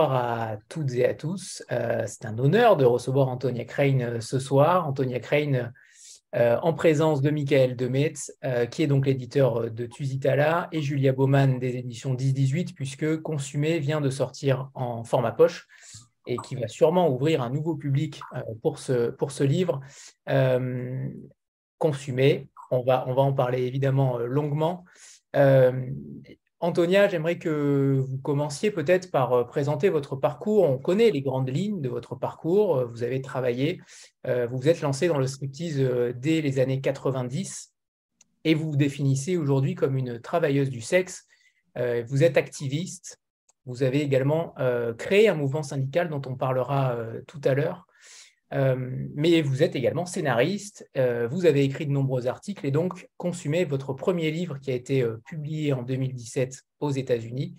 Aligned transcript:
à 0.00 0.58
toutes 0.68 0.92
et 0.92 1.06
à 1.06 1.14
tous. 1.14 1.62
Euh, 1.70 2.04
c'est 2.06 2.24
un 2.24 2.38
honneur 2.38 2.76
de 2.76 2.84
recevoir 2.84 3.28
Antonia 3.28 3.64
Crane 3.64 4.02
euh, 4.02 4.20
ce 4.20 4.38
soir. 4.38 4.88
Antonia 4.88 5.20
Crane, 5.20 5.72
euh, 6.34 6.58
en 6.62 6.72
présence 6.72 7.20
de 7.20 7.30
Michael 7.30 7.76
Demetz, 7.76 8.32
qui 8.70 8.82
est 8.82 8.86
donc 8.86 9.04
l'éditeur 9.04 9.70
de 9.70 9.84
Tusitala, 9.86 10.68
et 10.72 10.80
Julia 10.80 11.12
Baumann 11.12 11.58
des 11.58 11.76
éditions 11.76 12.14
10-18, 12.14 12.72
puisque 12.74 13.20
Consumé 13.20 13.78
vient 13.78 14.00
de 14.00 14.08
sortir 14.08 14.70
en 14.74 15.04
format 15.04 15.32
poche 15.32 15.68
et 16.26 16.36
qui 16.38 16.54
va 16.54 16.68
sûrement 16.68 17.10
ouvrir 17.10 17.42
un 17.42 17.50
nouveau 17.50 17.74
public 17.74 18.20
pour, 18.62 18.78
ce, 18.78 19.10
pour 19.10 19.30
ce 19.30 19.44
livre. 19.44 19.80
Consumé, 21.76 22.48
on 22.70 22.82
va, 22.82 23.04
on 23.08 23.14
va 23.14 23.22
en 23.22 23.34
parler 23.34 23.64
évidemment 23.64 24.16
longuement. 24.16 24.84
Antonia, 26.62 27.08
j'aimerais 27.08 27.38
que 27.38 28.00
vous 28.06 28.18
commenciez 28.18 28.70
peut-être 28.70 29.10
par 29.10 29.32
euh, 29.32 29.42
présenter 29.42 29.88
votre 29.88 30.14
parcours. 30.14 30.62
On 30.62 30.78
connaît 30.78 31.10
les 31.10 31.20
grandes 31.20 31.50
lignes 31.50 31.80
de 31.80 31.88
votre 31.88 32.14
parcours. 32.14 32.76
Euh, 32.76 32.84
vous 32.84 33.02
avez 33.02 33.20
travaillé, 33.20 33.80
euh, 34.28 34.46
vous 34.46 34.58
vous 34.58 34.68
êtes 34.68 34.80
lancé 34.80 35.08
dans 35.08 35.18
le 35.18 35.26
striptease 35.26 35.80
dès 36.14 36.40
les 36.40 36.60
années 36.60 36.80
90 36.80 37.74
et 38.44 38.54
vous 38.54 38.70
vous 38.70 38.76
définissez 38.76 39.36
aujourd'hui 39.36 39.74
comme 39.74 39.96
une 39.96 40.20
travailleuse 40.20 40.70
du 40.70 40.80
sexe. 40.80 41.26
Vous 41.74 42.22
êtes 42.22 42.36
activiste. 42.36 43.18
Vous 43.64 43.82
avez 43.82 44.02
également 44.02 44.54
créé 44.98 45.28
un 45.28 45.34
mouvement 45.34 45.62
syndical 45.62 46.08
dont 46.08 46.20
on 46.26 46.36
parlera 46.36 46.96
tout 47.26 47.40
à 47.44 47.54
l'heure. 47.54 47.86
Euh, 48.52 48.76
mais 49.14 49.40
vous 49.40 49.62
êtes 49.62 49.76
également 49.76 50.04
scénariste, 50.04 50.88
euh, 50.96 51.26
vous 51.26 51.46
avez 51.46 51.64
écrit 51.64 51.86
de 51.86 51.92
nombreux 51.92 52.26
articles 52.26 52.66
et 52.66 52.70
donc 52.70 53.08
consumé 53.16 53.64
votre 53.64 53.94
premier 53.94 54.30
livre 54.30 54.58
qui 54.58 54.70
a 54.70 54.74
été 54.74 55.02
euh, 55.02 55.22
publié 55.24 55.72
en 55.72 55.82
2017 55.82 56.62
aux 56.80 56.90
États-Unis. 56.90 57.56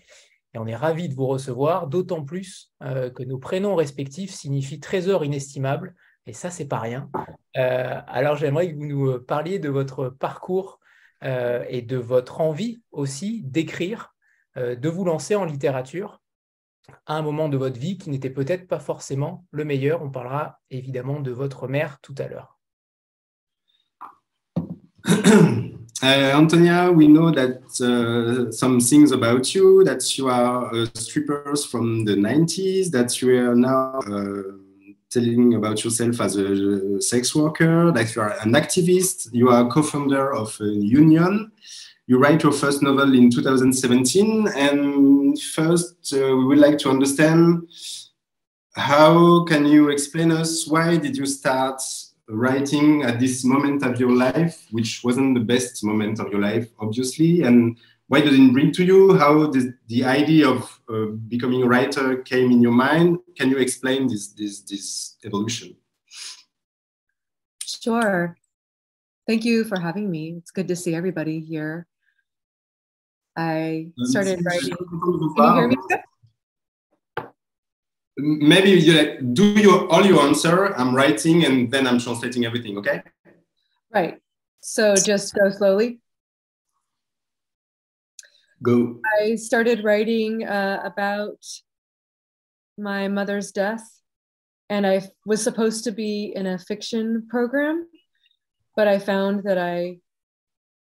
Et 0.53 0.59
on 0.59 0.67
est 0.67 0.75
ravi 0.75 1.09
de 1.09 1.15
vous 1.15 1.25
recevoir, 1.25 1.87
d'autant 1.87 2.23
plus 2.23 2.71
que 2.79 3.23
nos 3.23 3.39
prénoms 3.39 3.73
respectifs 3.73 4.29
signifient 4.31 4.79
trésor 4.79 5.25
inestimable, 5.25 5.95
et 6.27 6.33
ça, 6.33 6.51
c'est 6.51 6.67
pas 6.67 6.77
rien. 6.77 7.09
alors 7.55 8.35
j'aimerais 8.35 8.71
que 8.71 8.75
vous 8.75 8.85
nous 8.85 9.19
parliez 9.19 9.57
de 9.57 9.69
votre 9.69 10.09
parcours 10.09 10.79
et 11.23 11.81
de 11.81 11.97
votre 11.97 12.39
envie 12.39 12.83
aussi 12.91 13.41
d'écrire, 13.45 14.13
de 14.55 14.89
vous 14.89 15.05
lancer 15.05 15.33
en 15.33 15.43
littérature 15.43 16.21
à 17.05 17.15
un 17.15 17.21
moment 17.21 17.49
de 17.49 17.57
votre 17.57 17.79
vie 17.79 17.97
qui 17.97 18.09
n'était 18.09 18.29
peut-être 18.29 18.67
pas 18.67 18.79
forcément 18.79 19.45
le 19.51 19.65
meilleur. 19.65 20.01
On 20.03 20.09
parlera 20.09 20.59
évidemment 20.71 21.19
de 21.19 21.31
votre 21.31 21.67
mère 21.67 21.99
tout 22.01 22.15
à 22.17 22.27
l'heure. 22.27 22.57
Uh, 26.01 26.33
Antonia, 26.35 26.91
we 26.91 27.07
know 27.07 27.31
that 27.31 27.61
uh, 27.79 28.51
some 28.51 28.81
things 28.81 29.13
about 29.13 29.55
you, 29.55 29.85
that 29.85 30.17
you 30.17 30.27
are 30.27 30.69
a 30.75 30.85
stripper 30.97 31.55
from 31.71 32.03
the 32.03 32.13
90s, 32.13 32.91
that 32.91 33.21
you 33.21 33.29
are 33.39 33.55
now 33.55 33.99
uh, 33.99 34.41
telling 35.09 35.53
about 35.53 35.81
yourself 35.81 36.19
as 36.19 36.35
a 36.35 36.99
sex 36.99 37.33
worker, 37.33 37.89
that 37.93 38.13
you 38.13 38.21
are 38.21 38.35
an 38.41 38.51
activist, 38.51 39.29
you 39.31 39.49
are 39.49 39.65
a 39.65 39.69
co-founder 39.69 40.33
of 40.33 40.59
a 40.59 40.65
union. 40.65 41.53
You 42.07 42.17
write 42.19 42.43
your 42.43 42.51
first 42.51 42.81
novel 42.81 43.13
in 43.13 43.29
2017 43.29 44.47
and 44.55 45.39
first 45.41 46.13
uh, 46.13 46.17
we 46.17 46.45
would 46.45 46.57
like 46.57 46.77
to 46.77 46.89
understand 46.89 47.67
how 48.75 49.43
can 49.45 49.65
you 49.65 49.89
explain 49.89 50.31
us 50.31 50.67
why 50.67 50.97
did 50.97 51.15
you 51.15 51.25
start 51.25 51.81
writing 52.27 53.03
at 53.03 53.19
this 53.19 53.43
moment 53.43 53.83
of 53.83 53.99
your 53.99 54.11
life 54.11 54.67
which 54.71 55.01
wasn't 55.03 55.33
the 55.33 55.43
best 55.43 55.83
moment 55.83 56.19
of 56.19 56.31
your 56.31 56.41
life 56.41 56.67
obviously 56.79 57.43
and 57.43 57.77
why 58.07 58.21
did 58.21 58.33
it 58.33 58.53
bring 58.53 58.71
to 58.73 58.83
you? 58.83 59.17
How 59.17 59.47
the, 59.47 59.73
the 59.87 60.03
idea 60.03 60.47
of 60.47 60.79
uh, 60.87 61.05
becoming 61.29 61.63
a 61.63 61.67
writer 61.67 62.17
came 62.17 62.51
in 62.51 62.61
your 62.61 62.73
mind? 62.73 63.17
Can 63.37 63.49
you 63.49 63.57
explain 63.57 64.07
this 64.07 64.27
this 64.33 64.59
this 64.61 65.17
evolution? 65.25 65.75
Sure. 67.63 68.37
Thank 69.25 69.45
you 69.45 69.63
for 69.63 69.79
having 69.79 70.11
me. 70.11 70.35
It's 70.37 70.51
good 70.51 70.67
to 70.67 70.75
see 70.75 70.93
everybody 70.93 71.39
here 71.39 71.87
I 73.35 73.87
started 74.03 74.45
writing. 74.45 74.75
Can 74.75 74.87
you 74.91 75.53
hear 75.55 75.67
me? 75.67 75.77
Maybe 78.15 78.69
you 78.71 78.93
like, 78.93 79.33
do 79.33 79.43
your 79.59 79.91
all 79.91 80.05
your 80.05 80.21
answer. 80.21 80.73
I'm 80.75 80.95
writing 80.95 81.45
and 81.45 81.71
then 81.71 81.87
I'm 81.87 81.97
translating 81.99 82.45
everything. 82.45 82.77
Okay. 82.77 83.01
Right. 83.91 84.21
So 84.61 84.95
just 84.95 85.33
go 85.33 85.49
slowly. 85.49 85.99
Go. 88.61 88.99
I 89.19 89.35
started 89.35 89.83
writing 89.83 90.45
uh, 90.45 90.81
about 90.85 91.43
my 92.77 93.07
mother's 93.07 93.51
death, 93.51 93.83
and 94.69 94.87
I 94.87 95.09
was 95.25 95.43
supposed 95.43 95.83
to 95.83 95.91
be 95.91 96.31
in 96.35 96.47
a 96.47 96.57
fiction 96.57 97.27
program, 97.29 97.87
but 98.75 98.87
I 98.87 98.99
found 98.99 99.43
that 99.43 99.57
I 99.57 99.97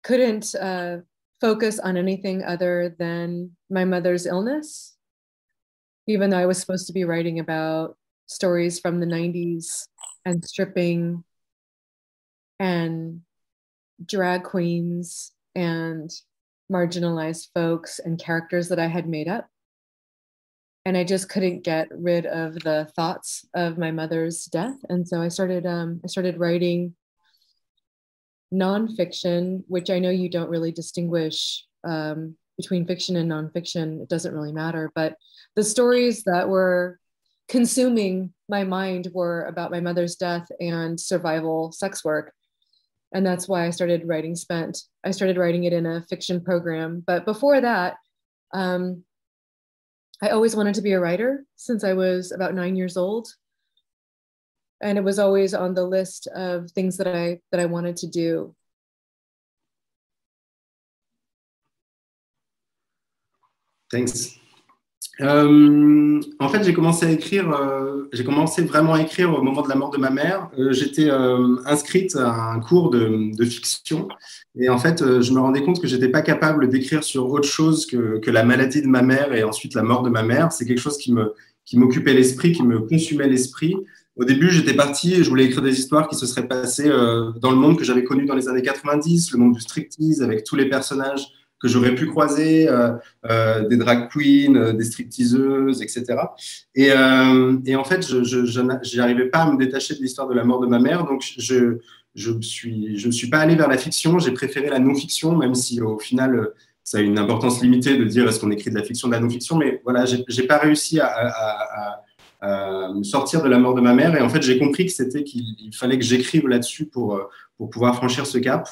couldn't 0.04 0.56
uh, 0.56 1.00
focus 1.40 1.80
on 1.80 1.98
anything 1.98 2.44
other 2.44 2.96
than 2.98 3.52
my 3.70 3.86
mother's 3.86 4.26
illness, 4.26 4.96
even 6.08 6.30
though 6.30 6.40
I 6.40 6.46
was 6.46 6.60
supposed 6.60 6.88
to 6.88 6.94
be 6.94 7.04
writing 7.04 7.40
about 7.40 7.98
stories 8.28 8.80
from 8.80 9.00
the 9.00 9.06
90s 9.06 9.88
and 10.26 10.44
stripping 10.44 11.24
and 12.60 13.22
drag 14.06 14.44
queens 14.44 15.32
and 15.56 16.12
marginalized 16.72 17.48
folks 17.54 18.00
and 18.00 18.20
characters 18.20 18.70
that 18.70 18.80
I 18.80 18.88
had 18.88 19.08
made 19.08 19.28
up. 19.28 19.48
And 20.86 20.98
I 20.98 21.04
just 21.04 21.30
couldn't 21.30 21.64
get 21.64 21.88
rid 21.92 22.26
of 22.26 22.56
the 22.56 22.90
thoughts 22.96 23.46
of 23.54 23.78
my 23.78 23.92
mother's 23.92 24.46
death. 24.46 24.78
And 24.90 25.08
so 25.08 25.22
I 25.22 25.28
started 25.28 25.66
um, 25.66 26.00
I 26.04 26.08
started 26.08 26.40
writing 26.40 26.96
nonfiction, 28.54 29.64
which 29.68 29.90
I 29.90 30.00
know 30.00 30.10
you 30.10 30.30
don't 30.30 30.50
really 30.50 30.72
distinguish 30.72 31.66
um, 31.84 32.36
between 32.58 32.88
fiction 32.88 33.16
and 33.16 33.32
nonfiction, 33.32 34.02
it 34.02 34.10
doesn't 34.10 34.34
really 34.34 34.52
matter. 34.52 34.92
But 34.96 35.16
the 35.56 35.64
stories 35.64 36.24
that 36.24 36.50
were 36.50 37.00
consuming 37.48 38.34
my 38.50 38.64
mind 38.64 39.10
were 39.14 39.44
about 39.44 39.72
my 39.72 39.80
mother's 39.80 40.16
death 40.16 40.48
and 40.60 41.00
survival 41.00 41.72
sex 41.72 42.04
work. 42.04 42.34
And 43.14 43.26
that's 43.26 43.48
why 43.48 43.66
I 43.66 43.70
started 43.70 44.08
writing 44.08 44.36
Spent. 44.36 44.80
I 45.04 45.12
started 45.12 45.38
writing 45.38 45.64
it 45.64 45.74
in 45.74 45.86
a 45.86 46.04
fiction 46.10 46.42
program. 46.42 47.04
But 47.06 47.26
before 47.26 47.62
that, 47.62 47.96
um, 48.54 49.04
I 50.22 50.30
always 50.30 50.56
wanted 50.56 50.76
to 50.76 50.82
be 50.82 50.94
a 50.94 51.00
writer 51.00 51.46
since 51.56 51.84
I 51.84 51.94
was 51.94 52.32
about 52.32 52.56
nine 52.56 52.76
years 52.76 52.98
old 52.98 53.30
and 54.82 54.98
it 54.98 55.04
was 55.04 55.20
always 55.20 55.54
on 55.54 55.74
the 55.74 55.86
list 55.86 56.28
of 56.36 56.72
things 56.72 56.98
that 56.98 57.08
I 57.08 57.40
that 57.52 57.60
I 57.60 57.66
wanted 57.66 57.98
to 57.98 58.08
do. 58.08 58.56
Thanks. 63.90 64.38
Euh, 65.22 66.20
en 66.40 66.50
fait, 66.50 66.64
j'ai 66.64 66.74
commencé 66.74 67.06
à 67.06 67.12
écrire, 67.12 67.50
euh, 67.52 68.04
j'ai 68.14 68.24
commencé 68.24 68.62
vraiment 68.64 68.94
à 68.94 69.02
écrire 69.02 69.34
au 69.34 69.42
moment 69.42 69.64
de 69.64 69.70
la 69.70 69.76
mort 69.76 69.90
de 69.90 69.98
ma 69.98 70.12
mère. 70.12 70.50
Euh, 70.60 70.74
J'étais 70.74 71.10
inscrite 71.66 72.16
à 72.16 72.52
un 72.52 72.60
cours 72.60 72.92
de, 72.92 73.36
de, 73.36 73.46
fiction 73.46 74.08
et 74.60 74.70
en 74.70 74.78
fait, 74.78 75.00
je 75.22 75.34
me 75.34 75.40
rendais 75.40 75.64
compte 75.64 75.82
que 75.82 75.88
j'étais 75.88 76.10
pas 76.10 76.22
capable 76.22 76.70
d'écrire 76.70 77.04
sur 77.04 77.32
autre 77.32 77.48
chose 77.48 77.88
que, 77.88 78.20
que, 78.20 78.30
la 78.30 78.44
maladie 78.44 78.82
de 78.82 78.88
ma 78.88 79.02
mère 79.02 79.34
et 79.34 79.44
ensuite 79.44 79.74
la 79.74 79.84
mort 79.84 80.04
de 80.04 80.10
ma 80.10 80.22
mère. 80.22 80.52
C'est 80.52 80.66
quelque 80.66 80.82
chose 80.82 80.98
qui 80.98 81.12
me 81.14 81.34
qui 81.66 81.78
m'occupait 81.78 82.14
l'esprit, 82.14 82.54
qui 82.54 82.64
me 82.64 82.80
consumait 82.80 83.28
l'esprit 83.28 83.76
au 84.18 84.26
début, 84.26 84.50
j'étais 84.50 84.74
parti 84.74 85.14
et 85.14 85.24
je 85.24 85.30
voulais 85.30 85.46
écrire 85.46 85.62
des 85.62 85.80
histoires 85.80 86.08
qui 86.08 86.16
se 86.16 86.26
seraient 86.26 86.48
passées 86.48 86.90
euh, 86.90 87.32
dans 87.40 87.52
le 87.52 87.58
monde 87.58 87.78
que 87.78 87.84
j'avais 87.84 88.04
connu 88.04 88.26
dans 88.26 88.36
les 88.36 88.48
années 88.50 88.64
90, 88.64 89.32
le 89.32 89.38
monde 89.38 89.54
du 89.54 89.62
striptease, 89.62 90.24
avec 90.24 90.44
tous 90.44 90.56
les 90.56 90.68
personnages 90.68 91.28
que 91.60 91.68
j'aurais 91.68 91.94
pu 91.94 92.08
croiser, 92.08 92.68
euh, 92.68 92.92
euh, 93.30 93.68
des 93.68 93.78
drag 93.78 94.10
queens, 94.10 94.74
des 94.74 94.84
stripteaseuses, 94.84 95.82
etc. 95.82 96.06
Et, 96.76 96.92
en 96.94 97.84
fait, 97.84 98.08
je 98.08 98.98
n'arrivais 98.98 99.26
pas 99.26 99.40
à 99.40 99.52
me 99.52 99.58
détacher 99.58 99.96
de 99.96 100.02
l'histoire 100.02 100.28
de 100.28 100.34
la 100.34 100.44
mort 100.44 100.62
de 100.62 100.68
ma 100.68 100.80
mère, 100.80 101.06
donc 101.06 101.24
je 101.38 101.78
ne 102.16 102.42
suis, 102.42 103.30
pas 103.30 103.40
allé 103.40 103.56
vers 103.56 103.68
la 103.68 103.78
fiction, 103.78 104.18
j'ai 104.18 104.32
préféré 104.32 104.70
la 104.70 104.80
non-fiction, 104.80 105.36
même 105.36 105.54
si 105.54 105.80
au 105.82 106.00
final, 106.00 106.50
ça 106.84 106.98
a 107.00 107.02
une 107.02 107.20
importance 107.20 107.62
limitée 107.62 107.98
de 107.98 108.04
dire 108.04 108.28
est-ce 108.28 108.40
qu'on 108.40 108.52
écrit 108.52 108.72
de 108.72 108.76
la 108.76 108.84
fiction, 108.84 109.10
de 109.10 109.14
la 109.14 109.20
non-fiction, 109.20 109.58
mais 109.58 109.82
voilà, 109.84 110.06
j'ai 110.06 110.44
pas 110.44 110.58
réussi 110.58 111.00
à, 111.00 112.02
me 112.42 113.04
sortir 113.04 113.42
de 113.42 113.50
la 113.50 113.60
mort 113.60 113.74
de 113.74 113.82
ma 113.82 113.94
mère. 113.94 114.16
Et 114.16 114.22
en 114.22 114.30
fait, 114.30 114.42
j'ai 114.42 114.60
compris 114.60 114.86
que 114.86 114.92
c'était 114.92 115.24
qu'il 115.24 115.72
fallait 115.74 115.98
que 115.98 116.04
j'écrive 116.04 116.48
là-dessus 116.48 116.86
pour, 116.86 117.16
euh, 117.16 117.24
pour 117.58 117.70
pouvoir 117.70 117.96
franchir 117.96 118.26
ce 118.26 118.38
cap. 118.38 118.68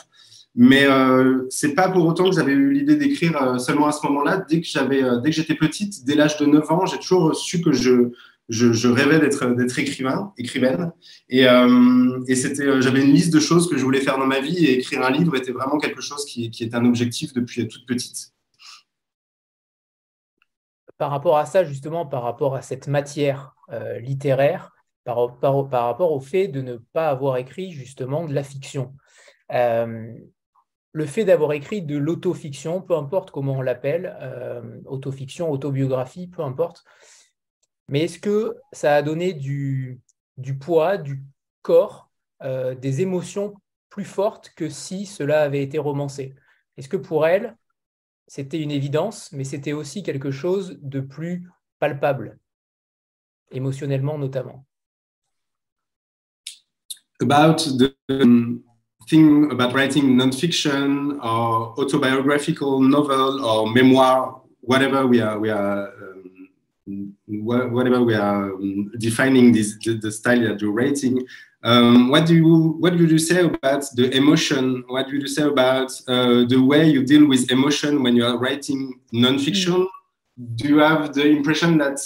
Mais 0.56 0.86
euh, 0.86 1.46
c'est 1.50 1.74
pas 1.74 1.90
pour 1.90 2.06
autant 2.06 2.30
que 2.30 2.36
j'avais 2.36 2.54
eu 2.54 2.72
l'idée 2.72 2.96
d'écrire 2.96 3.36
euh, 3.42 3.58
seulement 3.58 3.88
à 3.88 3.92
ce 3.92 4.06
moment-là. 4.08 4.38
Dès 4.50 4.62
que 4.62 5.32
j'étais 5.32 5.56
petite, 5.56 6.06
dès 6.06 6.16
l'âge 6.16 6.38
de 6.38 6.46
9 6.46 6.72
ans, 6.72 6.86
j'ai 6.86 6.98
toujours 6.98 7.36
su 7.36 7.60
que 7.60 7.74
je, 7.74 8.12
je, 8.48 8.88
rêvais 8.88 9.20
d'être, 9.20 9.80
écrivain, 9.80 10.32
écrivaine. 10.38 10.94
Et, 11.28 11.46
euh, 11.46 12.24
et 12.30 12.36
j'avais 12.36 13.04
une 13.04 13.12
liste 13.12 13.34
de 13.34 13.40
choses 13.42 13.70
que 13.70 13.78
je 13.78 13.84
voulais 13.84 14.00
faire 14.00 14.18
dans 14.18 14.28
ma 14.28 14.40
vie 14.40 14.66
et 14.66 14.80
écrire 14.80 15.04
un 15.04 15.12
livre 15.12 15.36
était 15.36 15.52
vraiment 15.52 15.78
quelque 15.78 16.00
chose 16.00 16.24
qui, 16.24 16.50
qui 16.52 16.64
est 16.64 16.74
un 16.74 16.86
objectif 16.86 17.34
depuis 17.34 17.68
toute 17.68 17.86
petite. 17.86 18.32
par 20.98 21.12
rapport 21.12 21.38
à 21.38 21.46
ça, 21.46 21.66
justement, 21.66 22.06
par 22.06 22.24
rapport 22.24 22.56
à 22.56 22.62
cette 22.62 22.88
matière 22.88 23.55
euh, 23.72 24.00
littéraire, 24.00 24.72
par, 25.04 25.18
rapport 25.72 26.12
au 26.12 26.20
fait 26.20 26.48
de 26.48 26.62
ne 26.62 26.78
pas 26.78 27.10
avoir 27.10 27.38
écrit 27.38 27.72
justement 27.72 28.26
de 28.26 28.34
la 28.34 28.44
fiction. 28.44 28.96
Euh, 29.52 30.14
le 30.92 31.06
fait 31.06 31.26
d'avoir 31.26 31.54
écrit 31.54 31.82
de 31.82 31.98
l'autofiction, 31.98 32.82
peu 32.82 32.96
importe 32.96 33.30
comment 33.32 33.54
on 33.54 33.62
l'appelle, 33.62 34.18
euh, 34.22 34.80
autofiction, 34.86 35.52
autobiographie, 35.52 36.28
peu 36.28 36.42
importe, 36.42 36.84
mais 37.88 38.06
est-ce 38.06 38.18
que 38.18 38.56
ça 38.72 38.96
a 38.96 39.02
donné 39.02 39.34
du, 39.34 40.00
du 40.38 40.58
poids, 40.58 40.98
du 40.98 41.24
corps, 41.62 42.10
des 42.42 43.02
émotions 43.02 43.56
plus 43.90 44.06
fortes 44.06 44.52
que 44.56 44.70
si 44.70 45.06
cela 45.06 45.42
avait 45.42 45.62
été 45.62 45.78
romancé? 45.78 46.36
Est-ce 46.78 46.90
que 46.90 46.98
pour 46.98 47.28
elle, 47.28 47.56
c'était 48.28 48.62
une 48.62 48.72
évidence, 48.72 49.32
mais 49.32 49.44
c'était 49.44 49.74
aussi 49.74 50.04
quelque 50.04 50.32
chose 50.32 50.80
de 50.82 51.00
plus 51.00 51.48
palpable, 51.80 52.40
émotionnellement 53.56 54.18
notamment. 54.18 54.66
About 57.22 57.60
the 57.78 57.96
um, 58.10 58.64
thing 59.10 59.50
about 59.52 59.74
writing 59.74 60.18
non-fiction 60.18 61.20
or 61.22 61.74
autobiographical 61.80 62.82
novel 62.82 63.44
or 63.46 63.72
memoir, 63.72 64.42
whatever 64.62 65.08
we 65.08 65.22
are, 65.22 65.40
we 65.40 65.50
are, 65.50 65.94
um, 66.88 67.16
whatever 67.28 68.04
we 68.04 68.16
are 68.16 68.54
um, 68.54 68.92
defining 69.00 69.54
this, 69.54 69.78
the, 69.84 69.98
the 69.98 70.12
style 70.12 70.42
that 70.42 70.62
you're 70.62 70.74
writing. 70.74 71.26
Um, 71.64 72.10
what 72.10 72.28
do 72.28 72.36
you 72.36 72.76
what 72.80 72.94
would 72.96 73.10
you 73.10 73.18
say 73.18 73.44
about 73.44 73.86
the 73.96 74.12
emotion? 74.16 74.84
What 74.88 75.08
would 75.08 75.22
you 75.22 75.28
say 75.28 75.44
about 75.44 75.92
uh, 76.08 76.46
the 76.46 76.58
way 76.62 76.88
you 76.88 77.04
deal 77.04 77.28
with 77.28 77.50
emotion 77.50 78.04
when 78.04 78.16
you 78.16 78.26
are 78.26 78.38
writing 78.38 79.00
nonfiction? 79.12 79.88
Mm. 80.40 80.56
Do 80.58 80.68
you 80.68 80.78
have 80.80 81.14
the 81.14 81.26
impression 81.26 81.78
that, 81.80 82.00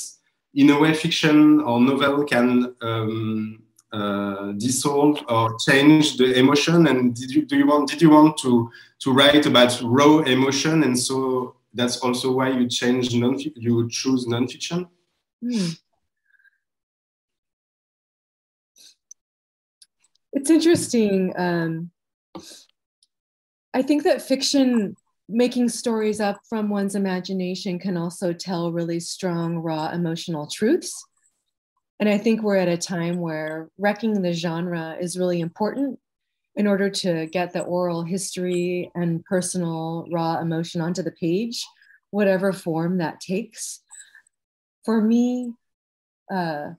in 0.53 0.69
a 0.69 0.79
way, 0.79 0.93
fiction 0.93 1.59
or 1.61 1.79
novel 1.79 2.25
can 2.25 2.75
um, 2.81 3.63
uh, 3.91 4.51
dissolve 4.53 5.23
or 5.27 5.57
change 5.57 6.17
the 6.17 6.37
emotion? 6.37 6.87
And 6.87 7.15
did 7.15 7.31
you 7.31 7.45
do 7.45 7.57
you 7.57 7.67
want 7.67 7.89
did 7.89 8.01
you 8.01 8.09
want 8.09 8.37
to 8.39 8.69
to 8.99 9.13
write 9.13 9.45
about 9.45 9.79
raw 9.83 10.19
emotion? 10.19 10.83
And 10.83 10.97
so 10.97 11.55
that's 11.73 11.97
also 11.97 12.31
why 12.31 12.49
you 12.49 12.67
change 12.67 13.15
non 13.15 13.37
you 13.39 13.87
choose 13.89 14.25
nonfiction. 14.25 14.87
Mm. 15.43 15.79
It's 20.33 20.49
interesting. 20.49 21.33
Um, 21.37 21.91
I 23.73 23.81
think 23.81 24.03
that 24.03 24.21
fiction, 24.21 24.95
making 25.29 25.69
stories 25.69 26.19
up 26.19 26.41
from 26.49 26.69
one's 26.69 26.95
imagination, 26.95 27.77
can 27.77 27.95
also 27.95 28.33
tell 28.33 28.71
really 28.71 28.99
strong, 28.99 29.59
raw 29.59 29.91
emotional 29.91 30.47
truths. 30.47 31.05
And 31.99 32.09
I 32.09 32.17
think 32.17 32.41
we're 32.41 32.55
at 32.55 32.67
a 32.67 32.77
time 32.77 33.17
where 33.17 33.69
wrecking 33.77 34.21
the 34.21 34.33
genre 34.33 34.97
is 34.99 35.19
really 35.19 35.39
important 35.39 35.99
in 36.55 36.65
order 36.65 36.89
to 36.89 37.27
get 37.27 37.53
the 37.53 37.61
oral 37.61 38.03
history 38.03 38.91
and 38.95 39.23
personal, 39.25 40.07
raw 40.11 40.39
emotion 40.39 40.81
onto 40.81 41.03
the 41.03 41.11
page, 41.11 41.63
whatever 42.09 42.51
form 42.51 42.97
that 42.97 43.19
takes. 43.19 43.81
For 44.83 44.99
me, 44.99 45.53
uh, 46.33 46.71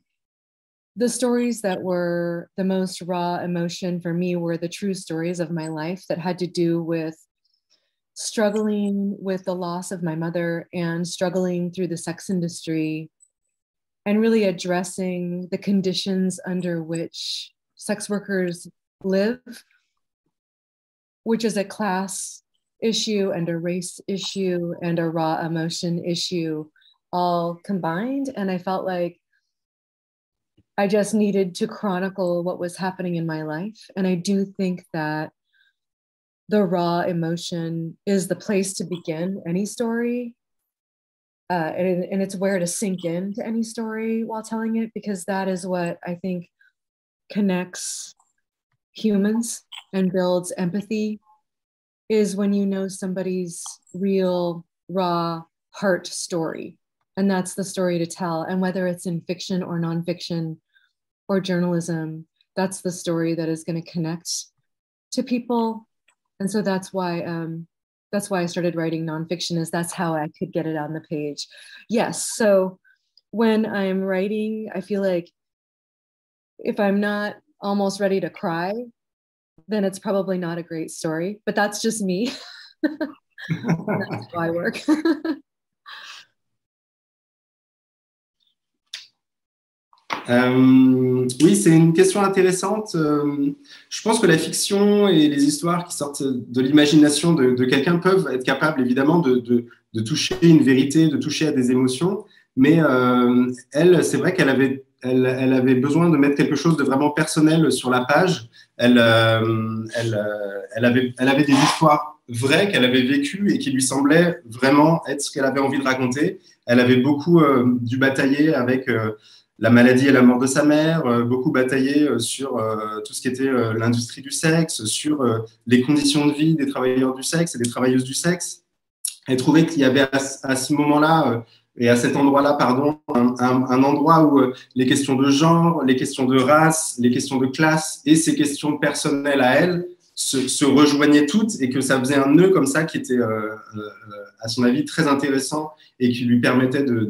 the 0.97 1.09
stories 1.09 1.63
that 1.63 1.83
were 1.83 2.51
the 2.57 2.65
most 2.65 3.01
raw 3.03 3.37
emotion 3.39 4.01
for 4.01 4.13
me 4.13 4.35
were 4.35 4.57
the 4.57 4.69
true 4.69 4.93
stories 4.93 5.39
of 5.39 5.51
my 5.51 5.69
life 5.69 6.05
that 6.09 6.19
had 6.19 6.39
to 6.41 6.47
do 6.49 6.83
with 6.83 7.17
struggling 8.21 9.17
with 9.19 9.43
the 9.47 9.55
loss 9.55 9.91
of 9.91 10.03
my 10.03 10.15
mother 10.15 10.69
and 10.75 11.09
struggling 11.09 11.71
through 11.71 11.87
the 11.87 11.97
sex 11.97 12.29
industry 12.29 13.09
and 14.05 14.21
really 14.21 14.45
addressing 14.45 15.49
the 15.51 15.57
conditions 15.57 16.39
under 16.47 16.83
which 16.83 17.51
sex 17.77 18.11
workers 18.11 18.69
live, 19.03 19.41
which 21.25 21.47
is 21.47 21.57
a 21.57 21.65
class 21.65 22.43
issue 22.83 23.31
and 23.31 23.49
a 23.49 23.57
race 23.57 24.01
issue 24.07 24.75
and 24.83 24.99
a 24.99 25.09
raw 25.09 25.41
emotion 25.41 26.05
issue 26.05 26.67
all 27.15 27.59
combined. 27.65 28.31
And 28.37 28.51
I 28.51 28.59
felt 28.59 28.85
like 28.85 29.19
I 30.77 30.89
just 30.89 31.15
needed 31.15 31.55
to 31.57 31.67
chronicle 31.67 32.43
what 32.43 32.61
was 32.61 32.77
happening 32.77 33.17
in 33.17 33.27
my 33.27 33.45
life. 33.45 33.81
And 33.97 34.07
I 34.07 34.15
do 34.15 34.45
think 34.45 34.85
that 34.93 35.33
the 36.51 36.65
raw 36.65 37.01
emotion 37.01 37.97
is 38.07 38.27
the 38.27 38.37
place 38.37 38.75
to 38.75 38.85
begin 38.85 39.41
any 39.47 39.65
story. 39.65 40.35
Uh, 41.49 41.73
and, 41.77 42.05
and 42.05 42.23
it's 42.23 42.37
where 42.37 42.59
to 42.59 42.67
sink 42.67 43.05
into 43.05 43.45
any 43.47 43.63
story 43.63 44.25
while 44.25 44.43
telling 44.43 44.77
it, 44.77 44.91
because 44.95 45.25
that 45.25 45.49
is 45.49 45.67
what 45.67 45.99
I 46.05 46.17
think 46.17 46.49
connects 47.31 48.15
humans 48.93 49.63
and 49.93 50.13
builds 50.13 50.53
empathy 50.59 51.21
is 52.09 52.35
when 52.35 52.53
you 52.53 52.67
know 52.67 52.89
somebody's 52.89 53.65
real, 53.95 54.67
raw 54.89 55.43
heart 55.71 56.07
story. 56.09 56.79
And 57.17 57.31
that's 57.31 57.55
the 57.55 57.65
story 57.65 57.99
to 57.99 58.07
tell. 58.07 58.43
And 58.43 58.61
whether 58.61 58.89
it's 58.89 59.07
in 59.07 59.21
fiction 59.21 59.63
or 59.63 59.81
nonfiction, 59.81 60.57
or 61.29 61.41
journalism, 61.41 62.27
that's 62.57 62.81
the 62.81 62.91
story 62.91 63.37
that 63.37 63.49
is 63.49 63.63
going 63.63 63.81
to 63.81 63.89
connect 63.89 64.29
to 65.13 65.23
people. 65.23 65.87
And 66.41 66.51
so 66.51 66.63
that's 66.63 66.93
why 66.93 67.23
um, 67.23 67.67
that's 68.11 68.31
why 68.31 68.41
I 68.41 68.47
started 68.47 68.75
writing 68.75 69.07
nonfiction. 69.07 69.59
Is 69.59 69.71
that's 69.71 69.93
how 69.93 70.15
I 70.15 70.29
could 70.39 70.53
get 70.53 70.67
it 70.67 70.77
on 70.77 70.95
the 70.95 71.01
page. 71.03 71.47
Yes. 71.89 72.27
So 72.35 72.79
when 73.31 73.67
I'm 73.67 74.01
writing, 74.03 74.71
I 74.75 74.81
feel 74.81 75.03
like 75.03 75.31
if 76.59 76.81
I'm 76.81 76.99
not 77.01 77.37
almost 77.61 78.01
ready 78.01 78.21
to 78.21 78.31
cry, 78.31 78.73
then 79.69 79.85
it's 79.85 79.99
probably 79.99 80.39
not 80.39 80.59
a 80.59 80.63
great 80.63 80.91
story. 80.91 81.41
But 81.47 81.55
that's 81.55 81.81
just 81.81 82.03
me. 82.03 82.33
that's 82.83 84.27
how 84.33 84.41
I 84.41 84.51
work. 84.51 84.81
Euh, 90.31 91.27
oui, 91.43 91.57
c'est 91.57 91.71
une 91.71 91.93
question 91.93 92.23
intéressante. 92.23 92.95
Euh, 92.95 93.51
je 93.89 94.03
pense 94.03 94.21
que 94.21 94.27
la 94.27 94.39
fiction 94.39 95.09
et 95.09 95.29
les 95.29 95.45
histoires 95.45 95.85
qui 95.85 95.95
sortent 95.95 96.23
de 96.23 96.61
l'imagination 96.61 97.33
de, 97.33 97.65
quelqu'un 97.65 97.99
peuvent 97.99 98.29
être 98.33 98.45
capables, 98.45 98.81
évidemment, 98.81 99.19
de, 99.19 99.67
toucher 100.05 100.37
une 100.43 100.63
vérité, 100.63 101.09
de 101.09 101.17
toucher 101.17 101.49
à 101.49 101.53
des 101.53 101.73
émotions. 101.73 102.25
Mais 102.57 102.81
euh, 102.81 103.51
elle, 103.73 104.05
c'est 104.05 104.19
vrai 104.19 104.35
qu'elle 104.35 104.49
avait, 104.49 105.75
besoin 105.75 106.11
de 106.11 106.17
mettre 106.17 106.37
quelque 106.37 106.57
chose 106.57 106.77
de 106.77 106.85
vraiment 106.85 107.11
personnel 107.11 107.73
sur 107.73 107.91
la 107.91 108.03
page. 108.03 108.49
Elle, 108.77 108.99
avait, 108.99 111.13
elle 111.19 111.29
avait 111.29 111.45
des 111.45 111.53
histoires 111.53 112.19
vraies 112.29 112.71
qu'elle 112.71 112.85
avait 112.85 113.03
vécues 113.03 113.53
et 113.53 113.59
qui 113.59 113.71
lui 113.71 113.83
semblaient 113.83 114.41
vraiment 114.49 115.03
être 115.09 115.21
ce 115.21 115.33
qu'elle 115.33 115.45
avait 115.45 115.61
envie 115.61 115.79
de 115.79 115.85
raconter. 115.85 116.39
Elle 116.67 116.79
avait 116.79 116.99
beaucoup 116.99 117.43
dû 117.81 117.97
batailler 117.97 118.55
avec 118.55 118.89
la 119.61 119.69
maladie 119.69 120.09
et 120.09 120.13
la 120.13 120.23
mort 120.23 120.39
de 120.39 120.47
sa 120.47 120.65
mère, 120.65 121.05
euh, 121.07 121.23
beaucoup 121.23 121.51
bataillé 121.51 122.09
euh, 122.09 122.19
sur 122.19 122.57
euh, 122.57 123.01
tout 123.05 123.13
ce 123.13 123.21
qui 123.21 123.29
était 123.29 123.51
l'industrie 123.77 124.23
du 124.23 124.31
sexe, 124.31 124.85
sur 124.87 125.23
les 125.67 125.83
conditions 125.83 126.27
de 126.27 126.33
vie 126.33 126.55
des 126.55 126.67
travailleurs 126.67 127.15
du 127.15 127.23
sexe 127.23 127.55
et 127.55 127.59
des 127.59 127.69
travailleuses 127.69 128.05
du 128.05 128.15
sexe. 128.15 128.63
Elle 129.29 129.37
trouvait 129.37 129.67
qu'il 129.67 129.81
y 129.81 129.85
avait 129.85 130.09
à, 130.43 130.57
ce 130.57 130.73
moment-là 130.73 131.45
et 131.77 131.89
à 131.89 131.97
cet 131.97 132.17
endroit-là, 132.17 132.55
pardon, 132.55 132.99
un, 133.15 133.83
endroit 133.85 134.25
où 134.25 134.41
les 134.75 134.87
questions 134.87 135.15
de 135.15 135.31
genre, 135.31 135.85
les 135.85 135.95
questions 135.95 136.25
de 136.25 136.41
race, 136.41 136.97
les 136.99 137.11
questions 137.11 137.37
de 137.37 137.47
classe 137.47 138.01
et 138.07 138.17
ces 138.17 138.35
questions 138.35 138.79
personnelles 138.79 139.43
à 139.43 139.55
elle 139.57 139.87
se, 140.15 140.65
rejoignaient 140.65 141.27
toutes 141.27 141.61
et 141.61 141.69
que 141.69 141.81
ça 141.81 142.01
faisait 142.01 142.17
un 142.17 142.33
nœud 142.33 142.49
comme 142.49 142.67
ça 142.67 142.85
qui 142.85 142.97
était, 142.97 143.19
à 144.41 144.49
son 144.49 144.65
avis, 144.65 144.85
très 144.85 145.07
intéressant 145.07 145.73
et 146.01 146.11
qui 146.11 146.25
lui 146.25 146.41
permettait 146.41 146.83
de 146.83 147.07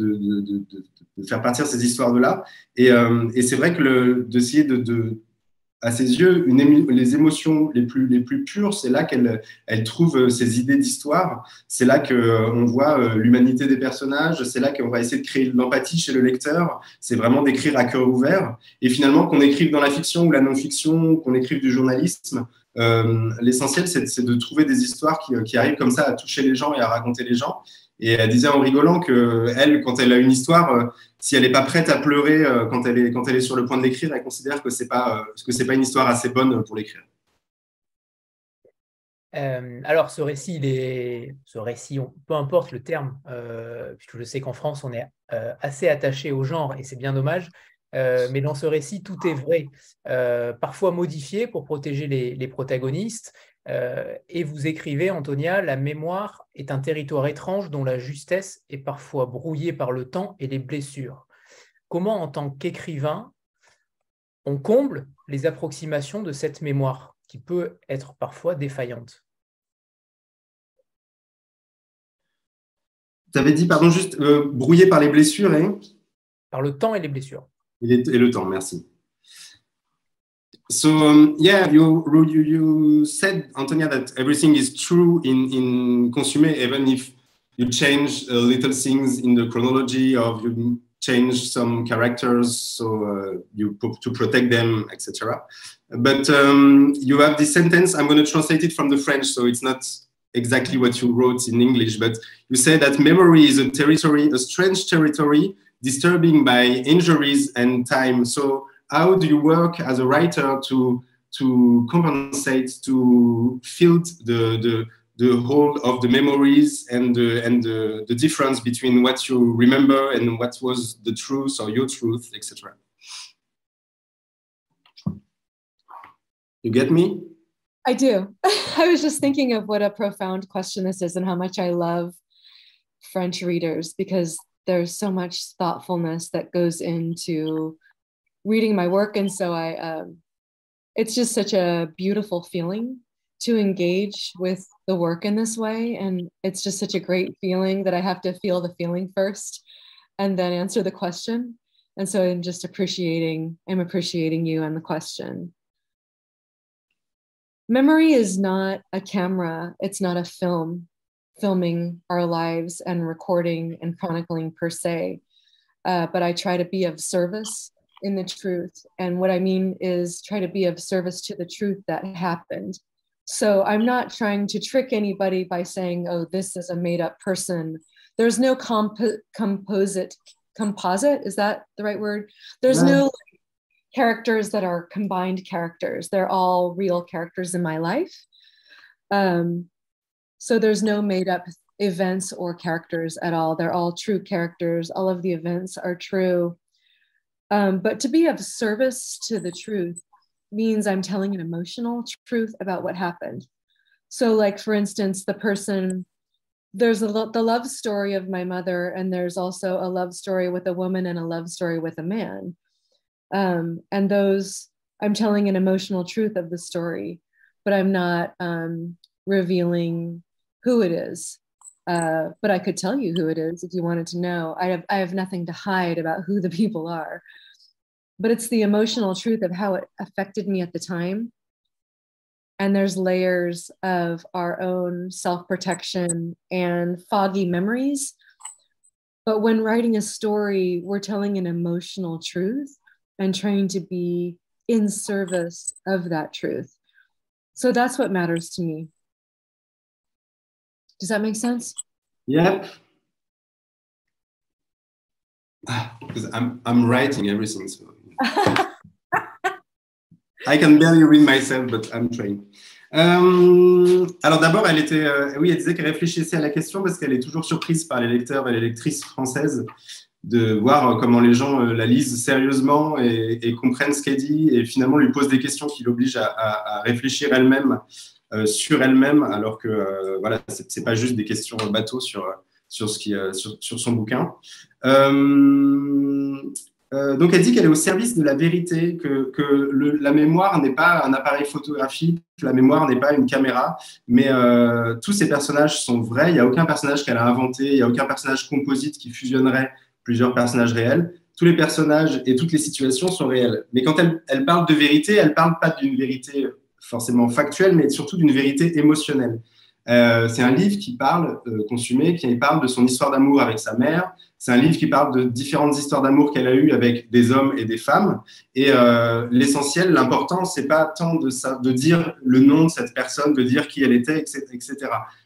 faire 1.26 1.42
partir 1.42 1.66
ces 1.66 1.84
histoires-là. 1.84 2.44
Et, 2.76 2.90
euh, 2.90 3.28
et 3.34 3.42
c'est 3.42 3.56
vrai 3.56 3.74
que 3.74 4.26
d'essayer 4.28 4.64
de, 4.64 4.76
de, 4.76 5.18
à 5.82 5.90
ses 5.90 6.18
yeux, 6.18 6.44
les 6.46 7.14
émotions 7.14 7.70
les 7.74 7.86
plus, 7.86 8.06
les 8.06 8.20
plus 8.20 8.44
pures, 8.44 8.74
c'est 8.74 8.90
là 8.90 9.04
qu'elle 9.04 9.42
elle 9.66 9.84
trouve 9.84 10.16
euh, 10.16 10.28
ses 10.28 10.60
idées 10.60 10.76
d'histoire. 10.76 11.48
C'est 11.68 11.84
là 11.84 11.98
qu'on 11.98 12.14
euh, 12.14 12.64
voit 12.64 13.14
l'humanité 13.16 13.66
des 13.66 13.78
personnages. 13.78 14.42
C'est 14.44 14.60
là 14.60 14.72
qu'on 14.72 14.88
va 14.88 15.00
essayer 15.00 15.22
de 15.22 15.26
créer 15.26 15.46
de 15.46 15.56
l'empathie 15.56 15.98
chez 15.98 16.12
le 16.12 16.20
lecteur. 16.20 16.80
C'est 17.00 17.16
vraiment 17.16 17.42
d'écrire 17.42 17.76
à 17.78 17.84
cœur 17.84 18.08
ouvert. 18.08 18.56
Et 18.82 18.88
finalement, 18.88 19.26
qu'on 19.26 19.40
écrive 19.40 19.70
dans 19.70 19.80
la 19.80 19.90
fiction 19.90 20.26
ou 20.26 20.32
la 20.32 20.40
non-fiction, 20.40 21.16
qu'on 21.16 21.34
écrive 21.34 21.60
du 21.60 21.70
journalisme, 21.70 22.46
l'essentiel, 23.42 23.88
c'est 23.88 24.24
de 24.24 24.34
trouver 24.36 24.64
des 24.64 24.82
histoires 24.84 25.18
qui, 25.18 25.34
qui, 25.44 25.58
arrivent 25.58 25.76
comme 25.76 25.90
ça 25.90 26.04
à 26.04 26.12
toucher 26.12 26.42
les 26.42 26.54
gens 26.54 26.72
et 26.72 26.80
à 26.80 26.88
raconter 26.88 27.24
les 27.24 27.34
gens. 27.34 27.62
Et 28.00 28.12
elle 28.12 28.28
disait 28.28 28.48
en 28.48 28.60
rigolant 28.60 28.98
que 28.98 29.46
elle, 29.56 29.82
quand 29.82 30.00
elle 30.00 30.12
a 30.12 30.16
une 30.16 30.32
histoire, 30.32 30.74
euh, 30.74 30.84
si 31.20 31.36
elle 31.36 31.42
n'est 31.42 31.52
pas 31.52 31.62
prête 31.62 31.88
à 31.88 31.98
pleurer 31.98 32.44
euh, 32.44 32.66
quand 32.66 32.84
elle 32.86 32.98
est 32.98 33.12
quand 33.12 33.28
elle 33.28 33.36
est 33.36 33.40
sur 33.42 33.54
le 33.54 33.66
point 33.66 33.76
de 33.76 33.82
l'écrire, 33.82 34.12
elle 34.14 34.22
considère 34.22 34.62
que 34.62 34.70
c'est 34.70 34.88
pas 34.88 35.26
euh, 35.48 35.66
pas 35.66 35.74
une 35.74 35.82
histoire 35.82 36.08
assez 36.08 36.30
bonne 36.30 36.64
pour 36.64 36.76
l'écrire. 36.76 37.02
Euh, 39.36 39.80
alors, 39.84 40.10
ce 40.10 40.22
récit, 40.22 40.58
ce 41.44 41.58
récit, 41.58 42.00
peu 42.26 42.34
importe 42.34 42.72
le 42.72 42.82
terme, 42.82 43.20
puisque 43.96 44.18
je 44.18 44.24
sais 44.24 44.40
qu'en 44.40 44.52
France, 44.52 44.82
on 44.82 44.92
est 44.92 45.06
assez 45.28 45.88
attaché 45.88 46.32
au 46.32 46.42
genre 46.42 46.74
et 46.76 46.82
c'est 46.82 46.96
bien 46.96 47.12
dommage. 47.12 47.48
mais 47.92 48.40
dans 48.40 48.56
ce 48.56 48.66
récit, 48.66 49.04
tout 49.04 49.18
est 49.28 49.34
vrai, 49.34 49.68
parfois 50.60 50.90
modifié 50.90 51.46
pour 51.46 51.64
protéger 51.64 52.08
les, 52.08 52.48
protagonistes. 52.48 53.32
Et 53.66 54.42
vous 54.42 54.66
écrivez, 54.66 55.10
Antonia, 55.10 55.62
la 55.62 55.76
mémoire 55.76 56.48
est 56.54 56.70
un 56.70 56.78
territoire 56.78 57.26
étrange 57.26 57.70
dont 57.70 57.84
la 57.84 57.98
justesse 57.98 58.64
est 58.68 58.78
parfois 58.78 59.26
brouillée 59.26 59.72
par 59.72 59.92
le 59.92 60.08
temps 60.08 60.34
et 60.40 60.46
les 60.46 60.58
blessures. 60.58 61.26
Comment, 61.88 62.22
en 62.22 62.28
tant 62.28 62.50
qu'écrivain, 62.50 63.32
on 64.44 64.58
comble 64.58 65.08
les 65.28 65.46
approximations 65.46 66.22
de 66.22 66.32
cette 66.32 66.62
mémoire 66.62 67.16
qui 67.28 67.38
peut 67.38 67.78
être 67.88 68.14
parfois 68.14 68.54
défaillante? 68.54 69.24
Tu 73.32 73.38
avais 73.38 73.52
dit, 73.52 73.66
pardon, 73.66 73.90
juste 73.90 74.18
euh, 74.20 74.50
brouillé 74.52 74.88
par 74.88 74.98
les 75.00 75.08
blessures 75.08 75.54
et 75.54 75.64
Par 76.50 76.62
le 76.62 76.76
temps 76.76 76.94
et 76.94 77.00
les 77.00 77.08
blessures. 77.08 77.48
Et, 77.82 77.92
et 77.92 78.18
le 78.18 78.30
temps, 78.30 78.44
merci. 78.44 78.88
So 80.70 81.08
um, 81.08 81.36
yeah, 81.38 81.68
you, 81.68 82.04
you 82.28 82.42
you 82.42 83.04
said 83.04 83.50
Antonia 83.56 83.88
that 83.88 84.12
everything 84.16 84.54
is 84.54 84.72
true 84.74 85.20
in 85.24 85.52
in 85.52 86.12
Consume, 86.12 86.46
even 86.46 86.86
if 86.86 87.10
you 87.56 87.68
change 87.68 88.28
uh, 88.28 88.34
little 88.34 88.72
things 88.72 89.18
in 89.18 89.34
the 89.34 89.48
chronology 89.48 90.16
of 90.16 90.42
you 90.42 90.80
change 91.00 91.50
some 91.50 91.86
characters 91.86 92.60
so 92.60 92.84
uh, 93.04 93.38
you 93.54 93.76
to 94.02 94.10
protect 94.12 94.50
them, 94.50 94.88
etc. 94.92 95.42
But 95.90 96.30
um, 96.30 96.92
you 96.96 97.18
have 97.20 97.36
this 97.36 97.52
sentence. 97.52 97.96
I'm 97.96 98.06
going 98.06 98.24
to 98.24 98.30
translate 98.30 98.62
it 98.62 98.72
from 98.72 98.90
the 98.90 98.96
French, 98.96 99.26
so 99.26 99.46
it's 99.46 99.62
not 99.62 99.84
exactly 100.34 100.78
what 100.78 101.02
you 101.02 101.12
wrote 101.12 101.48
in 101.48 101.60
English. 101.60 101.96
But 101.96 102.16
you 102.48 102.54
say 102.56 102.76
that 102.76 103.00
memory 103.00 103.44
is 103.44 103.58
a 103.58 103.68
territory, 103.68 104.28
a 104.28 104.38
strange 104.38 104.88
territory, 104.88 105.56
disturbing 105.82 106.44
by 106.44 106.62
injuries 106.62 107.52
and 107.56 107.84
time. 107.84 108.24
So 108.24 108.69
how 108.90 109.14
do 109.14 109.26
you 109.26 109.40
work 109.40 109.80
as 109.80 109.98
a 109.98 110.06
writer 110.06 110.60
to 110.68 111.02
to 111.38 111.86
compensate 111.90 112.70
to 112.84 113.60
fill 113.64 113.98
the 114.24 114.58
the 114.64 114.86
the 115.20 115.36
whole 115.36 115.76
of 115.82 116.00
the 116.00 116.08
memories 116.08 116.88
and 116.90 117.14
the, 117.14 117.44
and 117.44 117.62
the, 117.62 118.06
the 118.08 118.14
difference 118.14 118.58
between 118.58 119.02
what 119.02 119.28
you 119.28 119.52
remember 119.52 120.12
and 120.12 120.38
what 120.38 120.56
was 120.62 120.98
the 121.02 121.12
truth 121.12 121.60
or 121.60 121.68
your 121.68 121.86
truth, 121.86 122.30
etc. 122.34 122.72
You 126.62 126.70
get 126.70 126.90
me? 126.90 127.20
I 127.86 127.92
do. 127.92 128.34
I 128.78 128.88
was 128.88 129.02
just 129.02 129.20
thinking 129.20 129.52
of 129.52 129.68
what 129.68 129.82
a 129.82 129.90
profound 129.90 130.48
question 130.48 130.84
this 130.84 131.02
is 131.02 131.16
and 131.16 131.26
how 131.26 131.34
much 131.34 131.58
I 131.58 131.68
love 131.68 132.14
French 133.12 133.42
readers 133.42 133.92
because 133.92 134.38
there's 134.66 134.98
so 134.98 135.10
much 135.10 135.52
thoughtfulness 135.58 136.30
that 136.30 136.50
goes 136.50 136.80
into 136.80 137.76
reading 138.44 138.74
my 138.74 138.88
work. 138.88 139.16
And 139.16 139.32
so 139.32 139.52
I, 139.52 139.76
um, 139.76 140.18
it's 140.96 141.14
just 141.14 141.32
such 141.32 141.52
a 141.52 141.88
beautiful 141.96 142.42
feeling 142.42 143.00
to 143.40 143.58
engage 143.58 144.32
with 144.38 144.66
the 144.86 144.94
work 144.94 145.24
in 145.24 145.36
this 145.36 145.56
way. 145.56 145.96
And 145.96 146.28
it's 146.42 146.62
just 146.62 146.78
such 146.78 146.94
a 146.94 147.00
great 147.00 147.36
feeling 147.40 147.84
that 147.84 147.94
I 147.94 148.00
have 148.00 148.20
to 148.22 148.38
feel 148.38 148.60
the 148.60 148.74
feeling 148.76 149.12
first 149.14 149.62
and 150.18 150.38
then 150.38 150.52
answer 150.52 150.82
the 150.82 150.90
question. 150.90 151.58
And 151.96 152.08
so 152.08 152.22
I'm 152.22 152.42
just 152.42 152.64
appreciating, 152.64 153.58
I'm 153.68 153.80
appreciating 153.80 154.46
you 154.46 154.62
and 154.62 154.76
the 154.76 154.80
question. 154.80 155.54
Memory 157.68 158.12
is 158.12 158.38
not 158.38 158.80
a 158.92 159.00
camera, 159.00 159.74
it's 159.80 160.00
not 160.00 160.16
a 160.16 160.24
film 160.24 160.88
filming 161.40 162.02
our 162.10 162.26
lives 162.26 162.82
and 162.82 163.06
recording 163.06 163.78
and 163.80 163.98
chronicling 163.98 164.52
per 164.52 164.68
se. 164.68 165.20
Uh, 165.84 166.06
but 166.12 166.22
I 166.22 166.32
try 166.32 166.58
to 166.58 166.64
be 166.64 166.84
of 166.84 167.00
service 167.00 167.70
in 168.02 168.14
the 168.14 168.24
truth. 168.24 168.84
And 168.98 169.18
what 169.18 169.30
I 169.30 169.38
mean 169.38 169.76
is 169.80 170.22
try 170.22 170.40
to 170.40 170.48
be 170.48 170.64
of 170.64 170.80
service 170.80 171.20
to 171.22 171.36
the 171.36 171.46
truth 171.46 171.82
that 171.88 172.04
happened 172.04 172.78
so 173.32 173.62
I'm 173.62 173.86
not 173.86 174.12
trying 174.12 174.48
to 174.48 174.58
trick 174.58 174.92
anybody 174.92 175.44
by 175.44 175.62
saying, 175.62 176.08
oh, 176.10 176.26
this 176.32 176.56
is 176.56 176.68
a 176.68 176.74
made 176.74 177.00
up 177.00 177.20
person. 177.20 177.78
There's 178.18 178.40
no 178.40 178.56
comp- 178.56 178.98
composite, 179.36 180.16
composite, 180.56 181.20
is 181.24 181.36
that 181.36 181.62
the 181.78 181.84
right 181.84 182.00
word? 182.00 182.32
There's 182.60 182.82
no, 182.82 183.04
no 183.04 183.10
characters 183.94 184.50
that 184.50 184.64
are 184.64 184.82
combined 184.82 185.46
characters. 185.48 186.08
They're 186.08 186.28
all 186.28 186.74
real 186.74 187.04
characters 187.04 187.54
in 187.54 187.62
my 187.62 187.78
life. 187.78 188.12
Um, 189.12 189.66
so 190.38 190.58
there's 190.58 190.82
no 190.82 191.00
made 191.00 191.28
up 191.28 191.44
events 191.78 192.32
or 192.32 192.52
characters 192.52 193.16
at 193.22 193.32
all. 193.32 193.54
They're 193.54 193.72
all 193.72 193.92
true 193.92 194.20
characters. 194.20 194.90
All 194.90 195.08
of 195.08 195.22
the 195.22 195.34
events 195.34 195.78
are 195.78 195.94
true. 195.94 196.58
Um, 197.50 197.80
but 197.80 198.00
to 198.00 198.08
be 198.08 198.26
of 198.26 198.38
service 198.38 199.18
to 199.28 199.40
the 199.40 199.50
truth 199.50 200.00
means 200.52 200.86
I'm 200.86 201.02
telling 201.02 201.34
an 201.34 201.40
emotional 201.40 202.04
truth 202.26 202.54
about 202.60 202.82
what 202.82 202.96
happened. 202.96 203.46
So, 204.08 204.34
like 204.34 204.58
for 204.58 204.74
instance, 204.74 205.24
the 205.24 205.34
person 205.34 206.06
there's 206.72 207.02
a 207.02 207.08
lo- 207.08 207.30
the 207.30 207.42
love 207.42 207.66
story 207.66 208.14
of 208.14 208.28
my 208.28 208.44
mother, 208.44 208.90
and 208.90 209.12
there's 209.12 209.36
also 209.36 209.78
a 209.78 209.88
love 209.88 210.14
story 210.14 210.48
with 210.48 210.66
a 210.66 210.72
woman 210.72 211.06
and 211.06 211.18
a 211.18 211.24
love 211.24 211.48
story 211.48 211.80
with 211.80 211.98
a 211.98 212.02
man. 212.02 212.56
Um, 213.34 213.80
and 213.90 214.08
those 214.10 214.68
I'm 215.02 215.14
telling 215.14 215.48
an 215.48 215.56
emotional 215.56 216.04
truth 216.04 216.36
of 216.36 216.50
the 216.50 216.58
story, 216.58 217.20
but 217.64 217.74
I'm 217.74 217.90
not 217.92 218.34
um, 218.38 218.96
revealing 219.26 220.22
who 220.62 220.82
it 220.82 220.92
is. 220.92 221.38
Uh, 221.86 222.30
but 222.42 222.50
I 222.50 222.58
could 222.58 222.76
tell 222.76 222.98
you 222.98 223.14
who 223.16 223.28
it 223.28 223.38
is 223.38 223.64
if 223.64 223.72
you 223.72 223.82
wanted 223.82 224.06
to 224.08 224.18
know. 224.18 224.56
I 224.60 224.66
have 224.66 224.84
I 224.88 224.96
have 224.96 225.14
nothing 225.14 225.46
to 225.46 225.52
hide 225.52 225.98
about 225.98 226.24
who 226.26 226.40
the 226.40 226.50
people 226.60 226.88
are 226.88 227.22
but 228.20 228.30
it's 228.30 228.48
the 228.48 228.60
emotional 228.60 229.14
truth 229.14 229.42
of 229.42 229.50
how 229.50 229.74
it 229.74 229.84
affected 229.98 230.46
me 230.46 230.60
at 230.60 230.74
the 230.74 230.78
time. 230.78 231.32
And 232.58 232.76
there's 232.76 232.98
layers 232.98 233.70
of 233.82 234.24
our 234.34 234.60
own 234.60 235.10
self 235.10 235.48
protection 235.48 236.36
and 236.50 237.02
foggy 237.08 237.46
memories. 237.46 238.12
But 239.24 239.40
when 239.40 239.62
writing 239.62 239.96
a 239.96 240.02
story, 240.02 240.82
we're 240.84 241.00
telling 241.00 241.38
an 241.38 241.46
emotional 241.46 242.20
truth 242.22 242.76
and 243.18 243.34
trying 243.34 243.68
to 243.68 243.80
be 243.80 244.36
in 244.68 244.90
service 244.90 245.72
of 245.86 246.10
that 246.10 246.34
truth. 246.34 246.74
So 247.54 247.72
that's 247.72 247.98
what 247.98 248.12
matters 248.12 248.50
to 248.50 248.62
me. 248.62 248.88
Does 251.00 251.08
that 251.08 251.22
make 251.22 251.36
sense? 251.36 251.74
Yep. 252.26 252.66
Because 256.00 256.30
I'm 256.32 256.60
I'm 256.64 256.86
writing 256.88 257.28
everything, 257.28 257.68
so 257.68 257.94
I 260.46 260.56
can 260.56 260.78
barely 260.78 261.02
read 261.04 261.26
myself, 261.26 261.70
but 261.70 261.90
I'm 261.94 262.08
trying. 262.10 262.46
Euh, 262.94 264.06
alors 264.22 264.40
d'abord, 264.40 264.66
elle 264.68 264.78
était, 264.78 265.04
euh, 265.04 265.38
oui, 265.38 265.50
elle 265.50 265.58
disait 265.58 265.74
qu'elle 265.74 265.86
réfléchissait 265.86 266.36
à 266.36 266.40
la 266.40 266.50
question 266.50 266.82
parce 266.82 266.98
qu'elle 266.98 267.12
est 267.12 267.20
toujours 267.20 267.44
surprise 267.44 267.84
par 267.84 268.00
les 268.00 268.08
lecteurs 268.08 268.48
et 268.48 268.52
les 268.52 268.60
lectrices 268.60 269.04
françaises 269.04 269.64
de 270.24 270.54
voir 270.54 270.88
euh, 270.88 271.00
comment 271.00 271.20
les 271.20 271.32
gens 271.32 271.60
la 271.60 271.86
lisent 271.86 272.22
sérieusement 272.22 272.98
et, 272.98 273.54
comprennent 273.60 273.92
ce 273.92 274.02
qu'elle 274.02 274.16
dit 274.16 274.50
et 274.52 274.64
finalement 274.64 274.98
lui 274.98 275.12
posent 275.12 275.28
des 275.28 275.38
questions 275.38 275.66
qui 275.66 275.84
l'obligent 275.84 276.16
à, 276.16 276.82
réfléchir 276.84 277.28
elle-même 277.32 277.78
sur 278.44 278.82
elle-même, 278.82 279.22
alors 279.22 279.58
que 279.58 280.18
voilà, 280.20 280.40
c'est 280.48 280.84
pas 280.84 280.94
juste 280.94 281.16
des 281.16 281.24
questions 281.24 281.56
bateau 281.70 282.00
sur 282.00 282.26
sur 282.68 282.88
ce 282.88 282.98
qui 282.98 283.14
sur, 283.32 283.56
sur 283.60 283.80
son 283.80 283.92
bouquin. 283.92 284.34
Euh, 286.92 287.16
donc 287.16 287.32
elle 287.32 287.42
dit 287.42 287.54
qu'elle 287.54 287.66
est 287.66 287.68
au 287.68 287.74
service 287.76 288.16
de 288.16 288.24
la 288.24 288.34
vérité, 288.34 288.96
que, 288.96 289.30
la 290.00 290.12
mémoire 290.12 290.60
n'est 290.60 290.74
pas 290.74 291.04
un 291.04 291.12
appareil 291.12 291.44
photographique, 291.44 292.22
la 292.42 292.52
mémoire 292.52 292.88
n'est 292.88 292.98
pas 292.98 293.12
une 293.12 293.26
caméra, 293.26 293.76
mais 294.08 294.26
euh, 294.28 294.96
tous 294.96 295.12
ces 295.12 295.28
personnages 295.28 295.82
sont 295.82 296.00
vrais. 296.00 296.30
Il 296.30 296.34
n'y 296.34 296.40
a 296.40 296.46
aucun 296.46 296.64
personnage 296.64 297.04
qu'elle 297.04 297.16
a 297.16 297.26
inventé, 297.26 297.66
il 297.66 297.74
n'y 297.76 297.82
a 297.82 297.88
aucun 297.88 298.06
personnage 298.06 298.48
composite 298.48 298.98
qui 298.98 299.10
fusionnerait 299.10 299.70
plusieurs 300.02 300.34
personnages 300.34 300.72
réels. 300.72 301.14
Tous 301.38 301.44
les 301.44 301.56
personnages 301.56 302.22
et 302.26 302.34
toutes 302.34 302.52
les 302.52 302.58
situations 302.58 303.08
sont 303.08 303.28
réelles. 303.28 303.64
Mais 303.72 303.82
quand 303.82 303.96
elle, 303.98 304.44
parle 304.44 304.66
de 304.66 304.74
vérité, 304.74 305.14
elle 305.14 305.28
ne 305.28 305.34
parle 305.34 305.58
pas 305.60 305.70
d'une 305.70 305.96
vérité 305.96 306.46
forcément 306.80 307.28
factuelle, 307.28 307.76
mais 307.76 307.88
surtout 307.88 308.16
d'une 308.16 308.32
vérité 308.32 308.78
émotionnelle. 308.78 309.40
Euh, 309.88 310.28
c'est 310.28 310.42
un 310.42 310.52
livre 310.52 310.78
qui 310.78 310.96
parle, 310.96 311.40
consumé, 311.68 312.16
qui 312.16 312.34
parle 312.36 312.60
de 312.60 312.66
son 312.66 312.84
histoire 312.84 313.10
d'amour 313.10 313.40
avec 313.40 313.58
sa 313.58 313.76
mère, 313.76 314.12
c'est 314.42 314.52
un 314.52 314.56
livre 314.56 314.78
qui 314.78 314.86
parle 314.86 315.14
de 315.14 315.24
différentes 315.24 315.76
histoires 315.76 316.00
d'amour 316.00 316.32
qu'elle 316.32 316.46
a 316.46 316.54
eues 316.54 316.72
avec 316.72 317.10
des 317.10 317.30
hommes 317.30 317.52
et 317.58 317.66
des 317.66 317.76
femmes. 317.76 318.22
Et 318.54 318.70
euh, 318.70 319.28
l'essentiel, 319.30 319.92
l'important, 319.92 320.46
c'est 320.46 320.66
pas 320.66 320.86
tant 320.86 321.16
de, 321.16 321.28
ça, 321.28 321.60
de 321.62 321.70
dire 321.72 322.14
le 322.24 322.40
nom 322.40 322.64
de 322.64 322.70
cette 322.70 322.94
personne, 322.94 323.34
de 323.34 323.42
dire 323.42 323.68
qui 323.68 323.84
elle 323.84 323.92
était, 323.92 324.18
etc. 324.18 324.76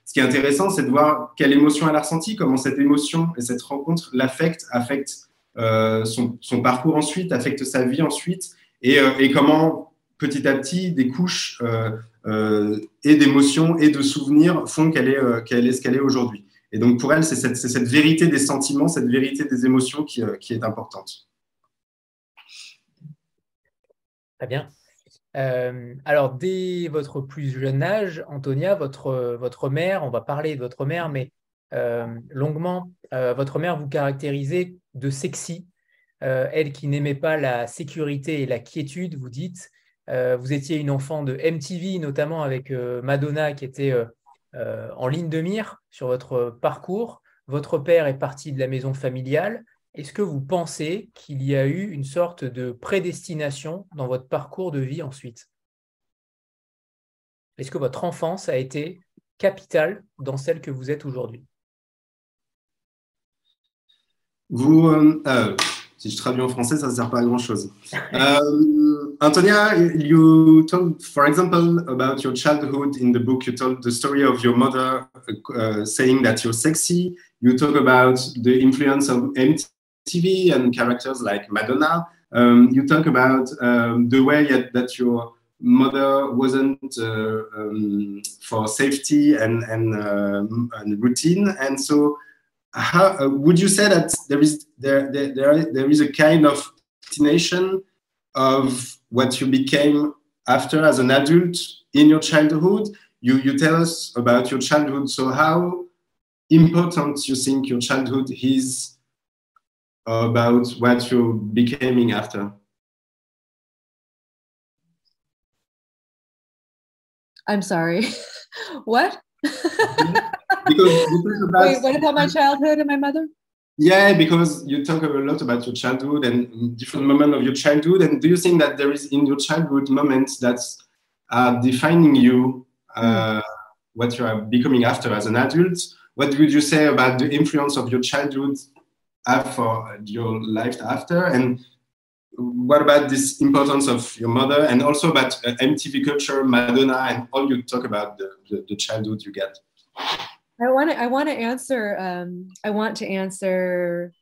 Ce 0.05 0.13
qui 0.13 0.19
est 0.19 0.23
intéressant, 0.25 0.69
c'est 0.69 0.83
de 0.83 0.91
voir 0.91 1.33
quelle 1.37 1.53
émotion 1.53 1.89
elle 1.89 1.95
a 1.95 2.01
ressentie, 2.01 2.35
comment 2.35 2.57
cette 2.57 2.81
émotion 2.81 3.29
et 3.39 3.41
cette 3.41 3.63
rencontre 3.63 4.11
l'affecte, 4.13 4.67
affecte, 4.73 5.29
euh, 5.59 6.05
son, 6.05 6.61
parcours 6.61 6.97
ensuite, 6.97 7.31
affecte 7.31 7.63
sa 7.63 7.85
vie 7.85 8.03
ensuite, 8.03 8.51
euh, 8.85 9.13
et, 9.21 9.31
comment 9.31 9.84
petit 10.19 10.47
à 10.47 10.57
petit, 10.57 10.93
des 10.93 11.09
couches 11.09 11.63
et 12.27 13.17
d'émotions 13.17 13.77
et 13.77 13.91
de 13.91 14.03
souvenirs 14.03 14.69
font 14.69 14.91
qu'elle 14.91 15.09
est, 15.09 15.45
qu'elle 15.45 15.67
est 15.67 15.73
ce 15.73 15.83
qu'elle 15.83 15.97
est 15.97 16.01
aujourd'hui. 16.01 16.47
Et 16.73 16.79
donc 16.79 16.99
pour 16.99 17.13
elle, 17.13 17.23
c'est 17.23 17.37
cette, 17.37 17.57
cette, 17.57 17.89
vérité 17.89 18.27
des 18.27 18.39
sentiments, 18.39 18.89
cette 18.89 19.07
vérité 19.07 19.45
des 19.45 19.67
émotions 19.67 20.05
qui, 20.05 20.23
qui 20.41 20.55
est 20.55 20.65
importante. 20.65 21.29
Très 24.39 24.49
bien. 24.49 24.69
Euh, 25.37 25.95
alors, 26.05 26.35
dès 26.35 26.89
votre 26.89 27.21
plus 27.21 27.51
jeune 27.51 27.83
âge, 27.83 28.25
Antonia, 28.29 28.75
votre, 28.75 29.37
votre 29.39 29.69
mère, 29.69 30.05
on 30.05 30.11
va 30.11 30.21
parler 30.21 30.55
de 30.55 30.61
votre 30.61 30.85
mère, 30.87 31.09
mais 31.09 31.33
euh, 31.73 32.07
longuement, 32.31 32.93
euh, 33.13 33.35
votre 33.35 33.59
mère 33.59 33.79
vous 33.79 33.89
caractérisait 33.89 34.75
de 34.95 35.11
sexy. 35.11 35.67
elle 36.21 36.73
qui 36.73 36.89
n'aimait 36.89 37.15
pas 37.15 37.37
la 37.37 37.67
sécurité 37.67 38.43
et 38.43 38.47
la 38.47 38.59
quiétude, 38.59 39.17
vous 39.17 39.29
dites. 39.29 39.71
Vous 40.09 40.53
étiez 40.53 40.79
une 40.79 40.91
enfant 40.91 41.23
de 41.23 41.35
MTV, 41.35 41.99
notamment 41.99 42.43
avec 42.43 42.71
Madonna 42.71 43.53
qui 43.53 43.65
était 43.65 43.95
en 44.55 45.09
ligne 45.09 45.29
de 45.29 45.41
mire 45.41 45.83
sur 45.91 46.09
votre 46.09 46.59
parcours. 46.61 47.23
Votre 47.47 47.79
père 47.79 48.07
est 48.07 48.19
parti 48.19 48.53
de 48.53 48.59
la 48.59 48.69
maison 48.69 48.95
familiale. 48.95 49.65
Est-ce 49.95 50.13
que 50.13 50.23
vous 50.23 50.41
pensez 50.41 51.11
qu'il 51.15 51.43
y 51.43 51.55
a 51.55 51.67
eu 51.67 51.91
une 51.91 52.05
sorte 52.05 52.45
de 52.45 52.73
prédestination 52.73 53.87
dans 53.95 54.09
votre 54.09 54.27
parcours 54.27 54.73
de 54.73 54.81
vie 54.81 55.03
ensuite? 55.03 55.49
Est-ce 57.59 57.71
que 57.71 57.79
votre 57.79 58.03
enfance 58.03 58.49
a 58.49 58.57
été 58.57 59.01
capitale 59.39 60.05
dans 60.19 60.37
celle 60.37 60.61
que 60.61 60.73
vous 60.73 60.91
êtes 60.91 61.05
aujourd'hui? 61.05 61.45
Vous, 64.51 64.89
euh, 64.89 65.23
euh, 65.27 65.57
si 65.97 66.11
je 66.11 66.17
traduis 66.17 66.43
en 66.43 66.49
français, 66.49 66.77
ça 66.77 66.89
ne 66.89 66.93
sert 66.93 67.11
pas 67.11 67.21
à 67.21 67.25
grand-chose. 67.25 67.71
Euh, 68.13 69.17
Antonia, 69.21 69.77
you 69.77 70.65
told, 70.67 71.03
for 71.03 71.27
example, 71.27 71.81
about 71.89 72.23
your 72.23 72.35
childhood 72.35 72.97
in 73.01 73.13
the 73.13 73.19
book. 73.19 73.47
You 73.47 73.55
told 73.55 73.83
the 73.83 73.91
story 73.91 74.23
of 74.23 74.43
your 74.43 74.57
mother 74.57 75.07
uh, 75.55 75.85
saying 75.85 76.23
that 76.23 76.45
you're 76.45 76.53
sexy. 76.53 77.17
You 77.41 77.57
talk 77.57 77.77
about 77.77 78.19
the 78.43 78.61
influence 78.61 79.09
of 79.09 79.35
MTV 79.35 80.55
and 80.55 80.75
characters 80.75 81.21
like 81.23 81.51
Madonna. 81.51 82.07
Um, 82.33 82.71
you 82.73 82.87
talk 82.87 83.07
about 83.07 83.49
um, 83.61 84.09
the 84.09 84.21
way 84.21 84.45
that 84.73 84.99
your 84.99 85.33
mother 85.61 86.31
wasn't 86.31 86.97
uh, 86.99 87.43
um, 87.57 88.23
for 88.43 88.69
safety 88.69 89.35
and 89.37 89.63
and, 89.65 89.95
uh, 89.95 90.45
and, 90.81 91.03
routine, 91.03 91.49
and 91.61 91.81
so 91.81 92.19
how 92.75 93.17
uh, 93.19 93.29
would 93.29 93.59
you 93.59 93.69
say 93.69 93.89
that 93.89 94.15
there 94.29 94.41
is 94.41 94.67
there 94.79 95.11
there 95.13 95.33
there, 95.35 95.73
there 95.73 95.91
is 95.91 96.01
a 96.01 96.13
kind 96.13 96.45
of 96.45 96.73
destination 97.03 97.83
of 98.35 98.97
what 99.11 99.41
you 99.41 99.47
became 99.47 100.13
after 100.49 100.85
as 100.85 100.99
an 100.99 101.11
adult 101.11 101.57
in 101.93 102.09
your 102.09 102.21
childhood? 102.21 102.89
You 103.21 103.39
you 103.39 103.57
tell 103.57 103.77
us 103.77 104.13
about 104.17 104.51
your 104.51 104.61
childhood. 104.61 105.09
So 105.09 105.29
how 105.29 105.85
important 106.51 107.27
you 107.29 107.37
think 107.37 107.69
your 107.69 107.81
childhood 107.81 108.31
is 108.31 108.97
about 110.07 110.69
what 110.79 111.11
you're 111.11 111.33
becoming 111.33 112.13
after? 112.13 112.53
I'm 117.47 117.63
sorry. 117.63 118.07
what? 118.85 119.21
Because 120.67 120.93
Wait, 121.25 121.83
what 121.83 121.97
about 121.97 122.15
my 122.15 122.27
childhood 122.27 122.79
and 122.79 122.87
my 122.87 122.97
mother? 122.97 123.29
Yeah, 123.77 124.13
because 124.13 124.65
you 124.67 124.85
talk 124.85 125.03
a 125.03 125.07
lot 125.07 125.43
about 125.43 125.67
your 125.67 125.75
childhood 125.75 126.25
and 126.25 126.77
different 126.77 127.07
moments 127.07 127.37
of 127.37 127.43
your 127.43 127.55
childhood. 127.55 128.03
And 128.03 128.23
do 128.23 128.29
you 128.29 128.37
think 128.37 128.61
that 128.61 128.77
there 128.79 128.93
is 128.93 129.07
in 129.07 129.27
your 129.27 129.37
childhood 129.37 129.91
moments 129.91 130.39
that 130.39 130.61
are 131.31 131.61
defining 131.61 132.15
you, 132.15 132.67
uh, 132.95 133.43
what 133.95 134.17
you 134.17 134.27
are 134.27 134.41
becoming 134.43 134.85
after 134.85 135.13
as 135.13 135.27
an 135.27 135.35
adult? 135.35 135.79
What 136.15 136.39
would 136.39 136.53
you 136.53 136.61
say 136.61 136.87
about 136.87 137.19
the 137.19 137.29
influence 137.29 137.77
of 137.77 137.91
your 137.91 138.01
childhood 138.01 138.57
have 139.27 139.55
for 139.55 139.99
your 140.05 140.41
life 140.45 140.81
after? 140.81 141.25
And 141.25 141.59
what 142.37 142.83
about 142.83 143.11
this 143.11 143.41
importance 143.41 143.89
of 143.89 144.17
your 144.21 144.29
mother 144.29 144.67
and 144.67 144.83
also 144.83 145.11
about 145.11 145.35
uh, 145.45 145.55
MTV 145.61 146.05
culture, 146.05 146.45
Madonna, 146.45 147.07
and 147.11 147.29
all 147.33 147.49
you 147.49 147.63
talk 147.63 147.85
about 147.85 148.19
the, 148.19 148.31
the, 148.49 148.65
the 148.69 148.77
childhood 148.77 149.23
you 149.23 149.33
get? 149.33 149.59
I 150.69 150.73
want 150.73 150.91
to 150.91 150.99
I 150.99 151.07
want 151.07 151.29
to 151.29 151.35
answer 151.35 151.97
um, 151.99 152.49
I 152.65 152.71
want 152.71 152.97
to 152.99 153.07
answer 153.09 154.13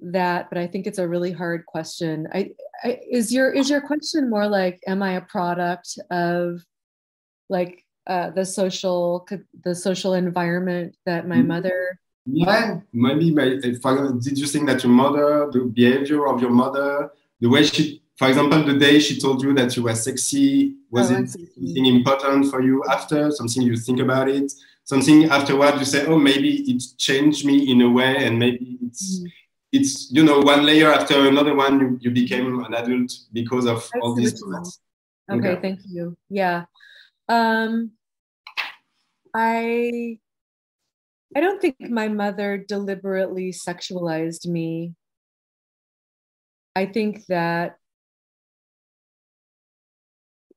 that, 0.00 0.48
but 0.48 0.58
I 0.58 0.66
think 0.66 0.86
it's 0.86 0.98
a 0.98 1.08
really 1.08 1.32
hard 1.32 1.66
question. 1.66 2.28
I, 2.32 2.50
I 2.82 3.00
is 3.10 3.32
your 3.32 3.50
is 3.50 3.68
your 3.68 3.80
question 3.80 4.30
more 4.30 4.46
like 4.46 4.80
am 4.86 5.02
I 5.02 5.12
a 5.12 5.20
product 5.20 5.98
of 6.10 6.64
like 7.48 7.84
uh, 8.06 8.30
the 8.30 8.44
social 8.44 9.26
the 9.64 9.74
social 9.74 10.14
environment 10.14 10.96
that 11.06 11.26
my 11.26 11.36
mm-hmm. 11.36 11.48
mother 11.48 11.98
yeah, 12.30 12.80
maybe. 12.92 13.30
Did 13.32 14.38
you 14.38 14.46
think 14.46 14.66
that 14.66 14.82
your 14.82 14.92
mother, 14.92 15.48
the 15.50 15.60
behavior 15.60 16.28
of 16.28 16.42
your 16.42 16.50
mother, 16.50 17.10
the 17.40 17.48
way 17.48 17.64
she, 17.64 18.02
for 18.18 18.28
example, 18.28 18.64
the 18.64 18.74
day 18.74 18.98
she 18.98 19.20
told 19.20 19.42
you 19.44 19.54
that 19.54 19.76
you 19.76 19.84
were 19.84 19.94
sexy, 19.94 20.74
was 20.90 21.12
oh, 21.12 21.16
it 21.16 21.30
something 21.30 21.86
important 21.86 22.50
for 22.50 22.60
you 22.60 22.82
after? 22.90 23.30
Something 23.30 23.62
you 23.62 23.76
think 23.76 24.00
about 24.00 24.28
it? 24.28 24.52
Something 24.82 25.26
afterward 25.26 25.78
you 25.78 25.84
say, 25.84 26.04
oh, 26.06 26.18
maybe 26.18 26.62
it 26.68 26.82
changed 26.98 27.46
me 27.46 27.70
in 27.70 27.80
a 27.82 27.90
way, 27.90 28.26
and 28.26 28.38
maybe 28.38 28.78
it's. 28.82 29.20
Mm. 29.20 29.32
It's 29.70 30.10
you 30.10 30.24
know 30.24 30.40
one 30.40 30.64
layer 30.64 30.90
after 30.90 31.28
another 31.28 31.54
one 31.54 31.78
you, 31.78 31.98
you 32.00 32.10
became 32.10 32.64
an 32.64 32.72
adult 32.72 33.12
because 33.34 33.66
of 33.66 33.86
all 34.00 34.14
these 34.14 34.42
moments. 34.42 34.80
Okay, 35.30 35.48
okay, 35.48 35.60
thank 35.60 35.80
you. 35.84 36.16
Yeah. 36.30 36.64
Um 37.28 37.90
I 39.34 40.18
I 41.36 41.40
don't 41.40 41.60
think 41.60 41.76
my 41.80 42.08
mother 42.08 42.56
deliberately 42.56 43.52
sexualized 43.52 44.46
me. 44.46 44.94
I 46.74 46.86
think 46.86 47.26
that 47.26 47.76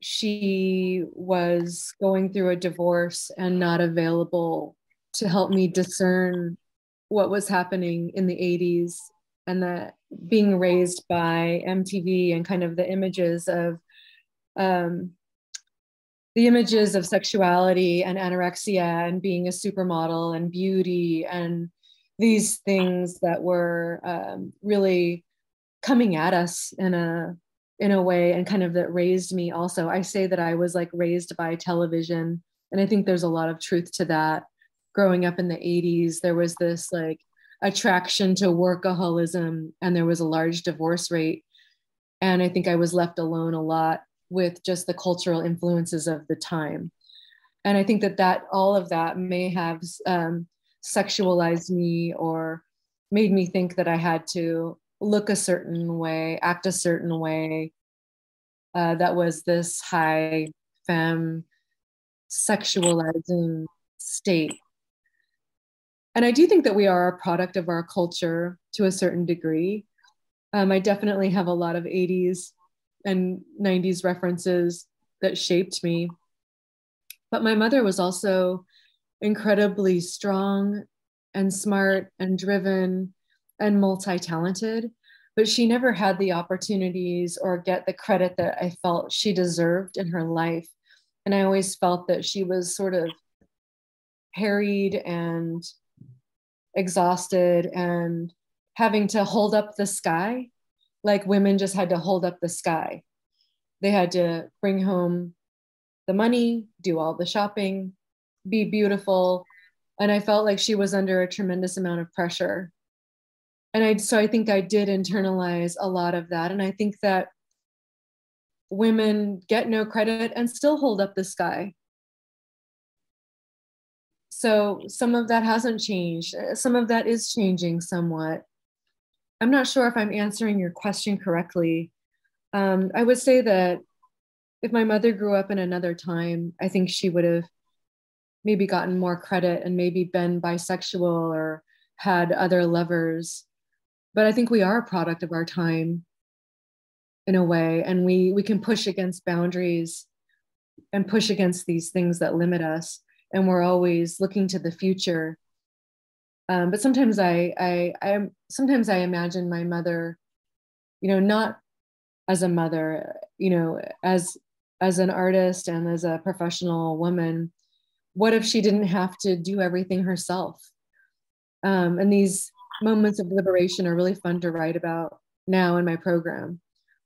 she 0.01 1.03
was 1.13 1.93
going 2.01 2.33
through 2.33 2.49
a 2.49 2.55
divorce 2.55 3.31
and 3.37 3.59
not 3.59 3.81
available 3.81 4.75
to 5.13 5.29
help 5.29 5.51
me 5.51 5.67
discern 5.67 6.57
what 7.09 7.29
was 7.29 7.47
happening 7.47 8.11
in 8.15 8.25
the 8.25 8.35
80s 8.35 8.95
and 9.47 9.63
that 9.63 9.95
being 10.27 10.57
raised 10.57 11.03
by 11.07 11.63
MTV 11.67 12.35
and 12.35 12.45
kind 12.45 12.63
of 12.63 12.75
the 12.75 12.89
images 12.89 13.47
of 13.47 13.79
um, 14.57 15.11
the 16.35 16.47
images 16.47 16.95
of 16.95 17.05
sexuality 17.05 18.03
and 18.03 18.17
anorexia 18.17 19.07
and 19.07 19.21
being 19.21 19.47
a 19.47 19.51
supermodel 19.51 20.35
and 20.35 20.51
beauty 20.51 21.25
and 21.29 21.69
these 22.17 22.57
things 22.59 23.19
that 23.19 23.41
were 23.41 23.99
um, 24.03 24.53
really 24.61 25.25
coming 25.81 26.15
at 26.15 26.33
us 26.33 26.73
in 26.77 26.93
a 26.93 27.35
in 27.81 27.91
a 27.91 28.01
way 28.01 28.31
and 28.31 28.45
kind 28.45 28.61
of 28.61 28.73
that 28.73 28.93
raised 28.93 29.33
me 29.33 29.51
also. 29.51 29.89
I 29.89 30.03
say 30.03 30.27
that 30.27 30.39
i 30.39 30.53
was 30.53 30.75
like 30.75 30.89
raised 30.93 31.35
by 31.35 31.55
television 31.55 32.41
and 32.71 32.79
i 32.79 32.85
think 32.85 33.05
there's 33.05 33.23
a 33.23 33.35
lot 33.39 33.49
of 33.49 33.59
truth 33.59 33.91
to 33.93 34.05
that. 34.05 34.43
Growing 34.93 35.25
up 35.25 35.39
in 35.39 35.47
the 35.47 35.55
80s 35.55 36.21
there 36.21 36.35
was 36.35 36.55
this 36.55 36.93
like 36.93 37.19
attraction 37.63 38.35
to 38.35 38.45
workaholism 38.45 39.73
and 39.81 39.95
there 39.95 40.05
was 40.05 40.19
a 40.19 40.27
large 40.37 40.63
divorce 40.63 41.11
rate 41.11 41.43
and 42.19 42.41
i 42.41 42.49
think 42.49 42.67
i 42.67 42.75
was 42.75 42.93
left 42.93 43.19
alone 43.19 43.53
a 43.53 43.61
lot 43.61 44.01
with 44.29 44.63
just 44.63 44.87
the 44.87 44.93
cultural 44.93 45.41
influences 45.41 46.07
of 46.07 46.25
the 46.27 46.35
time. 46.35 46.91
And 47.65 47.77
i 47.77 47.83
think 47.83 48.01
that 48.01 48.17
that 48.17 48.43
all 48.51 48.75
of 48.75 48.89
that 48.89 49.17
may 49.17 49.49
have 49.49 49.81
um, 50.05 50.47
sexualized 50.83 51.69
me 51.71 52.13
or 52.13 52.63
made 53.11 53.31
me 53.31 53.47
think 53.47 53.75
that 53.75 53.87
i 53.87 53.97
had 53.97 54.27
to 54.33 54.77
look 55.01 55.29
a 55.29 55.35
certain 55.35 55.97
way 55.97 56.39
act 56.41 56.65
a 56.65 56.71
certain 56.71 57.19
way. 57.19 57.73
Uh, 58.73 58.95
that 58.95 59.15
was 59.15 59.43
this 59.43 59.81
high 59.81 60.47
femme 60.87 61.43
sexualizing 62.29 63.65
state. 63.97 64.57
And 66.15 66.23
i 66.23 66.31
do 66.31 66.47
think 66.47 66.63
that 66.63 66.75
we 66.75 66.87
are 66.87 67.07
a 67.07 67.17
product 67.17 67.57
of 67.57 67.67
our 67.67 67.83
culture 67.83 68.57
to 68.73 68.85
a 68.85 68.91
certain 68.91 69.25
degree. 69.25 69.85
Um, 70.53 70.71
i 70.71 70.79
definitely 70.79 71.31
have 71.31 71.47
a 71.47 71.53
lot 71.53 71.75
of 71.75 71.85
80s 71.85 72.53
and 73.05 73.41
90s 73.59 74.03
references 74.03 74.87
that 75.21 75.37
shaped 75.37 75.83
me. 75.83 76.09
But 77.31 77.43
my 77.43 77.55
mother 77.55 77.83
was 77.83 77.99
also 77.99 78.65
incredibly 79.21 79.99
strong 79.99 80.83
and 81.33 81.53
smart 81.53 82.11
and 82.19 82.37
driven 82.37 83.13
and 83.61 83.79
multi 83.79 84.19
talented, 84.19 84.91
but 85.35 85.47
she 85.47 85.67
never 85.67 85.93
had 85.93 86.17
the 86.17 86.33
opportunities 86.33 87.37
or 87.41 87.57
get 87.57 87.85
the 87.85 87.93
credit 87.93 88.35
that 88.37 88.57
I 88.61 88.71
felt 88.81 89.11
she 89.11 89.33
deserved 89.33 89.97
in 89.97 90.07
her 90.09 90.23
life. 90.23 90.67
And 91.25 91.33
I 91.33 91.43
always 91.43 91.75
felt 91.75 92.07
that 92.07 92.25
she 92.25 92.43
was 92.43 92.75
sort 92.75 92.93
of 92.93 93.09
harried 94.33 94.95
and 94.95 95.63
exhausted 96.75 97.67
and 97.67 98.33
having 98.75 99.07
to 99.07 99.23
hold 99.23 99.53
up 99.53 99.75
the 99.75 99.85
sky 99.85 100.49
like 101.03 101.25
women 101.25 101.57
just 101.57 101.75
had 101.75 101.89
to 101.89 101.97
hold 101.97 102.23
up 102.23 102.39
the 102.41 102.47
sky 102.49 103.03
they 103.81 103.89
had 103.89 104.11
to 104.11 104.49
bring 104.61 104.81
home 104.81 105.33
the 106.07 106.13
money, 106.13 106.67
do 106.81 106.99
all 106.99 107.15
the 107.15 107.25
shopping, 107.25 107.93
be 108.47 108.65
beautiful. 108.65 109.45
And 109.99 110.11
I 110.11 110.19
felt 110.19 110.45
like 110.45 110.59
she 110.59 110.75
was 110.75 110.93
under 110.93 111.21
a 111.21 111.29
tremendous 111.29 111.77
amount 111.77 112.01
of 112.01 112.13
pressure. 112.13 112.71
And 113.73 113.83
I, 113.83 113.95
so 113.97 114.19
I 114.19 114.27
think 114.27 114.49
I 114.49 114.61
did 114.61 114.89
internalize 114.89 115.75
a 115.79 115.87
lot 115.87 116.13
of 116.13 116.29
that. 116.29 116.51
And 116.51 116.61
I 116.61 116.71
think 116.71 116.99
that 117.01 117.29
women 118.69 119.41
get 119.47 119.69
no 119.69 119.85
credit 119.85 120.33
and 120.35 120.49
still 120.49 120.77
hold 120.77 121.01
up 121.01 121.15
the 121.15 121.23
sky. 121.23 121.73
So 124.29 124.81
some 124.87 125.13
of 125.13 125.27
that 125.27 125.43
hasn't 125.43 125.81
changed. 125.81 126.35
Some 126.53 126.75
of 126.75 126.87
that 126.87 127.05
is 127.05 127.31
changing 127.31 127.81
somewhat. 127.81 128.43
I'm 129.39 129.51
not 129.51 129.67
sure 129.67 129.87
if 129.87 129.95
I'm 129.95 130.13
answering 130.13 130.59
your 130.59 130.71
question 130.71 131.17
correctly. 131.17 131.91
Um, 132.53 132.91
I 132.95 133.03
would 133.03 133.17
say 133.17 133.41
that 133.41 133.79
if 134.61 134.71
my 134.71 134.83
mother 134.83 135.11
grew 135.11 135.35
up 135.35 135.51
in 135.51 135.59
another 135.59 135.93
time, 135.93 136.53
I 136.61 136.67
think 136.67 136.89
she 136.89 137.09
would 137.09 137.23
have 137.23 137.43
maybe 138.43 138.67
gotten 138.67 138.99
more 138.99 139.19
credit 139.19 139.63
and 139.63 139.77
maybe 139.77 140.03
been 140.05 140.41
bisexual 140.41 141.01
or 141.01 141.63
had 141.97 142.31
other 142.31 142.65
lovers. 142.65 143.45
But 144.13 144.25
I 144.25 144.31
think 144.31 144.49
we 144.49 144.61
are 144.61 144.79
a 144.79 144.85
product 144.85 145.23
of 145.23 145.31
our 145.31 145.45
time 145.45 146.05
in 147.27 147.35
a 147.35 147.43
way, 147.43 147.83
and 147.83 148.03
we 148.03 148.33
we 148.33 148.43
can 148.43 148.59
push 148.59 148.87
against 148.87 149.25
boundaries 149.25 150.07
and 150.93 151.07
push 151.07 151.29
against 151.29 151.65
these 151.65 151.89
things 151.89 152.19
that 152.19 152.35
limit 152.35 152.61
us. 152.61 152.99
And 153.33 153.47
we're 153.47 153.61
always 153.61 154.19
looking 154.19 154.47
to 154.49 154.59
the 154.59 154.71
future. 154.71 155.37
Um, 156.49 156.69
but 156.69 156.81
sometimes 156.81 157.17
I, 157.17 157.53
I, 157.57 157.93
I, 158.01 158.19
sometimes 158.49 158.89
I 158.89 158.97
imagine 158.97 159.49
my 159.49 159.63
mother, 159.63 160.17
you 160.99 161.07
know, 161.09 161.19
not 161.19 161.59
as 162.27 162.43
a 162.43 162.49
mother, 162.49 163.15
you 163.37 163.51
know, 163.51 163.79
as 164.03 164.37
as 164.81 164.99
an 164.99 165.11
artist 165.11 165.67
and 165.67 165.87
as 165.87 166.03
a 166.03 166.19
professional 166.23 166.97
woman, 166.97 167.51
what 168.13 168.33
if 168.33 168.43
she 168.43 168.61
didn't 168.61 168.87
have 168.87 169.15
to 169.19 169.37
do 169.37 169.61
everything 169.61 170.03
herself? 170.03 170.59
Um, 171.63 171.99
and 171.99 172.11
these 172.11 172.51
moments 172.81 173.19
of 173.19 173.27
liberation 173.27 173.87
are 173.87 173.95
really 173.95 174.15
fun 174.15 174.41
to 174.41 174.51
write 174.51 174.75
about 174.75 175.19
now 175.47 175.77
in 175.77 175.85
my 175.85 175.95
program, 175.95 176.59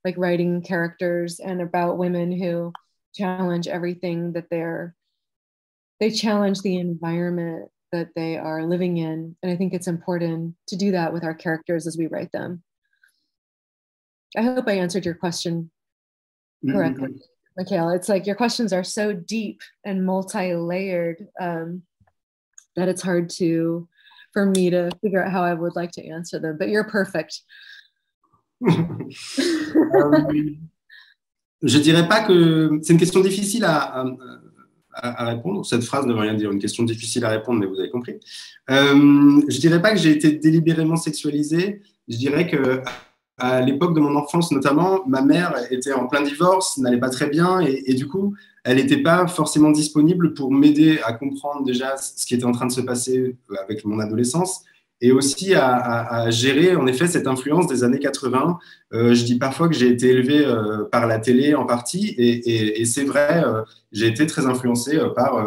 like 0.04 0.14
writing 0.18 0.62
characters 0.62 1.40
and 1.40 1.60
about 1.60 1.98
women 1.98 2.32
who 2.32 2.72
challenge 3.14 3.66
everything 3.66 4.32
that 4.32 4.50
they're, 4.50 4.94
they 6.00 6.10
challenge 6.10 6.60
the 6.60 6.76
environment 6.76 7.70
that 7.92 8.08
they 8.14 8.36
are 8.36 8.64
living 8.64 8.98
in. 8.98 9.36
And 9.42 9.52
I 9.52 9.56
think 9.56 9.72
it's 9.72 9.86
important 9.88 10.54
to 10.68 10.76
do 10.76 10.92
that 10.92 11.12
with 11.12 11.24
our 11.24 11.34
characters 11.34 11.86
as 11.86 11.96
we 11.96 12.06
write 12.06 12.32
them. 12.32 12.62
I 14.36 14.42
hope 14.42 14.68
I 14.68 14.72
answered 14.72 15.04
your 15.04 15.14
question 15.14 15.70
mm-hmm. 16.64 16.76
correctly. 16.76 17.08
Mm-hmm. 17.08 17.20
Mikhail. 17.56 17.88
It's 17.90 18.08
like 18.08 18.26
your 18.26 18.36
questions 18.36 18.72
are 18.72 18.84
so 18.84 19.14
deep 19.14 19.62
and 19.84 20.04
multi-layered 20.04 21.26
um, 21.40 21.82
that 22.76 22.88
it's 22.88 23.00
hard 23.00 23.30
to 23.30 23.88
for 24.36 24.44
me 24.44 24.70
to 24.70 24.90
figure 25.00 25.22
out 25.24 25.32
how 25.32 25.42
I 25.42 25.54
would 25.54 25.74
like 25.74 25.92
to 25.92 26.02
answer 26.06 26.38
them. 26.38 26.56
But 26.58 26.68
you're 26.68 26.84
perfect. 26.84 27.40
um, 28.60 29.08
je 31.62 31.78
dirais 31.78 32.06
pas 32.06 32.20
que 32.26 32.78
c'est 32.82 32.92
une 32.92 32.98
question 32.98 33.20
difficile 33.20 33.64
à, 33.64 34.04
à, 34.92 35.22
à, 35.22 35.24
répondre. 35.24 35.64
Cette 35.64 35.84
phrase 35.84 36.04
ne 36.06 36.12
veut 36.12 36.20
rien 36.20 36.34
dire. 36.34 36.50
Une 36.50 36.58
question 36.58 36.84
difficile 36.84 37.24
à 37.24 37.30
répondre, 37.30 37.60
mais 37.60 37.66
vous 37.66 37.80
avez 37.80 37.90
compris. 37.90 38.14
Euh, 38.70 39.40
je 39.48 39.58
dirais 39.58 39.80
pas 39.80 39.92
que 39.92 39.98
j'ai 39.98 40.10
été 40.10 40.32
délibérément 40.32 40.96
sexualisé. 40.96 41.80
Je 42.06 42.16
dirais 42.18 42.46
que 42.46 42.82
à 43.38 43.60
l'époque 43.60 43.94
de 43.94 44.00
mon 44.00 44.16
enfance 44.16 44.50
notamment, 44.50 45.06
ma 45.06 45.22
mère 45.22 45.54
était 45.70 45.92
en 45.92 46.06
plein 46.06 46.22
divorce, 46.22 46.78
n'allait 46.78 46.98
pas 46.98 47.10
très 47.10 47.28
bien 47.28 47.60
et, 47.60 47.94
du 47.94 48.06
coup, 48.06 48.34
elle 48.66 48.78
n'était 48.78 48.98
pas 48.98 49.28
forcément 49.28 49.70
disponible 49.70 50.34
pour 50.34 50.52
m'aider 50.52 50.98
à 51.04 51.12
comprendre 51.12 51.64
déjà 51.64 51.96
ce 51.96 52.26
qui 52.26 52.34
était 52.34 52.44
en 52.44 52.50
train 52.50 52.66
de 52.66 52.72
se 52.72 52.80
passer 52.80 53.36
avec 53.62 53.84
mon 53.84 54.00
adolescence 54.00 54.64
et 55.00 55.12
aussi 55.12 55.54
à, 55.54 56.30
gérer 56.30 56.74
en 56.74 56.86
effet 56.88 57.06
cette 57.06 57.28
influence 57.28 57.68
des 57.68 57.84
années 57.84 58.00
80. 58.00 58.58
Euh, 58.92 59.14
je 59.14 59.24
dis 59.24 59.38
parfois 59.38 59.68
que 59.68 59.74
j'ai 59.74 59.88
été 59.88 60.08
élevé 60.08 60.44
euh, 60.44 60.84
par 60.90 61.06
la 61.06 61.20
télé 61.20 61.54
en 61.54 61.64
partie 61.64 62.14
et, 62.18 62.84
c'est 62.86 63.04
vrai, 63.04 63.44
euh, 63.46 63.62
j'ai 63.92 64.08
été 64.08 64.26
très 64.26 64.46
influencé 64.46 64.98
par, 65.14 65.46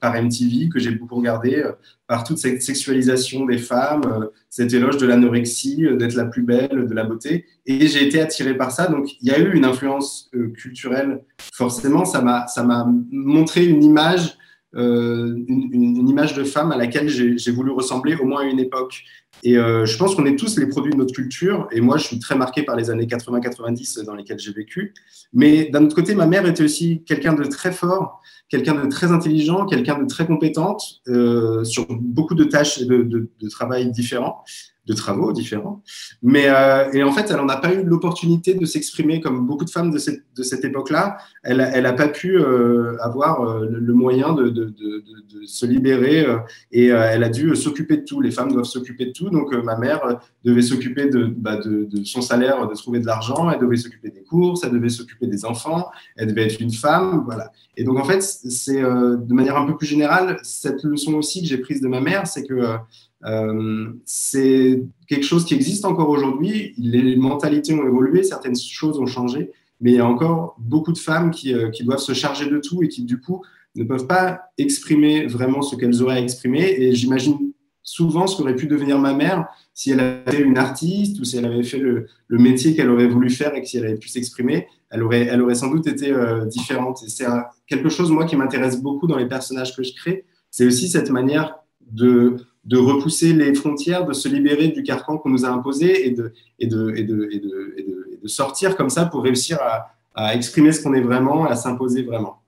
par 0.00 0.14
MTV 0.14 0.68
que 0.68 0.78
j'ai 0.78 0.92
beaucoup 0.92 1.16
regardé, 1.16 1.62
par 2.06 2.24
toute 2.24 2.38
cette 2.38 2.62
sexualisation 2.62 3.44
des 3.44 3.58
femmes, 3.58 4.28
cet 4.48 4.72
éloge 4.72 4.96
de 4.96 5.06
l'anorexie, 5.06 5.86
d'être 5.98 6.14
la 6.14 6.24
plus 6.24 6.42
belle, 6.42 6.86
de 6.88 6.94
la 6.94 7.04
beauté. 7.04 7.44
Et 7.66 7.86
j'ai 7.86 8.06
été 8.06 8.20
attiré 8.20 8.56
par 8.56 8.72
ça. 8.72 8.86
Donc 8.86 9.12
il 9.20 9.28
y 9.28 9.30
a 9.30 9.38
eu 9.38 9.54
une 9.54 9.64
influence 9.64 10.30
culturelle. 10.56 11.22
Forcément, 11.52 12.04
ça 12.04 12.22
m'a 12.22 12.86
montré 13.10 13.66
une 13.66 13.84
image 13.84 14.36
euh, 14.76 15.36
une, 15.48 16.08
image 16.08 16.34
de 16.34 16.44
femme 16.44 16.70
à 16.72 16.76
laquelle 16.76 17.08
j'ai 17.08 17.50
voulu 17.50 17.70
ressembler 17.70 18.14
au 18.16 18.24
moins 18.24 18.42
à 18.42 18.44
une 18.44 18.60
époque. 18.60 19.02
Et 19.42 19.56
euh, 19.56 19.86
je 19.86 19.96
pense 19.96 20.14
qu'on 20.14 20.26
est 20.26 20.36
tous 20.36 20.58
les 20.58 20.66
produits 20.66 20.92
de 20.92 20.98
notre 20.98 21.14
culture. 21.14 21.68
Et 21.72 21.80
moi, 21.80 21.96
je 21.96 22.04
suis 22.04 22.18
très 22.18 22.36
marqué 22.36 22.62
par 22.62 22.76
les 22.76 22.90
années 22.90 23.06
80-90 23.06 24.04
dans 24.04 24.14
lesquelles 24.14 24.38
j'ai 24.38 24.52
vécu. 24.52 24.94
Mais 25.32 25.70
d'un 25.70 25.84
autre 25.84 25.94
côté, 25.94 26.14
ma 26.14 26.26
mère 26.26 26.46
était 26.46 26.62
aussi 26.62 27.02
quelqu'un 27.04 27.32
de 27.32 27.44
très 27.44 27.72
fort, 27.72 28.20
quelqu'un 28.48 28.74
de 28.74 28.88
très 28.88 29.12
intelligent, 29.12 29.66
quelqu'un 29.66 29.98
de 29.98 30.06
très 30.06 30.26
compétente 30.26 31.00
euh, 31.08 31.64
sur 31.64 31.86
beaucoup 31.88 32.34
de 32.34 32.44
tâches 32.44 32.80
et 32.80 32.84
de, 32.84 33.02
de 33.02 33.48
travail 33.48 33.90
différents 33.90 34.44
de 34.86 34.94
travaux 34.94 35.32
différents. 35.32 35.82
Mais 36.22 36.46
euh, 36.48 36.90
et 36.92 37.02
en 37.02 37.12
fait, 37.12 37.30
elle 37.30 37.36
n'en 37.36 37.48
a 37.48 37.56
pas 37.56 37.72
eu 37.74 37.84
l'opportunité 37.84 38.54
de 38.54 38.64
s'exprimer 38.64 39.20
comme 39.20 39.46
beaucoup 39.46 39.64
de 39.64 39.70
femmes 39.70 39.90
de 39.90 39.98
cette, 39.98 40.22
de 40.34 40.42
cette 40.42 40.64
époque-là. 40.64 41.18
Elle 41.42 41.82
n'a 41.82 41.92
pas 41.92 42.08
pu 42.08 42.38
euh, 42.38 42.96
avoir 43.00 43.42
euh, 43.42 43.66
le 43.70 43.94
moyen 43.94 44.32
de, 44.32 44.48
de, 44.48 44.64
de, 44.64 45.04
se 45.44 45.64
libérer 45.66 46.26
et 46.70 46.86
elle 46.86 47.24
a 47.24 47.28
dû 47.28 47.54
s'occuper 47.56 47.98
de 47.98 48.04
tout. 48.04 48.20
Les 48.20 48.30
femmes 48.30 48.52
doivent 48.52 48.64
s'occuper 48.64 49.06
de 49.06 49.12
tout. 49.12 49.30
Donc 49.30 49.52
ma 49.64 49.76
mère 49.76 50.20
devait 50.44 50.62
s'occuper 50.62 51.10
bah, 51.36 51.56
de, 51.56 51.84
de, 51.84 52.04
son 52.04 52.20
salaire, 52.20 52.68
de 52.68 52.74
trouver 52.74 53.00
de 53.00 53.06
l'argent. 53.06 53.50
Elle 53.50 53.58
devait 53.58 53.76
s'occuper 53.76 54.10
des 54.10 54.22
courses. 54.22 54.62
Elle 54.64 54.72
devait 54.72 54.90
s'occuper 54.90 55.26
des 55.26 55.44
enfants. 55.44 55.88
Elle 56.16 56.28
devait 56.28 56.46
être 56.46 56.60
une 56.60 56.72
femme. 56.72 57.22
Voilà. 57.24 57.52
Et 57.76 57.84
donc 57.84 57.98
en 57.98 58.04
fait, 58.04 58.22
c'est 58.22 58.82
de 58.82 59.34
manière 59.34 59.56
un 59.56 59.66
peu 59.66 59.76
plus 59.76 59.86
générale 59.86 60.38
cette 60.42 60.84
leçon 60.84 61.14
aussi 61.14 61.42
que 61.42 61.48
j'ai 61.48 61.58
prise 61.58 61.80
de 61.80 61.88
ma 61.88 62.00
mère, 62.00 62.26
c'est 62.26 62.46
que 62.46 62.78
euh, 63.24 63.90
c'est 64.04 64.82
quelque 65.06 65.24
chose 65.24 65.44
qui 65.44 65.54
existe 65.54 65.84
encore 65.84 66.08
aujourd'hui. 66.08 66.74
Les 66.78 67.16
mentalités 67.16 67.74
ont 67.74 67.86
évolué, 67.86 68.22
certaines 68.22 68.56
choses 68.56 68.98
ont 68.98 69.06
changé, 69.06 69.50
mais 69.80 69.92
il 69.92 69.96
y 69.96 70.00
a 70.00 70.06
encore 70.06 70.56
beaucoup 70.58 70.92
de 70.92 70.98
femmes 70.98 71.30
qui, 71.30 71.54
euh, 71.54 71.70
qui, 71.70 71.84
doivent 71.84 71.98
se 71.98 72.12
charger 72.12 72.48
de 72.48 72.58
tout 72.58 72.82
et 72.82 72.88
qui, 72.88 73.04
du 73.04 73.20
coup, 73.20 73.42
ne 73.76 73.84
peuvent 73.84 74.06
pas 74.06 74.50
exprimer 74.58 75.26
vraiment 75.26 75.62
ce 75.62 75.76
qu'elles 75.76 76.02
auraient 76.02 76.16
à 76.16 76.20
exprimer. 76.20 76.74
Et 76.78 76.94
j'imagine 76.94 77.52
souvent 77.82 78.26
ce 78.26 78.36
qu'aurait 78.36 78.56
pu 78.56 78.66
devenir 78.66 78.98
ma 78.98 79.14
mère 79.14 79.48
si 79.74 79.90
elle 79.90 80.00
avait 80.00 80.22
été 80.26 80.42
une 80.42 80.58
artiste 80.58 81.18
ou 81.20 81.24
si 81.24 81.38
elle 81.38 81.46
avait 81.46 81.62
fait 81.62 81.78
le, 81.78 82.06
le 82.26 82.38
métier 82.38 82.74
qu'elle 82.74 82.90
aurait 82.90 83.08
voulu 83.08 83.30
faire 83.30 83.54
et 83.54 83.62
que 83.62 83.68
si 83.68 83.78
elle 83.78 83.86
avait 83.86 83.96
pu 83.96 84.08
s'exprimer, 84.08 84.66
elle 84.90 85.02
aurait, 85.02 85.26
elle 85.26 85.40
aurait 85.40 85.54
sans 85.54 85.70
doute 85.70 85.86
été 85.86 86.10
euh, 86.10 86.44
différente. 86.46 87.02
Et 87.04 87.08
c'est 87.08 87.26
quelque 87.66 87.88
chose, 87.88 88.10
moi, 88.10 88.24
qui 88.24 88.36
m'intéresse 88.36 88.82
beaucoup 88.82 89.06
dans 89.06 89.16
les 89.16 89.28
personnages 89.28 89.74
que 89.74 89.82
je 89.82 89.94
crée. 89.94 90.24
C'est 90.50 90.66
aussi 90.66 90.88
cette 90.88 91.10
manière 91.10 91.56
de 91.90 92.36
de 92.64 92.76
repousser 92.76 93.32
les 93.32 93.54
frontières, 93.54 94.04
de 94.04 94.12
se 94.12 94.28
libérer 94.28 94.68
du 94.68 94.82
carcan 94.82 95.18
qu'on 95.18 95.30
nous 95.30 95.44
a 95.44 95.48
imposé 95.48 96.06
et 96.06 96.10
de, 96.10 96.32
sortir 98.26 98.76
comme 98.76 98.90
ça 98.90 99.06
pour 99.06 99.22
réussir 99.22 99.58
à, 99.60 100.34
exprimer 100.34 100.72
ce 100.72 100.82
qu'on 100.82 100.92
est 100.92 101.00
vraiment, 101.00 101.46
à 101.46 101.56
s'imposer 101.56 102.02
vraiment. 102.02 102.42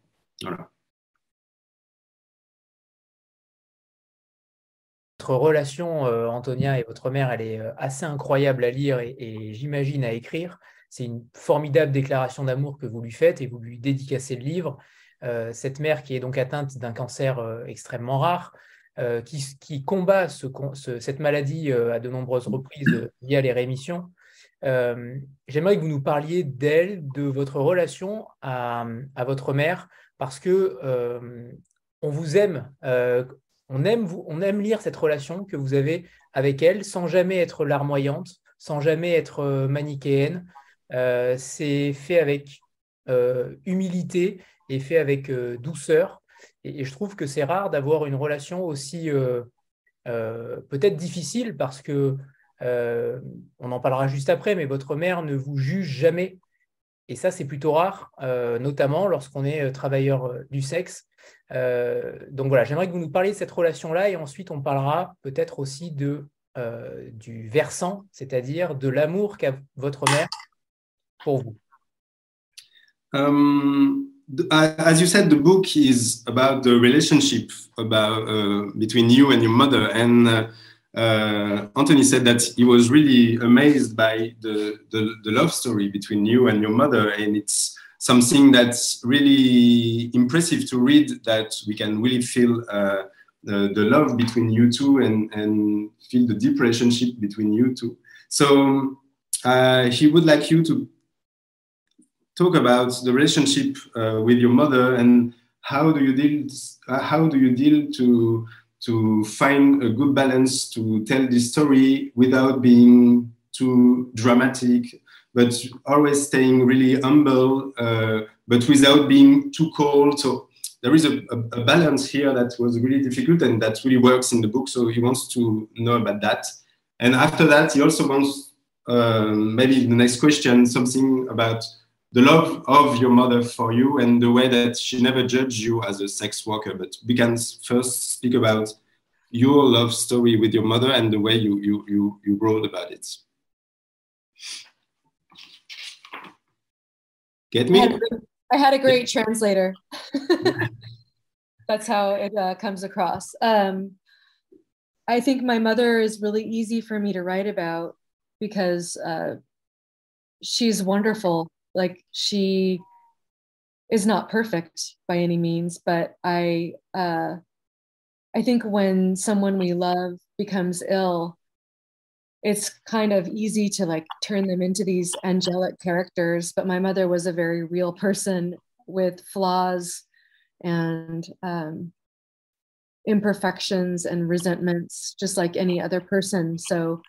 Votre 5.19 5.37
relation, 5.37 6.07
euh, 6.07 6.27
Antonia, 6.27 6.81
et 6.81 6.83
votre 6.83 7.09
mère, 7.09 7.31
elle 7.31 7.43
est 7.43 7.61
euh, 7.61 7.71
assez 7.79 8.05
incroyable 8.05 8.65
à 8.65 8.71
lire 8.71 8.99
et, 8.99 9.55
j'imagine 9.55 10.05
à 10.05 10.13
écrire. 10.13 10.59
C'est 10.91 11.05
une 11.05 11.25
formidable 11.33 11.93
déclaration 11.93 12.45
d'amour 12.45 12.77
que 12.77 12.87
vous 12.87 13.01
lui 13.01 13.13
faites 13.13 13.41
et 13.41 13.47
vous 13.47 13.61
lui 13.61 13.79
dédicacez 13.79 14.35
le 14.35 14.43
livre. 14.43 14.79
Euh, 15.23 15.53
cette 15.53 15.79
mère 15.79 16.03
qui 16.03 16.17
est 16.17 16.21
donc 16.21 16.37
atteinte 16.37 16.77
d'un 16.77 16.93
cancer 16.93 17.39
extrêmement 17.67 18.19
rare, 18.19 18.53
euh, 18.99 19.23
qui, 19.23 19.85
combat 19.87 20.29
cette 20.29 21.19
maladie 21.19 21.73
euh, 21.73 21.95
à 21.95 21.99
de 21.99 22.11
nombreuses 22.11 22.47
reprises 22.47 23.09
via 23.23 23.41
les 23.41 23.53
rémissions. 23.53 24.11
Euh, 24.65 25.17
j'aimerais 25.49 25.77
que 25.77 25.81
vous 25.81 25.89
nous 25.89 26.03
parliez 26.03 26.45
d'elle, 26.45 27.03
de 27.15 27.23
votre 27.23 27.59
relation 27.59 28.27
à, 28.43 28.87
votre 29.25 29.55
mère, 29.55 29.89
parce 30.19 30.39
que 30.39 30.79
on 32.03 32.11
vous 32.11 32.37
aime, 32.37 32.71
on 32.83 33.85
aime 33.85 34.61
lire 34.61 34.83
cette 34.83 34.97
relation 34.97 35.47
que 35.47 35.57
vous 35.57 35.73
avez 35.73 36.07
avec 36.35 36.61
elle, 36.61 36.85
sans 36.85 37.07
jamais 37.07 37.39
être 37.39 37.65
larmoyante, 37.65 38.29
sans 38.59 38.83
jamais 38.83 39.13
être 39.15 39.67
manichéenne. 39.69 40.47
C'est 40.91 41.95
fait 41.95 42.19
avec 42.19 42.61
humilité 43.65 44.43
et 44.69 44.81
fait 44.81 44.99
avec 44.99 45.33
douceur. 45.33 46.22
Et, 46.65 46.85
je 46.85 46.93
trouve 46.93 47.17
que 47.17 47.27
c'est 47.27 47.45
rare 47.45 47.71
d'avoir 47.71 48.07
une 48.07 48.15
relation 48.15 48.65
aussi 48.65 49.11
euh, 49.11 49.43
euh, 50.09 50.61
peut-être 50.69 50.97
difficile 50.97 51.57
parce 51.57 51.83
que, 51.83 52.17
euh, 52.63 53.21
on 53.59 53.73
en 53.73 53.81
parlera 53.81 54.07
juste 54.07 54.29
après, 54.29 54.55
mais 54.55 54.67
votre 54.67 54.95
mère 54.95 55.23
ne 55.23 55.35
vous 55.35 55.57
juge 55.57 55.89
jamais. 55.89 56.39
Et 57.09 57.17
ça, 57.17 57.31
c'est 57.31 57.45
plutôt 57.45 57.73
rare, 57.73 58.13
notamment 58.61 59.09
lorsqu'on 59.09 59.45
est 59.45 59.73
travailleur 59.73 60.33
du 60.51 60.63
sexe. 60.63 61.09
donc 61.51 62.47
voilà, 62.47 62.65
j'aimerais 62.65 62.87
que 62.87 62.93
vous 62.93 63.01
nous 63.01 63.11
parliez 63.11 63.33
de 63.33 63.37
cette 63.37 63.51
relation-là 63.51 64.09
et 64.09 64.17
ensuite 64.17 64.51
on 64.51 64.63
parlera 64.63 65.17
peut-être 65.21 65.59
aussi 65.59 65.91
de, 65.91 66.29
du 67.11 67.49
versant, 67.49 68.05
c'est-à-dire 68.13 68.77
de 68.77 68.89
l'amour 68.89 69.37
qu'a 69.37 69.59
votre 69.77 70.05
mère 70.11 70.29
pour 71.25 71.43
vous. 71.43 71.57
As 74.51 75.01
you 75.01 75.07
said, 75.07 75.31
the 75.31 75.37
book 75.37 75.77
is 75.77 76.23
about 76.27 76.63
the 76.63 76.79
relationship 76.79 77.51
about 77.79 78.29
uh, 78.29 78.71
between 78.79 79.11
you 79.11 79.31
and 79.33 79.43
your 79.43 79.53
mother. 79.53 79.89
And 79.91 80.29
uh, 80.29 80.49
uh, 80.95 81.67
Anthony 81.77 82.03
said 82.03 82.25
that 82.25 82.43
he 82.57 82.65
was 82.65 82.91
really 82.91 83.37
amazed 83.37 83.97
by 83.97 84.35
the, 84.41 84.79
the, 84.91 85.15
the 85.25 85.31
love 85.31 85.53
story 85.53 85.89
between 85.89 86.25
you 86.25 86.49
and 86.49 86.61
your 86.63 86.71
mother, 86.71 87.11
and 87.11 87.37
it's 87.37 87.77
something 87.99 88.51
that's 88.51 89.01
really 89.05 90.11
impressive 90.15 90.69
to 90.71 90.79
read. 90.79 91.11
That 91.25 91.55
we 91.67 91.75
can 91.75 92.03
really 92.03 92.23
feel 92.23 92.65
uh, 92.71 93.05
the, 93.45 93.73
the 93.75 93.85
love 93.85 94.17
between 94.17 94.51
you 94.51 94.71
two 94.71 94.99
and 94.99 95.33
and 95.35 95.91
feel 96.11 96.27
the 96.27 96.35
deep 96.35 96.61
relationship 96.61 97.21
between 97.21 97.53
you 97.53 97.75
two. 97.75 97.97
So 98.29 98.99
uh, 99.45 99.91
he 99.91 100.07
would 100.07 100.25
like 100.25 100.51
you 100.51 100.63
to 100.65 100.89
talk 102.37 102.57
about 102.57 102.93
the 103.05 103.13
relationship 103.13 103.77
uh, 103.97 104.21
with 104.23 104.39
your 104.39 104.51
mother 104.51 104.95
and 104.95 105.35
how 105.61 105.93
do 105.93 106.05
you 106.05 106.15
deal 106.15 106.47
uh, 106.89 107.01
how 107.01 107.29
do 107.29 107.39
you 107.39 107.55
deal 107.55 107.91
to 107.93 108.47
to 108.81 109.25
find 109.25 109.83
a 109.83 109.91
good 109.91 110.15
balance 110.15 110.69
to 110.71 111.05
tell 111.05 111.27
this 111.29 111.53
story 111.53 112.13
without 112.17 112.61
being 112.61 113.33
too 113.53 114.11
dramatic 114.15 114.85
but 115.35 115.55
always 115.87 116.27
staying 116.27 116.67
really 116.67 117.01
humble 117.01 117.73
uh, 117.79 118.21
but 118.49 118.69
without 118.69 119.09
being 119.09 119.53
too 119.53 119.71
cold. 119.77 120.19
So 120.21 120.49
there 120.83 120.95
is 120.95 121.05
a, 121.05 121.19
a, 121.31 121.65
balance 121.65 122.09
here 122.09 122.35
that 122.35 122.55
was 122.59 122.79
really 122.81 123.03
difficult 123.03 123.43
and 123.43 123.63
that 123.63 123.79
really 123.85 123.99
works 123.99 124.33
in 124.33 124.41
the 124.41 124.49
book. 124.49 124.69
So 124.69 124.89
he 124.89 125.01
wants 125.01 125.29
to 125.29 125.69
know 125.77 125.93
about 125.93 126.21
that. 126.23 126.45
And 127.01 127.15
after 127.15 127.47
that 127.47 127.73
he 127.73 127.83
also 127.83 128.07
wants 128.09 128.53
um, 128.89 129.55
maybe 129.55 129.87
the 129.87 129.95
next 129.95 130.19
question 130.19 130.67
something 130.67 131.29
about 131.29 131.65
the 132.13 132.21
love 132.21 132.63
of 132.69 132.99
your 132.99 133.11
mother 133.11 133.43
for 133.43 133.73
you 133.73 133.99
and 133.99 134.23
the 134.23 134.31
way 134.31 134.47
that 134.47 134.77
she 134.77 135.01
never 135.01 135.27
judged 135.27 135.61
you 135.61 135.83
as 135.83 136.01
a 136.01 136.09
sex 136.09 136.47
worker. 136.47 136.75
But 136.75 136.95
we 137.07 137.15
can 137.15 137.37
first 137.37 138.13
speak 138.13 138.35
about 138.35 138.69
your 139.31 139.65
love 139.65 139.95
story 139.95 140.37
with 140.37 140.53
your 140.53 140.65
mother 140.65 140.93
and 140.93 141.11
the 141.11 141.19
way 141.19 141.35
you 141.37 141.59
you 141.59 141.85
you, 141.89 142.21
you 142.25 142.39
wrote 142.41 142.67
about 142.67 142.93
it. 142.93 143.07
Get 147.51 147.71
me? 147.71 147.81
I 147.81 147.83
had 147.83 147.93
a, 147.93 147.99
I 148.53 148.57
had 148.57 148.75
a 148.75 148.79
great 148.79 149.09
translator. 149.09 149.75
That's 151.69 151.87
how 151.87 152.15
it 152.15 152.37
uh, 152.37 152.55
comes 152.57 152.85
across. 152.85 153.35
Um, 153.41 153.93
I 155.09 155.21
think 155.21 155.43
my 155.43 155.59
mother 155.59 156.01
is 156.01 156.21
really 156.21 156.45
easy 156.45 156.81
for 156.81 156.99
me 156.99 157.13
to 157.15 157.23
write 157.23 157.47
about 157.47 157.97
because 158.41 158.97
uh, 158.97 159.37
she's 160.43 160.83
wonderful 160.83 161.49
like 161.75 162.05
she 162.11 162.81
is 163.91 164.07
not 164.07 164.31
perfect 164.31 164.97
by 165.07 165.19
any 165.19 165.37
means 165.37 165.79
but 165.79 166.15
i 166.25 166.73
uh 166.95 167.35
i 168.35 168.43
think 168.43 168.63
when 168.65 169.17
someone 169.17 169.59
we 169.59 169.73
love 169.75 170.19
becomes 170.39 170.83
ill 170.89 171.37
it's 172.43 172.71
kind 172.87 173.13
of 173.13 173.29
easy 173.29 173.69
to 173.69 173.87
like 173.87 174.07
turn 174.23 174.49
them 174.49 174.63
into 174.63 174.85
these 174.85 175.15
angelic 175.25 175.79
characters 175.81 176.53
but 176.53 176.67
my 176.67 176.79
mother 176.79 177.07
was 177.09 177.27
a 177.27 177.33
very 177.33 177.65
real 177.65 177.93
person 177.93 178.57
with 178.87 179.21
flaws 179.33 180.05
and 180.63 181.27
um, 181.43 181.93
imperfections 183.07 184.05
and 184.05 184.29
resentments 184.29 185.15
just 185.19 185.37
like 185.37 185.57
any 185.57 185.81
other 185.81 186.01
person. 186.01 186.59
So 186.59 187.03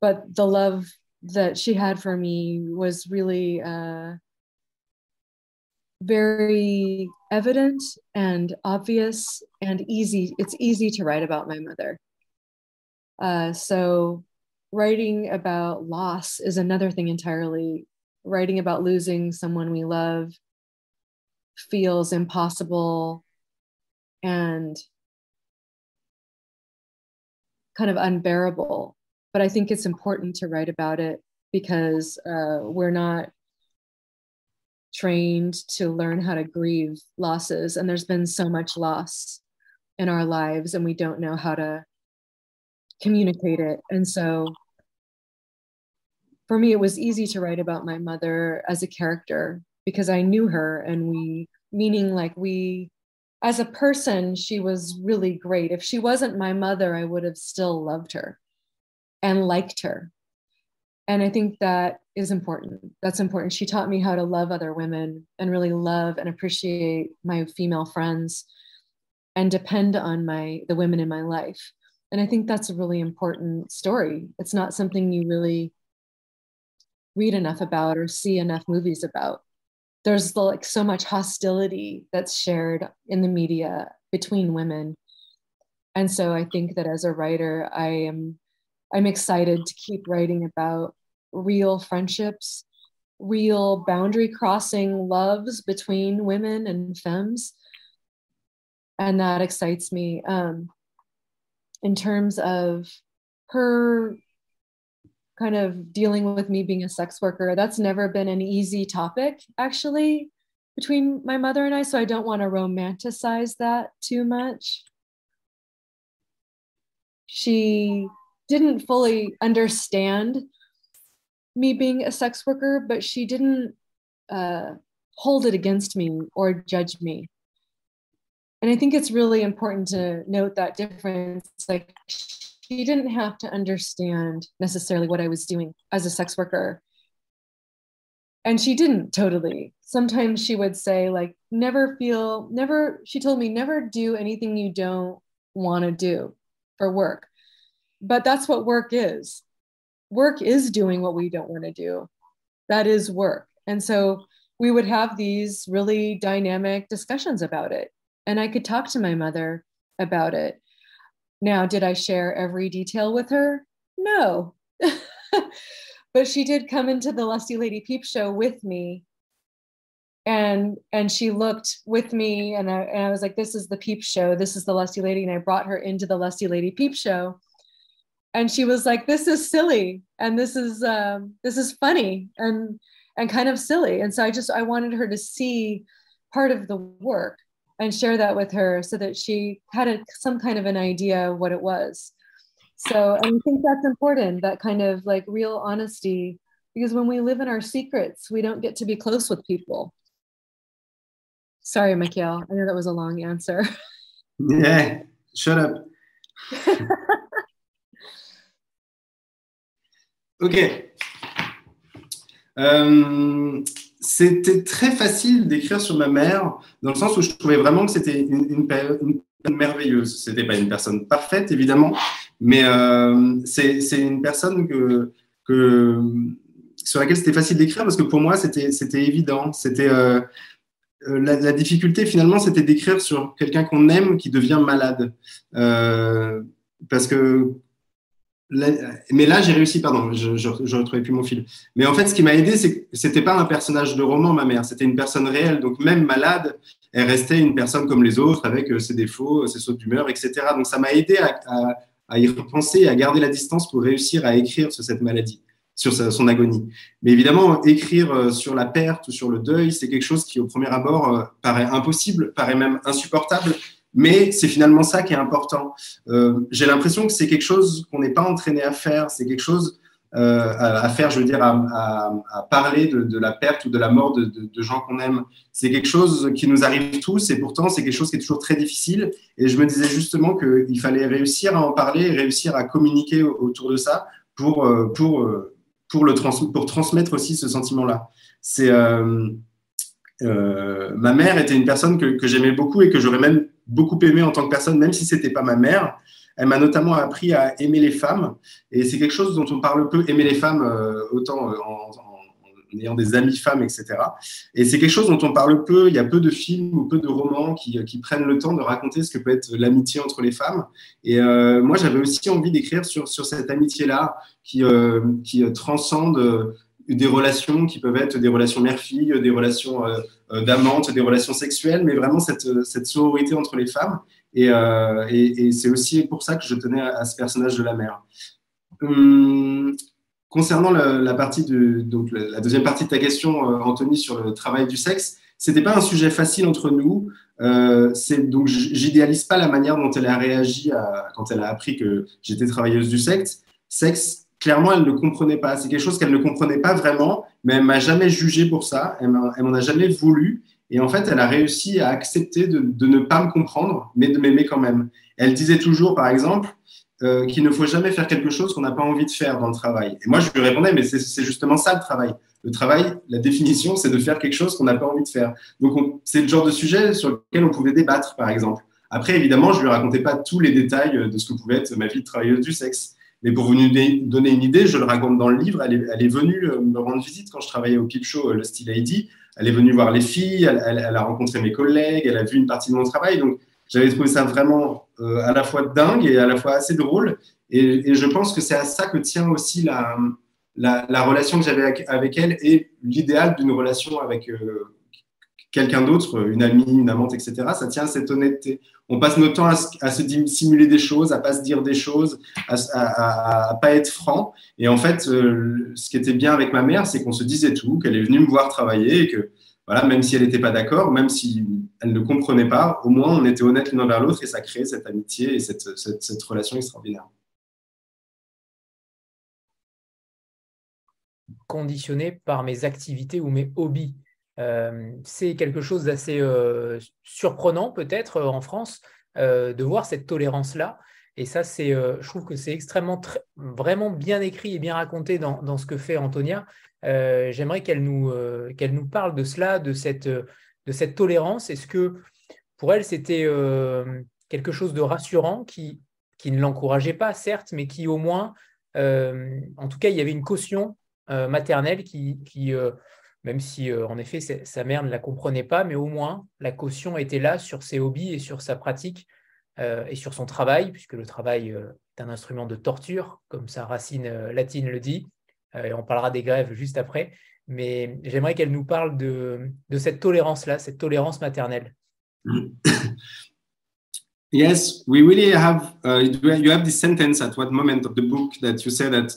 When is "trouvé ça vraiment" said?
383.88-384.88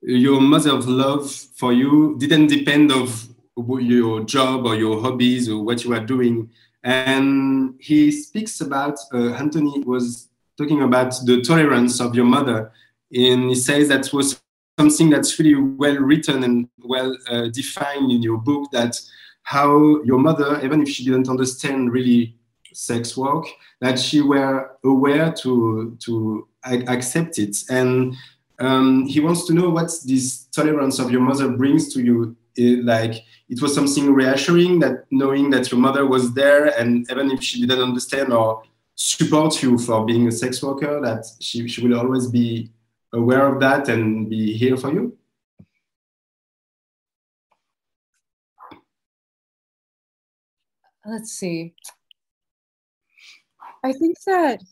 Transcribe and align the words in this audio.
your 0.00 0.40
mother's 0.40 0.86
love 0.86 1.30
for 1.56 1.72
you 1.72 2.16
didn't 2.16 2.46
depend 2.46 2.90
of 2.90 3.33
your 3.56 4.24
job 4.24 4.66
or 4.66 4.74
your 4.74 5.00
hobbies 5.00 5.48
or 5.48 5.64
what 5.64 5.84
you 5.84 5.92
are 5.94 6.04
doing. 6.04 6.50
And 6.82 7.74
he 7.80 8.10
speaks 8.10 8.60
about, 8.60 8.98
uh, 9.12 9.32
Anthony 9.34 9.80
was 9.80 10.28
talking 10.58 10.82
about 10.82 11.14
the 11.24 11.40
tolerance 11.42 12.00
of 12.00 12.14
your 12.14 12.26
mother. 12.26 12.72
And 13.12 13.48
he 13.48 13.54
says 13.54 13.88
that 13.88 14.12
was 14.12 14.40
something 14.78 15.08
that's 15.08 15.38
really 15.38 15.54
well 15.54 15.96
written 15.96 16.42
and 16.42 16.68
well 16.78 17.16
uh, 17.28 17.48
defined 17.48 18.10
in 18.10 18.22
your 18.22 18.38
book 18.38 18.70
that 18.72 19.00
how 19.44 20.02
your 20.02 20.18
mother, 20.18 20.60
even 20.64 20.82
if 20.82 20.88
she 20.88 21.04
didn't 21.04 21.28
understand 21.28 21.92
really 21.92 22.36
sex 22.72 23.16
work, 23.16 23.46
that 23.80 23.98
she 23.98 24.20
were 24.20 24.70
aware 24.84 25.32
to, 25.32 25.96
to 26.00 26.48
accept 26.64 27.38
it. 27.38 27.56
And 27.70 28.16
um, 28.58 29.06
he 29.06 29.20
wants 29.20 29.46
to 29.46 29.54
know 29.54 29.70
what 29.70 29.90
this 30.04 30.44
tolerance 30.46 30.98
of 30.98 31.10
your 31.10 31.20
mother 31.20 31.48
brings 31.48 31.92
to 31.94 32.02
you. 32.02 32.36
It, 32.56 32.84
like 32.84 33.24
it 33.48 33.60
was 33.60 33.74
something 33.74 34.12
reassuring 34.12 34.78
that 34.80 35.06
knowing 35.10 35.50
that 35.50 35.70
your 35.70 35.80
mother 35.80 36.06
was 36.06 36.32
there, 36.34 36.66
and 36.78 37.10
even 37.10 37.30
if 37.32 37.42
she 37.42 37.60
didn't 37.60 37.82
understand 37.82 38.32
or 38.32 38.62
support 38.94 39.60
you 39.62 39.76
for 39.76 40.04
being 40.04 40.28
a 40.28 40.32
sex 40.32 40.62
worker, 40.62 41.00
that 41.00 41.24
she, 41.40 41.66
she 41.66 41.86
will 41.86 41.98
always 41.98 42.28
be 42.28 42.70
aware 43.12 43.52
of 43.52 43.60
that 43.60 43.88
and 43.88 44.30
be 44.30 44.52
here 44.56 44.76
for 44.76 44.92
you. 44.92 45.16
Let's 51.06 51.32
see. 51.32 51.74
I 53.82 53.92
think 53.92 54.16
that 54.26 54.62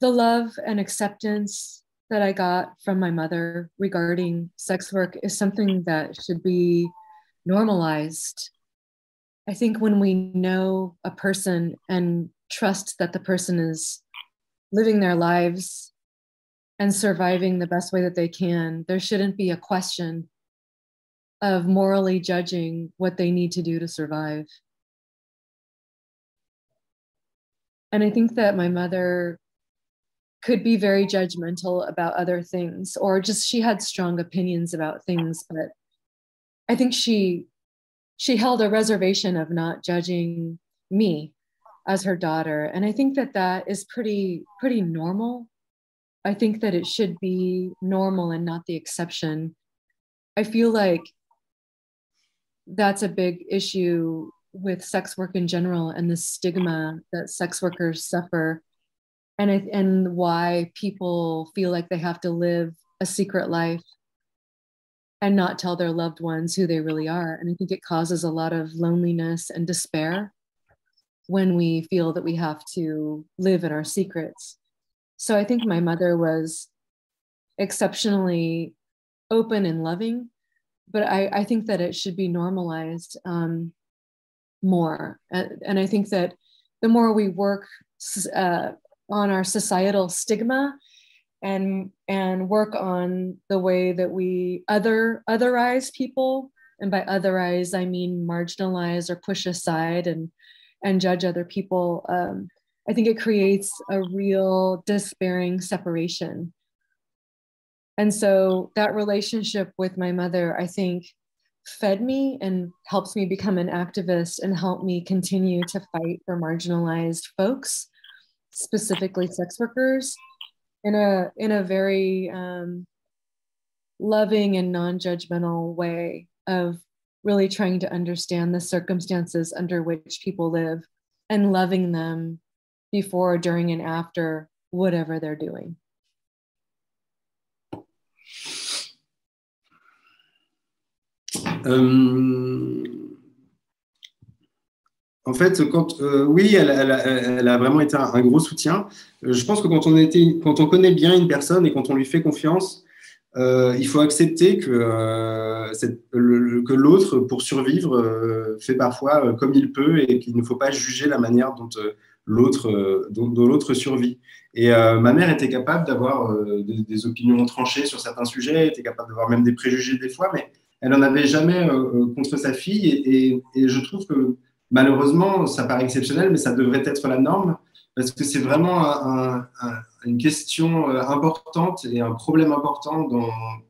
the 0.00 0.10
love 0.10 0.50
and 0.66 0.80
acceptance 0.80 1.81
that 2.12 2.20
I 2.20 2.32
got 2.32 2.74
from 2.84 3.00
my 3.00 3.10
mother 3.10 3.70
regarding 3.78 4.50
sex 4.56 4.92
work 4.92 5.16
is 5.22 5.36
something 5.36 5.82
that 5.86 6.14
should 6.22 6.42
be 6.42 6.86
normalized. 7.46 8.50
I 9.48 9.54
think 9.54 9.80
when 9.80 9.98
we 9.98 10.12
know 10.12 10.96
a 11.04 11.10
person 11.10 11.76
and 11.88 12.28
trust 12.50 12.96
that 12.98 13.14
the 13.14 13.18
person 13.18 13.58
is 13.58 14.02
living 14.72 15.00
their 15.00 15.14
lives 15.14 15.94
and 16.78 16.94
surviving 16.94 17.58
the 17.58 17.66
best 17.66 17.94
way 17.94 18.02
that 18.02 18.14
they 18.14 18.28
can, 18.28 18.84
there 18.88 19.00
shouldn't 19.00 19.38
be 19.38 19.48
a 19.48 19.56
question 19.56 20.28
of 21.40 21.66
morally 21.66 22.20
judging 22.20 22.92
what 22.98 23.16
they 23.16 23.30
need 23.30 23.52
to 23.52 23.62
do 23.62 23.78
to 23.78 23.88
survive. 23.88 24.44
And 27.90 28.04
I 28.04 28.10
think 28.10 28.34
that 28.34 28.54
my 28.54 28.68
mother 28.68 29.38
could 30.42 30.64
be 30.64 30.76
very 30.76 31.06
judgmental 31.06 31.88
about 31.88 32.14
other 32.14 32.42
things 32.42 32.96
or 32.96 33.20
just 33.20 33.46
she 33.48 33.60
had 33.60 33.80
strong 33.80 34.18
opinions 34.18 34.74
about 34.74 35.04
things 35.04 35.44
but 35.48 35.68
i 36.68 36.74
think 36.74 36.92
she 36.92 37.46
she 38.16 38.36
held 38.36 38.62
a 38.62 38.70
reservation 38.70 39.36
of 39.36 39.50
not 39.50 39.82
judging 39.82 40.58
me 40.92 41.32
as 41.86 42.04
her 42.04 42.16
daughter. 42.16 42.64
And 42.66 42.84
i 42.84 42.92
think 42.92 43.16
that 43.16 43.34
that 43.34 43.68
is 43.68 43.84
pretty 43.84 44.44
pretty 44.60 44.80
normal. 44.80 45.48
I 46.24 46.34
think 46.34 46.60
that 46.60 46.74
it 46.74 46.86
should 46.86 47.16
be 47.20 47.72
normal 47.82 48.30
and 48.30 48.44
not 48.44 48.64
the 48.66 48.76
exception. 48.76 49.56
I 50.36 50.44
feel 50.44 50.70
like 50.70 51.02
that's 52.68 53.02
a 53.02 53.08
big 53.08 53.44
issue 53.50 54.30
with 54.52 54.84
sex 54.84 55.18
work 55.18 55.34
in 55.34 55.48
general 55.48 55.90
and 55.90 56.08
the 56.08 56.16
stigma 56.16 57.00
that 57.12 57.28
sex 57.28 57.60
workers 57.60 58.04
suffer 58.04 58.62
and 59.50 59.68
and 59.68 60.16
why 60.16 60.70
people 60.74 61.50
feel 61.54 61.70
like 61.70 61.88
they 61.88 61.98
have 61.98 62.20
to 62.20 62.30
live 62.30 62.74
a 63.00 63.06
secret 63.06 63.50
life 63.50 63.82
and 65.20 65.36
not 65.36 65.58
tell 65.58 65.76
their 65.76 65.92
loved 65.92 66.20
ones 66.20 66.54
who 66.54 66.66
they 66.66 66.80
really 66.80 67.08
are. 67.08 67.34
And 67.34 67.50
i 67.50 67.54
think 67.54 67.70
it 67.70 67.82
causes 67.82 68.24
a 68.24 68.30
lot 68.30 68.52
of 68.52 68.72
loneliness 68.74 69.50
and 69.50 69.66
despair 69.66 70.32
when 71.28 71.56
we 71.56 71.86
feel 71.88 72.12
that 72.12 72.24
we 72.24 72.36
have 72.36 72.64
to 72.74 73.24
live 73.38 73.64
in 73.64 73.72
our 73.72 73.84
secrets. 73.84 74.58
So 75.16 75.36
i 75.36 75.44
think 75.44 75.64
my 75.64 75.80
mother 75.80 76.16
was 76.16 76.68
exceptionally 77.58 78.74
open 79.30 79.66
and 79.66 79.84
loving 79.84 80.30
but 80.90 81.04
i, 81.04 81.26
I 81.28 81.44
think 81.44 81.66
that 81.66 81.80
it 81.80 81.94
should 81.94 82.16
be 82.16 82.28
normalized 82.28 83.16
um, 83.24 83.72
more. 84.62 85.20
And, 85.30 85.62
and 85.64 85.78
i 85.78 85.86
think 85.86 86.08
that 86.10 86.34
the 86.82 86.88
more 86.88 87.12
we 87.12 87.28
work 87.28 87.66
uh, 88.34 88.72
on 89.10 89.30
our 89.30 89.44
societal 89.44 90.08
stigma 90.08 90.76
and 91.42 91.90
and 92.08 92.48
work 92.48 92.74
on 92.74 93.36
the 93.48 93.58
way 93.58 93.92
that 93.92 94.10
we 94.10 94.64
other 94.68 95.22
otherize 95.28 95.92
people. 95.92 96.50
And 96.80 96.90
by 96.90 97.02
otherize 97.02 97.78
i 97.78 97.84
mean 97.84 98.26
marginalize 98.28 99.10
or 99.10 99.16
push 99.16 99.46
aside 99.46 100.06
and 100.06 100.30
and 100.82 101.00
judge 101.00 101.24
other 101.24 101.44
people. 101.44 102.04
Um, 102.08 102.48
i 102.88 102.92
think 102.92 103.06
it 103.06 103.20
creates 103.20 103.70
a 103.90 104.02
real 104.02 104.82
despairing 104.86 105.60
separation. 105.60 106.52
And 107.98 108.12
so 108.12 108.72
that 108.74 108.94
relationship 108.94 109.72
with 109.76 109.98
my 109.98 110.12
mother 110.12 110.58
i 110.58 110.66
think 110.66 111.04
fed 111.66 112.02
me 112.02 112.38
and 112.40 112.72
helps 112.86 113.14
me 113.14 113.24
become 113.24 113.58
an 113.58 113.68
activist 113.68 114.40
and 114.42 114.56
help 114.56 114.82
me 114.82 115.00
continue 115.00 115.62
to 115.68 115.80
fight 115.92 116.20
for 116.24 116.40
marginalized 116.40 117.28
folks 117.36 117.88
specifically 118.52 119.26
sex 119.26 119.58
workers 119.58 120.14
in 120.84 120.94
a 120.94 121.32
in 121.36 121.50
a 121.50 121.62
very 121.62 122.30
um, 122.30 122.86
loving 123.98 124.56
and 124.56 124.70
non-judgmental 124.70 125.74
way 125.74 126.26
of 126.46 126.78
really 127.24 127.48
trying 127.48 127.78
to 127.78 127.92
understand 127.92 128.54
the 128.54 128.60
circumstances 128.60 129.52
under 129.56 129.82
which 129.82 130.20
people 130.24 130.50
live 130.50 130.84
and 131.30 131.52
loving 131.52 131.92
them 131.92 132.40
before 132.90 133.38
during 133.38 133.70
and 133.70 133.80
after 133.80 134.48
whatever 134.70 135.20
they're 135.20 135.36
doing. 135.36 135.76
Um, 141.64 143.01
En 145.24 145.34
fait, 145.34 145.68
quand, 145.70 146.00
euh, 146.00 146.24
oui, 146.24 146.56
elle, 146.56 146.68
a 146.70 147.58
vraiment 147.58 147.80
été 147.80 147.96
un, 147.96 148.20
gros 148.22 148.40
soutien. 148.40 148.88
Euh, 149.24 149.32
je 149.32 149.44
pense 149.44 149.62
que 149.62 149.68
quand 149.68 149.86
on, 149.86 149.96
était, 149.96 150.38
quand 150.42 150.58
on 150.58 150.66
connaît 150.66 150.92
bien 150.92 151.16
une 151.16 151.28
personne 151.28 151.64
et 151.64 151.72
quand 151.72 151.90
on 151.90 151.94
lui 151.94 152.04
fait 152.04 152.22
confiance, 152.22 152.84
euh, 153.36 153.74
il 153.78 153.86
faut 153.86 154.00
accepter 154.00 154.58
que, 154.58 154.68
que 155.72 156.74
l'autre, 156.74 157.20
pour 157.20 157.42
survivre, 157.42 158.56
fait 158.60 158.74
parfois 158.74 159.34
comme 159.34 159.54
il 159.54 159.72
peut 159.72 160.00
et 160.00 160.18
qu'il 160.18 160.36
ne 160.36 160.42
faut 160.42 160.56
pas 160.56 160.70
juger 160.72 161.08
la 161.08 161.18
manière 161.18 161.54
dont 161.54 161.68
l'autre 162.26 163.08
dont, 163.10 163.46
l'autre 163.46 163.74
survit. 163.74 164.18
Et 164.54 164.70
ma 164.70 165.12
mère 165.14 165.30
était 165.30 165.48
capable 165.48 165.86
d'avoir 165.86 166.36
des, 166.44 167.06
opinions 167.06 167.46
tranchées 167.46 167.86
sur 167.86 168.00
certains 168.00 168.26
sujets, 168.26 168.66
était 168.66 168.82
capable 168.82 169.10
d'avoir 169.10 169.30
même 169.30 169.44
des 169.44 169.52
préjugés 169.52 169.96
des 169.98 170.10
fois, 170.10 170.30
mais 170.34 170.50
elle 170.82 170.90
n'en 170.90 171.00
avait 171.00 171.26
jamais 171.26 171.66
contre 172.14 172.36
sa 172.36 172.52
fille. 172.52 172.88
et, 173.06 173.42
et 173.54 173.68
je 173.68 173.80
trouve 173.80 174.04
que 174.04 174.36
Malheureusement, 174.72 175.46
ça 175.46 175.64
paraît 175.64 175.84
exceptionnel, 175.84 176.30
mais 176.30 176.38
ça 176.38 176.52
devrait 176.52 176.82
être 176.84 177.06
la 177.06 177.18
norme 177.18 177.56
parce 177.94 178.10
que 178.10 178.24
c'est 178.24 178.38
vraiment 178.38 179.44
une 180.04 180.18
question 180.18 180.88
euh, 180.90 181.02
importante 181.02 181.84
et 181.84 182.00
un 182.00 182.12
problème 182.12 182.52
important, 182.52 183.06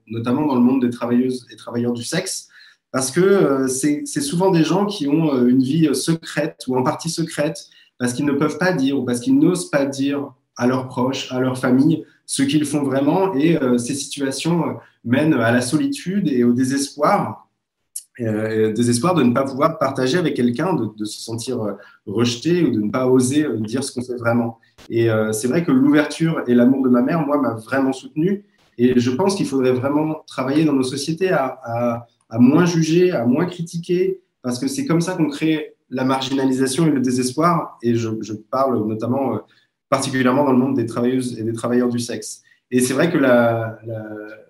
notamment 0.07 0.47
dans 0.47 0.55
le 0.55 0.61
monde 0.61 0.81
des 0.81 0.91
travailleuses 0.91 1.47
et 1.51 1.57
travailleurs 1.57 1.93
du 1.93 2.05
sexe, 2.05 2.49
parce 2.93 3.11
que 3.11 3.21
euh, 3.21 3.67
c'est 3.67 4.05
souvent 4.21 4.51
des 4.51 4.63
gens 4.63 4.87
qui 4.87 5.09
ont 5.09 5.35
euh, 5.35 5.49
une 5.49 5.63
vie 5.63 5.93
secrète 5.95 6.63
ou 6.69 6.77
en 6.77 6.85
partie 6.85 7.11
secrète, 7.11 7.67
parce 7.99 8.13
qu'ils 8.13 8.27
ne 8.27 8.33
peuvent 8.33 8.59
pas 8.59 8.73
dire 8.73 8.99
ou 8.99 9.05
parce 9.05 9.19
qu'ils 9.19 9.39
n'osent 9.39 9.71
pas 9.71 9.85
dire 9.87 10.33
à 10.57 10.69
leurs 10.69 10.87
proches, 10.87 11.33
à 11.33 11.41
leur 11.41 11.59
famille, 11.59 12.05
ce 12.27 12.45
qu'ils 12.45 12.65
font 12.65 12.85
vraiment. 12.85 13.35
Et 13.35 13.59
ces 13.79 13.95
situations 13.95 14.77
mènent 15.05 15.35
à 15.35 15.51
la 15.53 15.61
solitude 15.61 16.29
et 16.29 16.45
au 16.45 16.53
désespoir 16.53 17.49
euh, 18.21 18.73
désespoir 18.75 19.15
de 19.15 19.23
ne 19.23 19.33
pas 19.33 19.45
pouvoir 19.45 19.79
partager 19.79 20.19
avec 20.19 20.35
quelqu'un, 20.35 20.75
de, 20.75 21.05
se 21.05 21.23
sentir 21.23 21.63
euh, 21.63 21.73
rejeté 22.07 22.63
ou 22.63 22.71
de 22.71 22.79
ne 22.79 22.91
pas 22.91 23.07
oser 23.07 23.47
euh, 23.47 23.59
dire 23.59 23.83
ce 23.83 23.93
qu'on 23.93 24.03
fait 24.03 24.17
vraiment. 24.17 24.59
Et 24.91 25.09
c'est 25.33 25.47
vrai 25.47 25.65
que 25.65 25.71
l'ouverture 25.71 26.43
et 26.49 26.55
l'amour 26.55 26.83
de 26.83 26.89
ma 26.89 27.03
mère, 27.03 27.25
moi, 27.25 27.41
m'a 27.41 27.55
vraiment 27.55 27.93
soutenu. 27.93 28.45
Et 28.79 28.99
je 28.99 29.11
pense 29.13 29.37
qu'il 29.37 29.47
faudrait 29.47 29.73
vraiment 29.73 30.25
travailler 30.27 30.65
dans 30.65 30.73
nos 30.73 30.83
sociétés 30.83 31.31
à, 31.31 32.07
moins 32.33 32.67
juger, 32.67 33.13
à 33.13 33.25
moins 33.25 33.47
critiquer, 33.47 34.21
parce 34.43 34.59
que 34.59 34.67
c'est 34.67 34.85
comme 34.85 35.01
ça 35.01 35.15
qu'on 35.15 35.29
crée 35.29 35.77
la 35.89 36.05
marginalisation 36.05 36.87
et 36.87 36.91
le 36.91 37.01
désespoir. 37.01 37.79
Et 37.83 37.95
je, 37.95 38.11
je 38.23 38.33
parle 38.33 38.87
notamment 38.89 39.41
particulièrement 39.89 40.45
dans 40.45 40.53
le 40.53 40.59
monde 40.59 40.75
des 40.75 40.87
travailleuses 40.87 41.39
et 41.39 41.45
des 41.45 41.53
travailleurs 41.53 41.91
du 41.91 42.01
sexe. 42.01 42.43
Et 42.73 42.81
c'est 42.81 42.95
vrai 42.95 43.13
que 43.13 43.19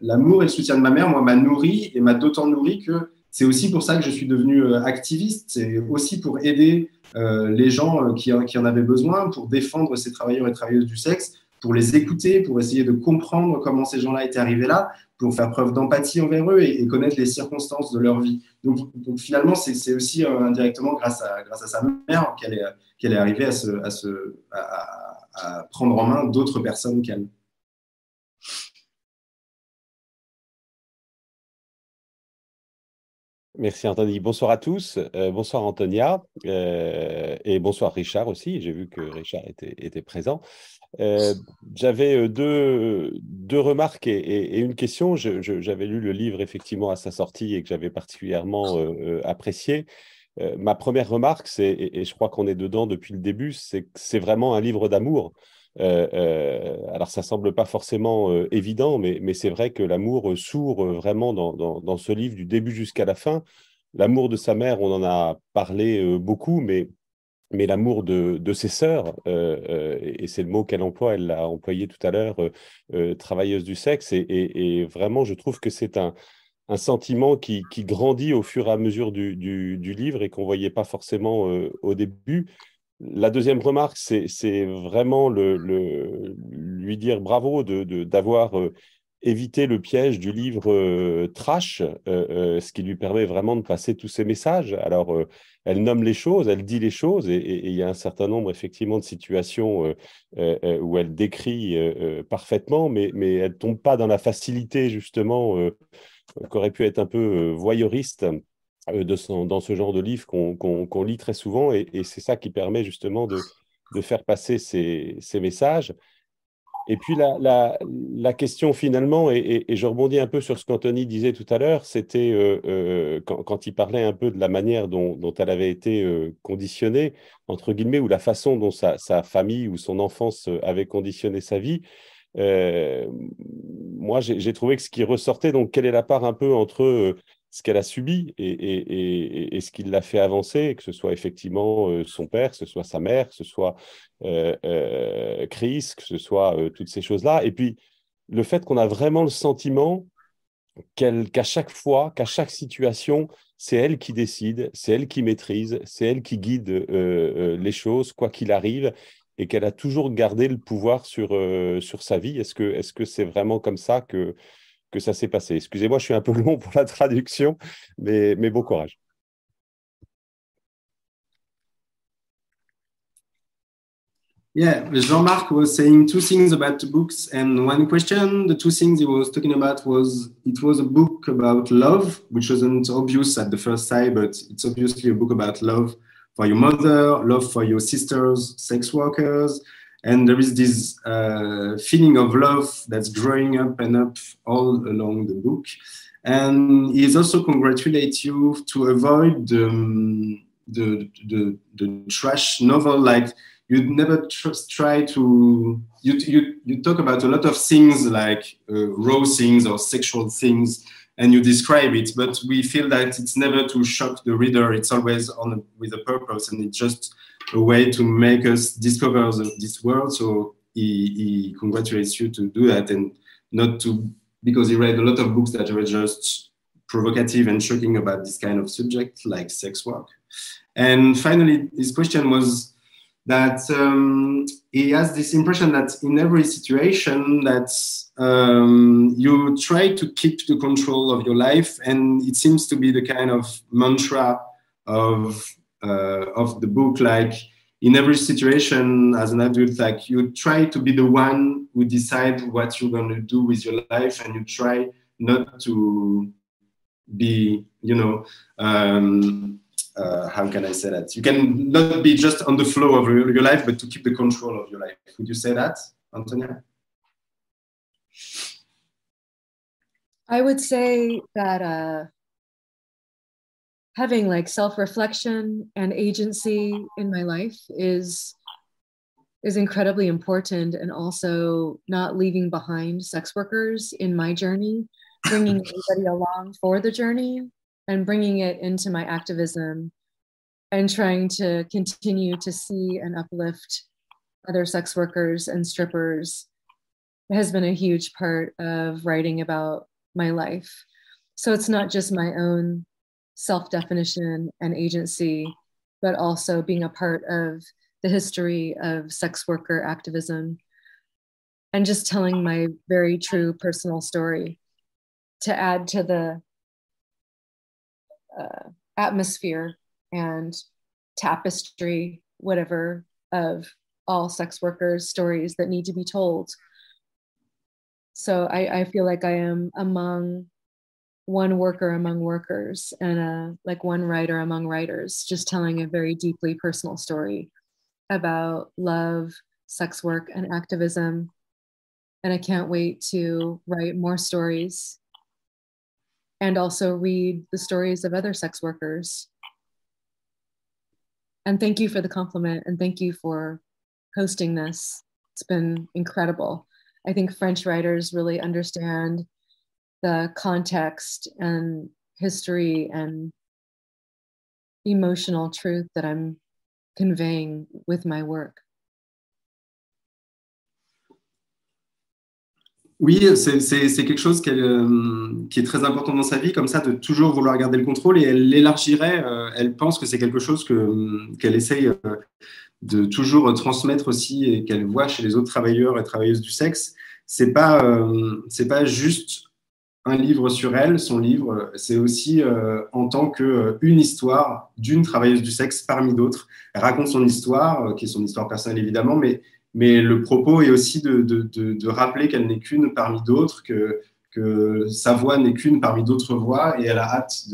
l'amour 0.00 0.42
et 0.42 0.46
le 0.46 0.50
soutien 0.50 0.76
de 0.76 0.80
ma 0.80 0.90
mère, 0.90 1.10
moi, 1.10 1.20
m'a 1.20 1.36
nourri 1.36 1.92
et 1.94 2.00
m'a 2.00 2.14
d'autant 2.14 2.46
nourri 2.46 2.78
que 2.78 3.10
c'est 3.32 3.46
aussi 3.46 3.70
pour 3.70 3.82
ça 3.82 3.96
que 3.96 4.04
je 4.04 4.10
suis 4.10 4.26
devenu 4.26 4.62
euh, 4.62 4.84
activiste. 4.84 5.46
C'est 5.48 5.78
aussi 5.78 6.20
pour 6.20 6.38
aider 6.40 6.90
euh, 7.16 7.48
les 7.48 7.70
gens 7.70 8.10
euh, 8.10 8.12
qui, 8.12 8.30
en 8.30 8.64
avaient 8.66 8.82
besoin, 8.82 9.30
pour 9.30 9.48
défendre 9.48 9.96
ces 9.96 10.12
travailleurs 10.12 10.46
et 10.48 10.52
travailleuses 10.52 10.84
du 10.84 10.98
sexe, 10.98 11.32
pour 11.62 11.72
les 11.72 11.96
écouter, 11.96 12.42
pour 12.42 12.60
essayer 12.60 12.84
de 12.84 12.92
comprendre 12.92 13.58
comment 13.60 13.86
ces 13.86 14.00
gens-là 14.00 14.26
étaient 14.26 14.38
arrivés 14.38 14.66
là, 14.66 14.92
pour 15.16 15.34
faire 15.34 15.50
preuve 15.50 15.72
d'empathie 15.72 16.20
envers 16.20 16.50
eux 16.50 16.60
et, 16.60 16.86
connaître 16.86 17.16
les 17.16 17.24
circonstances 17.24 17.90
de 17.90 18.00
leur 18.00 18.20
vie. 18.20 18.42
Donc, 18.64 18.78
finalement, 19.16 19.54
c'est 19.54 19.94
aussi 19.94 20.26
indirectement 20.26 20.94
grâce 20.94 21.22
à, 21.22 21.66
sa 21.66 21.82
mère 22.06 22.36
qu'elle 22.38 23.12
est, 23.12 23.16
arrivée 23.16 23.46
à 24.50 25.68
prendre 25.70 25.96
en 25.96 26.06
main 26.06 26.24
d'autres 26.24 26.60
personnes 26.60 27.00
qu'elle. 27.00 27.26
Merci 33.62 33.86
Anthony. 33.86 34.18
Bonsoir 34.18 34.50
à 34.50 34.56
tous. 34.56 34.98
Euh, 35.14 35.30
bonsoir 35.30 35.62
Antonia. 35.62 36.24
Euh, 36.46 37.36
et 37.44 37.60
bonsoir 37.60 37.94
Richard 37.94 38.26
aussi. 38.26 38.60
J'ai 38.60 38.72
vu 38.72 38.88
que 38.88 39.00
Richard 39.00 39.42
était, 39.46 40.02
présent. 40.02 40.40
Euh, 40.98 41.32
j'avais 41.76 42.28
deux, 42.28 43.12
deux, 43.22 43.60
remarques 43.60 44.08
et, 44.08 44.58
une 44.58 44.74
question. 44.74 45.14
J'avais 45.14 45.86
lu 45.86 46.00
le 46.00 46.10
livre 46.10 46.40
effectivement 46.40 46.90
à 46.90 46.96
sa 46.96 47.12
sortie 47.12 47.54
et 47.54 47.62
que 47.62 47.68
j'avais 47.68 47.88
particulièrement 47.88 48.84
apprécié. 49.22 49.86
ma 50.58 50.74
première 50.74 51.08
remarque, 51.08 51.46
c'est, 51.46 51.70
et, 51.70 52.04
je 52.04 52.14
crois 52.16 52.30
qu'on 52.30 52.48
est 52.48 52.56
dedans 52.56 52.88
depuis 52.88 53.12
le 53.12 53.20
début, 53.20 53.52
c'est 53.52 53.82
que 53.82 53.90
c'est 53.94 54.18
vraiment 54.18 54.56
un 54.56 54.60
livre 54.60 54.88
d'amour. 54.88 55.34
Euh, 55.80 56.06
euh, 56.12 56.76
alors, 56.92 57.08
ça 57.08 57.22
semble 57.22 57.54
pas 57.54 57.64
forcément 57.64 58.30
euh, 58.30 58.48
évident, 58.50 58.98
mais, 58.98 59.34
c'est 59.34 59.50
vrai 59.50 59.70
que 59.70 59.82
l'amour 59.82 60.36
sourd 60.36 60.84
vraiment 60.84 61.32
dans, 61.32 61.96
ce 61.96 62.12
livre 62.12 62.34
du 62.34 62.44
début 62.44 62.72
jusqu'à 62.72 63.04
la 63.04 63.14
fin. 63.14 63.42
L'amour 63.94 64.28
de 64.28 64.36
sa 64.36 64.54
mère, 64.54 64.80
on 64.80 64.92
en 64.92 65.02
a 65.02 65.38
parlé 65.52 66.18
beaucoup, 66.18 66.60
mais, 66.60 66.88
l'amour 67.50 68.02
de, 68.02 68.52
ses 68.52 68.68
sœurs, 68.68 69.14
et 69.26 70.26
c'est 70.26 70.42
le 70.42 70.48
mot 70.48 70.64
qu'elle 70.64 70.82
emploie, 70.82 71.14
elle 71.14 71.26
l'a 71.26 71.46
employé 71.48 71.88
tout 71.88 72.06
à 72.06 72.10
l'heure, 72.10 72.36
travailleuse 73.18 73.64
du 73.64 73.74
sexe, 73.74 74.12
et, 74.12 74.86
vraiment, 74.86 75.24
je 75.24 75.34
trouve 75.34 75.60
que 75.60 75.70
c'est 75.70 75.96
un, 75.96 76.14
sentiment 76.76 77.36
qui, 77.36 77.64
grandit 77.80 78.32
au 78.32 78.42
fur 78.42 78.68
et 78.68 78.70
à 78.70 78.78
mesure 78.78 79.12
du, 79.12 79.36
du, 79.36 79.76
du 79.76 79.92
livre 79.92 80.22
et 80.22 80.30
qu'on 80.30 80.42
ne 80.42 80.46
voyait 80.46 80.70
pas 80.70 80.84
forcément 80.84 81.42
au 81.82 81.94
début. 81.94 82.46
La 83.10 83.30
deuxième 83.30 83.58
remarque, 83.58 83.96
c'est 83.96 84.64
vraiment 84.64 85.28
lui 85.28 86.96
dire 86.96 87.20
bravo 87.20 87.64
d'avoir 87.64 88.56
euh, 88.56 88.72
évité 89.22 89.66
le 89.66 89.80
piège 89.80 90.20
du 90.20 90.30
livre 90.30 90.70
euh, 90.72 91.26
trash, 91.26 91.82
euh, 92.06 92.60
ce 92.60 92.72
qui 92.72 92.84
lui 92.84 92.94
permet 92.94 93.24
vraiment 93.24 93.56
de 93.56 93.62
passer 93.62 93.96
tous 93.96 94.06
ces 94.06 94.24
messages. 94.24 94.74
Alors, 94.74 95.18
elle 95.64 95.82
nomme 95.82 96.04
les 96.04 96.14
choses, 96.14 96.46
elle 96.46 96.64
dit 96.64 96.78
les 96.78 96.90
choses, 96.90 97.28
et, 97.28 97.66
il 97.66 97.72
y 97.72 97.82
a 97.82 97.88
un 97.88 97.94
certain 97.94 98.28
nombre 98.28 98.52
effectivement 98.52 98.98
de 98.98 99.04
situations 99.04 99.94
où 100.36 100.98
elle 100.98 101.14
décrit 101.14 101.76
parfaitement, 102.30 102.88
mais, 102.88 103.10
mais 103.14 103.34
elle 103.34 103.56
tombe 103.56 103.80
pas 103.80 103.96
dans 103.96 104.06
la 104.06 104.18
facilité 104.18 104.90
justement 104.90 105.56
qu'aurait 106.50 106.70
pu 106.70 106.84
être 106.84 107.00
un 107.00 107.06
peu 107.06 107.50
voyeuriste 107.50 108.26
euh, 108.88 109.04
de 109.04 109.44
dans 109.44 109.60
ce 109.60 109.76
genre 109.76 109.92
de 109.92 110.00
livre 110.00 110.26
qu'on 110.26 111.04
lit 111.04 111.16
très 111.16 111.34
souvent. 111.34 111.72
Et, 111.72 111.86
c'est 112.02 112.20
ça 112.20 112.36
qui 112.36 112.50
permet 112.50 112.82
justement 112.82 113.28
de, 113.28 113.38
faire 114.00 114.24
passer 114.24 114.58
ces, 114.58 115.40
messages. 115.40 115.94
Et 116.88 116.96
puis 116.96 117.14
la, 117.14 118.32
question 118.32 118.72
finalement, 118.72 119.30
et, 119.30 119.64
je 119.68 119.86
rebondis 119.86 120.18
un 120.18 120.26
peu 120.26 120.40
sur 120.40 120.58
ce 120.58 120.64
qu'Anthony 120.64 121.06
disait 121.06 121.32
tout 121.32 121.46
à 121.48 121.58
l'heure, 121.58 121.84
c'était 121.84 122.32
euh, 122.32 122.60
euh, 122.64 123.20
quand, 123.20 123.66
il 123.66 123.72
parlait 123.72 124.02
un 124.02 124.12
peu 124.12 124.32
de 124.32 124.40
la 124.40 124.48
manière 124.48 124.88
dont, 124.88 125.34
elle 125.38 125.50
avait 125.50 125.70
été 125.70 126.04
conditionnée, 126.42 127.14
entre 127.46 127.72
guillemets, 127.72 128.00
ou 128.00 128.08
la 128.08 128.18
façon 128.18 128.56
dont 128.56 128.72
sa, 128.72 129.22
famille 129.22 129.68
ou 129.68 129.76
son 129.76 130.00
enfance 130.00 130.48
avait 130.64 130.86
conditionné 130.86 131.40
sa 131.40 131.60
vie. 131.60 131.82
moi, 132.34 134.20
j'ai 134.20 134.52
trouvé 134.52 134.74
que 134.74 134.82
ce 134.82 134.90
qui 134.90 135.04
ressortait, 135.04 135.52
donc 135.52 135.70
quelle 135.70 135.86
est 135.86 135.92
la 135.92 136.02
part 136.02 136.24
un 136.24 136.32
peu 136.32 136.52
entre 136.52 137.14
ce 137.52 137.62
qu'elle 137.62 137.76
a 137.76 137.82
subi 137.82 138.34
et, 138.38 139.60
ce 139.60 139.70
qui 139.70 139.82
l'a 139.82 140.00
fait 140.00 140.18
avancer, 140.18 140.74
que 140.74 140.82
ce 140.82 140.90
soit 140.90 141.12
effectivement 141.12 141.90
euh, 141.90 142.02
son 142.02 142.26
père, 142.26 142.50
que 142.50 142.56
ce 142.56 142.64
soit 142.64 142.82
sa 142.82 142.98
mère, 142.98 143.28
que 143.28 143.34
ce 143.34 143.44
soit 143.44 143.76
euh, 144.24 144.56
euh, 144.64 145.46
Chris, 145.48 145.92
que 145.94 146.02
ce 146.02 146.16
soit 146.16 146.56
toutes 146.74 146.88
ces 146.88 147.02
choses-là. 147.02 147.44
Et 147.44 147.52
puis, 147.52 147.76
le 148.30 148.42
fait 148.42 148.64
qu'on 148.64 148.78
a 148.78 148.86
vraiment 148.86 149.22
le 149.22 149.28
sentiment 149.28 150.06
qu'à 150.96 151.42
chaque 151.42 151.70
fois, 151.70 152.12
qu'à 152.16 152.24
chaque 152.24 152.50
situation, 152.50 153.28
c'est 153.58 153.76
elle 153.76 153.98
qui 153.98 154.14
décide, 154.14 154.70
c'est 154.72 154.92
elle 154.92 155.06
qui 155.06 155.22
maîtrise, 155.22 155.78
c'est 155.84 156.06
elle 156.06 156.22
qui 156.22 156.38
guide 156.38 156.86
les 156.88 157.72
choses, 157.72 158.14
quoi 158.14 158.30
qu'il 158.30 158.50
arrive, 158.50 158.94
et 159.36 159.46
qu'elle 159.46 159.64
a 159.64 159.72
toujours 159.72 160.10
gardé 160.10 160.48
le 160.48 160.56
pouvoir 160.56 161.04
sur, 161.04 161.36
sur 161.82 162.02
sa 162.02 162.18
vie. 162.18 162.38
Est-ce 162.38 162.54
que 162.54 162.80
-ce 162.80 163.04
c'est 163.04 163.24
vraiment 163.24 163.60
comme 163.60 163.76
ça 163.76 164.00
que 164.00 164.34
que 164.92 165.00
ça 165.00 165.12
s'est 165.14 165.28
passé. 165.28 165.56
Excusez-moi, 165.56 165.98
je 165.98 166.04
suis 166.04 166.14
un 166.14 166.20
peu 166.20 166.32
long 166.44 166.58
pour 166.58 166.72
la 166.74 166.84
traduction, 166.84 167.58
mais, 167.98 168.36
mais 168.36 168.50
bon 168.50 168.62
courage. 168.62 168.98
Yeah, 174.54 174.84
Jean-Marc 174.92 175.50
was 175.50 175.74
saying 175.74 176.08
two 176.08 176.20
things 176.20 176.52
about 176.52 176.78
the 176.78 176.84
books 176.84 177.26
and 177.32 177.64
one 177.66 177.86
question. 177.88 178.46
The 178.46 178.54
two 178.54 178.70
things 178.70 179.00
he 179.00 179.06
was 179.06 179.30
talking 179.30 179.54
about 179.54 179.86
was 179.86 180.28
it 180.44 180.62
was 180.62 180.78
a 180.78 180.84
book 180.84 181.26
about 181.28 181.70
love, 181.70 182.20
which 182.28 182.50
wasn't 182.50 182.90
obvious 182.90 183.38
at 183.38 183.50
the 183.50 183.56
first 183.56 183.88
sight, 183.88 184.14
but 184.14 184.36
it's 184.50 184.66
obviously 184.66 185.08
a 185.10 185.14
book 185.14 185.30
about 185.30 185.62
love 185.62 185.96
for 186.36 186.44
your 186.44 186.56
mother, 186.56 187.24
love 187.24 187.50
for 187.50 187.64
your 187.64 187.80
sisters, 187.80 188.54
sex 188.58 188.92
workers, 188.92 189.58
and 190.04 190.28
there 190.28 190.38
is 190.38 190.54
this 190.54 190.98
uh, 191.04 191.76
feeling 191.78 192.16
of 192.16 192.34
love 192.34 192.84
that's 192.88 193.08
growing 193.08 193.58
up 193.58 193.78
and 193.80 193.96
up 193.96 194.16
all 194.44 194.76
along 194.88 195.26
the 195.28 195.34
book. 195.34 195.66
And 196.24 196.94
he 196.94 197.16
also 197.16 197.42
congratulates 197.44 198.24
you 198.24 198.64
to 198.72 198.90
avoid 198.90 199.48
the, 199.48 200.40
the, 200.68 201.10
the, 201.28 201.58
the 201.76 202.04
trash 202.08 202.60
novel. 202.60 202.98
Like 202.98 203.32
you'd 203.68 203.90
never 203.90 204.26
tr 204.26 204.50
try 204.68 205.04
to, 205.04 205.80
you, 206.02 206.12
you, 206.14 206.60
you 206.64 206.82
talk 206.82 206.98
about 206.98 207.22
a 207.22 207.28
lot 207.28 207.44
of 207.44 207.56
things 207.56 208.06
like 208.06 208.58
uh, 208.70 208.86
raw 208.90 209.24
things 209.24 209.66
or 209.66 209.78
sexual 209.78 210.30
things 210.30 210.84
and 211.18 211.32
you 211.32 211.42
describe 211.42 211.94
it, 211.94 212.10
but 212.16 212.40
we 212.48 212.62
feel 212.62 212.88
that 212.88 213.18
it's 213.18 213.36
never 213.36 213.68
to 213.68 213.84
shock 213.84 214.24
the 214.24 214.34
reader. 214.34 214.72
It's 214.72 214.90
always 214.90 215.28
on 215.28 215.62
with 215.78 215.92
a 215.92 215.98
purpose 215.98 216.50
and 216.50 216.64
it 216.64 216.72
just 216.72 217.14
a 217.54 217.60
way 217.60 217.90
to 217.90 218.02
make 218.02 218.46
us 218.46 218.72
discover 218.72 219.30
the, 219.32 219.50
this 219.58 219.82
world. 219.84 220.14
So 220.14 220.54
he, 220.74 221.12
he, 221.14 221.56
congratulates 221.58 222.18
you 222.18 222.28
to 222.30 222.48
do 222.48 222.66
that 222.68 222.90
and 222.90 223.16
not 223.50 223.80
to, 223.80 224.10
because 224.42 224.68
he 224.68 224.76
read 224.76 224.98
a 224.98 225.02
lot 225.02 225.18
of 225.18 225.34
books 225.34 225.50
that 225.52 225.70
were 225.70 225.84
just 225.84 226.50
provocative 226.88 227.46
and 227.48 227.62
shocking 227.62 227.96
about 227.96 228.24
this 228.24 228.38
kind 228.38 228.58
of 228.58 228.70
subject, 228.70 229.24
like 229.26 229.50
sex 229.50 229.84
work. 229.84 230.08
And 230.74 231.18
finally, 231.18 231.68
his 231.76 231.92
question 231.92 232.30
was 232.30 232.72
that 233.26 233.60
um, 233.70 234.46
he 234.72 234.90
has 234.90 235.14
this 235.14 235.32
impression 235.32 235.72
that 235.72 235.94
in 236.02 236.18
every 236.18 236.44
situation 236.44 237.44
that 237.44 237.70
um, 238.18 239.14
you 239.16 239.56
try 239.58 239.94
to 239.94 240.12
keep 240.12 240.46
the 240.46 240.56
control 240.56 241.12
of 241.12 241.24
your 241.24 241.36
life, 241.36 241.78
and 241.84 242.22
it 242.26 242.36
seems 242.36 242.66
to 242.68 242.76
be 242.76 242.90
the 242.90 243.06
kind 243.06 243.30
of 243.30 243.60
mantra 243.70 244.40
of 244.86 245.54
of 245.82 246.60
the 246.60 246.66
book 246.66 247.00
like 247.00 247.34
in 247.80 247.96
every 247.96 248.16
situation 248.16 249.14
as 249.14 249.32
an 249.32 249.40
adult 249.40 249.78
like 249.78 250.08
you 250.08 250.30
try 250.30 250.64
to 250.64 250.78
be 250.78 250.92
the 250.92 251.04
one 251.04 251.66
who 251.74 251.84
decide 251.84 252.40
what 252.52 252.80
you're 252.80 252.90
going 252.90 253.08
to 253.08 253.20
do 253.20 253.42
with 253.42 253.64
your 253.64 253.82
life 253.90 254.24
and 254.24 254.34
you 254.34 254.44
try 254.44 254.88
not 255.18 255.60
to 255.60 256.32
be 257.16 257.64
you 257.80 257.94
know 257.94 258.24
um, 258.58 259.58
uh, 259.96 260.28
how 260.28 260.48
can 260.50 260.64
i 260.64 260.72
say 260.72 260.90
that? 260.90 261.14
You 261.14 261.22
can 261.22 261.70
not 261.70 262.02
be 262.02 262.14
just 262.14 262.42
on 262.42 262.56
the 262.56 262.64
flow 262.64 262.94
of 262.94 263.04
your, 263.08 263.32
your 263.32 263.42
life 263.42 263.66
but 263.66 263.78
to 263.80 263.86
keep 263.86 264.04
the 264.04 264.14
control 264.14 264.62
of 264.62 264.70
your 264.70 264.80
life. 264.80 264.96
Would 265.18 265.28
you 265.28 265.34
say 265.34 265.52
that 265.52 265.78
antonia? 266.14 266.62
I 270.28 270.40
would 270.40 270.60
say 270.60 271.20
that 271.34 271.60
uh, 271.60 272.04
having 273.96 274.28
like 274.28 274.48
self-reflection 274.48 275.70
and 275.76 275.92
agency 275.92 276.72
in 276.98 277.10
my 277.10 277.22
life 277.22 277.58
is 277.70 278.34
is 279.42 279.56
incredibly 279.56 280.06
important 280.06 280.74
and 280.74 280.92
also 280.92 281.80
not 281.88 282.16
leaving 282.16 282.48
behind 282.48 283.04
sex 283.04 283.34
workers 283.34 283.92
in 283.98 284.14
my 284.14 284.32
journey 284.32 284.86
bringing 285.24 285.56
everybody 285.90 286.06
along 286.06 286.54
for 286.60 286.80
the 286.80 286.90
journey 286.92 287.42
and 287.88 288.06
bringing 288.06 288.38
it 288.38 288.60
into 288.60 288.90
my 288.90 289.04
activism 289.04 289.90
and 290.70 290.88
trying 290.88 291.28
to 291.28 291.64
continue 291.70 292.36
to 292.36 292.52
see 292.52 292.98
and 293.02 293.18
uplift 293.18 293.84
other 294.48 294.64
sex 294.64 294.96
workers 294.96 295.48
and 295.48 295.66
strippers 295.66 296.48
has 297.32 297.52
been 297.52 297.64
a 297.64 297.74
huge 297.74 298.12
part 298.14 298.54
of 298.58 299.04
writing 299.06 299.40
about 299.40 299.86
my 300.14 300.30
life. 300.30 300.84
So 301.34 301.52
it's 301.52 301.68
not 301.68 301.90
just 301.90 302.12
my 302.12 302.32
own 302.36 302.84
self 303.34 303.70
definition 303.70 304.50
and 304.60 304.76
agency, 304.76 305.52
but 306.00 306.14
also 306.14 306.62
being 306.62 306.84
a 306.84 306.88
part 306.88 307.24
of 307.28 307.62
the 308.02 308.08
history 308.08 308.74
of 308.82 309.12
sex 309.12 309.46
worker 309.46 309.82
activism 309.82 310.58
and 311.72 311.86
just 311.86 312.06
telling 312.06 312.42
my 312.42 312.66
very 312.88 313.18
true 313.18 313.54
personal 313.54 314.00
story 314.00 314.58
to 315.42 315.58
add 315.58 315.88
to 315.88 316.02
the 316.02 316.42
uh, 318.38 318.68
atmosphere 318.96 319.76
and 320.12 320.54
tapestry, 321.16 322.22
whatever, 322.38 323.04
of 323.32 323.66
all 324.06 324.28
sex 324.28 324.60
workers' 324.60 325.08
stories 325.08 325.54
that 325.56 325.68
need 325.68 325.86
to 325.86 325.92
be 325.92 326.04
told. 326.04 326.50
So 328.12 328.46
I, 328.46 328.80
I 328.80 328.84
feel 328.84 329.06
like 329.06 329.24
I 329.24 329.36
am 329.38 329.70
among 329.76 330.46
one 331.26 331.58
worker 331.58 331.90
among 331.90 332.20
workers 332.20 332.92
and 333.00 333.18
a, 333.18 333.56
like 333.64 333.84
one 333.84 334.02
writer 334.02 334.40
among 334.40 334.66
writers, 334.66 335.24
just 335.28 335.48
telling 335.48 335.82
a 335.82 335.86
very 335.86 336.14
deeply 336.14 336.54
personal 336.54 336.96
story 336.96 337.50
about 338.10 338.72
love, 338.76 339.32
sex 339.66 340.02
work, 340.02 340.28
and 340.34 340.52
activism. 340.52 341.30
And 342.24 342.32
I 342.32 342.38
can't 342.38 342.68
wait 342.68 343.00
to 343.10 343.60
write 343.66 343.96
more 343.96 344.18
stories 344.18 344.98
and 346.40 346.58
also 346.58 346.94
read 346.94 347.44
the 347.52 347.58
stories 347.58 348.04
of 348.04 348.14
other 348.14 348.34
sex 348.34 348.60
workers. 348.62 349.28
And 351.46 351.58
thank 351.58 351.80
you 351.80 351.88
for 351.88 352.00
the 352.00 352.08
compliment 352.08 352.64
and 352.66 352.78
thank 352.78 353.00
you 353.00 353.12
for 353.12 353.60
hosting 354.16 354.54
this. 354.54 355.04
It's 355.34 355.42
been 355.42 355.88
incredible. 355.94 356.66
I 357.06 357.12
think 357.12 357.36
French 357.36 357.64
writers 357.64 358.12
really 358.12 358.40
understand 358.40 359.26
the 360.02 360.32
context 360.36 361.28
and 361.38 361.88
history 362.18 362.90
and 362.92 363.30
emotional 364.84 365.50
truth 365.50 365.86
that 365.94 366.04
I'm 366.04 366.36
conveying 366.96 367.66
with 367.86 368.04
my 368.04 368.22
work. 368.22 368.62
Oui, 373.02 373.18
c'est 373.34 374.04
quelque 374.04 374.16
chose 374.20 374.40
euh, 374.46 375.46
qui 375.50 375.58
est 375.58 375.64
très 375.64 375.84
important 375.84 376.14
dans 376.14 376.22
sa 376.22 376.38
vie, 376.38 376.52
comme 376.52 376.68
ça, 376.68 376.78
de 376.78 376.92
toujours 376.92 377.34
vouloir 377.34 377.58
garder 377.58 377.76
le 377.76 377.84
contrôle. 377.84 378.16
Et 378.16 378.22
elle 378.22 378.48
l'élargirait, 378.48 379.24
euh, 379.24 379.50
elle 379.56 379.74
pense 379.74 379.98
que 379.98 380.06
c'est 380.06 380.20
quelque 380.20 380.38
chose 380.38 380.64
qu'elle 380.64 381.56
essaye 381.56 381.88
euh, 381.88 381.96
de 382.82 383.04
toujours 383.06 383.52
transmettre 383.54 384.06
aussi 384.06 384.44
et 384.44 384.64
qu'elle 384.64 384.86
voit 384.86 385.08
chez 385.08 385.24
les 385.24 385.34
autres 385.34 385.50
travailleurs 385.50 385.98
et 385.98 386.04
travailleuses 386.04 386.40
du 386.40 386.50
sexe. 386.50 386.94
C'est 387.26 387.52
pas, 387.52 387.82
c'est 388.48 388.68
pas 388.68 388.84
juste 388.84 389.51
un 390.04 390.16
livre 390.16 390.48
sur 390.48 390.76
elle, 390.76 390.98
son 390.98 391.18
livre, 391.18 391.70
c'est 391.76 391.96
aussi 391.96 392.42
en 392.92 393.08
tant 393.08 393.30
qu'une 393.30 394.00
histoire 394.00 394.72
d'une 394.76 395.02
travailleuse 395.02 395.42
du 395.42 395.52
sexe 395.52 395.82
parmi 395.82 396.12
d'autres. 396.12 396.48
Elle 396.74 396.82
raconte 396.82 397.06
son 397.06 397.24
histoire, 397.24 397.94
qui 397.94 398.06
est 398.06 398.08
son 398.08 398.24
histoire 398.24 398.48
personnelle 398.48 398.78
évidemment, 398.78 399.14
mais 399.14 399.42
mais 399.74 400.02
le 400.02 400.22
propos 400.22 400.60
est 400.62 400.70
aussi 400.70 401.00
de, 401.00 401.22
de, 401.22 401.42
de, 401.72 401.88
rappeler 401.88 402.28
qu'elle 402.28 402.46
n'est 402.46 402.58
qu'une 402.58 402.92
parmi 402.92 403.22
d'autres, 403.22 403.62
que, 403.62 404.00
que 404.30 404.86
sa 404.88 405.14
voix 405.14 405.38
n'est 405.38 405.54
qu'une 405.54 405.80
parmi 405.80 406.04
d'autres 406.04 406.34
voix, 406.34 406.78
et 406.80 406.86
elle 406.86 406.98
a 406.98 407.08
hâte 407.08 407.44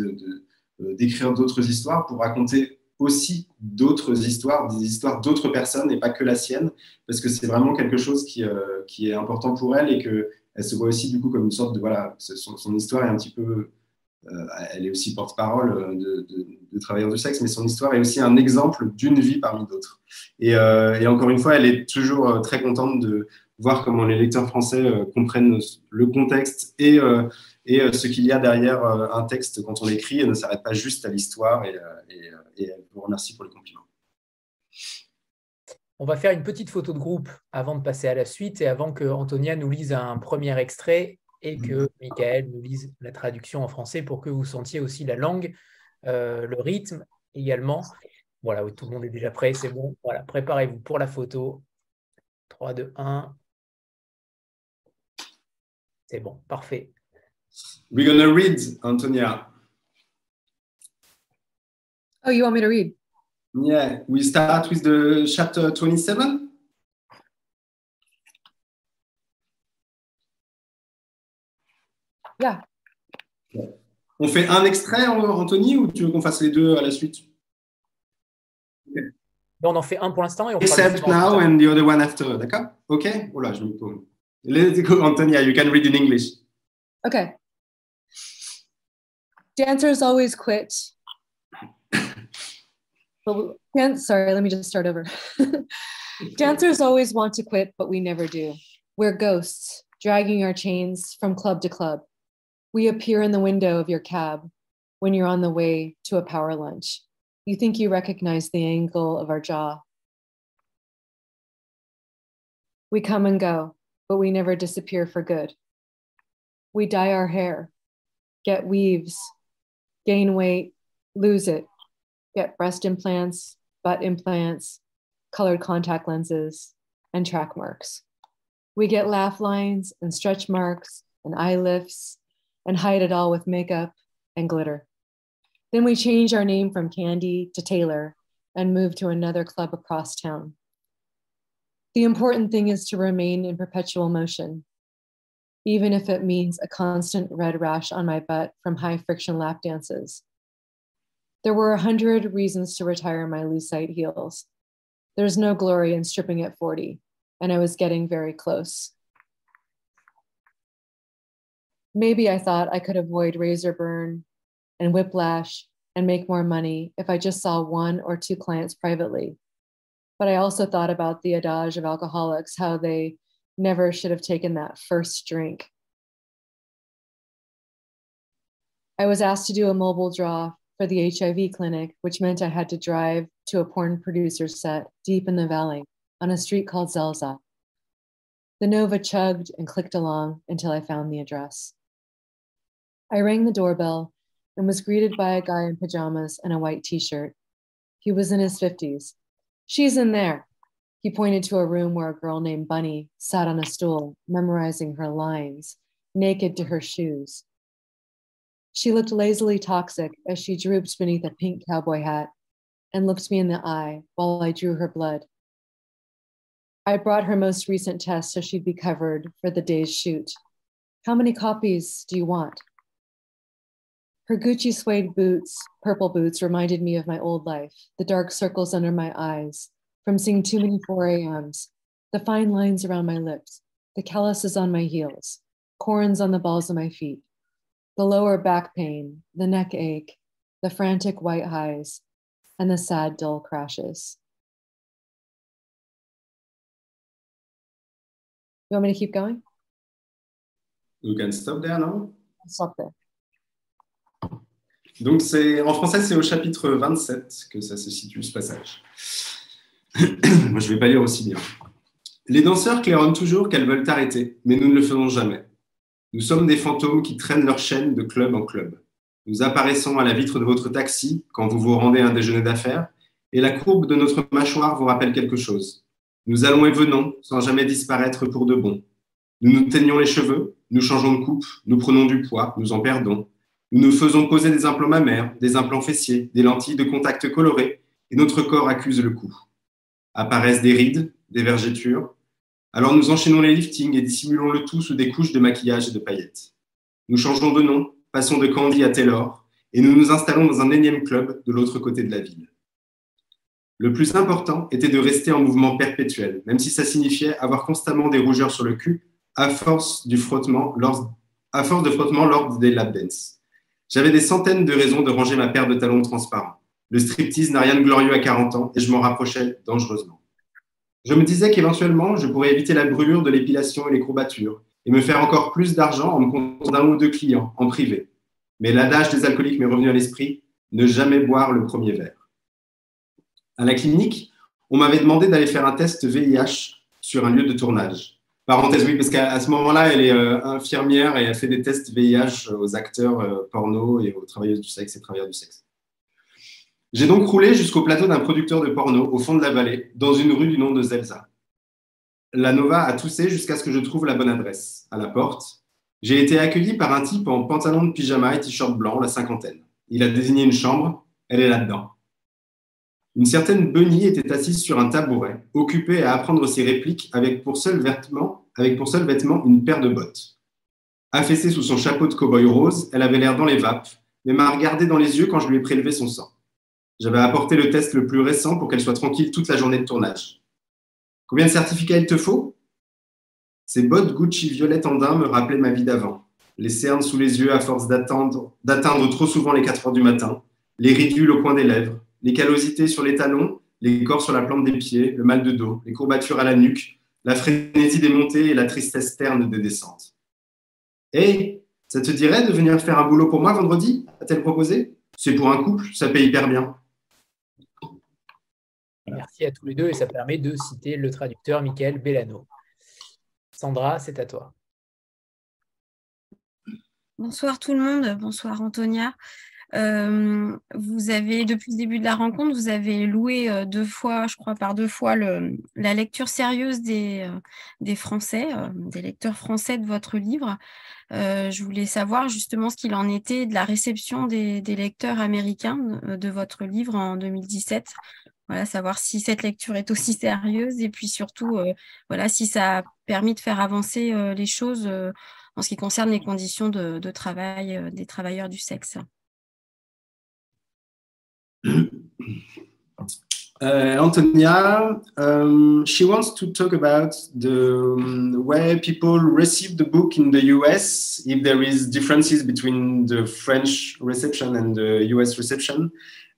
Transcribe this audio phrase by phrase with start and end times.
[0.80, 6.24] d'écrire d'autres histoires pour raconter aussi d'autres histoires, des histoires d'autres personnes et pas que
[6.24, 6.70] la sienne,
[7.06, 10.02] parce que c'est vraiment quelque chose qui, euh, qui, est important pour elle et
[10.58, 13.16] qu'elle se voit aussi du coup comme une sorte de voilà, son, histoire est un
[13.16, 13.70] petit peu
[14.26, 16.26] euh, elle est aussi porte-parole euh, de,
[16.72, 20.00] de, travailleurs du sexe, mais son histoire est aussi un exemple d'une vie parmi d'autres.
[20.40, 23.28] Et, euh, encore une fois, elle est toujours très contente de
[23.58, 24.84] voir comment les lecteurs français
[25.14, 25.58] comprennent
[25.90, 30.34] le contexte et, ce qu'il y a derrière un texte quand on écrit et ne
[30.34, 31.64] s'arrête pas juste à l'histoire.
[31.64, 31.76] Et,
[32.10, 33.82] et, et vous remercie pour le compliment.
[36.00, 38.68] On va faire une petite photo de groupe avant de passer à la suite et
[38.68, 43.64] avant que Antonia nous lise un premier extrait et que Michael nous lise la traduction
[43.64, 45.54] en français pour que vous sentiez aussi la langue,
[46.06, 47.82] euh, le rythme également.
[48.44, 49.96] Voilà, tout le monde est déjà prêt, c'est bon.
[50.04, 51.62] Voilà, préparez-vous pour la photo.
[52.48, 53.36] 3, 2, 1.
[56.06, 56.92] C'est bon, parfait.
[57.90, 59.48] We're going to read, Antonia.
[62.24, 62.97] Oh, you want me to read?
[63.64, 66.48] Yeah, we start with the chapter 27.
[74.20, 77.16] On fait un extrait, Anthony, ou tu veux qu'on fasse les deux à la suite?
[79.62, 82.38] On en fait un pour l'instant et on Except now and the other one after,
[82.38, 82.66] d'accord?
[82.88, 84.04] Ok Voilà, je me tourne.
[84.44, 86.30] Let's go, Antonia, you can read in English.
[87.04, 87.34] Okay.
[89.56, 90.72] Dancers always quit.
[93.96, 95.04] Sorry, let me just start over.
[96.36, 98.54] Dancers always want to quit, but we never do.
[98.96, 102.00] We're ghosts, dragging our chains from club to club.
[102.72, 104.48] We appear in the window of your cab
[105.00, 107.02] when you're on the way to a power lunch.
[107.46, 109.80] You think you recognize the angle of our jaw.
[112.90, 113.74] We come and go,
[114.08, 115.52] but we never disappear for good.
[116.72, 117.70] We dye our hair,
[118.44, 119.18] get weaves,
[120.06, 120.72] gain weight,
[121.14, 121.66] lose it,
[122.34, 124.80] get breast implants, butt implants,
[125.32, 126.74] colored contact lenses,
[127.12, 128.02] and track marks.
[128.76, 132.18] We get laugh lines and stretch marks and eye lifts
[132.66, 133.92] and hide it all with makeup
[134.36, 134.86] and glitter.
[135.72, 138.14] Then we change our name from Candy to Taylor
[138.54, 140.54] and move to another club across town.
[141.94, 144.64] The important thing is to remain in perpetual motion,
[145.64, 149.60] even if it means a constant red rash on my butt from high friction lap
[149.62, 150.22] dances.
[151.44, 154.44] There were a hundred reasons to retire my lucite heels.
[155.16, 157.00] There's no glory in stripping at 40,
[157.40, 158.92] and I was getting very close.
[161.98, 164.24] maybe I thought I could avoid razor burn
[164.78, 165.66] and whiplash
[165.96, 169.36] and make more money if I just saw one or two clients privately.
[170.18, 173.16] But I also thought about the adage of alcoholics, how they
[173.56, 175.66] never should have taken that first drink.
[178.96, 182.48] I was asked to do a mobile draw for the HIV clinic, which meant I
[182.48, 185.84] had to drive to a porn producer's set deep in the valley
[186.20, 187.38] on a street called Zelzah.
[188.60, 191.74] The Nova chugged and clicked along until I found the address.
[193.12, 194.12] I rang the doorbell
[194.56, 197.34] and was greeted by a guy in pajamas and a white t shirt.
[197.98, 199.14] He was in his 50s.
[199.66, 200.46] She's in there.
[201.02, 204.96] He pointed to a room where a girl named Bunny sat on a stool, memorizing
[204.96, 205.76] her lines,
[206.14, 207.44] naked to her shoes.
[208.72, 212.28] She looked lazily toxic as she drooped beneath a pink cowboy hat
[212.94, 215.24] and looked me in the eye while I drew her blood.
[216.86, 220.30] I brought her most recent test so she'd be covered for the day's shoot.
[221.04, 222.58] How many copies do you want?
[224.28, 228.74] Her Gucci suede boots, purple boots, reminded me of my old life, the dark circles
[228.74, 229.70] under my eyes,
[230.04, 231.70] from seeing too many 4 a.m.s,
[232.12, 233.62] the fine lines around my lips,
[233.96, 235.40] the calluses on my heels,
[235.78, 237.20] corns on the balls of my feet,
[237.98, 240.16] the lower back pain, the neck ache,
[240.62, 242.00] the frantic white highs,
[242.58, 244.16] and the sad, dull crashes.
[248.70, 249.42] You want me to keep going?
[251.00, 252.10] You can stop there now.
[252.46, 252.92] Stop there.
[255.00, 258.82] Donc, c'est, en français, c'est au chapitre 27 que ça se situe, ce passage.
[260.50, 261.38] Moi, je ne vais pas lire aussi bien.
[262.26, 265.47] Les danseurs claironnent toujours qu'elles veulent arrêter, mais nous ne le faisons jamais.
[266.14, 268.80] Nous sommes des fantômes qui traînent leur chaîne de club en club.
[269.26, 272.88] Nous apparaissons à la vitre de votre taxi quand vous vous rendez un déjeuner d'affaires,
[273.34, 275.84] et la courbe de notre mâchoire vous rappelle quelque chose.
[276.26, 278.82] Nous allons et venons sans jamais disparaître pour de bon.
[279.42, 282.80] Nous nous teignons les cheveux, nous changeons de coupe, nous prenons du poids, nous en
[282.80, 283.28] perdons.
[283.70, 287.82] Nous nous faisons poser des implants mammaires, des implants fessiers, des lentilles de contact colorées,
[288.10, 289.34] et notre corps accuse le coup.
[290.14, 292.14] Apparaissent des rides, des vergetures.
[292.72, 295.92] Alors nous enchaînons les liftings et dissimulons le tout sous des couches de maquillage et
[295.92, 296.54] de paillettes.
[297.08, 300.70] Nous changeons de nom, passons de Candy à Taylor, et nous nous installons dans un
[300.70, 302.48] énième club de l'autre côté de la ville.
[303.78, 308.08] Le plus important était de rester en mouvement perpétuel, même si ça signifiait avoir constamment
[308.08, 311.14] des rougeurs sur le cul à force, frottement lors,
[311.54, 313.36] de frottement lors des lap dance.
[313.88, 316.60] J'avais des centaines de raisons de ranger ma paire de talons transparents.
[316.90, 320.20] Le striptease n'a rien de glorieux à 40 ans et je m'en rapprochais dangereusement.
[321.08, 324.90] Je me disais qu'éventuellement, je pourrais éviter la brûlure de l'épilation et les courbatures et
[324.90, 328.10] me faire encore plus d'argent en me comptant d'un ou deux clients en privé.
[328.60, 332.28] Mais l'adage des alcooliques m'est revenu à l'esprit ne jamais boire le premier verre.
[333.56, 334.30] À la clinique,
[334.68, 338.20] on m'avait demandé d'aller faire un test VIH sur un lieu de tournage.
[338.44, 341.90] Parenthèse, oui, parce qu'à ce moment-là, elle est euh, infirmière et elle fait des tests
[341.90, 345.64] VIH aux acteurs euh, porno et aux travailleuses du sexe et travailleurs du sexe.
[346.94, 350.14] J'ai donc roulé jusqu'au plateau d'un producteur de porno au fond de la vallée, dans
[350.14, 351.28] une rue du nom de Zelza.
[352.32, 354.86] La Nova a toussé jusqu'à ce que je trouve la bonne adresse.
[354.90, 355.62] À la porte,
[356.00, 359.60] j'ai été accueilli par un type en pantalon de pyjama et t-shirt blanc, la cinquantaine.
[359.88, 361.90] Il a désigné une chambre, elle est là-dedans.
[363.16, 367.58] Une certaine Bunny était assise sur un tabouret, occupée à apprendre ses répliques avec pour
[367.58, 370.38] seul vêtement, une paire de bottes.
[371.12, 373.88] Affaissée sous son chapeau de cow-boy rose, elle avait l'air dans les vapes,
[374.24, 376.30] mais m'a regardé dans les yeux quand je lui ai prélevé son sang.
[377.00, 379.84] J'avais apporté le test le plus récent pour qu'elle soit tranquille toute la journée de
[379.84, 380.40] tournage.
[381.26, 382.56] Combien de certificats il te faut?
[383.66, 386.26] Ces bottes Gucci violettes en daim me rappelaient ma vie d'avant.
[386.56, 390.42] Les cernes sous les yeux à force d'atteindre trop souvent les 4 heures du matin,
[390.78, 394.42] les ridules au coin des lèvres, les callosités sur les talons, les corps sur la
[394.42, 398.08] plante des pieds, le mal de dos, les courbatures à la nuque, la frénésie des
[398.08, 400.16] montées et la tristesse terne des descentes.
[401.12, 404.06] Hé, ça te dirait de venir faire un boulot pour moi vendredi?
[404.20, 404.96] A-t-elle proposé?
[405.16, 406.74] C'est pour un couple, ça paye hyper bien.
[409.10, 412.46] Merci à tous les deux et ça permet de citer le traducteur Michael Bellano.
[413.52, 414.52] Sandra, c'est à toi.
[417.18, 419.14] Bonsoir tout le monde, bonsoir Antonia.
[419.74, 424.26] Euh, vous avez, depuis le début de la rencontre, vous avez loué euh, deux fois,
[424.26, 427.28] je crois par deux fois, la lecture sérieuse des,
[427.84, 430.56] euh, Français, des lecteurs français de votre livre.
[431.10, 436.28] je voulais savoir justement ce qu'il en était de la réception des lecteurs américains de
[436.28, 437.86] votre livre en 2017.
[438.48, 441.58] Voilà, savoir si cette lecture est aussi sérieuse et puis surtout,
[442.08, 444.88] voilà, si ça a permis de faire avancer les choses
[445.56, 448.96] en ce qui concerne les conditions de, travail des travailleurs du sexe.
[453.60, 460.30] Antonia, um, she wants to talk about the um, way people receive the book in
[460.30, 465.90] the US, if there is differences between the French reception and the US reception.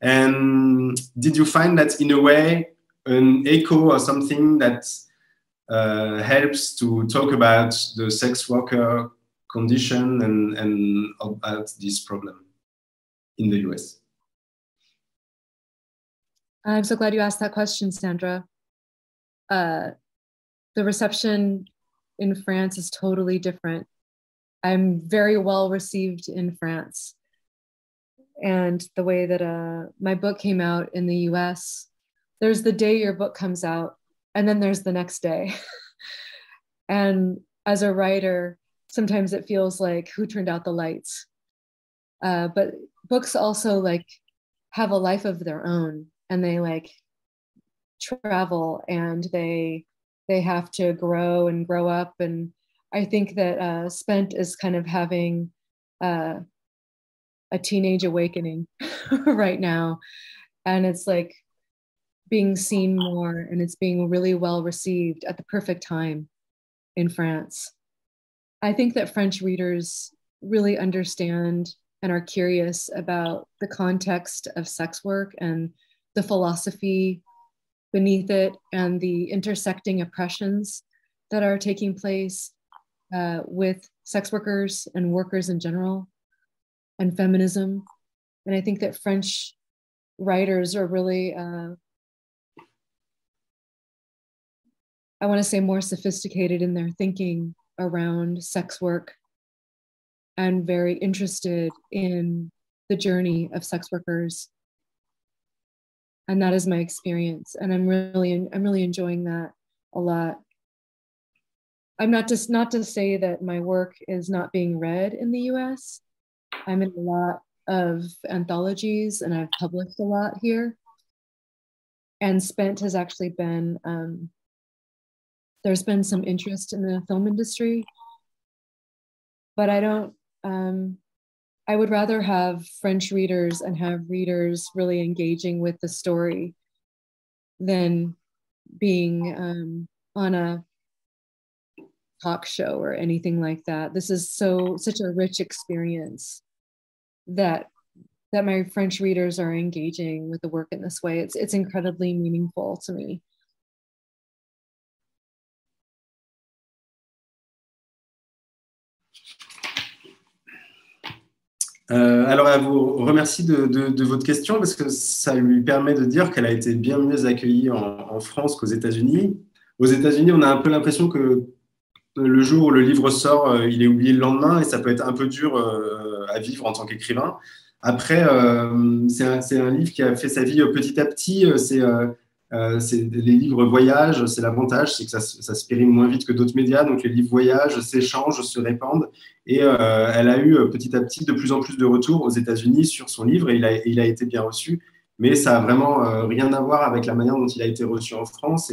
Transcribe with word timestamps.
And 0.02 0.98
did 1.18 1.36
you 1.36 1.44
find 1.44 1.78
that 1.78 2.00
in 2.00 2.10
a 2.10 2.20
way 2.20 2.70
an 3.06 3.44
echo 3.46 3.90
or 3.90 3.98
something 3.98 4.58
that 4.58 4.84
uh, 5.68 6.22
helps 6.22 6.74
to 6.76 7.06
talk 7.06 7.32
about 7.32 7.74
the 7.96 8.10
sex 8.10 8.48
worker 8.48 9.10
condition 9.52 10.22
and, 10.22 10.56
and 10.56 11.14
about 11.20 11.72
this 11.80 12.00
problem 12.00 12.44
in 13.38 13.50
the 13.50 13.58
US? 13.70 14.00
I'm 16.64 16.84
so 16.84 16.96
glad 16.96 17.14
you 17.14 17.20
asked 17.20 17.40
that 17.40 17.52
question, 17.52 17.90
Sandra. 17.90 18.44
Uh, 19.48 19.90
the 20.76 20.84
reception 20.84 21.66
in 22.18 22.34
France 22.34 22.78
is 22.78 22.90
totally 22.90 23.38
different. 23.38 23.86
I'm 24.62 25.00
very 25.00 25.38
well 25.38 25.70
received 25.70 26.28
in 26.28 26.54
France. 26.54 27.14
And 28.42 28.82
the 28.96 29.04
way 29.04 29.26
that 29.26 29.42
uh, 29.42 29.90
my 30.00 30.14
book 30.14 30.38
came 30.38 30.60
out 30.60 30.90
in 30.94 31.06
the 31.06 31.16
US, 31.30 31.88
there's 32.40 32.62
the 32.62 32.72
day 32.72 32.98
your 32.98 33.12
book 33.12 33.34
comes 33.34 33.64
out, 33.64 33.96
and 34.34 34.48
then 34.48 34.60
there's 34.60 34.82
the 34.82 34.92
next 34.92 35.20
day. 35.20 35.54
and 36.88 37.40
as 37.66 37.82
a 37.82 37.92
writer, 37.92 38.58
sometimes 38.88 39.32
it 39.32 39.46
feels 39.46 39.80
like 39.80 40.10
who 40.16 40.26
turned 40.26 40.48
out 40.48 40.64
the 40.64 40.72
lights. 40.72 41.26
Uh, 42.22 42.48
but 42.48 42.74
books 43.08 43.34
also 43.36 43.78
like 43.78 44.06
have 44.70 44.90
a 44.90 44.96
life 44.96 45.24
of 45.24 45.38
their 45.40 45.66
own 45.66 46.06
and 46.28 46.44
they 46.44 46.60
like 46.60 46.90
travel 48.00 48.82
and 48.88 49.26
they 49.32 49.84
they 50.28 50.40
have 50.40 50.70
to 50.70 50.92
grow 50.92 51.48
and 51.48 51.66
grow 51.66 51.88
up 51.88 52.14
and 52.20 52.50
i 52.94 53.04
think 53.04 53.34
that 53.34 53.58
uh, 53.58 53.88
spent 53.88 54.32
is 54.34 54.56
kind 54.56 54.76
of 54.76 54.86
having 54.86 55.50
uh, 56.00 56.34
a 57.52 57.58
teenage 57.58 58.04
awakening 58.04 58.66
right 59.26 59.58
now. 59.58 59.98
And 60.64 60.86
it's 60.86 61.06
like 61.06 61.34
being 62.30 62.54
seen 62.56 62.96
more 62.96 63.30
and 63.30 63.60
it's 63.60 63.74
being 63.74 64.08
really 64.08 64.34
well 64.34 64.62
received 64.62 65.24
at 65.24 65.36
the 65.36 65.42
perfect 65.44 65.82
time 65.82 66.28
in 66.96 67.08
france. 67.08 67.72
I 68.62 68.72
think 68.72 68.94
that 68.94 69.12
french 69.12 69.42
readers 69.42 70.12
really 70.40 70.78
understand 70.78 71.74
and 72.02 72.12
are 72.12 72.20
curious 72.20 72.88
about 72.94 73.48
the 73.60 73.66
context 73.66 74.48
of 74.56 74.68
sex 74.68 75.04
work 75.04 75.34
and 75.38 75.70
the 76.14 76.22
philosophy 76.22 77.20
beneath 77.92 78.30
it 78.30 78.56
and 78.72 79.00
the 79.00 79.30
intersecting 79.30 80.00
oppressions 80.00 80.82
that 81.30 81.42
are 81.42 81.58
taking 81.58 81.94
place 81.94 82.52
uh, 83.14 83.40
with 83.46 83.88
sex 84.04 84.30
workers 84.30 84.86
and 84.94 85.10
workers 85.10 85.48
in 85.48 85.58
general 85.58 86.08
and 87.00 87.16
feminism. 87.16 87.84
And 88.46 88.54
I 88.54 88.60
think 88.60 88.80
that 88.80 88.96
French 88.96 89.54
writers 90.18 90.76
are 90.76 90.86
really, 90.86 91.34
uh, 91.34 91.70
I 95.20 95.26
want 95.26 95.38
to 95.38 95.44
say, 95.44 95.58
more 95.58 95.80
sophisticated 95.80 96.62
in 96.62 96.74
their 96.74 96.90
thinking 96.90 97.54
around 97.78 98.44
sex 98.44 98.80
work 98.80 99.14
and 100.36 100.66
very 100.66 100.94
interested 100.94 101.72
in 101.90 102.52
the 102.88 102.96
journey 102.96 103.50
of 103.54 103.64
sex 103.64 103.90
workers 103.90 104.48
and 106.28 106.40
that 106.42 106.52
is 106.52 106.66
my 106.66 106.76
experience 106.76 107.56
and 107.60 107.72
i'm 107.72 107.86
really 107.86 108.32
i'm 108.32 108.62
really 108.62 108.82
enjoying 108.82 109.24
that 109.24 109.50
a 109.94 109.98
lot 109.98 110.38
i'm 111.98 112.10
not 112.10 112.28
just 112.28 112.50
not 112.50 112.70
to 112.70 112.84
say 112.84 113.16
that 113.16 113.42
my 113.42 113.60
work 113.60 113.96
is 114.08 114.30
not 114.30 114.52
being 114.52 114.78
read 114.78 115.12
in 115.12 115.30
the 115.30 115.40
us 115.40 116.00
i'm 116.66 116.82
in 116.82 116.92
a 116.96 117.00
lot 117.00 117.40
of 117.68 118.04
anthologies 118.28 119.22
and 119.22 119.34
i've 119.34 119.50
published 119.58 120.00
a 120.00 120.04
lot 120.04 120.34
here. 120.42 120.76
And 122.22 122.42
spent 122.42 122.80
has 122.80 122.94
actually 122.94 123.30
been 123.30 123.78
um, 123.84 124.30
there's 125.64 125.82
been 125.82 126.04
some 126.04 126.24
interest 126.24 126.72
in 126.72 126.82
the 126.82 127.02
film 127.08 127.26
industry. 127.26 127.84
But 129.56 129.70
i 129.70 129.80
don't 129.80 130.14
um, 130.44 130.98
I 131.70 131.76
would 131.76 131.90
rather 131.90 132.20
have 132.20 132.66
French 132.80 133.12
readers 133.12 133.60
and 133.60 133.78
have 133.78 134.10
readers 134.10 134.68
really 134.74 135.00
engaging 135.00 135.60
with 135.60 135.78
the 135.80 135.88
story 135.88 136.54
than 137.60 138.16
being 138.76 139.36
um, 139.38 139.88
on 140.16 140.34
a 140.34 140.64
talk 142.22 142.46
show 142.46 142.78
or 142.78 142.94
anything 142.94 143.40
like 143.40 143.64
that. 143.64 143.94
This 143.94 144.10
is 144.10 144.30
so 144.30 144.76
such 144.76 145.00
a 145.00 145.12
rich 145.14 145.40
experience 145.40 146.42
that 147.26 147.66
that 148.32 148.44
my 148.44 148.64
French 148.64 149.00
readers 149.00 149.38
are 149.38 149.54
engaging 149.54 150.30
with 150.30 150.40
the 150.40 150.48
work 150.48 150.68
in 150.70 150.80
this 150.80 151.02
way. 151.02 151.20
It's 151.20 151.36
it's 151.36 151.54
incredibly 151.54 152.12
meaningful 152.14 152.80
to 152.86 152.92
me. 152.92 153.22
Euh, 161.90 162.24
alors, 162.28 162.48
elle 162.48 162.60
vous 162.60 163.04
remercie 163.04 163.44
de, 163.44 164.04
votre 164.04 164.24
question 164.24 164.58
parce 164.58 164.74
que 164.74 164.88
ça 164.88 165.34
lui 165.34 165.60
permet 165.60 165.94
de 165.94 166.04
dire 166.04 166.30
qu'elle 166.30 166.46
a 166.46 166.52
été 166.52 166.74
bien 166.74 166.98
mieux 166.98 167.26
accueillie 167.26 167.68
en, 167.70 168.20
France 168.20 168.54
qu'aux 168.56 168.66
États-Unis. 168.66 169.36
Aux 169.78 169.86
États-Unis, 169.86 170.30
on 170.30 170.42
a 170.42 170.48
un 170.48 170.58
peu 170.58 170.70
l'impression 170.70 171.08
que 171.08 171.46
le 172.16 172.42
jour 172.42 172.66
où 172.66 172.70
le 172.70 172.80
livre 172.80 173.10
sort, 173.10 173.50
euh, 173.50 173.68
il 173.68 173.82
est 173.82 173.86
oublié 173.86 174.12
le 174.12 174.20
lendemain 174.20 174.60
et 174.60 174.64
ça 174.64 174.78
peut 174.78 174.90
être 174.90 175.06
un 175.06 175.12
peu 175.12 175.26
dur 175.26 175.56
euh, 175.56 176.26
à 176.28 176.38
vivre 176.38 176.66
en 176.66 176.72
tant 176.72 176.86
qu'écrivain. 176.86 177.36
Après, 177.82 178.26
c'est 179.08 179.56
un, 179.58 179.70
livre 179.70 179.90
qui 179.92 180.02
a 180.02 180.14
fait 180.14 180.28
sa 180.28 180.42
vie 180.42 180.60
petit 180.74 181.00
à 181.00 181.06
petit. 181.06 181.46
C'est 181.56 181.80
euh, 182.52 182.80
les 182.92 183.36
livres 183.36 183.64
voyagent, 183.64 184.26
c'est 184.26 184.40
l'avantage, 184.40 184.96
c'est 184.96 185.04
que 185.04 185.10
ça, 185.10 185.20
se 185.20 185.66
périme 185.66 185.90
moins 185.90 186.08
vite 186.08 186.26
que 186.26 186.32
d'autres 186.32 186.56
médias. 186.56 186.84
Donc 186.84 187.02
les 187.02 187.10
livres 187.10 187.30
voyagent, 187.30 187.78
s'échangent, 187.80 188.42
se 188.42 188.58
répandent. 188.58 189.08
Et 189.46 189.62
euh, 189.62 190.10
elle 190.14 190.28
a 190.28 190.38
eu 190.38 190.56
euh, 190.56 190.66
petit 190.66 190.94
à 190.96 191.00
petit 191.00 191.24
de 191.24 191.32
plus 191.32 191.52
en 191.52 191.60
plus 191.60 191.76
de 191.76 191.84
retours 191.84 192.22
aux 192.22 192.30
États-Unis 192.30 192.86
sur 192.86 193.08
son 193.08 193.24
livre 193.24 193.50
et 193.50 193.56
il 193.86 194.00
a, 194.00 194.04
été 194.04 194.26
bien 194.26 194.42
reçu. 194.42 194.80
Mais 195.18 195.34
ça 195.34 195.58
a 195.58 195.60
vraiment 195.60 196.04
euh, 196.04 196.26
rien 196.26 196.52
à 196.52 196.60
voir 196.60 196.82
avec 196.82 197.06
la 197.06 197.14
manière 197.14 197.36
dont 197.36 197.46
il 197.46 197.62
a 197.62 197.66
été 197.66 197.84
reçu 197.84 198.14
en 198.14 198.24
France. 198.24 198.72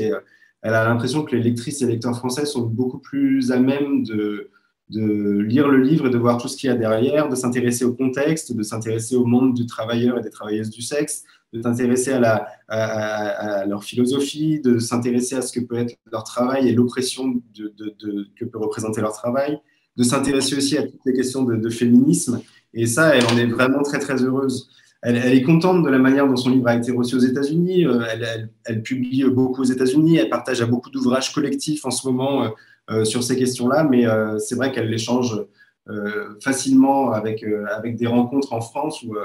Elle 0.61 0.73
a 0.73 0.85
l'impression 0.85 1.23
que 1.23 1.35
les 1.35 1.43
lectrices 1.43 1.81
et 1.81 1.85
lecteurs 1.85 2.17
français 2.17 2.45
sont 2.45 2.61
beaucoup 2.61 2.99
plus 2.99 3.51
à 3.51 3.59
même 3.59 4.03
de, 4.03 4.49
de 4.89 5.39
lire 5.39 5.67
le 5.67 5.81
livre 5.81 6.07
et 6.07 6.09
de 6.09 6.17
voir 6.17 6.37
tout 6.37 6.47
ce 6.47 6.55
qu'il 6.55 6.69
y 6.69 6.73
a 6.73 6.75
derrière, 6.75 7.29
de 7.29 7.35
s'intéresser 7.35 7.85
au 7.85 7.93
contexte, 7.93 8.55
de 8.55 8.63
s'intéresser 8.63 9.15
au 9.15 9.25
monde 9.25 9.53
du 9.53 9.65
travailleur 9.65 10.17
et 10.17 10.21
des 10.21 10.29
travailleuses 10.29 10.69
du 10.69 10.81
sexe, 10.81 11.23
de 11.53 11.61
s'intéresser 11.61 12.13
à, 12.13 12.47
à, 12.67 13.65
leur 13.65 13.83
philosophie, 13.83 14.59
de 14.61 14.79
s'intéresser 14.79 15.35
à 15.35 15.41
ce 15.41 15.51
que 15.51 15.59
peut 15.59 15.77
être 15.77 15.95
leur 16.11 16.23
travail 16.23 16.69
et 16.69 16.73
l'oppression 16.73 17.41
de, 17.55 17.73
que 18.35 18.45
peut 18.45 18.59
représenter 18.59 19.01
leur 19.01 19.13
travail, 19.13 19.59
de 19.95 20.03
s'intéresser 20.03 20.55
aussi 20.55 20.77
à 20.77 20.83
toutes 20.83 21.05
les 21.05 21.13
questions 21.13 21.43
de, 21.43 21.69
féminisme. 21.69 22.41
Et 22.73 22.85
ça, 22.85 23.15
elle 23.15 23.25
en 23.25 23.37
est 23.37 23.47
vraiment 23.47 23.81
très, 23.81 23.99
très 23.99 24.23
heureuse. 24.23 24.69
Elle, 25.03 25.17
est 25.17 25.43
contente 25.43 25.83
de 25.83 25.89
la 25.89 25.99
manière 25.99 26.27
dont 26.27 26.35
son 26.35 26.49
livre 26.49 26.67
a 26.67 26.75
été 26.75 26.91
reçu 26.91 27.15
aux 27.15 27.19
États-Unis. 27.19 27.85
Euh, 27.85 28.01
elle, 28.65 28.83
publie 28.83 29.23
beaucoup 29.25 29.61
aux 29.61 29.65
États-Unis. 29.65 30.17
Elle 30.17 30.29
partage 30.29 30.61
à 30.61 30.65
beaucoup 30.65 30.89
d'ouvrages 30.89 31.33
collectifs 31.33 31.85
en 31.85 31.91
ce 31.91 32.07
moment 32.07 32.43
euh, 32.43 32.49
euh, 32.89 33.05
sur 33.05 33.23
ces 33.23 33.37
questions-là. 33.37 33.83
Mais 33.83 34.05
c'est 34.39 34.55
vrai 34.55 34.71
qu'elle 34.71 34.89
l'échange 34.89 35.43
facilement 36.43 37.11
avec, 37.11 37.45
avec 37.71 37.95
des 37.95 38.07
rencontres 38.07 38.51
en 38.53 38.61
France 38.61 39.03
où 39.03 39.15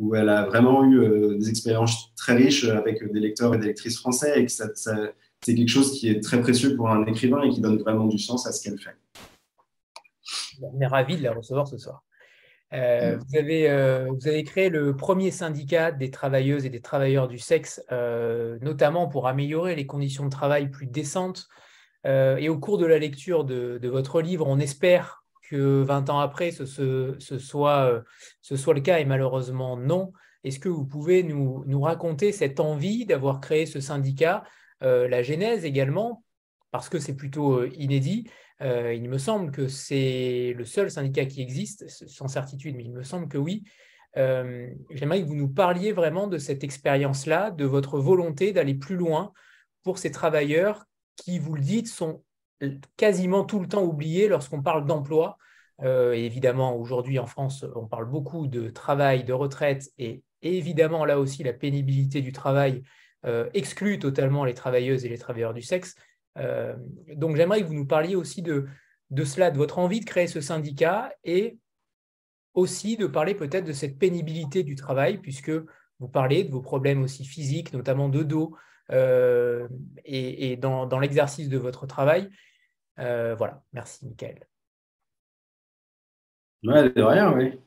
où 0.00 0.14
elle 0.14 0.28
a 0.28 0.46
vraiment 0.46 0.84
eu 0.84 1.36
des 1.36 1.50
expériences 1.50 2.12
très 2.14 2.36
riches 2.36 2.64
avec 2.68 3.04
des 3.12 3.18
lecteurs 3.18 3.52
et 3.54 3.58
des 3.58 3.66
lectrices 3.66 3.98
français 3.98 4.40
et 4.40 4.46
que 4.46 4.52
ça, 4.52 4.68
c'est 4.74 5.54
quelque 5.54 5.68
chose 5.68 5.98
qui 5.98 6.08
est 6.08 6.20
très 6.20 6.40
précieux 6.40 6.76
pour 6.76 6.88
un 6.88 7.04
écrivain 7.06 7.42
et 7.42 7.50
qui 7.50 7.60
donne 7.60 7.78
vraiment 7.78 8.06
du 8.06 8.18
sens 8.18 8.46
à 8.46 8.52
ce 8.52 8.62
qu'elle 8.62 8.78
fait. 8.78 8.96
On 10.62 10.80
est 10.80 10.86
ravis 10.86 11.16
de 11.16 11.22
la 11.22 11.32
recevoir 11.32 11.66
ce 11.66 11.78
soir. 11.78 12.04
Euh, 12.72 13.16
mm. 13.16 13.18
vous, 13.18 13.38
avez, 13.38 13.70
euh, 13.70 14.06
vous, 14.10 14.28
avez, 14.28 14.44
créé 14.44 14.68
le 14.68 14.94
premier 14.94 15.30
syndicat 15.30 15.90
des 15.90 16.10
travailleuses 16.10 16.66
et 16.66 16.70
des 16.70 16.80
travailleurs 16.80 17.28
du 17.28 17.38
sexe, 17.38 17.82
notamment 18.60 19.08
pour 19.08 19.26
améliorer 19.26 19.74
les 19.74 19.86
conditions 19.86 20.24
de 20.24 20.30
travail 20.30 20.70
plus 20.70 20.86
décentes. 20.86 21.48
et 22.04 22.48
au 22.48 22.58
cours 22.58 22.78
de 22.78 22.86
la 22.86 22.98
lecture 22.98 23.44
de, 23.44 23.78
de, 23.78 23.88
votre 23.88 24.20
livre, 24.20 24.46
on 24.46 24.58
espère 24.58 25.18
que 25.48 25.82
20 25.82 26.10
ans 26.10 26.20
après, 26.20 26.50
ce, 26.50 26.66
ce, 26.66 27.38
soit, 27.38 27.90
euh, 27.90 28.02
ce 28.42 28.56
soit 28.56 28.74
le 28.74 28.80
cas 28.80 28.98
et 28.98 29.04
malheureusement 29.04 29.76
non. 29.76 30.12
Est-ce 30.44 30.60
que 30.60 30.68
vous 30.68 30.84
pouvez 30.84 31.22
nous, 31.22 31.64
nous 31.66 31.80
raconter 31.80 32.32
cette 32.32 32.60
envie 32.60 33.06
d'avoir 33.06 33.40
créé 33.40 33.66
ce 33.66 33.80
syndicat, 33.80 34.44
euh, 34.82 35.08
la 35.08 35.22
genèse 35.22 35.64
également, 35.64 36.22
parce 36.70 36.88
que 36.88 36.98
c'est 36.98 37.16
plutôt 37.16 37.64
euh, 38.62 38.94
il 38.94 39.08
me 39.08 39.18
semble 39.18 39.50
que 39.50 39.68
c'est 39.68 40.54
le 40.56 40.64
seul 40.64 40.90
syndicat 40.90 41.26
qui 41.26 41.42
existe, 41.42 41.88
sans 41.88 42.28
certitude, 42.28 42.76
mais 42.76 42.84
il 42.84 42.92
me 42.92 43.02
semble 43.02 43.28
que 43.28 43.38
oui. 43.38 43.64
J'aimerais 44.16 45.20
que 45.20 45.26
vous 45.26 45.36
nous 45.36 45.48
parliez 45.48 45.92
vraiment 45.92 46.26
de 46.26 46.38
cette 46.38 46.64
expérience-là, 46.64 47.52
de 47.52 47.64
votre 47.64 48.00
volonté 48.00 48.52
d'aller 48.52 48.74
plus 48.74 48.96
loin 48.96 49.32
pour 49.84 49.98
ces 49.98 50.10
travailleurs 50.10 50.86
qui, 51.14 51.38
vous 51.38 51.54
le 51.54 51.60
dites, 51.60 51.86
sont 51.86 52.24
quasiment 52.96 53.44
tout 53.44 53.60
le 53.60 53.68
temps 53.68 53.84
oublié 53.84 54.28
lorsqu'on 54.28 54.62
parle 54.62 54.86
d'emploi. 54.86 55.38
Euh, 55.82 56.12
évidemment, 56.12 56.76
aujourd'hui 56.76 57.18
en 57.18 57.26
France, 57.26 57.64
on 57.76 57.86
parle 57.86 58.06
beaucoup 58.06 58.46
de 58.46 58.68
travail, 58.70 59.24
de 59.24 59.32
retraite, 59.32 59.90
et 59.98 60.22
évidemment, 60.42 61.04
là 61.04 61.20
aussi, 61.20 61.44
la 61.44 61.52
pénibilité 61.52 62.20
du 62.20 62.32
travail 62.32 62.82
euh, 63.26 63.48
exclut 63.54 63.98
totalement 63.98 64.44
les 64.44 64.54
travailleuses 64.54 65.04
et 65.04 65.08
les 65.08 65.18
travailleurs 65.18 65.54
du 65.54 65.62
sexe. 65.62 65.94
Euh, 66.38 66.74
donc, 67.14 67.36
j'aimerais 67.36 67.60
que 67.60 67.66
vous 67.66 67.74
nous 67.74 67.86
parliez 67.86 68.16
aussi 68.16 68.42
de, 68.42 68.66
de 69.10 69.24
cela, 69.24 69.50
de 69.50 69.56
votre 69.56 69.78
envie 69.78 70.00
de 70.00 70.04
créer 70.04 70.26
ce 70.26 70.40
syndicat 70.40 71.12
et 71.24 71.58
aussi 72.54 72.96
de 72.96 73.06
parler 73.06 73.34
peut-être 73.34 73.64
de 73.64 73.72
cette 73.72 73.98
pénibilité 73.98 74.62
du 74.62 74.74
travail, 74.74 75.18
puisque 75.18 75.52
vous 76.00 76.08
parlez 76.08 76.44
de 76.44 76.50
vos 76.50 76.62
problèmes 76.62 77.02
aussi 77.02 77.24
physiques, 77.24 77.72
notamment 77.72 78.08
de 78.08 78.22
dos, 78.22 78.56
et, 80.04 80.56
dans, 80.56 80.98
l'exercice 80.98 81.48
de 81.48 81.58
votre 81.58 81.86
travail. 81.86 82.30
Euh, 82.98 83.34
voilà, 83.36 83.62
merci 83.72 84.06
Michael. 84.06 84.46
De 86.62 87.02
rien, 87.02 87.32
oui. 87.32 87.60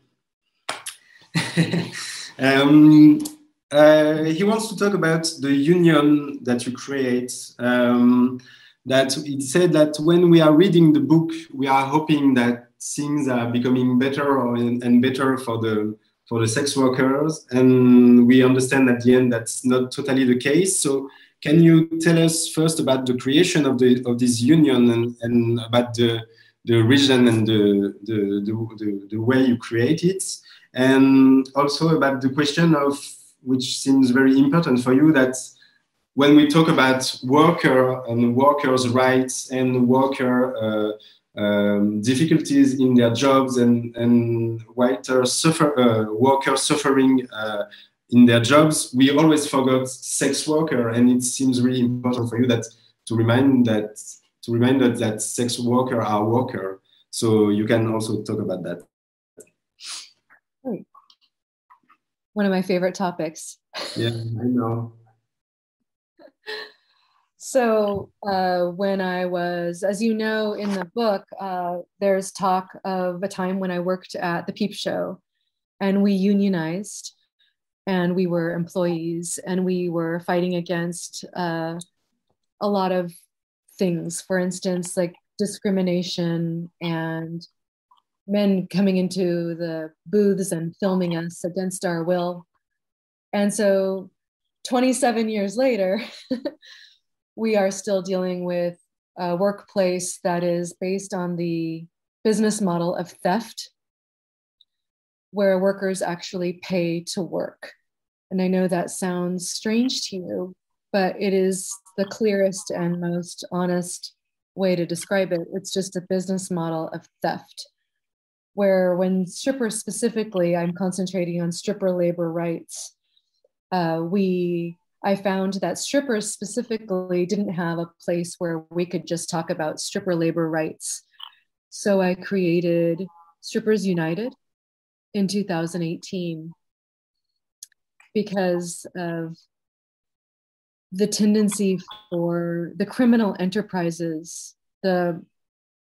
uh, 3.71 4.23
he 4.23 4.43
wants 4.43 4.67
to 4.67 4.75
talk 4.75 4.93
about 4.93 5.31
the 5.39 5.51
union 5.51 6.39
that 6.43 6.65
you 6.65 6.71
create. 6.73 7.33
Um, 7.59 8.39
that 8.85 9.15
it 9.17 9.43
said 9.43 9.71
that 9.73 9.95
when 9.99 10.29
we 10.29 10.41
are 10.41 10.53
reading 10.53 10.91
the 10.91 10.99
book, 10.99 11.31
we 11.53 11.67
are 11.67 11.85
hoping 11.85 12.33
that 12.33 12.69
things 12.81 13.27
are 13.27 13.49
becoming 13.51 13.99
better 13.99 14.55
and 14.55 15.01
better 15.01 15.37
for 15.37 15.59
the 15.59 15.95
for 16.27 16.39
the 16.39 16.47
sex 16.47 16.77
workers, 16.77 17.45
and 17.51 18.25
we 18.25 18.43
understand 18.43 18.89
at 18.89 19.01
the 19.03 19.13
end 19.13 19.33
that's 19.33 19.65
not 19.65 19.91
totally 19.91 20.23
the 20.23 20.37
case. 20.37 20.79
So, 20.79 21.09
can 21.41 21.61
you 21.61 21.99
tell 21.99 22.17
us 22.17 22.47
first 22.47 22.79
about 22.79 23.05
the 23.05 23.17
creation 23.17 23.65
of 23.65 23.77
the 23.77 24.01
of 24.05 24.17
this 24.17 24.41
union 24.41 24.89
and, 24.89 25.15
and 25.21 25.59
about 25.59 25.93
the 25.93 26.21
the 26.65 26.81
region 26.81 27.27
and 27.27 27.47
the, 27.47 27.95
the, 28.03 28.15
the, 28.45 29.07
the 29.09 29.17
way 29.17 29.43
you 29.43 29.57
create 29.57 30.03
it, 30.03 30.23
and 30.73 31.49
also 31.55 31.97
about 31.97 32.21
the 32.21 32.29
question 32.29 32.75
of 32.75 32.99
which 33.41 33.77
seems 33.79 34.11
very 34.11 34.37
important 34.37 34.83
for 34.83 34.93
you 34.93 35.11
that 35.13 35.35
when 36.13 36.35
we 36.35 36.47
talk 36.47 36.67
about 36.67 37.19
worker 37.23 38.03
and 38.05 38.35
workers' 38.35 38.87
rights 38.89 39.51
and 39.51 39.87
worker 39.87 40.55
uh, 40.57 40.91
um, 41.39 42.01
difficulties 42.01 42.79
in 42.79 42.93
their 42.93 43.13
jobs 43.13 43.57
and, 43.57 43.95
and 43.95 44.61
whiter 44.73 45.25
suffer, 45.25 45.79
uh, 45.79 46.11
workers 46.11 46.63
suffering 46.63 47.25
uh, 47.31 47.63
in 48.09 48.25
their 48.25 48.41
jobs, 48.41 48.93
we 48.95 49.09
always 49.17 49.47
forgot 49.47 49.87
sex 49.87 50.45
worker, 50.45 50.89
and 50.89 51.09
it 51.09 51.23
seems 51.23 51.61
really 51.61 51.79
important 51.79 52.29
for 52.29 52.41
you 52.41 52.47
that 52.47 52.65
to 53.05 53.15
remind 53.15 53.65
that 53.65 53.97
to 54.43 54.51
remind 54.51 54.81
us 54.81 54.99
that 54.99 55.21
sex 55.21 55.59
worker 55.59 56.01
are 56.01 56.25
worker. 56.25 56.81
So 57.11 57.49
you 57.49 57.65
can 57.65 57.87
also 57.87 58.23
talk 58.23 58.39
about 58.39 58.63
that. 58.63 58.90
One 62.33 62.45
of 62.45 62.51
my 62.51 62.61
favorite 62.61 62.95
topics. 62.95 63.57
Yeah, 63.95 64.09
I 64.09 64.45
know. 64.45 64.93
So, 67.43 68.11
uh, 68.21 68.67
when 68.67 69.01
I 69.01 69.25
was, 69.25 69.81
as 69.81 69.99
you 69.99 70.13
know, 70.13 70.53
in 70.53 70.71
the 70.73 70.85
book, 70.93 71.25
uh, 71.39 71.77
there's 71.99 72.31
talk 72.31 72.67
of 72.85 73.23
a 73.23 73.27
time 73.27 73.57
when 73.57 73.71
I 73.71 73.79
worked 73.79 74.13
at 74.13 74.45
the 74.45 74.53
Peep 74.53 74.75
Show 74.75 75.19
and 75.79 76.03
we 76.03 76.13
unionized 76.13 77.15
and 77.87 78.15
we 78.15 78.27
were 78.27 78.53
employees 78.53 79.39
and 79.45 79.65
we 79.65 79.89
were 79.89 80.19
fighting 80.19 80.53
against 80.53 81.25
uh, 81.35 81.79
a 82.61 82.69
lot 82.69 82.91
of 82.91 83.11
things. 83.77 84.21
For 84.21 84.37
instance, 84.37 84.95
like 84.95 85.15
discrimination 85.39 86.69
and 86.79 87.45
men 88.27 88.67
coming 88.71 88.97
into 88.97 89.55
the 89.55 89.91
booths 90.05 90.51
and 90.51 90.75
filming 90.77 91.15
us 91.15 91.43
against 91.43 91.85
our 91.85 92.03
will. 92.03 92.45
And 93.33 93.53
so 93.53 94.09
27 94.67 95.29
years 95.29 95.57
later, 95.57 96.01
we 97.35 97.55
are 97.55 97.71
still 97.71 98.01
dealing 98.01 98.45
with 98.45 98.77
a 99.17 99.35
workplace 99.35 100.19
that 100.23 100.43
is 100.43 100.73
based 100.73 101.13
on 101.13 101.35
the 101.35 101.85
business 102.23 102.61
model 102.61 102.95
of 102.95 103.11
theft, 103.23 103.69
where 105.31 105.59
workers 105.59 106.01
actually 106.01 106.59
pay 106.61 107.03
to 107.03 107.21
work. 107.21 107.71
And 108.29 108.41
I 108.41 108.47
know 108.47 108.67
that 108.67 108.89
sounds 108.89 109.49
strange 109.49 110.09
to 110.09 110.15
you, 110.15 110.53
but 110.93 111.15
it 111.19 111.33
is 111.33 111.69
the 111.97 112.05
clearest 112.05 112.69
and 112.69 113.01
most 113.01 113.45
honest 113.51 114.13
way 114.55 114.75
to 114.75 114.85
describe 114.85 115.31
it. 115.31 115.41
It's 115.53 115.73
just 115.73 115.95
a 115.95 116.05
business 116.09 116.51
model 116.51 116.89
of 116.89 117.07
theft, 117.21 117.67
where 118.53 118.95
when 118.95 119.25
strippers 119.27 119.79
specifically, 119.79 120.55
I'm 120.55 120.73
concentrating 120.73 121.41
on 121.41 121.51
stripper 121.51 121.91
labor 121.91 122.31
rights. 122.31 122.95
Uh, 123.71 124.01
we 124.03 124.77
I 125.03 125.15
found 125.15 125.53
that 125.61 125.79
strippers 125.79 126.31
specifically 126.31 127.25
didn't 127.25 127.53
have 127.53 127.79
a 127.79 127.89
place 128.03 128.35
where 128.37 128.63
we 128.69 128.85
could 128.85 129.07
just 129.07 129.29
talk 129.29 129.49
about 129.49 129.79
stripper 129.79 130.15
labor 130.15 130.47
rights. 130.47 131.01
So 131.69 132.01
I 132.01 132.13
created 132.13 133.01
Strippers 133.39 133.85
United 133.85 134.33
in 135.13 135.27
2018 135.27 136.51
because 138.13 138.85
of 138.95 139.37
the 140.91 141.07
tendency 141.07 141.79
for 142.09 142.73
the 142.75 142.85
criminal 142.85 143.35
enterprises, 143.39 144.55
the 144.83 145.23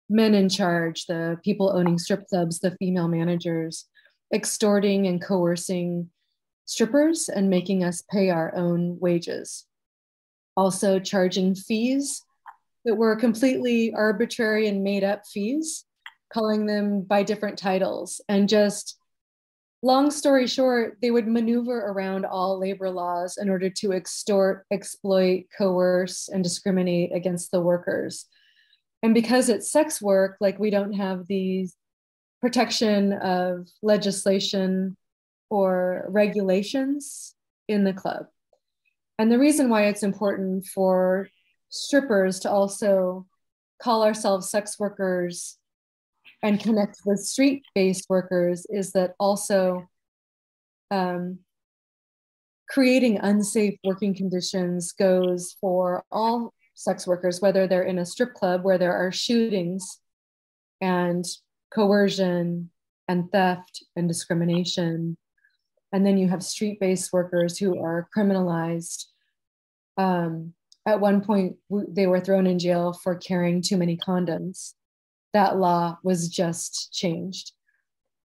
men 0.09 0.33
in 0.33 0.49
charge, 0.49 1.05
the 1.05 1.37
people 1.43 1.71
owning 1.73 1.97
strip 1.97 2.27
clubs, 2.27 2.59
the 2.59 2.75
female 2.77 3.07
managers, 3.07 3.85
extorting 4.33 5.07
and 5.07 5.21
coercing 5.21 6.09
strippers 6.65 7.29
and 7.29 7.49
making 7.49 7.83
us 7.83 8.03
pay 8.09 8.29
our 8.29 8.55
own 8.55 8.99
wages. 8.99 9.65
Also, 10.55 10.99
charging 10.99 11.55
fees 11.55 12.23
that 12.85 12.95
were 12.95 13.15
completely 13.15 13.93
arbitrary 13.93 14.67
and 14.67 14.83
made 14.83 15.03
up 15.03 15.25
fees, 15.25 15.85
calling 16.31 16.65
them 16.65 17.01
by 17.01 17.23
different 17.23 17.57
titles, 17.57 18.21
and 18.29 18.49
just 18.49 18.99
long 19.81 20.11
story 20.11 20.47
short, 20.47 20.97
they 21.01 21.11
would 21.11 21.27
maneuver 21.27 21.77
around 21.77 22.25
all 22.25 22.59
labor 22.59 22.89
laws 22.89 23.37
in 23.37 23.49
order 23.49 23.69
to 23.69 23.93
extort, 23.93 24.65
exploit, 24.71 25.45
coerce, 25.57 26.29
and 26.29 26.43
discriminate 26.43 27.15
against 27.15 27.51
the 27.51 27.61
workers. 27.61 28.25
And 29.01 29.13
because 29.13 29.49
it's 29.49 29.71
sex 29.71 30.01
work, 30.01 30.37
like 30.39 30.59
we 30.59 30.69
don't 30.69 30.93
have 30.93 31.25
the 31.27 31.67
protection 32.41 33.13
of 33.13 33.67
legislation 33.81 34.97
or 35.49 36.05
regulations 36.09 37.35
in 37.67 37.83
the 37.83 37.93
club. 37.93 38.27
And 39.17 39.31
the 39.31 39.39
reason 39.39 39.69
why 39.69 39.85
it's 39.85 40.03
important 40.03 40.65
for 40.65 41.29
strippers 41.69 42.39
to 42.41 42.51
also 42.51 43.25
call 43.81 44.03
ourselves 44.03 44.49
sex 44.49 44.79
workers 44.79 45.57
and 46.41 46.59
connect 46.59 46.99
with 47.05 47.19
street 47.19 47.63
based 47.75 48.05
workers 48.09 48.65
is 48.69 48.91
that 48.93 49.13
also 49.19 49.87
um, 50.91 51.39
creating 52.69 53.17
unsafe 53.17 53.77
working 53.83 54.15
conditions 54.15 54.93
goes 54.93 55.55
for 55.59 56.03
all 56.11 56.53
sex 56.79 57.05
workers, 57.05 57.41
whether 57.41 57.67
they're 57.67 57.83
in 57.83 57.99
a 57.99 58.05
strip 58.05 58.33
club 58.33 58.63
where 58.63 58.77
there 58.77 58.95
are 58.95 59.11
shootings 59.11 59.99
and 60.81 61.25
coercion 61.73 62.69
and 63.07 63.31
theft 63.31 63.83
and 63.95 64.07
discrimination 64.07 65.17
and 65.91 66.05
then 66.05 66.17
you 66.17 66.27
have 66.27 66.43
street 66.43 66.79
based 66.79 67.11
workers 67.11 67.57
who 67.57 67.79
are 67.79 68.07
criminalized. 68.15 69.05
Um, 69.97 70.53
at 70.85 70.99
one 70.99 71.21
point, 71.21 71.57
they 71.69 72.07
were 72.07 72.19
thrown 72.19 72.47
in 72.47 72.59
jail 72.59 72.93
for 72.93 73.15
carrying 73.15 73.61
too 73.61 73.77
many 73.77 73.97
condoms. 73.97 74.73
That 75.33 75.57
law 75.57 75.97
was 76.03 76.29
just 76.29 76.93
changed. 76.93 77.51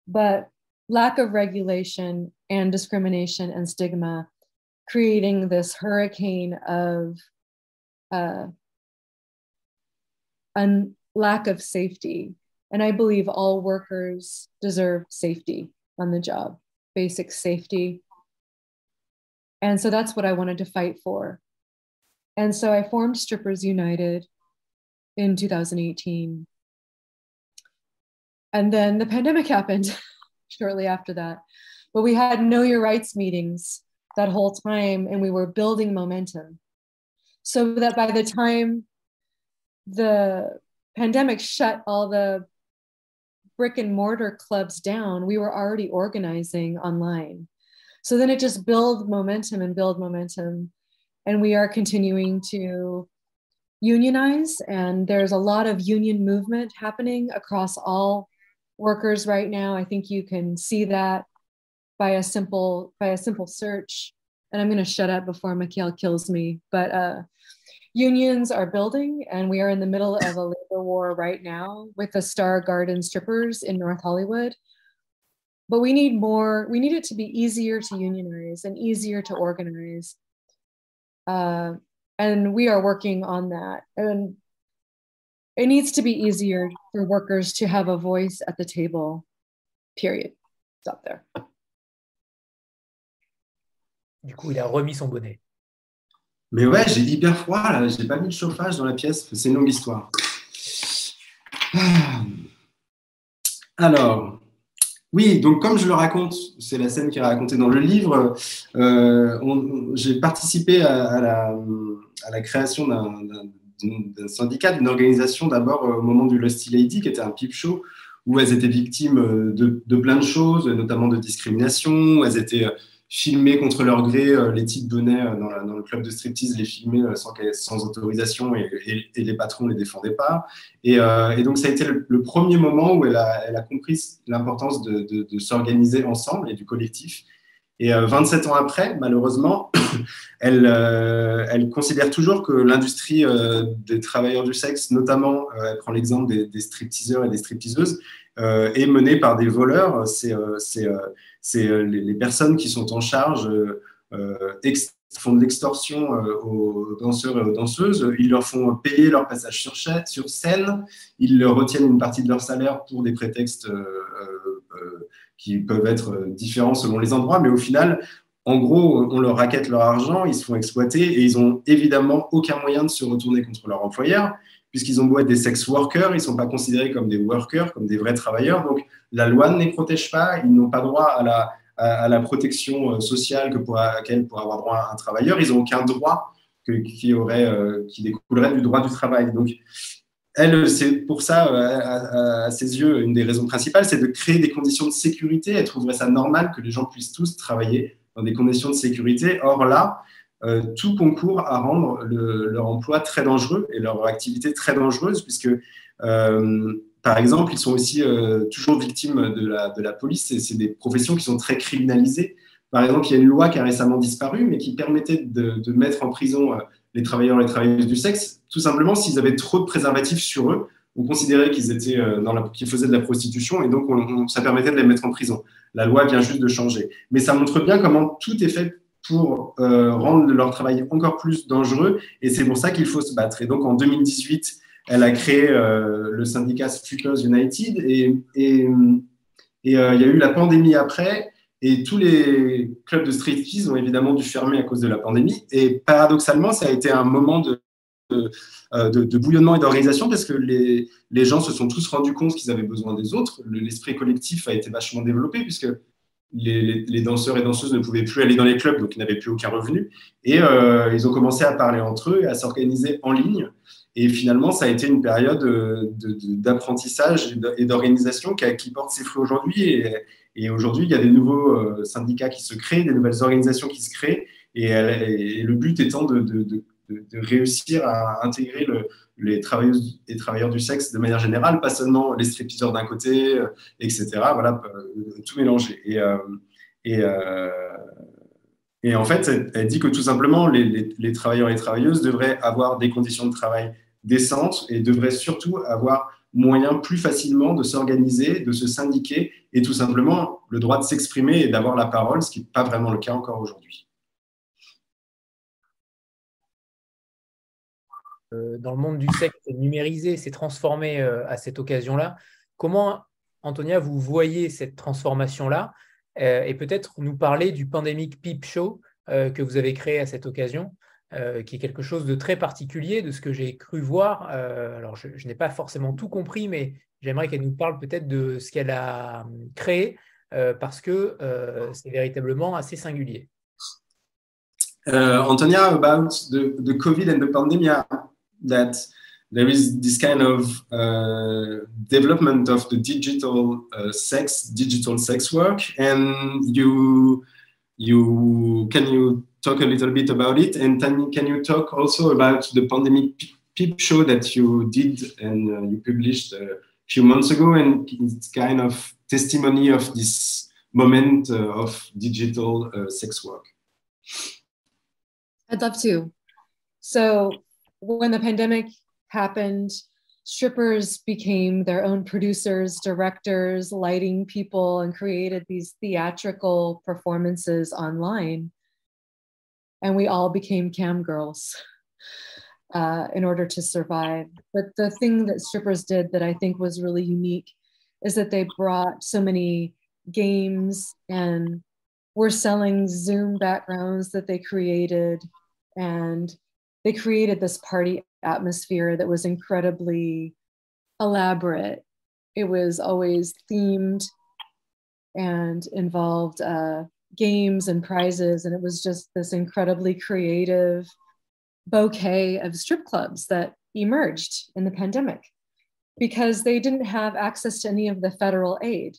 But 0.06 0.48
lack 0.88 1.18
of 1.18 1.32
regulation 1.32 2.32
and 2.50 2.70
discrimination 2.70 3.50
and 3.50 3.68
stigma, 3.68 4.28
creating 4.88 5.48
this 5.48 5.74
hurricane 5.74 6.58
of 6.68 7.18
uh, 8.10 8.46
un- 10.56 10.94
lack 11.14 11.46
of 11.46 11.62
safety. 11.62 12.34
And 12.72 12.82
I 12.82 12.90
believe 12.90 13.28
all 13.28 13.60
workers 13.60 14.48
deserve 14.60 15.04
safety 15.08 15.70
on 15.98 16.10
the 16.10 16.20
job 16.20 16.58
basic 16.94 17.32
safety. 17.32 18.02
And 19.60 19.80
so 19.80 19.90
that's 19.90 20.14
what 20.14 20.24
I 20.24 20.32
wanted 20.32 20.58
to 20.58 20.64
fight 20.64 21.00
for. 21.02 21.40
And 22.36 22.54
so 22.54 22.72
I 22.72 22.88
formed 22.88 23.16
Strippers 23.16 23.64
United 23.64 24.26
in 25.16 25.36
2018. 25.36 26.46
And 28.52 28.72
then 28.72 28.98
the 28.98 29.06
pandemic 29.06 29.46
happened 29.48 29.96
shortly 30.48 30.86
after 30.86 31.14
that. 31.14 31.38
But 31.92 32.02
we 32.02 32.14
had 32.14 32.42
Know 32.42 32.62
Your 32.62 32.80
Rights 32.80 33.16
meetings 33.16 33.82
that 34.16 34.28
whole 34.28 34.52
time, 34.52 35.08
and 35.08 35.20
we 35.20 35.30
were 35.30 35.46
building 35.46 35.94
momentum 35.94 36.58
so 37.44 37.74
that 37.76 37.94
by 37.94 38.10
the 38.10 38.24
time 38.24 38.84
the 39.86 40.58
pandemic 40.96 41.38
shut 41.38 41.82
all 41.86 42.08
the 42.08 42.46
brick 43.56 43.78
and 43.78 43.94
mortar 43.94 44.36
clubs 44.40 44.80
down, 44.80 45.26
we 45.26 45.38
were 45.38 45.54
already 45.54 45.88
organizing 45.88 46.78
online. 46.78 47.46
So 48.02 48.16
then 48.18 48.30
it 48.30 48.40
just 48.40 48.66
build 48.66 49.08
momentum 49.08 49.62
and 49.62 49.76
build 49.76 50.00
momentum. 50.00 50.72
And 51.26 51.40
we 51.40 51.54
are 51.54 51.68
continuing 51.68 52.42
to 52.50 53.08
unionize, 53.80 54.60
and 54.66 55.06
there's 55.06 55.32
a 55.32 55.38
lot 55.38 55.66
of 55.66 55.80
union 55.80 56.24
movement 56.24 56.72
happening 56.76 57.28
across 57.34 57.76
all 57.76 58.28
workers 58.78 59.26
right 59.26 59.48
now. 59.48 59.76
I 59.76 59.84
think 59.84 60.10
you 60.10 60.22
can 60.22 60.56
see 60.56 60.86
that 60.86 61.24
by 61.98 62.10
a 62.10 62.22
simple 62.22 62.94
by 62.98 63.08
a 63.08 63.16
simple 63.16 63.46
search. 63.46 64.13
And 64.54 64.62
I'm 64.62 64.68
going 64.68 64.78
to 64.78 64.88
shut 64.88 65.10
up 65.10 65.26
before 65.26 65.56
Mikhail 65.56 65.90
kills 65.90 66.30
me, 66.30 66.60
but 66.70 66.92
uh, 66.92 67.22
unions 67.92 68.52
are 68.52 68.66
building, 68.66 69.24
and 69.28 69.50
we 69.50 69.60
are 69.60 69.68
in 69.68 69.80
the 69.80 69.86
middle 69.86 70.14
of 70.14 70.36
a 70.36 70.42
labor 70.44 70.54
war 70.80 71.12
right 71.16 71.42
now 71.42 71.88
with 71.96 72.12
the 72.12 72.22
Star 72.22 72.60
Garden 72.60 73.02
strippers 73.02 73.64
in 73.64 73.80
North 73.80 74.00
Hollywood. 74.00 74.54
But 75.68 75.80
we 75.80 75.92
need 75.92 76.20
more, 76.20 76.68
we 76.70 76.78
need 76.78 76.92
it 76.92 77.02
to 77.04 77.16
be 77.16 77.24
easier 77.24 77.80
to 77.80 77.98
unionize 77.98 78.64
and 78.64 78.78
easier 78.78 79.22
to 79.22 79.34
organize. 79.34 80.14
Uh, 81.26 81.72
and 82.20 82.54
we 82.54 82.68
are 82.68 82.80
working 82.80 83.24
on 83.24 83.48
that. 83.48 83.80
And 83.96 84.36
it 85.56 85.66
needs 85.66 85.90
to 85.92 86.02
be 86.02 86.12
easier 86.12 86.70
for 86.92 87.04
workers 87.04 87.54
to 87.54 87.66
have 87.66 87.88
a 87.88 87.98
voice 87.98 88.40
at 88.46 88.56
the 88.56 88.64
table, 88.64 89.26
period. 89.96 90.30
Stop 90.82 91.02
there. 91.04 91.24
Du 94.24 94.34
coup, 94.34 94.50
il 94.50 94.58
a 94.58 94.66
remis 94.66 94.94
son 94.94 95.06
bonnet. 95.08 95.38
Mais 96.50 96.66
ouais, 96.66 96.84
j'ai 96.86 97.02
hyper 97.02 97.36
froid 97.36 97.62
là, 97.62 97.86
j'ai 97.88 98.04
pas 98.04 98.18
mis 98.18 98.28
de 98.28 98.32
chauffage 98.32 98.78
dans 98.78 98.84
la 98.84 98.94
pièce, 98.94 99.28
c'est 99.32 99.48
une 99.48 99.56
longue 99.56 99.68
histoire. 99.68 100.10
Ah. 101.74 102.22
Alors, 103.76 104.40
oui, 105.12 105.40
donc 105.40 105.60
comme 105.60 105.78
je 105.78 105.86
le 105.86 105.94
raconte, 105.94 106.34
c'est 106.58 106.78
la 106.78 106.88
scène 106.88 107.10
qui 107.10 107.18
est 107.18 107.22
racontée 107.22 107.56
dans 107.56 107.68
le 107.68 107.80
livre, 107.80 108.34
euh, 108.76 109.92
j'ai 109.94 110.20
participé 110.20 110.82
à, 110.82 111.20
la, 111.20 112.40
création 112.40 112.86
d'un 112.86 114.28
syndicat, 114.28 114.72
d'une 114.72 114.88
organisation 114.88 115.48
d'abord 115.48 115.82
au 115.82 116.02
moment 116.02 116.26
du 116.26 116.38
Lusty 116.38 116.70
Lady, 116.70 117.00
qui 117.00 117.08
était 117.08 117.20
un 117.20 117.30
peep 117.30 117.52
show, 117.52 117.82
où 118.26 118.38
elles 118.38 118.52
étaient 118.52 118.68
victimes 118.68 119.52
de, 119.54 119.82
de 119.84 119.96
plein 119.96 120.16
de 120.16 120.24
choses, 120.24 120.66
notamment 120.68 121.08
de 121.08 121.16
discrimination, 121.16 122.24
elles 122.24 122.38
étaient 122.38 122.70
filmer 123.16 123.60
contre 123.60 123.84
leur 123.84 124.02
gré. 124.02 124.26
Euh, 124.26 124.50
les 124.50 124.64
types 124.64 124.92
venaient 124.92 125.22
euh, 125.22 125.36
dans, 125.36 125.76
le 125.76 125.82
club 125.84 126.02
de 126.02 126.10
striptease 126.10 126.58
les 126.58 126.64
filmer 126.64 127.02
euh, 127.02 127.14
sans, 127.52 127.86
autorisation 127.86 128.56
et, 128.56 128.68
les 129.14 129.34
patrons 129.34 129.66
ne 129.66 129.72
les 129.72 129.78
défendaient 129.78 130.16
pas. 130.16 130.46
Et, 130.82 130.96
donc, 131.44 131.58
ça 131.58 131.68
a 131.68 131.70
été 131.70 131.84
le, 131.84 132.22
premier 132.22 132.56
moment 132.56 132.94
où 132.96 133.06
elle 133.06 133.16
a, 133.16 133.62
compris 133.62 134.00
l'importance 134.26 134.82
de, 134.82 135.38
s'organiser 135.38 136.04
ensemble 136.04 136.50
et 136.50 136.54
du 136.54 136.64
collectif. 136.64 137.24
Et 137.80 137.92
27 137.92 138.46
ans 138.46 138.54
après, 138.54 138.96
malheureusement, 139.00 139.70
elle, 140.40 140.66
elle 140.66 141.70
considère 141.70 142.10
toujours 142.10 142.42
que 142.42 142.52
l'industrie 142.52 143.24
des 143.86 144.00
travailleurs 144.00 144.44
du 144.44 144.54
sexe, 144.54 144.90
notamment, 144.90 145.46
elle 145.64 145.78
prend 145.78 145.92
l'exemple 145.92 146.32
des, 146.32 146.46
des 146.46 146.60
stripteaseurs 146.60 147.24
et 147.24 147.28
des 147.28 147.38
stripteaseuses, 147.38 148.00
est 148.36 148.86
menée 148.86 149.16
par 149.16 149.36
des 149.36 149.48
voleurs. 149.48 150.06
C'est 150.06 150.34
c'est 151.44 151.68
euh, 151.68 151.82
les, 151.82 152.14
personnes 152.14 152.56
qui 152.56 152.70
sont 152.70 152.94
en 152.94 153.00
charge 153.02 153.46
euh, 153.46 153.82
euh, 154.14 154.34
font 155.18 155.34
de 155.34 155.42
l'extorsion 155.42 156.08
aux 156.42 156.96
danseurs 156.98 157.36
et 157.38 157.42
aux 157.42 157.52
danseuses, 157.52 158.10
ils 158.18 158.30
leur 158.30 158.44
font 158.44 158.74
payer 158.74 159.10
leur 159.10 159.28
passage 159.28 159.60
sur, 159.60 159.76
sur 160.06 160.28
scène, 160.28 160.84
ils 161.18 161.38
leur 161.38 161.54
retiennent 161.54 161.86
une 161.86 161.98
partie 161.98 162.22
de 162.22 162.28
leur 162.28 162.40
salaire 162.40 162.84
pour 162.86 163.04
des 163.04 163.12
prétextes 163.12 163.70
qui 165.36 165.58
peuvent 165.58 165.86
être 165.86 166.24
différents 166.30 166.74
selon 166.74 166.98
les 166.98 167.12
endroits, 167.12 167.38
mais 167.38 167.48
au 167.48 167.56
final, 167.56 168.00
en 168.44 168.58
gros, 168.58 169.06
on 169.08 169.20
leur 169.20 169.36
raquette 169.36 169.68
leur 169.68 169.82
argent, 169.82 170.24
ils 170.24 170.34
se 170.34 170.44
font 170.44 170.56
exploiter 170.56 171.02
et 171.02 171.22
ils 171.22 171.38
ont 171.38 171.62
évidemment 171.68 172.28
aucun 172.32 172.58
moyen 172.58 172.82
de 172.82 172.90
se 172.90 173.04
retourner 173.04 173.42
contre 173.42 173.68
leur 173.68 173.84
employeur, 173.84 174.32
puisqu'ils 174.74 175.00
ont 175.00 175.04
beau 175.04 175.20
être 175.20 175.28
des 175.28 175.36
sex 175.36 175.68
workers, 175.68 176.10
ils 176.10 176.14
ne 176.14 176.18
sont 176.18 176.34
pas 176.34 176.48
considérés 176.48 176.90
comme 176.90 177.08
des 177.08 177.16
workers, 177.16 177.72
comme 177.72 177.86
des 177.86 177.96
vrais 177.96 178.12
travailleurs. 178.12 178.64
Donc, 178.64 178.84
la 179.12 179.28
loi 179.28 179.48
ne 179.48 179.60
les 179.60 179.70
protège 179.70 180.10
pas, 180.10 180.40
ils 180.42 180.52
n'ont 180.52 180.68
pas 180.68 180.80
droit 180.80 181.04
à 181.76 182.08
la, 182.08 182.20
protection 182.22 182.90
euh, 182.90 182.98
sociale 182.98 183.52
que 183.52 183.58
pour, 183.58 183.78
à 183.78 183.94
laquelle 183.94 184.26
pourrait 184.26 184.42
avoir 184.42 184.58
droit 184.58 184.90
un 184.92 184.96
travailleur. 184.96 185.40
Ils 185.40 185.50
n'ont 185.50 185.60
aucun 185.60 185.84
droit 185.84 186.34
euh, 186.68 187.84
qui 187.88 188.02
découlerait 188.02 188.52
du 188.52 188.62
droit 188.62 188.80
du 188.80 188.92
travail. 188.92 189.32
Donc, 189.32 189.50
elle, 190.34 190.68
c'est 190.68 190.90
pour 191.02 191.22
ça, 191.22 191.52
euh, 191.52 192.46
à, 192.46 192.50
ses 192.50 192.80
yeux, 192.80 193.00
une 193.00 193.12
des 193.12 193.22
raisons 193.22 193.46
principales, 193.46 193.84
c'est 193.84 194.00
de 194.00 194.08
créer 194.08 194.40
des 194.40 194.50
conditions 194.50 194.86
de 194.86 194.90
sécurité. 194.90 195.52
Elle 195.52 195.66
trouverait 195.66 195.94
ça 195.94 196.10
normal 196.10 196.50
que 196.50 196.60
les 196.60 196.72
gens 196.72 196.86
puissent 196.86 197.12
tous 197.12 197.36
travailler 197.36 197.96
dans 198.16 198.24
des 198.24 198.32
conditions 198.32 198.70
de 198.70 198.74
sécurité. 198.74 199.38
Or 199.44 199.66
là, 199.66 200.02
tout 200.76 200.94
concourt 200.96 201.40
à 201.40 201.58
rendre 201.58 202.04
leur 202.04 202.66
emploi 202.66 203.00
très 203.00 203.22
dangereux 203.22 203.66
et 203.72 203.78
leur 203.78 204.06
activité 204.06 204.52
très 204.52 204.74
dangereuse, 204.74 205.22
puisque 205.22 205.48
par 207.04 207.18
exemple, 207.18 207.52
ils 207.52 207.58
sont 207.58 207.72
aussi 207.72 208.02
euh, 208.02 208.46
toujours 208.46 208.80
victimes 208.80 209.34
de 209.34 209.46
la, 209.46 209.68
de 209.68 209.82
la 209.82 209.92
police. 209.92 210.34
C'est 210.38 210.56
des 210.56 210.68
professions 210.68 211.14
qui 211.14 211.22
sont 211.22 211.36
très 211.36 211.58
criminalisées. 211.58 212.34
Par 212.70 212.82
exemple, 212.82 213.06
il 213.06 213.12
y 213.12 213.14
a 213.14 213.18
une 213.18 213.28
loi 213.28 213.50
qui 213.50 213.58
a 213.58 213.62
récemment 213.62 213.98
disparu, 213.98 214.46
mais 214.46 214.56
qui 214.56 214.74
permettait 214.74 215.22
de, 215.22 215.60
mettre 215.72 216.02
en 216.02 216.08
prison 216.08 216.54
euh, 216.54 216.56
les 216.94 217.02
travailleurs 217.02 217.38
et 217.38 217.42
les 217.42 217.48
travailleuses 217.48 217.86
du 217.86 217.94
sexe, 217.94 218.40
tout 218.48 218.58
simplement 218.58 218.94
s'ils 218.94 219.18
avaient 219.18 219.36
trop 219.36 219.58
de 219.58 219.64
préservatifs 219.64 220.18
sur 220.18 220.50
eux. 220.50 220.68
On 220.96 221.04
considérait 221.04 221.50
qu'ils 221.50 221.70
euh, 221.72 222.66
faisaient 222.66 222.86
de 222.86 222.92
la 222.92 223.00
prostitution, 223.00 223.62
et 223.62 223.68
donc 223.68 224.30
ça 224.30 224.40
permettait 224.40 224.70
de 224.70 224.76
les 224.76 224.84
mettre 224.84 225.04
en 225.04 225.10
prison. 225.10 225.44
La 225.74 225.84
loi 225.84 226.06
vient 226.06 226.22
juste 226.22 226.40
de 226.40 226.48
changer, 226.48 226.88
mais 227.10 227.20
ça 227.20 227.34
montre 227.34 227.60
bien 227.60 227.78
comment 227.78 228.16
tout 228.18 228.42
est 228.42 228.48
fait 228.48 228.78
pour 229.06 229.54
rendre 229.58 230.32
leur 230.32 230.50
travail 230.50 230.86
encore 230.90 231.16
plus 231.16 231.46
dangereux, 231.46 232.00
et 232.22 232.30
c'est 232.30 232.44
pour 232.44 232.56
ça 232.56 232.70
qu'il 232.70 232.86
faut 232.86 233.00
se 233.00 233.14
battre. 233.14 233.42
Et 233.42 233.46
donc 233.46 233.64
en 233.64 233.74
2018, 233.74 234.60
elle 234.88 235.02
a 235.02 235.10
créé 235.12 235.48
euh, 235.48 236.10
le 236.10 236.24
syndicat 236.24 236.68
Strippers 236.68 237.24
United 237.24 237.78
et, 237.86 238.16
euh, 238.36 238.98
il 239.66 239.72
y 239.72 239.76
a 239.78 239.94
eu 239.94 240.18
la 240.18 240.28
pandémie 240.28 240.74
après 240.74 241.32
et 241.62 241.84
tous 241.84 241.96
les 241.96 242.70
clubs 242.84 243.04
de 243.04 243.10
striptease 243.10 243.70
ont 243.70 243.76
évidemment 243.76 244.12
dû 244.12 244.22
fermer 244.22 244.58
à 244.58 244.62
cause 244.62 244.80
de 244.80 244.88
la 244.88 244.98
pandémie. 244.98 245.46
Et 245.50 245.78
paradoxalement, 245.78 246.52
ça 246.52 246.66
a 246.66 246.70
été 246.70 246.90
un 246.90 247.04
moment 247.04 247.42
euh, 248.12 248.90
de, 248.90 249.18
bouillonnement 249.18 249.56
et 249.56 249.58
d'organisation 249.58 250.10
parce 250.10 250.26
que 250.26 250.34
les, 250.34 250.90
les, 251.10 251.24
gens 251.24 251.40
se 251.40 251.52
sont 251.52 251.66
tous 251.66 251.86
rendus 251.88 252.12
compte 252.12 252.34
qu'ils 252.34 252.50
avaient 252.50 252.64
besoin 252.64 252.92
des 252.92 253.14
autres. 253.14 253.40
L'esprit 253.50 253.96
collectif 253.96 254.46
a 254.46 254.52
été 254.52 254.68
vachement 254.68 255.00
développé 255.00 255.40
puisque 255.40 255.68
les, 256.34 257.02
danseurs 257.02 257.38
et 257.38 257.42
danseuses 257.42 257.72
ne 257.72 257.78
pouvaient 257.78 258.04
plus 258.04 258.22
aller 258.22 258.34
dans 258.34 258.44
les 258.44 258.56
clubs, 258.56 258.78
donc 258.78 258.96
ils 258.96 258.98
n'avaient 258.98 259.18
plus 259.18 259.30
aucun 259.30 259.48
revenu. 259.48 259.90
Et 260.24 260.40
euh, 260.40 260.92
ils 260.92 261.06
ont 261.06 261.12
commencé 261.12 261.44
à 261.44 261.52
parler 261.52 261.80
entre 261.80 262.10
eux 262.10 262.22
et 262.22 262.26
à 262.26 262.34
s'organiser 262.34 262.98
en 263.02 263.12
ligne. 263.12 263.50
Et 263.96 264.08
finalement, 264.08 264.50
ça 264.50 264.64
a 264.64 264.68
été 264.68 264.88
une 264.88 265.00
période 265.00 265.44
euh, 265.44 265.92
d'apprentissage 266.38 267.38
et 267.56 267.64
d'organisation 267.64 268.34
qui, 268.34 268.70
porte 268.72 268.90
ses 268.90 269.04
fruits 269.04 269.22
aujourd'hui. 269.22 269.84
Et, 270.36 270.50
aujourd'hui, 270.50 270.86
il 270.86 270.90
y 270.90 270.94
a 270.94 270.98
des 270.98 271.10
nouveaux 271.10 271.56
euh, 271.56 271.84
syndicats 271.84 272.28
qui 272.28 272.42
se 272.42 272.54
créent, 272.54 272.82
des 272.82 272.92
nouvelles 272.92 273.22
organisations 273.22 273.68
qui 273.68 273.80
se 273.80 273.90
créent. 273.90 274.26
Et, 274.56 275.42
le 275.42 275.54
but 275.54 275.78
étant 275.78 276.04
de, 276.04 276.64
réussir 277.14 277.86
à 277.86 278.26
intégrer 278.26 278.66
les 279.16 279.40
travailleuses 279.40 280.00
et 280.08 280.16
travailleurs 280.16 280.50
du 280.50 280.58
sexe 280.58 280.92
de 280.92 280.98
manière 280.98 281.18
générale, 281.18 281.60
pas 281.60 281.70
seulement 281.70 282.14
les 282.14 282.24
stripteaseurs 282.24 282.72
d'un 282.72 282.84
côté, 282.84 283.38
euh, 283.38 283.46
etc. 283.80 284.08
Voilà, 284.12 284.60
tout 285.26 285.38
mélanger. 285.38 285.80
Et, 285.84 285.98
et, 288.82 288.94
en 288.94 289.04
fait, 289.04 289.30
elle, 289.54 289.66
dit 289.66 289.78
que 289.78 289.88
tout 289.88 290.02
simplement, 290.02 290.48
les, 290.48 290.94
les 290.98 291.12
travailleurs 291.12 291.48
et 291.48 291.54
travailleuses 291.54 292.02
devraient 292.02 292.38
avoir 292.42 292.78
des 292.78 292.90
conditions 292.90 293.26
de 293.26 293.32
travail 293.32 293.72
décente 294.02 294.66
et 294.68 294.80
devrait 294.80 295.10
surtout 295.10 295.58
avoir 295.66 296.10
moyen 296.34 296.74
plus 296.74 296.98
facilement 296.98 297.54
de 297.54 297.62
s'organiser, 297.62 298.40
de 298.40 298.52
se 298.52 298.66
syndiquer 298.66 299.32
et 299.52 299.62
tout 299.62 299.72
simplement 299.72 300.40
le 300.48 300.58
droit 300.58 300.78
de 300.78 300.82
s'exprimer 300.82 301.40
et 301.40 301.48
d'avoir 301.48 301.76
la 301.76 301.86
parole, 301.86 302.22
ce 302.22 302.30
qui 302.30 302.40
n'est 302.40 302.46
pas 302.52 302.64
vraiment 302.64 302.90
le 302.90 302.98
cas 302.98 303.14
encore 303.14 303.40
aujourd'hui. 303.40 303.86
Dans 308.58 308.72
le 308.72 308.76
monde 308.76 308.98
du 308.98 309.08
sexe 309.18 309.36
numérisé, 309.48 310.16
s'est 310.16 310.30
transformé 310.30 311.00
euh, 311.00 311.26
à 311.28 311.36
cette 311.36 311.58
occasion-là. 311.58 312.16
Comment, 312.56 313.02
Antonia, 313.42 313.78
vous 313.78 314.00
voyez 314.00 314.50
cette 314.50 314.76
transformation-là 314.76 315.72
euh, 316.20 316.42
et 316.44 316.54
peut-être 316.54 316.94
nous 316.98 317.16
parler 317.16 317.52
du 317.52 317.66
Pandemic 317.66 318.20
Peep 318.20 318.44
Show 318.44 318.80
que 319.06 319.42
vous 319.42 319.58
avez 319.58 319.74
créé 319.74 320.00
à 320.00 320.06
cette 320.06 320.24
occasion 320.24 320.74
euh, 321.14 321.44
qui 321.44 321.56
est 321.56 321.58
quelque 321.60 321.82
chose 321.82 322.06
de 322.06 322.16
très 322.16 322.34
particulier 322.34 323.00
de 323.00 323.12
ce 323.12 323.20
que 323.20 323.32
j'ai 323.32 323.56
cru 323.56 323.80
voir. 323.80 324.30
Euh, 324.32 324.78
alors, 324.78 324.96
je, 324.96 325.08
n'ai 325.28 325.36
pas 325.36 325.48
forcément 325.48 325.92
tout 325.92 326.08
compris, 326.08 326.48
mais 326.48 326.74
j'aimerais 327.02 327.28
qu'elle 327.28 327.42
nous 327.42 327.54
parle 327.54 327.78
peut-être 327.78 328.08
de 328.08 328.40
ce 328.40 328.50
qu'elle 328.50 328.70
a 328.70 329.20
hum, 329.20 329.48
créé, 329.54 329.96
euh, 330.32 330.54
parce 330.54 330.80
que 330.80 331.16
c'est 331.72 331.90
véritablement 331.90 332.56
assez 332.56 332.74
singulier. 332.74 333.28
Antonia, 334.86 335.66
about 335.66 336.08
the, 336.30 336.56
the 336.64 336.76
COVID 336.76 337.08
and 337.08 337.20
the 337.20 337.30
pandemic, 337.30 337.70
that 338.44 338.76
there 339.30 339.48
is 339.48 339.80
this 339.80 339.98
kind 339.98 340.22
of 340.22 340.62
uh, 340.70 341.64
development 341.88 342.48
of 342.48 342.68
the 342.68 342.76
digital 342.76 343.64
uh, 343.72 343.90
sex, 343.90 344.42
digital 344.42 344.96
sex 344.96 345.32
work, 345.32 345.60
and 345.78 346.56
you, 346.56 347.24
you 347.76 348.68
can 348.70 348.86
you 348.86 349.26
talk 349.42 349.60
a 349.60 349.66
little 349.66 349.90
bit 349.90 350.10
about 350.10 350.38
it? 350.38 350.56
And 350.56 350.80
can, 350.80 351.12
can 351.12 351.26
you 351.26 351.44
talk 351.44 351.72
also 351.72 352.10
about 352.12 352.48
the 352.54 352.66
pandemic 352.68 353.22
peep 353.54 353.78
show 353.78 354.02
that 354.04 354.34
you 354.34 354.70
did 354.70 355.00
and 355.20 355.50
uh, 355.50 355.60
you 355.68 355.82
published 355.84 356.32
a 356.32 356.58
few 356.88 357.02
months 357.02 357.30
ago? 357.30 357.52
And 357.52 357.88
it's 357.90 358.28
kind 358.28 358.60
of 358.60 358.94
testimony 359.08 359.68
of 359.68 359.94
this 359.94 360.48
moment 360.72 361.30
uh, 361.30 361.50
of 361.52 361.90
digital 361.98 362.70
uh, 362.74 362.90
sex 362.90 363.24
work. 363.24 363.44
I'd 365.50 365.60
love 365.60 365.80
to. 365.82 366.10
So 366.80 367.43
when 367.86 368.10
the 368.10 368.20
pandemic 368.20 368.66
happened, 369.08 369.70
strippers 370.24 370.98
became 370.98 371.64
their 371.64 371.84
own 371.84 372.04
producers, 372.04 372.78
directors, 372.82 373.72
lighting 373.72 374.24
people, 374.26 374.80
and 374.80 374.94
created 374.94 375.44
these 375.48 375.74
theatrical 375.80 376.82
performances 376.84 377.72
online. 377.72 378.50
And 379.82 379.94
we 379.94 380.08
all 380.08 380.30
became 380.30 380.70
cam 380.70 381.02
girls 381.02 381.54
uh, 382.74 383.08
in 383.14 383.24
order 383.24 383.46
to 383.46 383.62
survive. 383.62 384.26
But 384.54 384.64
the 384.76 384.90
thing 384.90 385.26
that 385.26 385.42
strippers 385.42 385.84
did 385.84 386.12
that 386.12 386.22
I 386.22 386.34
think 386.34 386.58
was 386.58 386.82
really 386.82 387.04
unique 387.04 387.50
is 388.02 388.14
that 388.14 388.30
they 388.30 388.46
brought 388.56 389.04
so 389.04 389.20
many 389.20 389.74
games 390.10 390.94
and 391.08 391.62
were 392.14 392.30
selling 392.30 392.88
Zoom 392.88 393.36
backgrounds 393.36 394.10
that 394.12 394.26
they 394.26 394.38
created. 394.38 395.22
And 395.76 396.34
they 396.84 396.92
created 396.92 397.40
this 397.40 397.58
party 397.58 398.04
atmosphere 398.22 398.96
that 398.96 399.08
was 399.08 399.24
incredibly 399.24 400.34
elaborate. 401.00 401.82
It 402.36 402.44
was 402.44 402.78
always 402.78 403.34
themed 403.50 404.04
and 405.14 405.66
involved 405.72 406.40
uh, 406.40 406.84
games 407.16 407.68
and 407.68 407.82
prizes. 407.82 408.44
And 408.44 408.54
it 408.54 408.60
was 408.60 408.82
just 408.82 409.08
this 409.14 409.32
incredibly 409.32 409.94
creative 409.94 410.86
bouquet 411.66 412.38
of 412.38 412.54
strip 412.54 412.84
clubs 412.84 413.26
that 413.28 413.54
emerged 413.74 414.50
in 414.54 414.64
the 414.64 414.70
pandemic 414.70 415.22
because 415.98 416.42
they 416.42 416.58
didn't 416.58 416.84
have 416.84 417.16
access 417.16 417.60
to 417.60 417.68
any 417.68 417.88
of 417.88 418.00
the 418.00 418.10
federal 418.10 418.58
aid. 418.62 418.96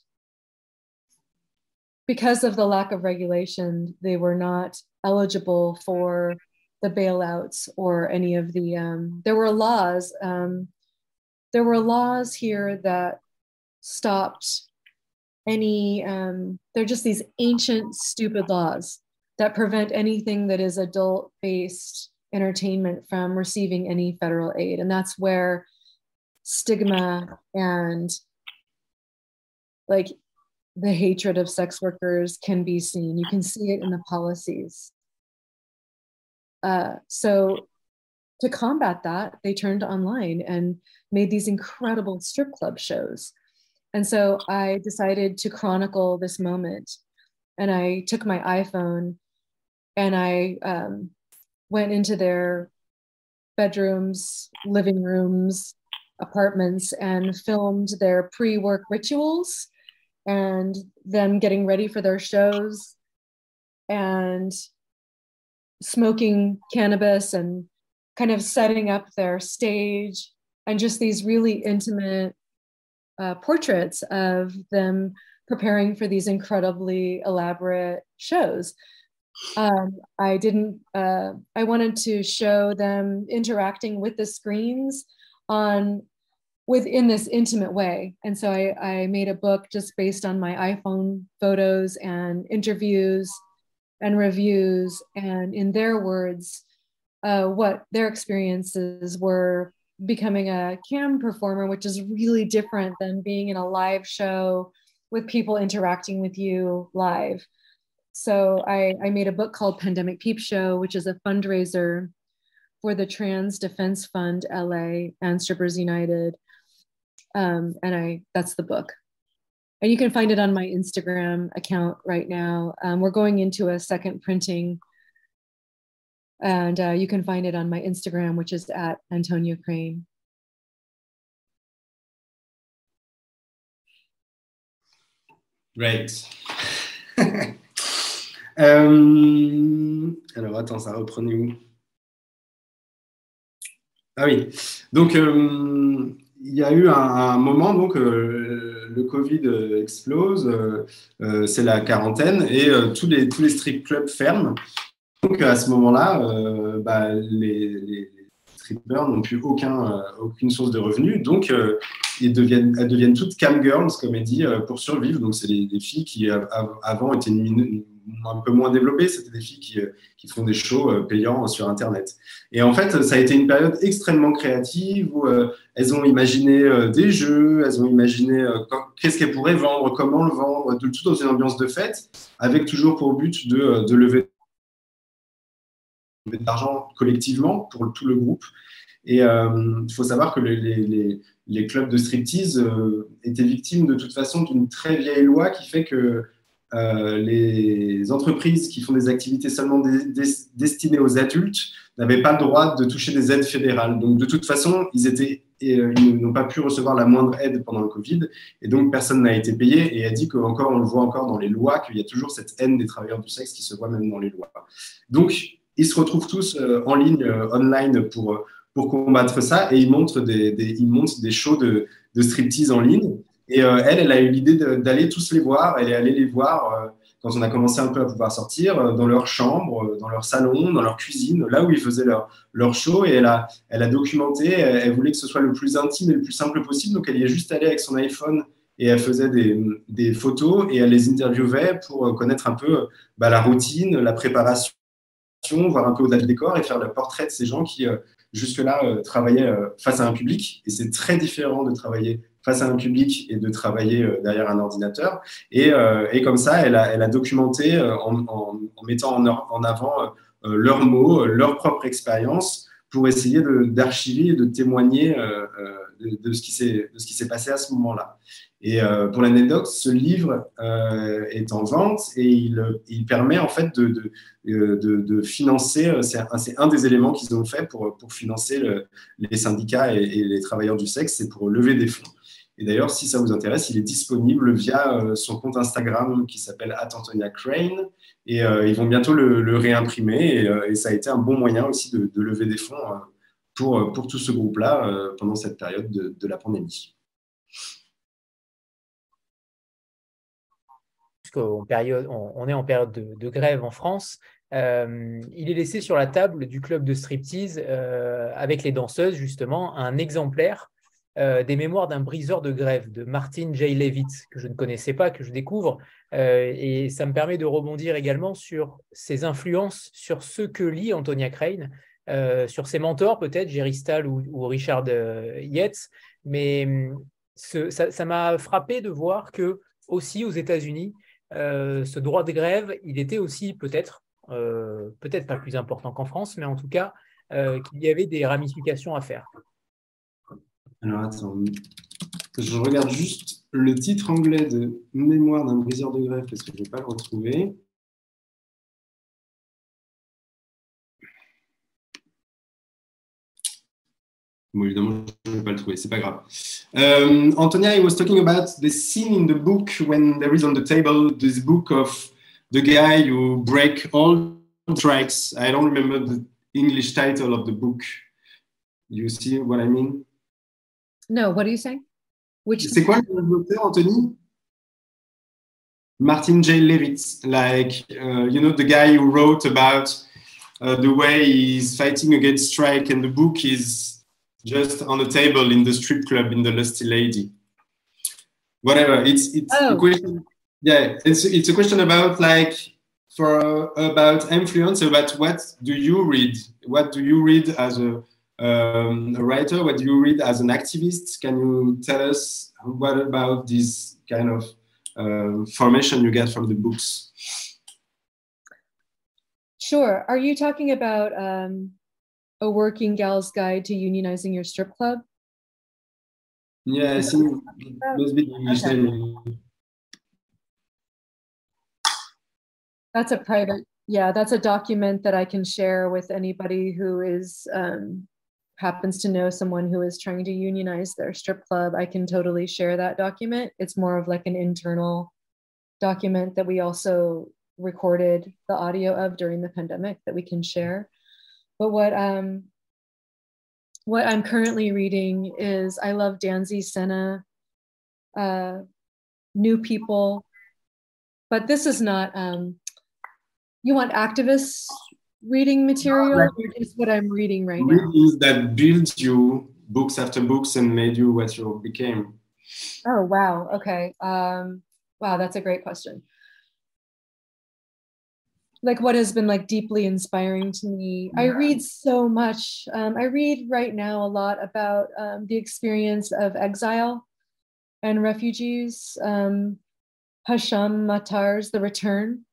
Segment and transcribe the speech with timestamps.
[2.08, 6.36] Because of the lack of regulation, they were not eligible for
[6.82, 10.68] the bailouts or any of the um, there were laws um,
[11.54, 13.20] there were laws here that
[13.82, 14.64] stopped
[15.48, 19.00] any um, they're just these ancient stupid laws
[19.38, 24.80] that prevent anything that is adult based entertainment from receiving any federal aid.
[24.80, 25.66] And that's where
[26.44, 28.10] stigma and
[29.88, 30.08] like
[30.76, 33.18] the hatred of sex workers can be seen.
[33.18, 34.92] You can see it in the policies
[36.66, 37.68] uh, so
[38.42, 40.78] to combat that, they turned online and
[41.12, 43.32] made these incredible strip club shows.
[43.94, 46.92] And so I decided to chronicle this moment.
[47.58, 49.16] And I took my iPhone
[49.96, 51.12] and I um,
[51.70, 52.72] went into their
[53.56, 55.76] bedrooms, living rooms,
[56.20, 59.68] apartments, and filmed their pre work rituals
[60.26, 60.76] and
[61.06, 62.96] them getting ready for their shows
[63.88, 64.52] and
[65.82, 67.66] smoking cannabis and
[68.16, 70.32] kind of setting up their stage
[70.68, 72.36] and just these really intimate
[73.22, 75.14] uh, portraits of them
[75.48, 78.74] preparing for these incredibly elaborate shows.
[79.58, 85.06] Um, I didn't, uh, I wanted to show them interacting with the screens
[85.50, 86.04] on
[86.68, 88.16] within this intimate way.
[88.24, 93.32] And so I, I made a book just based on my iPhone photos and interviews
[94.02, 96.64] and reviews, and in their words,
[97.24, 99.74] uh, what their experiences were
[100.06, 104.72] becoming a cam performer, which is really different than being in a live show
[105.12, 107.46] with people interacting with you live.
[108.12, 112.10] So I, I made a book called Pandemic Peep Show, which is a fundraiser
[112.82, 116.36] for the Trans Defense Fund LA and Strippers United.
[117.34, 118.94] Um, and I that's the book
[119.82, 122.74] and you can find it on my Instagram account right now.
[122.84, 124.80] Um, we're going into a second printing,
[126.42, 130.06] and uh, you can find it on my Instagram, which is at Antonia Crane.
[135.78, 136.26] Great.
[138.58, 141.06] euh, alors attends, ça où
[144.18, 144.50] Ah oui.
[144.94, 147.98] Donc euh, il y a eu un, un moment donc.
[147.98, 148.65] Euh,
[148.96, 150.86] le Covid euh, explose, euh,
[151.22, 154.56] euh, c'est la quarantaine et tous, les, tous les strip clubs ferment.
[155.24, 158.12] Donc à ce moment-là, bah, les, les,
[158.58, 161.22] strippers n'ont plus aucun, aucune source de revenus.
[161.24, 165.20] Donc elles deviennent toutes cam girls, comme elle dit, pour survivre.
[165.20, 167.32] Donc c'est des, filles qui avant étaient
[168.26, 169.08] un peu moins développées.
[169.08, 169.80] C'était des filles qui,
[170.18, 172.16] qui, font des shows payants sur Internet.
[172.52, 175.28] Et en fait, ça a été une période extrêmement créative où
[175.76, 178.60] elles ont imaginé euh, des jeux, elles ont imaginé euh,
[178.96, 182.10] qu'est-ce qu'elles pourraient vendre, comment le vendre, tout dans une ambiance de fête,
[182.40, 184.30] avec toujours pour but de, euh, de lever
[186.32, 188.46] de l'argent collectivement pour tout le groupe.
[189.08, 192.66] Et il faut savoir que les, les clubs de striptease
[193.24, 196.24] étaient victimes de toute façon d'une très vieille loi qui fait que
[196.76, 199.82] les entreprises qui font des activités seulement
[200.56, 204.00] destinées aux adultes n'avaient pas le droit de toucher des aides fédérales.
[204.00, 207.88] Donc de toute façon, euh, ils n'ont pas pu recevoir la moindre aide pendant le
[207.88, 208.22] Covid,
[208.62, 211.38] et donc personne n'a été payé, et elle dit qu'encore, on le voit encore dans
[211.38, 213.90] les lois, qu'il y a toujours cette haine des travailleurs du sexe qui se voit
[213.90, 214.52] même dans les lois.
[215.10, 215.30] Donc,
[215.78, 219.90] ils se retrouvent tous euh, en ligne, euh, online, pour, pour combattre ça, et ils
[219.90, 223.16] montrent des, ils des shows de, de striptease en ligne,
[223.48, 226.94] et elle, elle a eu l'idée d'aller tous les voir, elle est allée les voir
[227.26, 230.10] quand on a commencé un peu à pouvoir sortir, euh, dans leur chambre, euh, dans
[230.10, 233.04] leur salon, dans leur cuisine, là où ils faisaient leur, leur show.
[233.04, 236.14] Et elle a, elle a documenté, elle, voulait que ce soit le plus intime et
[236.14, 236.94] le plus simple possible.
[236.94, 238.44] Donc elle y est juste allée avec son iPhone
[238.78, 239.60] et elle faisait des,
[239.90, 244.14] des photos et elle les interviewait pour euh, connaître un peu bah, la routine, la
[244.14, 244.72] préparation
[245.52, 247.86] voir un peu au-delà du décor et faire le portrait de ces gens qui,
[248.34, 250.64] jusque-là, travaillaient face à un public.
[250.66, 254.60] Et c'est très différent de travailler face à un public et de travailler derrière un
[254.60, 255.22] ordinateur.
[255.52, 255.72] Et,
[256.12, 260.14] et comme ça, elle a, elle a documenté en, en, en, mettant en, en avant
[260.44, 265.16] leurs mots, leur propre expérience pour essayer d'archiver et de témoigner
[266.00, 268.18] de, de, ce qui s'est passé à ce moment-là.
[268.62, 273.48] Et euh, pour l'anecdote, ce livre euh, est en vente et il, il permet en
[273.48, 274.12] fait de,
[274.44, 278.88] de, de financer, euh, c'est un, des éléments qu'ils ont fait pour, pour financer le,
[279.20, 282.10] les syndicats et, les travailleurs du sexe, c'est pour lever des fonds.
[282.58, 286.74] Et d'ailleurs, si ça vous intéresse, il est disponible via son compte Instagram qui s'appelle
[286.78, 287.90] Atantonia Crane.
[288.28, 290.36] Et ils vont bientôt le, réimprimer.
[290.36, 292.78] Et, et, ça a été un bon moyen aussi de, lever des fonds
[293.56, 296.96] pour, pour tout ce groupe-là pendant cette période de la pandémie.
[301.38, 304.20] on, est en période de, grève en France,
[304.54, 309.16] euh, il est laissé sur la table du club de striptease euh, avec les danseuses
[309.16, 310.72] justement un exemplaire
[311.18, 313.76] euh, des mémoires d'un briseur de grève de Martin J.
[313.76, 315.78] Levitt que je ne connaissais pas, que je découvre.
[316.12, 321.30] et ça me permet de rebondir également sur ses influences sur ce que lit Antonia
[321.30, 321.72] Crane,
[322.48, 325.90] sur ses mentors peut-être, Jerry Stahl ou, Richard Yates.
[326.24, 327.06] Mais hum,
[327.36, 330.94] ça m'a frappé de voir que aussi aux États-Unis,
[331.34, 336.06] euh, ce droit de grève, il était aussi peut-être, euh, peut-être pas plus important qu'en
[336.06, 336.94] France, mais en tout cas,
[337.34, 339.26] euh, qu'il y avait des ramifications à faire.
[340.86, 341.36] Alors attends,
[342.38, 346.60] je regarde juste le titre anglais de Mémoire d'un briseur de grève parce que je
[346.60, 347.56] ne vais pas le retrouver.
[354.54, 356.22] Bon, évidemment, je ne vais pas le trouver, c'est pas grave.
[356.76, 360.54] Um, Antonia, I was talking about the scene in the book when there is on
[360.54, 362.12] the table this book of
[362.52, 364.36] the guy who break all
[364.78, 365.34] tracks.
[365.36, 367.82] I don't remember the English title of the book.
[368.88, 370.06] You see what I mean?
[371.10, 371.84] No, what are you saying?
[372.44, 374.16] Which C'est quoi le Anthony?
[376.00, 376.60] Martin J.
[376.60, 379.96] Levitt, like, uh, you know, the guy who wrote about
[380.62, 384.04] uh, the way he's fighting against strike, and the book is
[384.46, 387.32] just on the table in the strip club in the Lusty Lady.
[388.62, 389.04] Whatever.
[389.04, 389.76] It's it's oh.
[389.76, 390.26] a question.
[390.62, 392.58] Yeah, it's it's a question about like
[393.16, 393.40] for
[393.78, 394.82] uh, about influence.
[394.82, 396.38] About what do you read?
[396.66, 398.04] What do you read as a,
[398.40, 399.64] um, a writer?
[399.64, 401.22] What do you read as an activist?
[401.22, 404.44] Can you tell us what about this kind of
[404.98, 407.12] uh, formation you get from the books?
[409.60, 410.06] Sure.
[410.08, 411.72] Are you talking about um,
[412.42, 415.00] a working gal's guide to unionizing your strip club?
[416.66, 417.44] Yeah, I think
[417.98, 419.38] must be okay.
[422.94, 427.48] That's a private, yeah, that's a document that I can share with anybody who is
[427.54, 428.08] um,
[428.58, 431.74] happens to know someone who is trying to unionize their strip club.
[431.76, 433.52] I can totally share that document.
[433.60, 435.12] It's more of like an internal
[435.82, 437.28] document that we also
[437.58, 440.90] recorded the audio of during the pandemic that we can share.
[441.60, 442.46] But what um
[443.86, 447.24] what I'm currently reading is I love Danzy Senna,
[448.18, 448.60] uh,
[449.36, 450.26] New People,
[451.30, 452.12] but this is not.
[452.16, 452.56] Um,
[453.62, 454.66] you want activists
[455.28, 457.92] reading material, or just what I'm reading right now?
[458.20, 462.20] That built you books after books and made you what you became.
[462.86, 463.50] Oh wow!
[463.56, 463.94] Okay.
[464.02, 464.62] Um,
[465.00, 466.04] wow, that's a great question
[468.66, 473.04] like what has been like deeply inspiring to me i read so much um, i
[473.04, 477.06] read right now a lot about um, the experience of exile
[477.84, 479.58] and refugees um,
[480.28, 482.26] hisham matar's the return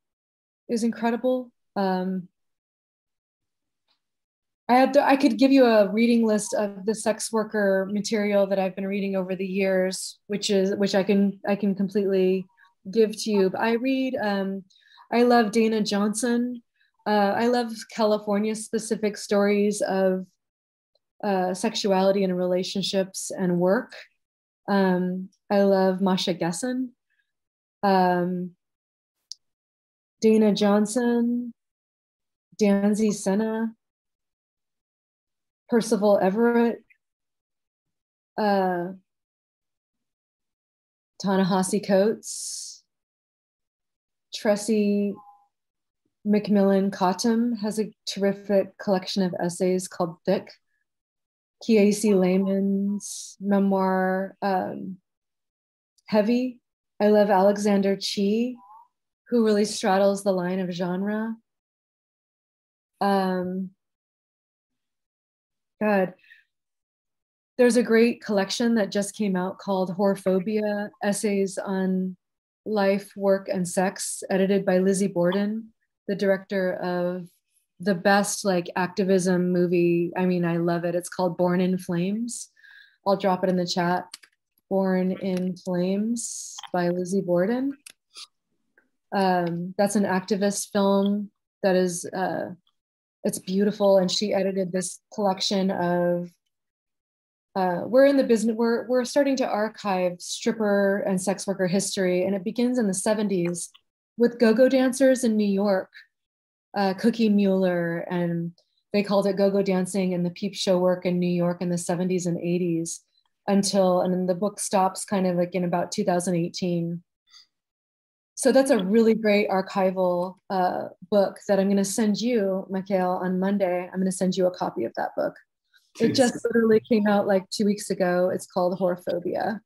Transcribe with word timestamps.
is 0.69 0.83
incredible 0.83 1.53
um, 1.77 2.29
I 4.73 4.77
had 4.77 4.95
to, 4.95 5.07
I 5.07 5.17
could 5.17 5.37
give 5.37 5.53
you 5.53 5.67
a 5.67 5.93
reading 5.93 6.27
list 6.27 6.55
of 6.55 6.87
the 6.87 6.95
sex 6.95 7.31
worker 7.31 7.87
material 7.93 8.47
that 8.47 8.59
I've 8.59 8.75
been 8.75 8.87
reading 8.87 9.17
over 9.17 9.37
the 9.37 9.47
years, 9.47 10.19
which 10.29 10.49
is 10.49 10.75
which 10.77 10.95
I 10.95 11.03
can 11.03 11.39
I 11.47 11.57
can 11.57 11.75
completely 11.75 12.47
give 12.91 13.15
to 13.25 13.31
you. 13.31 13.51
But 13.51 13.61
I 13.61 13.73
read 13.73 14.17
um, 14.17 14.65
I 15.13 15.25
love 15.25 15.53
Dana 15.53 15.83
Johnson. 15.83 16.63
Uh, 17.07 17.35
I 17.37 17.49
love 17.49 17.71
California 17.95 18.55
specific 18.55 19.19
stories 19.19 19.83
of 19.83 20.25
uh, 21.23 21.53
sexuality 21.53 22.25
and 22.25 22.35
relationships 22.35 23.31
and 23.31 23.59
work. 23.59 23.93
Um, 24.71 25.29
I 25.51 25.65
love 25.65 26.01
Masha 26.01 26.33
Gessen. 26.33 26.93
Um, 27.83 28.53
Dana 30.23 30.55
Johnson, 30.55 31.53
Danzy 32.59 33.13
Senna, 33.13 33.75
Percival 35.73 36.19
Everett, 36.21 36.85
uh, 38.37 38.89
Ta-Nehisi 41.23 41.87
Coates, 41.87 42.85
Tressie 44.37 45.15
McMillan 46.27 46.93
Cottom 46.93 47.57
has 47.57 47.81
a 47.81 47.91
terrific 48.05 48.77
collection 48.77 49.23
of 49.23 49.35
essays 49.43 49.89
called 49.89 50.17
Thick. 50.27 50.51
Kiese 51.67 52.13
Laymon's 52.13 53.39
memoir, 53.41 54.37
um, 54.43 54.99
Heavy. 56.05 56.61
I 57.01 57.09
love 57.09 57.31
Alexander 57.31 57.97
Chee, 57.97 58.59
who 59.31 59.43
really 59.43 59.65
straddles 59.65 60.23
the 60.23 60.33
line 60.33 60.61
of 60.61 60.71
genre. 60.71 61.35
um, 63.01 63.71
God, 65.83 66.15
there's 67.59 67.77
a 67.77 67.83
great 67.83 68.23
collection 68.23 68.77
that 68.77 68.93
just 68.93 69.17
came 69.17 69.35
out 69.35 69.59
called 69.59 69.97
Whorephobia 69.97 70.91
Essays 71.03 71.59
on 71.59 72.17
Life, 72.65 73.11
Work, 73.17 73.49
and 73.49 73.67
Sex, 73.67 74.23
edited 74.31 74.65
by 74.65 74.79
Lizzie 74.79 75.09
Borden, 75.09 75.73
the 76.07 76.15
director 76.15 76.75
of 76.75 77.27
the 77.81 77.97
best 77.97 78.45
like 78.45 78.71
activism 78.77 79.51
movie. 79.51 80.13
I 80.17 80.25
mean, 80.25 80.45
I 80.45 80.59
love 80.59 80.85
it. 80.85 80.95
It's 80.95 81.09
called 81.09 81.37
Born 81.37 81.61
in 81.61 81.77
Flames. 81.79 82.51
I'll 83.05 83.17
drop 83.17 83.43
it 83.43 83.51
in 83.51 83.57
the 83.57 83.67
chat. 83.67 84.05
Born 84.71 85.11
in 85.11 85.57
Flames 85.57 86.55
by 86.73 86.91
Lizzie 86.91 87.23
Borden. 87.23 87.77
Um, 89.13 89.75
that's 89.77 89.97
an 89.97 90.05
activist 90.05 90.71
film 90.73 91.33
that 91.65 91.75
is 91.75 92.05
uh, 92.05 92.51
it's 93.25 93.39
beautiful, 93.39 93.99
and 93.99 94.11
she 94.11 94.33
edited 94.33 94.73
this 94.73 95.01
collection 95.15 95.71
of. 95.71 96.31
Uh, 97.55 97.83
we're 97.85 98.07
in 98.07 98.17
the 98.17 98.25
business. 98.25 98.57
We're 98.57 98.87
we're 98.89 99.05
starting 99.05 99.37
to 99.37 99.47
archive 99.47 100.21
stripper 100.21 101.01
and 101.07 101.21
sex 101.21 101.47
worker 101.47 101.67
history, 101.67 102.25
and 102.25 102.35
it 102.35 102.45
begins 102.45 102.79
in 102.79 102.87
the 102.87 102.95
'70s 102.95 103.69
with 104.17 104.39
go-go 104.39 104.69
dancers 104.69 105.25
in 105.25 105.37
New 105.37 105.49
York, 105.49 105.91
uh, 106.77 106.95
Cookie 106.95 107.29
Mueller, 107.29 107.99
and 108.11 108.53
they 108.93 109.03
called 109.03 109.27
it 109.27 109.37
go-go 109.37 109.63
dancing 109.63 110.15
and 110.15 110.25
the 110.25 110.31
peep 110.31 110.55
show 110.55 110.79
work 110.79 111.05
in 111.05 111.19
New 111.19 111.31
York 111.31 111.61
in 111.61 111.69
the 111.69 111.77
'70s 111.77 112.27
and 112.27 112.39
'80s 112.39 113.01
until, 113.47 114.01
and 114.01 114.13
then 114.15 114.27
the 114.27 114.35
book 114.35 114.59
stops 114.59 115.05
kind 115.05 115.27
of 115.27 115.37
like 115.37 115.55
in 115.55 115.65
about 115.65 115.93
2018 115.93 117.03
so 118.43 118.51
that's 118.51 118.73
a 118.73 118.85
really 118.85 119.15
great 119.15 119.49
archival 119.49 120.35
uh, 120.51 120.89
book 121.13 121.39
that 121.47 121.61
I'm 121.61 121.69
going 121.69 121.77
to 121.77 121.85
send 121.85 122.21
you, 122.21 122.67
Mikhail, 122.69 123.21
on 123.23 123.39
Monday. 123.39 123.89
I'm 123.89 124.01
going 124.01 124.11
to 124.11 124.17
send 124.23 124.37
you 124.37 124.47
a 124.47 124.51
copy 124.51 124.85
of 124.85 124.93
that 124.97 125.11
book. 125.17 125.35
It 126.01 126.17
just 126.17 126.35
literally 126.47 126.81
came 126.81 127.07
out 127.07 127.29
like 127.29 127.49
two 127.51 127.65
weeks 127.65 127.91
ago. 127.91 128.31
It's 128.35 128.47
called 128.47 128.81
Whorephobia. 128.81 129.61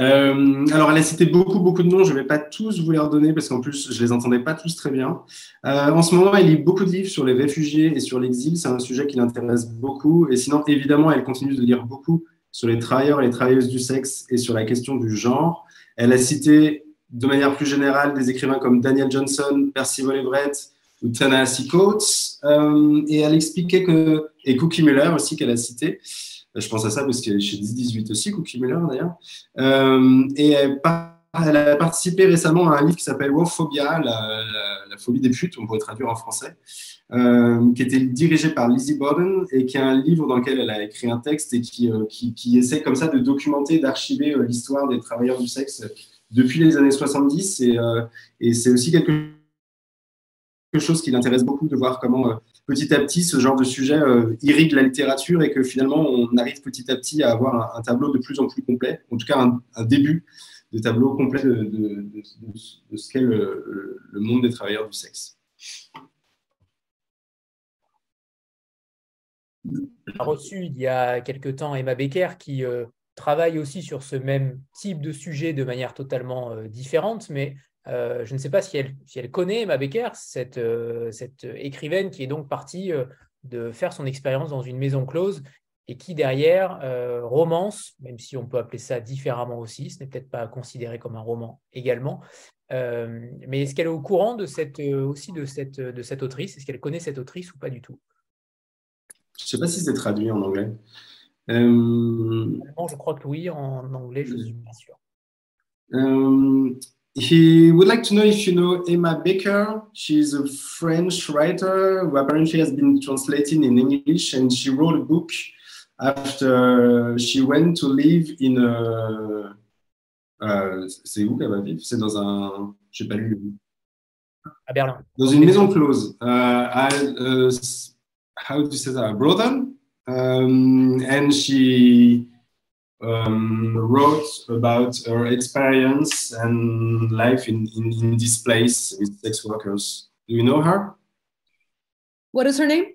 Euh, 0.00 0.66
alors, 0.70 0.90
elle 0.90 0.98
a 0.98 1.02
cité 1.02 1.24
beaucoup, 1.24 1.60
beaucoup 1.60 1.82
de 1.82 1.88
noms. 1.88 2.04
Je 2.04 2.12
ne 2.12 2.18
vais 2.18 2.26
pas 2.26 2.38
tous 2.38 2.82
vous 2.84 2.90
les 2.90 2.98
redonner 2.98 3.32
parce 3.32 3.48
qu'en 3.48 3.62
plus, 3.62 3.90
je 3.90 3.98
ne 3.98 4.04
les 4.06 4.12
entendais 4.12 4.40
pas 4.40 4.52
tous 4.52 4.76
très 4.76 4.90
bien. 4.90 5.22
Euh, 5.64 5.92
en 5.92 6.02
ce 6.02 6.14
moment, 6.14 6.34
elle 6.34 6.48
lit 6.48 6.56
beaucoup 6.56 6.84
de 6.84 6.90
livres 6.90 7.08
sur 7.08 7.24
les 7.24 7.32
réfugiés 7.32 7.96
et 7.96 8.00
sur 8.00 8.20
l'exil. 8.20 8.58
C'est 8.58 8.68
un 8.68 8.78
sujet 8.80 9.06
qui 9.06 9.16
l'intéresse 9.16 9.66
beaucoup. 9.66 10.28
Et 10.30 10.36
sinon, 10.36 10.62
évidemment, 10.66 11.10
elle 11.10 11.24
continue 11.24 11.54
de 11.54 11.62
lire 11.62 11.84
beaucoup 11.84 12.24
sur 12.52 12.68
les 12.68 12.78
travailleurs 12.78 13.20
et 13.20 13.26
les 13.26 13.30
travailleuses 13.30 13.68
du 13.68 13.78
sexe 13.78 14.26
et 14.30 14.36
sur 14.36 14.54
la 14.54 14.64
question 14.64 14.96
du 14.96 15.16
genre. 15.16 15.66
Elle 15.96 16.12
a 16.12 16.18
cité 16.18 16.84
de 17.10 17.26
manière 17.26 17.56
plus 17.56 17.66
générale 17.66 18.14
des 18.14 18.30
écrivains 18.30 18.58
comme 18.58 18.80
Daniel 18.80 19.10
Johnson, 19.10 19.70
Percival 19.74 20.16
Everett 20.16 20.70
ou 21.02 21.08
Tennessee 21.08 21.66
Coates. 21.68 22.38
Euh, 22.44 23.02
et 23.08 23.20
elle 23.20 23.34
expliquait 23.34 23.82
que, 23.82 24.28
et 24.44 24.56
Cookie 24.56 24.82
Muller 24.82 25.10
aussi 25.14 25.36
qu'elle 25.36 25.50
a 25.50 25.56
cité, 25.56 26.00
je 26.54 26.68
pense 26.68 26.84
à 26.84 26.90
ça 26.90 27.04
parce 27.04 27.20
qu'elle 27.20 27.36
est 27.36 27.40
chez 27.40 27.56
10-18 27.56 28.10
aussi, 28.10 28.32
Cookie 28.32 28.60
Muller 28.60 28.78
d'ailleurs. 28.88 29.14
Euh, 29.58 30.24
et 30.36 30.50
elle, 30.50 30.80
a 31.32 31.76
participé 31.76 32.26
récemment 32.26 32.70
à 32.70 32.78
un 32.78 32.82
livre 32.82 32.96
qui 32.96 33.04
s'appelle 33.04 33.30
Wophobia, 33.30 34.00
la, 34.00 34.44
la, 34.88 34.96
phobie 34.98 35.20
des 35.20 35.30
putes, 35.30 35.56
on 35.58 35.66
pourrait 35.66 35.78
traduire 35.78 36.08
en 36.08 36.16
français, 36.16 36.56
euh, 37.12 37.72
qui 37.74 37.82
était 37.82 37.98
dirigé 37.98 38.50
par 38.50 38.68
Lizzie 38.68 38.96
Borden 38.96 39.44
et 39.50 39.66
qui 39.66 39.76
est 39.76 39.80
un 39.80 40.00
livre 40.00 40.28
dans 40.28 40.36
lequel 40.36 40.60
elle 40.60 40.70
a 40.70 40.80
écrit 40.80 41.10
un 41.10 41.18
texte 41.18 41.52
et 41.54 41.60
qui, 41.60 41.90
euh, 41.90 42.04
qui, 42.06 42.56
essaie 42.56 42.82
comme 42.82 42.94
ça 42.94 43.08
de 43.08 43.18
documenter, 43.18 43.80
d'archiver 43.80 44.32
euh, 44.32 44.44
l'histoire 44.44 44.88
des 44.88 45.00
travailleurs 45.00 45.40
du 45.40 45.48
sexe 45.48 45.84
depuis 46.30 46.60
les 46.60 46.76
années 46.76 46.92
70. 46.92 47.62
Et, 48.40 48.52
c'est 48.52 48.70
aussi 48.70 48.92
quelque 48.92 49.30
chose 50.78 51.02
qui 51.02 51.10
l'intéresse 51.10 51.42
beaucoup 51.42 51.66
de 51.66 51.74
voir 51.74 51.98
comment 51.98 52.38
petit 52.66 52.94
à 52.94 53.00
petit, 53.00 53.24
ce 53.24 53.40
genre 53.40 53.56
de 53.56 53.64
sujet 53.64 53.98
irrigue 54.42 54.72
la 54.72 54.82
littérature 54.82 55.42
et 55.42 55.50
que 55.50 55.64
finalement, 55.64 56.08
on 56.08 56.36
arrive 56.36 56.62
petit 56.62 56.88
à 56.92 56.94
petit 56.94 57.24
à 57.24 57.32
avoir 57.32 57.76
un, 57.76 57.82
tableau 57.82 58.12
de 58.12 58.18
plus 58.18 58.38
en 58.38 58.46
plus 58.46 58.62
complet, 58.62 59.00
en 59.10 59.16
tout 59.16 59.26
cas 59.26 59.50
un, 59.74 59.84
début 59.84 60.24
de 60.72 60.78
tableau 60.78 61.16
complet 61.16 61.42
de, 61.42 62.22
ce 62.96 63.12
qu'est 63.12 63.20
le, 63.20 64.00
monde 64.14 64.42
des 64.42 64.50
travailleurs 64.50 64.88
du 64.88 64.92
sexe. 64.92 65.38
On 69.64 69.72
a 70.18 70.24
reçu 70.24 70.64
il 70.64 70.78
y 70.78 70.86
a 70.86 71.20
quelque 71.20 71.48
temps 71.48 71.74
Emma 71.74 71.94
Becker 71.94 72.30
qui 72.38 72.64
euh, 72.64 72.86
travaille 73.14 73.58
aussi 73.58 73.82
sur 73.82 74.02
ce 74.02 74.16
même 74.16 74.60
type 74.72 75.00
de 75.00 75.12
sujet 75.12 75.52
de 75.52 75.64
manière 75.64 75.92
totalement 75.92 76.52
euh, 76.52 76.66
différente, 76.66 77.28
mais 77.28 77.56
euh, 77.86 78.24
je 78.24 78.32
ne 78.32 78.38
sais 78.38 78.50
pas 78.50 78.62
si 78.62 78.78
elle, 78.78 79.30
connaît 79.30 79.62
Emma 79.62 79.76
Becker, 79.76 80.10
cette, 80.14 80.58
écrivaine 81.56 82.10
qui 82.10 82.22
est 82.22 82.28
donc 82.28 82.48
partie 82.48 82.92
de 83.44 83.72
faire 83.72 83.92
son 83.92 84.06
expérience 84.06 84.50
dans 84.50 84.62
une 84.62 84.78
maison 84.78 85.04
close 85.04 85.42
et 85.90 85.96
qui 85.96 86.14
derrière 86.14 86.78
romance, 87.24 87.94
même 88.00 88.18
si 88.18 88.36
on 88.36 88.46
peut 88.46 88.58
appeler 88.58 88.78
ça 88.78 89.00
différemment 89.00 89.58
aussi, 89.58 89.90
ce 89.90 89.98
n'est 89.98 90.06
peut-être 90.06 90.30
pas 90.30 90.46
considéré 90.46 91.00
comme 91.00 91.16
un 91.16 91.20
roman 91.20 91.60
également. 91.72 92.20
mais 92.70 93.62
est-ce 93.62 93.74
qu'elle 93.74 93.86
est 93.86 93.90
au 93.90 94.00
courant 94.00 94.36
de 94.36 94.46
cette, 94.46 94.78
aussi 94.78 95.32
de 95.32 95.44
cette, 95.44 95.80
de 95.80 96.02
cette 96.02 96.22
autrice? 96.22 96.56
Est-ce 96.56 96.64
qu'elle 96.64 96.78
connaît 96.78 97.00
cette 97.00 97.18
autrice 97.18 97.52
ou 97.52 97.58
pas 97.58 97.70
du 97.70 97.82
tout? 97.82 97.98
Je 99.36 99.44
ne 99.44 99.48
sais 99.48 99.58
pas 99.58 99.66
si 99.66 99.80
c'est 99.80 99.94
traduit 99.94 100.30
en 100.30 100.40
anglais. 100.42 100.70
je 101.48 102.96
crois 102.96 103.14
que 103.14 103.26
oui, 103.26 103.50
en 103.50 103.92
anglais, 103.92 104.24
je 104.24 104.34
ne 104.34 104.44
suis 104.44 104.54
pas 104.54 104.72
sûr. 104.72 104.94
He 107.16 107.72
would 107.72 107.88
like 107.88 108.04
to 108.04 108.14
know 108.14 108.22
if 108.22 108.46
you 108.46 108.54
know 108.54 108.84
Emma 108.84 109.20
Baker. 109.24 109.82
She's 109.92 110.32
a 110.32 110.46
French 110.46 111.28
writer 111.28 112.08
who 112.08 112.16
apparently 112.16 112.60
has 112.60 112.70
been 112.70 113.00
translated 113.00 113.64
in 113.64 113.76
English, 113.76 114.32
and 114.32 114.52
she 114.52 114.70
wrote 114.70 114.94
a 114.94 115.02
book 115.02 115.32
after 116.00 117.18
she 117.18 117.42
went 117.42 117.76
to 117.78 117.88
live 117.88 118.36
in 118.40 118.58
a. 118.58 119.56
Euh, 120.42 120.88
c'est 121.04 121.24
où 121.24 121.36
qu'elle 121.36 121.50
va 121.50 121.60
vivre 121.60 121.80
C'est 121.82 121.98
dans 121.98 122.16
un. 122.16 122.74
Je 122.90 123.04
n'ai 123.04 123.08
pas 123.08 123.16
lu 123.16 123.38
À 124.66 124.72
Berlin. 124.72 125.04
Dans 125.18 125.26
une 125.26 125.44
maison 125.44 125.68
close. 125.68 126.16
Uh, 126.22 126.68
I, 126.72 126.88
uh, 127.18 127.50
how 128.36 128.62
do 128.62 128.70
you 128.70 128.76
say 128.76 128.92
that? 128.92 129.18
Brothel. 129.18 129.68
Um, 130.06 131.04
and 131.06 131.32
she 131.32 132.28
um, 133.02 133.76
wrote 133.76 134.26
about 134.48 134.98
her 135.06 135.26
experience 135.26 136.32
and 136.32 137.12
life 137.12 137.48
in, 137.48 137.68
in, 137.76 137.92
in 137.92 138.16
this 138.16 138.38
place 138.38 138.94
with 138.98 139.20
sex 139.20 139.44
workers. 139.44 140.08
Do 140.26 140.34
you 140.34 140.42
know 140.42 140.62
her? 140.62 140.94
What 142.32 142.46
is 142.46 142.58
her 142.58 142.66
name? 142.66 142.94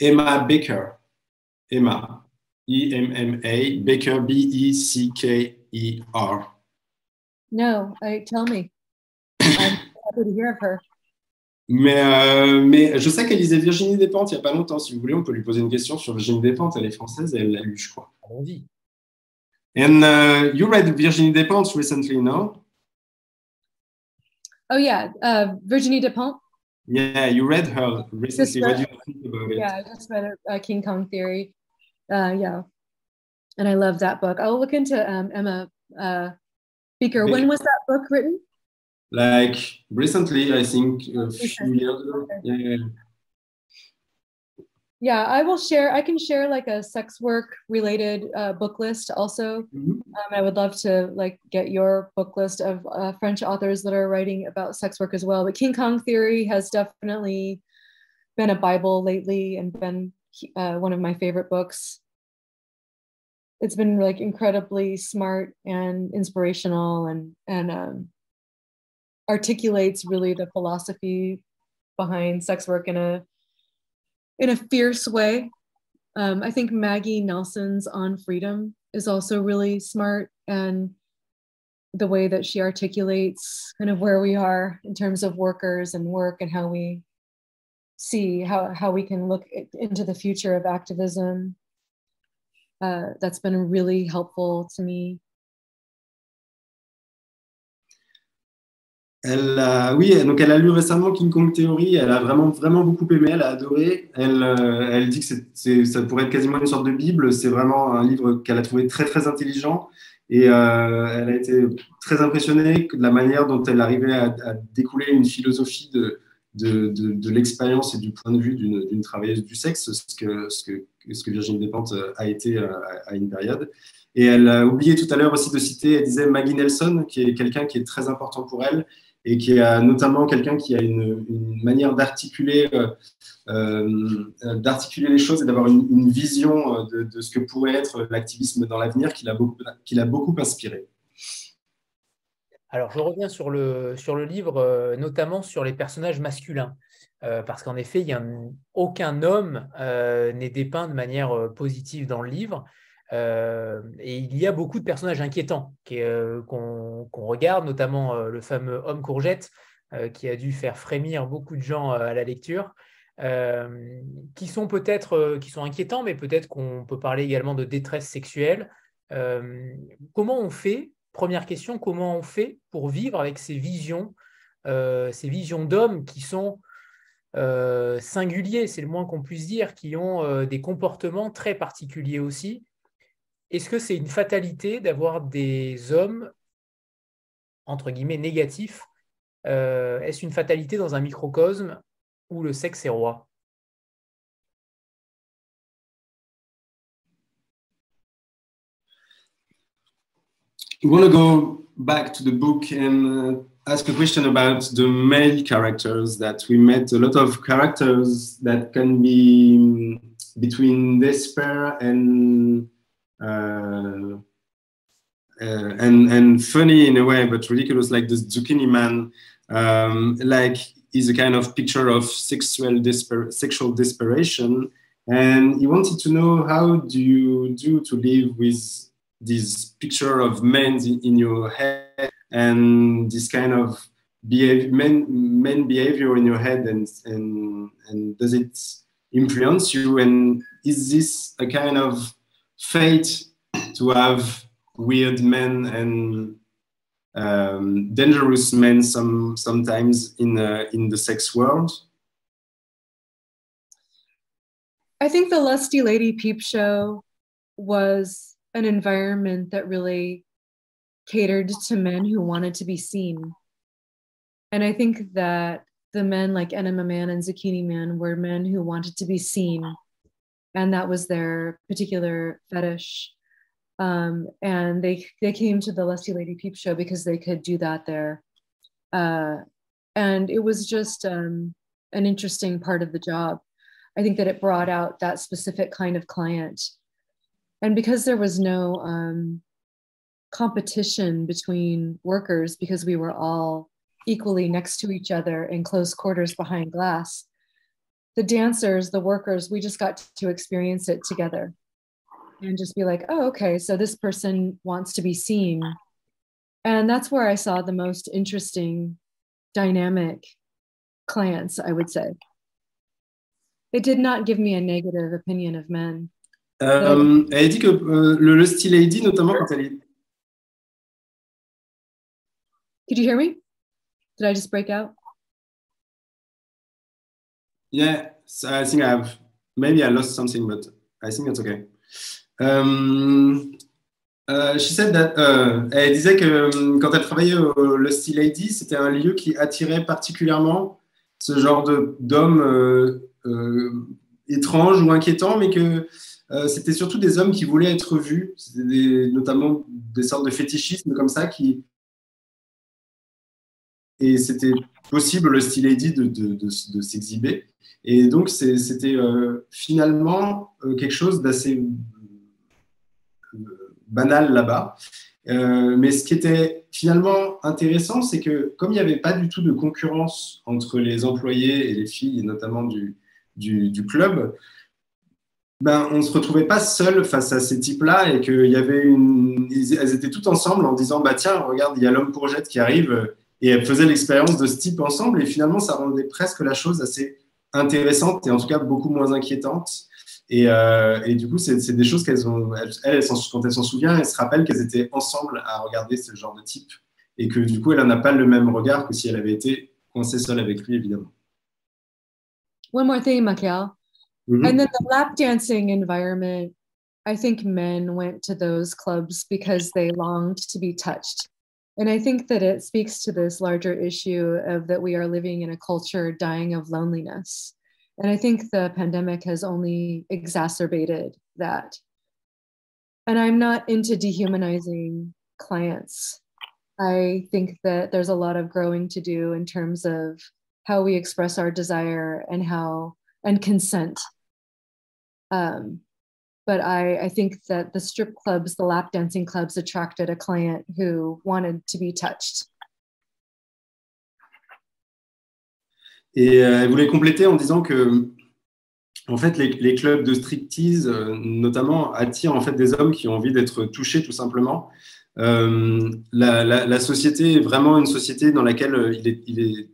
Emma 0.00 0.44
Baker. 0.48 0.99
Emma. 1.70 2.24
E 2.68 2.94
M 2.94 3.12
M 3.14 3.40
A. 3.44 3.78
Baker. 3.80 4.20
B 4.20 4.32
E 4.32 4.72
C 4.72 5.10
K 5.14 5.56
E 5.72 6.02
R. 6.14 6.46
No, 7.52 7.94
I 8.02 8.24
tell 8.26 8.44
me. 8.44 8.70
I'm 9.40 9.76
happy 9.76 10.24
to 10.24 10.32
hear 10.32 10.50
of 10.52 10.58
her. 10.60 10.80
Mais, 11.72 12.00
euh, 12.00 12.64
mais 12.64 12.98
je 12.98 13.08
sais 13.08 13.28
qu'elle 13.28 13.38
lisait 13.38 13.58
Virginie 13.58 13.96
Despentes 13.96 14.32
il 14.32 14.34
n'y 14.34 14.40
a 14.40 14.42
pas 14.42 14.52
longtemps. 14.52 14.80
Si 14.80 14.92
vous 14.92 15.00
voulez, 15.00 15.14
on 15.14 15.22
peut 15.22 15.30
lui 15.30 15.44
poser 15.44 15.60
une 15.60 15.68
question 15.68 15.96
sur 15.98 16.14
Virginie 16.14 16.40
Despentes. 16.40 16.76
Elle 16.76 16.86
est 16.86 16.90
française 16.90 17.32
et 17.32 17.38
elle 17.38 17.52
l'a 17.52 17.60
lu, 17.60 17.76
je 17.76 17.90
crois. 17.90 18.12
Allons-y. 18.28 18.64
And 19.76 20.02
uh, 20.02 20.50
you 20.52 20.66
read 20.66 20.96
Virginie 20.96 21.32
Despentes 21.32 21.76
recently, 21.76 22.16
no? 22.16 22.64
Oh 24.68 24.76
yeah, 24.76 25.12
uh, 25.22 25.54
Virginie 25.64 26.00
Despentes. 26.00 26.40
Yeah, 26.88 27.28
you 27.28 27.46
read 27.46 27.68
her 27.68 28.04
recently. 28.10 28.62
Read, 28.62 28.78
what 28.78 28.88
do 28.88 28.92
you 28.92 28.98
think 29.06 29.26
about 29.26 29.52
it? 29.52 29.58
Yeah, 29.58 29.76
I 29.76 29.82
just 29.84 30.10
read 30.10 30.32
uh, 30.50 30.58
King 30.58 30.82
Kong 30.82 31.06
Theory. 31.08 31.54
Uh, 32.10 32.34
yeah, 32.38 32.62
and 33.58 33.68
I 33.68 33.74
love 33.74 33.98
that 34.00 34.20
book. 34.20 34.40
I'll 34.40 34.58
look 34.58 34.72
into 34.72 34.98
um, 35.10 35.30
Emma 35.34 35.70
uh, 35.98 36.30
Beaker. 36.98 37.26
When 37.26 37.48
was 37.48 37.60
that 37.60 37.80
book 37.86 38.02
written? 38.10 38.40
Like 39.12 39.56
recently, 39.90 40.52
I 40.52 40.64
think 40.64 41.02
a 41.16 41.30
few 41.30 41.74
years 41.74 42.00
ago. 42.02 42.22
Okay. 42.22 42.40
Yeah, 42.44 42.56
yeah 42.56 42.76
yeah 45.00 45.24
i 45.24 45.42
will 45.42 45.56
share 45.56 45.92
i 45.92 46.02
can 46.02 46.18
share 46.18 46.46
like 46.48 46.66
a 46.66 46.82
sex 46.82 47.20
work 47.20 47.56
related 47.68 48.26
uh, 48.36 48.52
book 48.52 48.78
list 48.78 49.10
also 49.16 49.62
mm-hmm. 49.62 49.92
um, 49.92 50.30
i 50.30 50.42
would 50.42 50.56
love 50.56 50.76
to 50.76 51.06
like 51.14 51.40
get 51.50 51.70
your 51.70 52.10
book 52.16 52.36
list 52.36 52.60
of 52.60 52.86
uh, 52.92 53.12
french 53.12 53.42
authors 53.42 53.82
that 53.82 53.94
are 53.94 54.08
writing 54.08 54.46
about 54.46 54.76
sex 54.76 55.00
work 55.00 55.14
as 55.14 55.24
well 55.24 55.44
but 55.44 55.54
king 55.54 55.72
kong 55.72 55.98
theory 56.00 56.44
has 56.44 56.70
definitely 56.70 57.60
been 58.36 58.50
a 58.50 58.54
bible 58.54 59.02
lately 59.02 59.56
and 59.56 59.72
been 59.80 60.12
uh, 60.56 60.74
one 60.74 60.92
of 60.92 61.00
my 61.00 61.14
favorite 61.14 61.50
books 61.50 62.00
it's 63.60 63.76
been 63.76 63.98
like 63.98 64.20
incredibly 64.20 64.96
smart 64.96 65.54
and 65.64 66.12
inspirational 66.14 67.06
and 67.06 67.34
and 67.46 67.70
um, 67.70 68.08
articulates 69.28 70.04
really 70.04 70.34
the 70.34 70.48
philosophy 70.52 71.40
behind 71.96 72.42
sex 72.42 72.66
work 72.66 72.88
in 72.88 72.96
a 72.96 73.22
in 74.38 74.48
a 74.48 74.56
fierce 74.56 75.06
way. 75.06 75.50
Um, 76.16 76.42
I 76.42 76.50
think 76.50 76.72
Maggie 76.72 77.20
Nelson's 77.20 77.86
On 77.86 78.18
Freedom 78.18 78.74
is 78.94 79.06
also 79.06 79.40
really 79.40 79.78
smart 79.78 80.30
and 80.48 80.90
the 81.92 82.06
way 82.06 82.28
that 82.28 82.46
she 82.46 82.60
articulates 82.60 83.72
kind 83.78 83.90
of 83.90 83.98
where 84.00 84.20
we 84.20 84.34
are 84.34 84.80
in 84.84 84.94
terms 84.94 85.22
of 85.22 85.36
workers 85.36 85.94
and 85.94 86.04
work 86.04 86.40
and 86.40 86.50
how 86.50 86.68
we 86.68 87.02
see 88.00 88.40
how, 88.40 88.72
how 88.72 88.90
we 88.90 89.02
can 89.02 89.28
look 89.28 89.44
into 89.74 90.04
the 90.04 90.14
future 90.14 90.56
of 90.56 90.64
activism. 90.64 91.54
Uh, 92.80 93.10
that's 93.20 93.38
been 93.38 93.68
really 93.68 94.06
helpful 94.06 94.68
to 94.74 94.82
me. 94.82 95.20
Elle 99.22 99.58
a, 99.58 99.94
oui, 99.94 100.14
donc 100.24 100.40
elle 100.40 100.50
a 100.50 100.56
lu 100.56 100.70
récemment 100.70 101.12
King 101.12 101.28
Kong 101.28 101.52
Theory, 101.52 101.96
elle 101.96 102.10
a 102.10 102.20
vraiment, 102.20 102.48
vraiment 102.48 102.82
beaucoup 102.84 103.06
aimé, 103.12 103.32
elle 103.32 103.42
a 103.42 103.48
adoré. 103.48 104.10
Elle, 104.14 104.42
euh, 104.42 104.88
elle 104.90 105.10
dit 105.10 105.20
que 105.20 105.84
ça 105.84 106.02
pourrait 106.04 106.24
être 106.24 106.30
quasiment 106.30 106.58
une 106.58 106.66
sorte 106.66 106.86
de 106.86 106.92
Bible, 106.92 107.30
c'est 107.30 107.50
vraiment 107.50 107.92
un 107.92 108.08
livre 108.08 108.36
qu'elle 108.36 108.56
a 108.56 108.62
trouvé 108.62 108.86
très, 108.86 109.04
très 109.04 109.28
intelligent. 109.28 109.90
Et 110.30 110.48
euh, 110.48 111.06
elle 111.06 111.28
a 111.28 111.36
été 111.36 111.66
très 112.00 112.22
impressionnée 112.22 112.88
de 112.90 113.02
la 113.02 113.10
manière 113.10 113.46
dont 113.46 113.62
elle 113.64 113.82
arrivait 113.82 114.14
à 114.14 114.54
découler 114.74 115.12
une 115.12 115.26
philosophie 115.26 115.90
de, 115.92 116.20
de, 116.54 116.88
de, 116.88 117.30
l'expérience 117.30 117.94
et 117.94 117.98
du 117.98 118.12
point 118.12 118.32
de 118.32 118.40
vue 118.40 118.54
d'une, 118.54 119.00
travailleuse 119.02 119.44
du 119.44 119.54
sexe, 119.54 119.90
ce 119.92 120.16
que, 120.16 120.48
ce 120.48 120.64
que, 120.64 121.30
Virginie 121.30 121.58
Despentes 121.58 121.94
a 122.16 122.28
été 122.28 122.58
à, 122.58 122.80
à 123.06 123.14
une 123.14 123.30
période. 123.30 123.70
Et 124.14 124.24
elle 124.24 124.48
a 124.48 124.66
oublié 124.66 124.96
tout 124.96 125.06
à 125.12 125.16
l'heure 125.16 125.32
aussi 125.32 125.50
de 125.50 125.58
citer, 125.58 125.92
elle 125.92 126.04
disait 126.04 126.26
Maggie 126.26 126.54
Nelson, 126.54 127.04
qui 127.08 127.22
est 127.22 127.34
quelqu'un 127.34 127.66
qui 127.66 127.78
est 127.78 127.84
très 127.84 128.08
important 128.08 128.42
pour 128.42 128.64
elle 128.64 128.86
et 129.24 129.38
qui 129.38 129.58
a 129.60 129.80
notamment 129.80 130.26
quelqu'un 130.26 130.56
qui 130.56 130.74
a 130.74 130.80
une, 130.80 131.24
une 131.28 131.62
manière 131.62 131.94
d'articuler 131.94 132.68
euh, 132.72 132.88
euh, 133.48 134.24
les 134.96 135.18
choses 135.18 135.42
et 135.42 135.44
d'avoir 135.44 135.66
une, 135.66 136.10
vision 136.10 136.84
de, 136.84 137.02
de, 137.02 137.20
ce 137.20 137.30
que 137.30 137.40
pourrait 137.40 137.74
être 137.74 138.06
l'activisme 138.10 138.66
dans 138.66 138.78
l'avenir 138.78 139.12
qui 139.12 139.26
l'a 139.26 139.34
beaucoup, 139.34 139.62
beaucoup 140.06 140.34
inspiré. 140.40 140.86
Alors, 142.72 142.92
je 142.92 143.00
reviens 143.00 143.28
sur 143.28 143.50
le, 143.50 143.96
sur 143.96 144.14
le 144.14 144.24
livre, 144.24 144.58
euh, 144.58 144.96
notamment 144.96 145.42
sur 145.42 145.64
les 145.64 145.72
personnages 145.72 146.20
masculins, 146.20 146.76
euh, 147.24 147.42
parce 147.42 147.64
qu'en 147.64 147.74
effet, 147.74 148.00
y 148.00 148.12
a 148.12 148.20
un, 148.20 148.52
aucun 148.74 149.22
homme 149.24 149.68
euh, 149.80 150.32
n'est 150.32 150.50
dépeint 150.50 150.86
de 150.86 150.94
manière 150.94 151.52
positive 151.54 152.06
dans 152.06 152.22
le 152.22 152.30
livre. 152.30 152.64
Et 153.12 154.18
il 154.18 154.36
y 154.36 154.46
a 154.46 154.52
beaucoup 154.52 154.78
de 154.78 154.84
personnages 154.84 155.20
inquiétants 155.20 155.74
qu'on 155.84 157.08
qu 157.12 157.20
regarde, 157.20 157.66
notamment 157.66 158.14
le 158.14 158.40
fameux 158.40 158.80
homme 158.84 159.02
courgette 159.02 159.50
qui 160.14 160.28
a 160.28 160.36
dû 160.36 160.52
faire 160.52 160.78
frémir 160.78 161.26
beaucoup 161.26 161.56
de 161.56 161.60
gens 161.60 161.90
à 161.90 162.14
la 162.14 162.22
lecture, 162.22 162.72
qui 164.36 164.46
sont 164.46 164.68
peut-être 164.68 165.40
inquiétants, 165.56 166.04
mais 166.04 166.14
peut-être 166.14 166.46
qu'on 166.46 166.84
peut 166.86 167.00
parler 167.00 167.24
également 167.24 167.56
de 167.56 167.64
détresse 167.64 168.06
sexuelle. 168.06 168.70
comment 170.14 170.38
on 170.38 170.50
fait 170.50 170.92
Première 171.12 171.46
question, 171.46 171.78
comment 171.78 172.16
on 172.16 172.22
fait 172.22 172.58
pour 172.70 172.88
vivre 172.88 173.20
avec 173.20 173.38
ces 173.38 173.58
visions, 173.58 174.14
ces 174.64 175.28
visions 175.28 175.64
d'hommes 175.64 176.04
qui 176.04 176.20
sont 176.20 176.60
singuliers, 177.34 178.66
c'est 178.66 178.82
le 178.82 178.88
moins 178.88 179.04
qu'on 179.04 179.22
puisse 179.22 179.46
dire, 179.46 179.74
qui 179.74 179.96
ont 179.96 180.44
des 180.44 180.60
comportements 180.60 181.30
très 181.30 181.54
particuliers 181.54 182.20
aussi. 182.20 182.64
Est-ce 183.50 183.68
que 183.68 183.80
c'est 183.80 183.96
une 183.96 184.06
fatalité 184.06 184.80
d'avoir 184.80 185.20
des 185.20 185.92
hommes, 185.92 186.30
entre 187.66 187.90
guillemets, 187.90 188.16
négatifs? 188.16 188.84
Euh, 189.46 190.00
Est-ce 190.00 190.24
une 190.24 190.32
fatalité 190.32 190.76
dans 190.76 190.94
un 190.94 191.00
microcosme 191.00 191.80
où 192.28 192.42
le 192.42 192.52
sexe 192.52 192.84
est 192.84 192.90
roi? 192.90 193.26
We 200.82 200.88
want 200.88 201.04
to 201.04 201.12
go 201.12 201.62
back 201.76 202.14
to 202.14 202.24
the 202.24 202.32
book 202.32 202.70
and 202.72 203.36
uh, 203.36 203.70
ask 203.70 203.86
a 203.90 203.92
question 203.92 204.24
about 204.24 204.62
the 204.74 204.88
male 204.88 205.44
characters 205.44 206.16
that 206.18 206.42
we 206.48 206.56
met 206.56 206.92
a 206.92 206.98
lot 206.98 207.16
of 207.16 207.44
characters 207.44 208.38
that 208.38 208.72
can 208.72 209.02
be 209.02 210.00
between 210.38 210.98
despair 210.98 211.76
and 211.82 212.68
uh, 213.20 214.16
uh, 215.42 215.74
and 215.78 216.10
and 216.10 216.42
funny 216.42 216.88
in 216.88 216.96
a 216.96 217.04
way, 217.04 217.26
but 217.26 217.50
ridiculous, 217.50 217.90
like 217.90 218.08
the 218.08 218.14
zucchini 218.14 218.68
man, 218.68 219.12
um, 219.50 220.16
like 220.24 220.56
is 220.94 221.10
a 221.10 221.14
kind 221.14 221.34
of 221.34 221.54
picture 221.54 221.88
of 221.88 222.04
sexual 222.04 222.72
desper- 222.80 223.32
sexual 223.32 223.72
desperation. 223.72 224.70
And 225.12 225.60
he 225.60 225.66
wanted 225.66 225.98
to 226.00 226.08
know 226.10 226.46
how 226.46 226.76
do 226.76 227.00
you 227.00 227.54
do 227.54 227.80
to 227.80 227.96
live 227.96 228.38
with 228.38 228.89
this 229.20 229.66
picture 229.80 230.20
of 230.20 230.42
men 230.42 230.78
in, 231.02 231.18
your 231.18 231.50
head 231.50 232.10
and 232.30 233.10
this 233.10 233.28
kind 233.28 233.52
of 233.52 233.88
behavior, 234.26 234.72
men, 234.72 235.42
men 235.42 235.68
behavior 235.68 236.16
in 236.16 236.24
your 236.24 236.38
head 236.38 236.66
and, 236.66 236.88
and, 237.04 237.70
and 237.88 238.18
does 238.18 238.32
it 238.32 238.58
influence 239.12 239.74
you? 239.74 239.98
And 239.98 240.42
is 240.64 240.90
this 240.90 241.34
a 241.38 241.46
kind 241.46 241.76
of 241.76 242.14
fate 242.58 243.24
to 243.74 243.90
have 243.90 244.44
weird 244.76 245.22
men 245.22 245.66
and 245.66 246.36
um, 247.14 247.94
dangerous 247.94 248.52
men 248.52 248.82
some 248.82 249.36
sometimes 249.36 250.14
in 250.18 250.38
uh, 250.38 250.64
in 250.72 250.88
the 250.88 250.96
sex 250.96 251.34
world? 251.34 251.72
I 255.00 255.08
think 255.08 255.30
the 255.30 255.40
Lusty 255.40 255.82
Lady 255.82 256.12
Peep 256.12 256.40
Show 256.40 257.02
was 257.56 258.29
an 258.54 258.64
environment 258.64 259.50
that 259.52 259.68
really 259.68 260.24
catered 261.08 261.50
to 261.68 261.76
men 261.76 262.04
who 262.04 262.20
wanted 262.20 262.54
to 262.54 262.64
be 262.64 262.76
seen. 262.76 263.32
And 264.52 264.62
I 264.64 264.72
think 264.72 265.12
that 265.14 265.64
the 265.92 266.04
men 266.04 266.34
like 266.34 266.52
Enema 266.52 266.84
Man 266.84 267.10
and 267.10 267.22
Zucchini 267.22 267.64
Man 267.64 267.98
were 267.98 268.16
men 268.16 268.44
who 268.44 268.62
wanted 268.62 268.96
to 268.96 269.06
be 269.06 269.18
seen 269.18 269.62
and 270.54 270.74
that 270.74 270.88
was 270.88 271.06
their 271.06 271.60
particular 271.68 272.40
fetish. 272.50 273.12
Um, 273.78 274.28
and 274.42 274.82
they 274.82 275.06
they 275.22 275.32
came 275.32 275.60
to 275.60 275.72
the 275.72 275.84
Lusty 275.84 276.12
Lady 276.12 276.34
Peep 276.34 276.56
Show 276.56 276.74
because 276.74 277.04
they 277.04 277.16
could 277.16 277.42
do 277.42 277.56
that 277.58 277.86
there, 277.86 278.22
uh, 278.92 279.36
and 279.96 280.28
it 280.28 280.40
was 280.40 280.68
just 280.68 281.06
um, 281.06 281.54
an 281.92 282.04
interesting 282.04 282.60
part 282.60 282.82
of 282.82 282.92
the 282.92 282.98
job. 282.98 283.38
I 283.96 284.02
think 284.02 284.18
that 284.18 284.26
it 284.26 284.40
brought 284.40 284.68
out 284.68 285.00
that 285.00 285.18
specific 285.18 285.70
kind 285.72 285.96
of 285.96 286.06
client, 286.06 286.60
and 287.62 287.74
because 287.74 288.04
there 288.04 288.16
was 288.16 288.38
no 288.38 288.76
um, 288.76 289.42
competition 290.32 291.26
between 291.26 291.98
workers, 292.02 292.56
because 292.56 292.84
we 292.84 292.96
were 292.96 293.12
all 293.12 293.68
equally 294.06 294.48
next 294.48 294.78
to 294.78 294.90
each 294.90 295.10
other 295.10 295.44
in 295.44 295.62
close 295.62 295.94
quarters 295.94 296.34
behind 296.34 296.72
glass 296.72 297.26
the 298.16 298.22
dancers, 298.22 298.90
the 298.90 299.00
workers, 299.00 299.50
we 299.50 299.60
just 299.60 299.78
got 299.78 300.04
to 300.16 300.28
experience 300.28 300.88
it 300.88 301.00
together 301.04 301.54
and 302.42 302.58
just 302.58 302.74
be 302.74 302.84
like, 302.84 303.04
oh, 303.08 303.28
okay, 303.28 303.58
so 303.58 303.76
this 303.76 303.94
person 303.96 304.58
wants 304.64 304.94
to 304.94 305.02
be 305.02 305.14
seen. 305.14 305.62
And 306.64 306.88
that's 306.88 307.10
where 307.10 307.28
I 307.28 307.34
saw 307.34 307.62
the 307.62 307.72
most 307.72 308.08
interesting 308.12 308.98
dynamic 309.54 310.24
clients, 311.06 311.58
I 311.58 311.72
would 311.72 311.90
say. 311.90 312.14
It 313.72 313.82
did 313.82 313.98
not 313.98 314.26
give 314.26 314.38
me 314.38 314.54
a 314.54 314.60
negative 314.60 315.12
opinion 315.12 315.54
of 315.54 315.70
men. 315.70 316.10
Um, 316.62 317.26
elle 317.30 317.48
dit 317.48 317.58
que 317.58 317.68
euh, 317.68 318.16
le, 318.20 318.36
le 318.36 318.46
style 318.46 318.72
Lady, 318.72 319.00
notamment 319.02 319.34
quand 319.34 319.50
elle 319.50 319.60
est. 319.60 319.78
Did 322.88 322.98
you 322.98 323.04
hear 323.04 323.16
me? 323.16 323.40
Did 324.18 324.26
I 324.26 324.34
just 324.34 324.50
break 324.50 324.68
out? 324.68 324.90
Yeah, 327.72 328.10
so 328.26 328.48
I 328.48 328.64
think 328.64 328.82
I've 328.82 329.18
maybe 329.56 329.82
I 329.82 329.88
lost 329.88 330.14
something, 330.14 330.46
but 330.46 330.66
I 331.02 331.10
think 331.10 331.28
that's 331.28 331.40
okay. 331.40 331.64
Um, 332.40 333.56
uh, 334.28 334.58
she 334.58 334.74
said 334.74 334.92
that, 334.92 335.16
uh, 335.16 335.68
elle 335.72 335.92
disait 335.92 336.16
que 336.16 336.50
um, 336.52 336.80
quand 336.80 336.92
elle 336.92 337.02
travaillait 337.02 337.36
au 337.36 337.76
Lusty 337.76 338.12
Lady, 338.12 338.48
c'était 338.50 338.76
un 338.76 338.90
lieu 338.90 339.14
qui 339.14 339.36
attirait 339.36 339.86
particulièrement 339.86 340.80
ce 341.18 341.38
genre 341.38 341.64
d'hommes 342.00 342.40
euh, 342.40 343.10
euh, 343.26 343.86
étranges 344.28 344.82
ou 344.82 344.90
inquiétants, 344.90 345.38
mais 345.38 345.50
que 345.50 345.86
euh, 346.32 346.46
c'était 346.46 346.72
surtout 346.72 346.98
des 346.98 347.18
hommes 347.18 347.32
qui 347.32 347.44
voulaient 347.44 347.72
être 347.72 347.98
vus, 347.98 348.34
notamment 349.12 349.64
des 349.68 350.04
sortes 350.04 350.24
de 350.24 350.30
fétichisme 350.30 350.94
comme 350.94 351.08
ça 351.08 351.26
qui, 351.26 351.64
et 353.98 354.16
c'était 354.16 354.52
possible 354.90 355.30
le 355.30 355.40
style 355.40 355.66
Lady 355.66 355.92
de, 355.92 356.48
s'exhiber. 356.80 357.44
Et 357.84 358.08
donc, 358.08 358.28
c'était 358.28 358.94
euh, 358.94 359.46
finalement 359.50 360.54
euh, 360.64 360.74
quelque 360.74 360.92
chose 360.92 361.20
d'assez 361.20 361.62
banal 363.88 364.32
là-bas. 364.32 364.76
Mais 365.26 365.92
ce 365.92 366.04
qui 366.04 366.14
était 366.14 366.66
finalement 366.72 367.44
intéressant, 367.44 368.02
c'est 368.02 368.20
que 368.20 368.54
comme 368.56 368.72
il 368.72 368.74
n'y 368.74 368.80
avait 368.80 368.96
pas 368.96 369.12
du 369.12 369.28
tout 369.28 369.42
de 369.42 369.52
concurrence 369.52 370.42
entre 370.46 370.80
les 370.80 371.04
employés 371.04 371.70
et 371.70 371.74
les 371.74 371.86
filles, 371.86 372.22
notamment 372.24 372.64
du 372.64 373.86
club, 373.86 374.34
ben, 375.60 375.88
on 375.92 375.98
ne 375.98 376.02
se 376.02 376.12
retrouvait 376.12 376.46
pas 376.46 376.58
seul 376.58 377.04
face 377.04 377.32
à 377.32 377.40
ces 377.40 377.60
types-là 377.60 378.14
et 378.14 378.20
qu'il 378.20 378.46
y 378.46 378.56
avait 378.56 378.82
une. 378.82 379.48
Étaient 379.52 380.08
toutes 380.08 380.26
ensemble 380.26 380.64
en 380.64 380.72
disant 380.72 381.00
bah, 381.00 381.14
Tiens, 381.14 381.38
regarde, 381.40 381.74
il 381.76 381.82
y 381.82 381.86
a 381.86 381.90
l'homme 381.90 382.12
courgette 382.12 382.48
qui 382.48 382.58
arrive. 382.58 383.14
Et 383.42 383.48
elles 383.48 383.64
faisaient 383.64 383.86
l'expérience 383.86 384.36
de 384.36 384.46
ce 384.46 384.56
type 384.56 384.80
ensemble. 384.80 385.22
Et 385.22 385.26
finalement, 385.26 385.60
ça 385.60 385.74
rendait 385.74 386.04
presque 386.04 386.40
la 386.40 386.54
chose 386.54 386.80
assez 386.80 387.18
intéressante 387.52 388.26
et 388.26 388.30
en 388.30 388.36
tout 388.36 388.46
cas 388.46 388.58
beaucoup 388.58 388.90
moins 388.90 389.12
inquiétante. 389.12 389.70
Et, 390.30 390.48
euh, 390.48 391.02
et 391.04 391.14
du 391.14 391.28
coup, 391.28 391.38
c'est 391.38 391.72
des 391.72 391.84
choses 391.84 392.04
qu'elles 392.04 392.26
ont. 392.26 392.54
Elles, 392.54 392.72
elles, 392.84 393.04
quand 393.30 393.44
elles 393.44 393.52
s'en 393.52 393.62
souviennent, 393.62 393.98
elles 393.98 394.06
se 394.06 394.16
rappellent 394.16 394.44
qu'elles 394.44 394.62
étaient 394.62 394.88
ensemble 394.92 395.42
à 395.44 395.58
regarder 395.58 395.96
ce 395.96 396.14
genre 396.14 396.34
de 396.34 396.42
type. 396.42 396.70
Et 397.18 397.28
que 397.28 397.40
du 397.40 397.60
coup, 397.60 397.72
elle 397.72 397.80
n'en 397.80 397.90
a 397.90 397.96
pas 397.96 398.12
le 398.12 398.26
même 398.26 398.54
regard 398.54 398.88
que 398.88 398.94
si 398.94 399.08
elle 399.08 399.16
avait 399.16 399.32
été 399.32 399.74
coincée 399.92 400.18
seule 400.18 400.38
avec 400.40 400.62
lui, 400.62 400.76
évidemment. 400.76 401.12
One 402.72 402.86
more 402.86 403.02
thing, 403.02 403.22
Makiel. 403.22 403.66
Mm-hmm. 404.30 404.44
And 404.46 404.60
then 404.60 404.68
the 404.72 404.86
lap 404.88 405.16
dancing 405.16 405.70
environment, 405.70 406.54
I 407.04 407.16
think 407.16 407.44
men 407.44 407.94
went 407.94 408.22
to 408.24 408.34
those 408.34 408.74
clubs 408.74 409.24
because 409.28 409.72
they 409.72 409.90
longed 409.90 410.38
to 410.50 410.58
be 410.58 410.72
touched. 410.72 411.28
And 411.76 411.90
I 411.90 411.98
think 411.98 412.28
that 412.28 412.42
it 412.42 412.62
speaks 412.62 413.02
to 413.02 413.12
this 413.12 413.40
larger 413.40 413.72
issue 413.72 414.38
of 414.46 414.68
that 414.68 414.82
we 414.82 414.94
are 414.94 415.08
living 415.08 415.42
in 415.42 415.50
a 415.50 415.56
culture 415.56 416.12
dying 416.12 416.54
of 416.54 416.70
loneliness. 416.70 417.54
And 417.98 418.10
I 418.10 418.16
think 418.16 418.42
the 418.52 418.72
pandemic 418.76 419.24
has 419.24 419.42
only 419.42 420.04
exacerbated 420.10 421.16
that. 421.36 421.76
And 423.06 423.18
I'm 423.18 423.38
not 423.38 423.68
into 423.68 423.96
dehumanizing 423.96 425.12
clients. 425.38 426.20
I 426.78 427.26
think 427.32 427.58
that 427.64 427.90
there's 427.90 428.08
a 428.08 428.14
lot 428.14 428.36
of 428.36 428.50
growing 428.50 428.88
to 428.90 429.00
do 429.00 429.32
in 429.32 429.44
terms 429.44 429.84
of 429.84 430.20
how 430.64 430.82
we 430.82 430.94
express 430.94 431.36
our 431.36 431.50
desire 431.50 432.24
and 432.30 432.44
how 432.44 432.94
and 433.24 433.42
consent 433.42 433.98
um, 435.30 435.80
but 436.46 436.60
I, 436.60 436.98
I 437.06 437.08
think 437.08 437.44
that 437.48 437.72
the 437.72 437.80
strip 437.80 438.14
clubs, 438.14 438.56
the 438.56 438.64
lap 438.64 438.92
dancing 438.92 439.24
clubs 439.24 439.56
attracted 439.56 440.10
a 440.10 440.16
client 440.16 440.64
who 440.76 441.20
wanted 441.24 441.66
to 441.68 441.78
be 441.78 441.92
touched. 441.92 442.46
Et 446.14 446.42
euh, 446.42 446.62
elle 446.62 446.70
voulait 446.70 446.88
compléter 446.88 447.26
en 447.26 447.36
disant 447.36 447.62
que, 447.62 448.08
en 449.06 449.16
fait, 449.16 449.38
les, 449.38 449.74
clubs 449.74 450.02
de 450.02 450.14
striptease, 450.14 450.88
euh, 450.88 451.16
notamment, 451.16 451.92
attirent 451.92 452.34
en 452.34 452.40
fait 452.40 452.52
des 452.52 452.74
hommes 452.74 452.90
qui 452.90 453.06
ont 453.08 453.14
envie 453.14 453.32
d'être 453.32 453.64
touchés, 453.66 454.02
tout 454.02 454.12
simplement. 454.12 454.70
Euh, 455.18 455.90
la, 456.12 456.80
société 456.80 457.34
est 457.34 457.40
vraiment 457.40 457.78
une 457.78 457.86
société 457.86 458.32
dans 458.32 458.42
laquelle 458.42 459.00
il 459.26 459.40
est, 459.40 459.68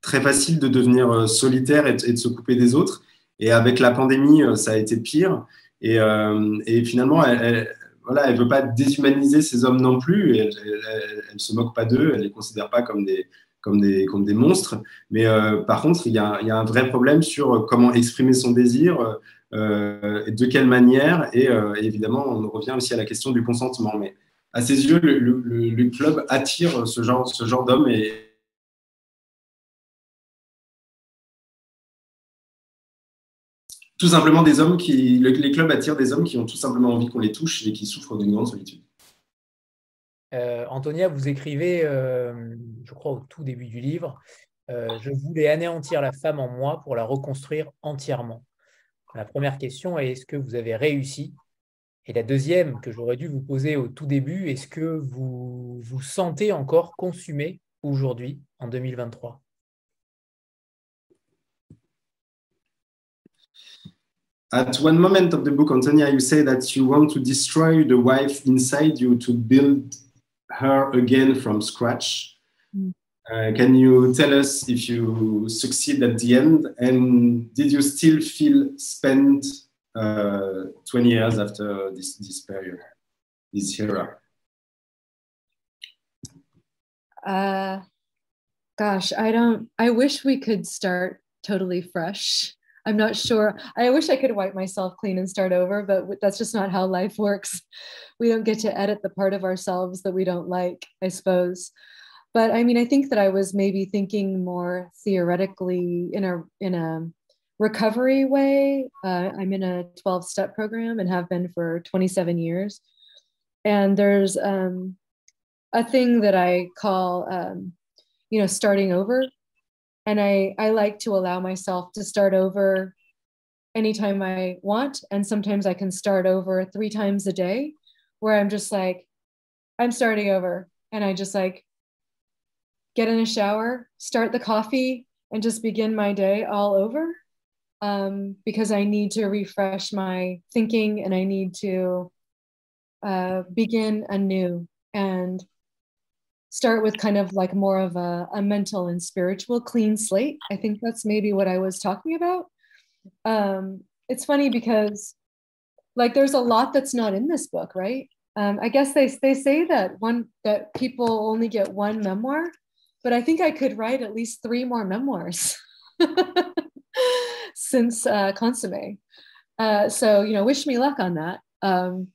très 0.00 0.20
facile 0.20 0.58
de 0.58 0.66
devenir 0.66 1.28
solitaire 1.28 1.86
et 1.86 1.92
de 1.94 2.16
se 2.16 2.26
couper 2.26 2.56
des 2.56 2.74
autres. 2.74 3.04
Et 3.42 3.50
avec 3.50 3.80
la 3.80 3.90
pandémie, 3.90 4.44
euh, 4.44 4.54
ça 4.54 4.70
a 4.70 4.76
été 4.76 4.96
pire. 4.96 5.44
Et, 5.80 5.98
euh, 5.98 6.58
et 6.64 6.84
finalement, 6.84 7.24
elle, 7.24 7.40
elle, 7.42 7.76
voilà, 8.04 8.30
elle 8.30 8.38
veut 8.38 8.46
pas 8.46 8.62
déshumaniser 8.62 9.42
ces 9.42 9.64
hommes 9.64 9.80
non 9.80 9.98
plus. 9.98 10.36
Elle, 10.36 10.50
elle, 11.32 11.40
se 11.40 11.52
moque 11.52 11.74
pas 11.74 11.84
d'eux. 11.84 12.12
Elle 12.14 12.20
les 12.20 12.30
considère 12.30 12.70
pas 12.70 12.82
comme 12.82 13.04
des 13.04 13.26
comme 13.60 13.80
des 13.80 14.06
comme 14.06 14.24
des 14.24 14.34
monstres. 14.34 14.76
Mais 15.10 15.26
euh, 15.26 15.62
par 15.62 15.82
contre, 15.82 16.06
il 16.06 16.12
y, 16.12 16.18
a, 16.18 16.38
un 16.38 16.64
vrai 16.64 16.88
problème 16.88 17.20
sur 17.20 17.66
comment 17.66 17.92
exprimer 17.92 18.32
son 18.32 18.52
désir, 18.52 19.18
euh, 19.54 20.30
de 20.30 20.46
quelle 20.46 20.68
manière. 20.68 21.28
Et, 21.32 21.48
évidemment, 21.80 22.24
on 22.28 22.48
revient 22.48 22.74
aussi 22.76 22.94
à 22.94 22.96
la 22.96 23.04
question 23.04 23.32
du 23.32 23.42
consentement. 23.42 23.98
Mais 23.98 24.14
à 24.52 24.62
ses 24.62 24.86
yeux, 24.86 25.00
le, 25.00 25.18
le, 25.18 25.40
le 25.40 25.90
club 25.90 26.24
attire 26.28 26.86
ce 26.86 27.02
genre 27.02 27.26
ce 27.26 27.44
genre 27.44 27.64
d'hommes 27.64 27.88
et 27.88 28.21
tout 34.02 34.08
simplement 34.08 34.42
des 34.42 34.58
hommes 34.58 34.76
qui. 34.78 35.20
Les 35.20 35.52
clubs 35.52 35.70
attirent 35.70 35.96
des 35.96 36.12
hommes 36.12 36.24
qui 36.24 36.36
ont 36.36 36.44
tout 36.44 36.56
simplement 36.56 36.92
envie 36.92 37.06
qu'on 37.06 37.20
les 37.20 37.30
touche 37.30 37.64
et 37.68 37.72
qui 37.72 37.86
souffrent 37.86 38.18
d'une 38.18 38.32
grande 38.32 38.48
solitude. 38.48 38.82
Euh, 40.34 40.66
Antonia, 40.70 41.06
vous 41.06 41.28
écrivez, 41.28 41.84
euh, 41.84 42.56
je 42.82 42.94
crois 42.94 43.12
au 43.12 43.20
tout 43.20 43.44
début 43.44 43.66
du 43.66 43.80
livre, 43.80 44.18
euh, 44.70 44.98
Je 45.02 45.12
voulais 45.12 45.46
anéantir 45.46 46.00
la 46.00 46.10
femme 46.10 46.40
en 46.40 46.48
moi 46.48 46.80
pour 46.82 46.96
la 46.96 47.04
reconstruire 47.04 47.70
entièrement. 47.80 48.44
La 49.14 49.24
première 49.24 49.56
question 49.56 50.00
est 50.00 50.10
est-ce 50.10 50.26
que 50.26 50.36
vous 50.36 50.56
avez 50.56 50.74
réussi? 50.74 51.32
Et 52.06 52.12
la 52.12 52.24
deuxième 52.24 52.80
que 52.80 52.90
j'aurais 52.90 53.16
dû 53.16 53.28
vous 53.28 53.42
poser 53.42 53.76
au 53.76 53.86
tout 53.86 54.06
début, 54.06 54.48
est-ce 54.48 54.66
que 54.66 54.98
vous 54.98 55.80
vous 55.80 56.02
sentez 56.02 56.50
encore 56.50 56.96
consumé 56.96 57.60
aujourd'hui, 57.82 58.40
en 58.58 58.66
2023 58.66 59.41
At 64.52 64.76
one 64.76 65.00
moment 65.00 65.32
of 65.32 65.46
the 65.46 65.50
book, 65.50 65.70
Antonia, 65.70 66.10
you 66.10 66.20
say 66.20 66.42
that 66.42 66.76
you 66.76 66.84
want 66.84 67.10
to 67.12 67.20
destroy 67.20 67.84
the 67.84 67.96
wife 67.96 68.44
inside 68.44 69.00
you 69.00 69.16
to 69.16 69.32
build 69.32 69.96
her 70.50 70.90
again 70.92 71.34
from 71.34 71.62
scratch. 71.62 72.36
Mm. 72.76 72.92
Uh, 73.30 73.56
can 73.56 73.74
you 73.74 74.12
tell 74.12 74.38
us 74.38 74.68
if 74.68 74.90
you 74.90 75.48
succeed 75.48 76.02
at 76.02 76.18
the 76.18 76.36
end? 76.36 76.66
And 76.76 77.54
did 77.54 77.72
you 77.72 77.80
still 77.80 78.20
feel 78.20 78.76
spent 78.76 79.46
uh, 79.94 80.64
20 80.90 81.08
years 81.08 81.38
after 81.38 81.90
this, 81.94 82.16
this 82.16 82.42
period, 82.42 82.80
this 83.54 83.80
era? 83.80 84.18
Uh, 87.26 87.80
gosh, 88.76 89.14
I 89.16 89.32
don't, 89.32 89.70
I 89.78 89.90
wish 89.90 90.24
we 90.24 90.40
could 90.40 90.66
start 90.66 91.22
totally 91.42 91.80
fresh. 91.80 92.54
I'm 92.84 92.96
not 92.96 93.14
sure. 93.14 93.58
I 93.76 93.90
wish 93.90 94.08
I 94.08 94.16
could 94.16 94.34
wipe 94.34 94.54
myself 94.54 94.96
clean 94.98 95.18
and 95.18 95.28
start 95.28 95.52
over, 95.52 95.82
but 95.82 96.20
that's 96.20 96.38
just 96.38 96.54
not 96.54 96.70
how 96.72 96.84
life 96.86 97.16
works. 97.16 97.62
We 98.18 98.28
don't 98.28 98.44
get 98.44 98.58
to 98.60 98.78
edit 98.78 98.98
the 99.02 99.10
part 99.10 99.34
of 99.34 99.44
ourselves 99.44 100.02
that 100.02 100.12
we 100.12 100.24
don't 100.24 100.48
like, 100.48 100.84
I 101.02 101.08
suppose. 101.08 101.70
But 102.34 102.50
I 102.50 102.64
mean, 102.64 102.78
I 102.78 102.84
think 102.84 103.10
that 103.10 103.18
I 103.18 103.28
was 103.28 103.54
maybe 103.54 103.84
thinking 103.84 104.44
more 104.44 104.90
theoretically 105.04 106.08
in 106.12 106.24
a 106.24 106.42
in 106.60 106.74
a 106.74 107.08
recovery 107.58 108.24
way. 108.24 108.88
Uh, 109.04 109.30
I'm 109.38 109.52
in 109.52 109.62
a 109.62 109.84
12 110.02 110.28
step 110.28 110.54
program 110.54 110.98
and 110.98 111.08
have 111.08 111.28
been 111.28 111.52
for 111.54 111.80
27 111.80 112.38
years. 112.38 112.80
And 113.64 113.96
there's 113.96 114.36
um, 114.36 114.96
a 115.72 115.84
thing 115.84 116.22
that 116.22 116.34
I 116.34 116.68
call, 116.76 117.28
um, 117.30 117.72
you 118.30 118.40
know, 118.40 118.48
starting 118.48 118.92
over 118.92 119.24
and 120.06 120.20
I 120.20 120.54
I 120.58 120.70
like 120.70 120.98
to 121.00 121.14
allow 121.14 121.40
myself 121.40 121.92
to 121.94 122.04
start 122.04 122.34
over 122.34 122.94
anytime 123.74 124.22
I 124.22 124.56
want. 124.62 125.02
And 125.10 125.26
sometimes 125.26 125.66
I 125.66 125.74
can 125.74 125.90
start 125.90 126.26
over 126.26 126.64
3 126.64 126.90
times 126.90 127.26
a 127.26 127.32
day 127.32 127.74
where 128.20 128.38
I'm 128.38 128.48
just 128.48 128.70
like 128.72 129.06
I'm 129.78 129.92
starting 129.92 130.30
over. 130.30 130.68
And 130.92 131.02
I 131.02 131.14
just 131.14 131.34
like 131.34 131.64
get 132.94 133.08
in 133.08 133.18
a 133.20 133.26
shower, 133.26 133.88
start 133.98 134.32
the 134.32 134.38
coffee 134.38 135.06
and 135.30 135.42
just 135.42 135.62
begin 135.62 135.94
my 135.94 136.12
day 136.12 136.44
all 136.44 136.74
over 136.74 137.14
um, 137.80 138.36
because 138.44 138.70
I 138.70 138.84
need 138.84 139.12
to 139.12 139.26
refresh 139.26 139.92
my 139.92 140.40
thinking 140.52 141.02
and 141.04 141.14
I 141.14 141.24
need 141.24 141.54
to 141.56 142.12
uh, 143.02 143.42
begin 143.52 144.06
anew. 144.08 144.68
And 144.94 145.42
start 146.52 146.82
with 146.82 146.98
kind 146.98 147.16
of 147.16 147.32
like 147.32 147.54
more 147.54 147.78
of 147.78 147.96
a, 147.96 148.28
a 148.34 148.42
mental 148.42 148.88
and 148.88 149.02
spiritual 149.02 149.58
clean 149.58 149.96
slate. 149.96 150.38
I 150.50 150.56
think 150.56 150.80
that's 150.82 151.02
maybe 151.02 151.32
what 151.32 151.48
I 151.48 151.56
was 151.56 151.78
talking 151.78 152.14
about. 152.14 152.44
Um, 153.24 153.84
it's 154.10 154.26
funny 154.26 154.50
because 154.50 155.14
like 155.96 156.12
there's 156.12 156.34
a 156.34 156.40
lot 156.40 156.74
that's 156.74 156.92
not 156.92 157.14
in 157.14 157.26
this 157.26 157.46
book, 157.46 157.74
right? 157.74 158.06
Um, 158.36 158.58
I 158.60 158.68
guess 158.68 158.92
they, 158.92 159.10
they 159.22 159.32
say 159.32 159.64
that 159.64 159.98
one 160.00 160.26
that 160.44 160.74
people 160.74 161.26
only 161.30 161.48
get 161.48 161.72
one 161.72 162.00
memoir, 162.02 162.44
but 163.02 163.14
I 163.14 163.22
think 163.22 163.40
I 163.40 163.50
could 163.50 163.78
write 163.78 164.02
at 164.02 164.14
least 164.14 164.42
three 164.42 164.66
more 164.66 164.84
memoirs 164.84 165.56
since 167.54 168.06
uh, 168.06 168.32
Consomme. 168.32 168.98
Uh, 169.58 169.88
so 169.88 170.20
you 170.20 170.34
know, 170.34 170.44
wish 170.44 170.66
me 170.66 170.76
luck 170.76 171.00
on 171.00 171.14
that. 171.14 171.40
Um, 171.62 172.08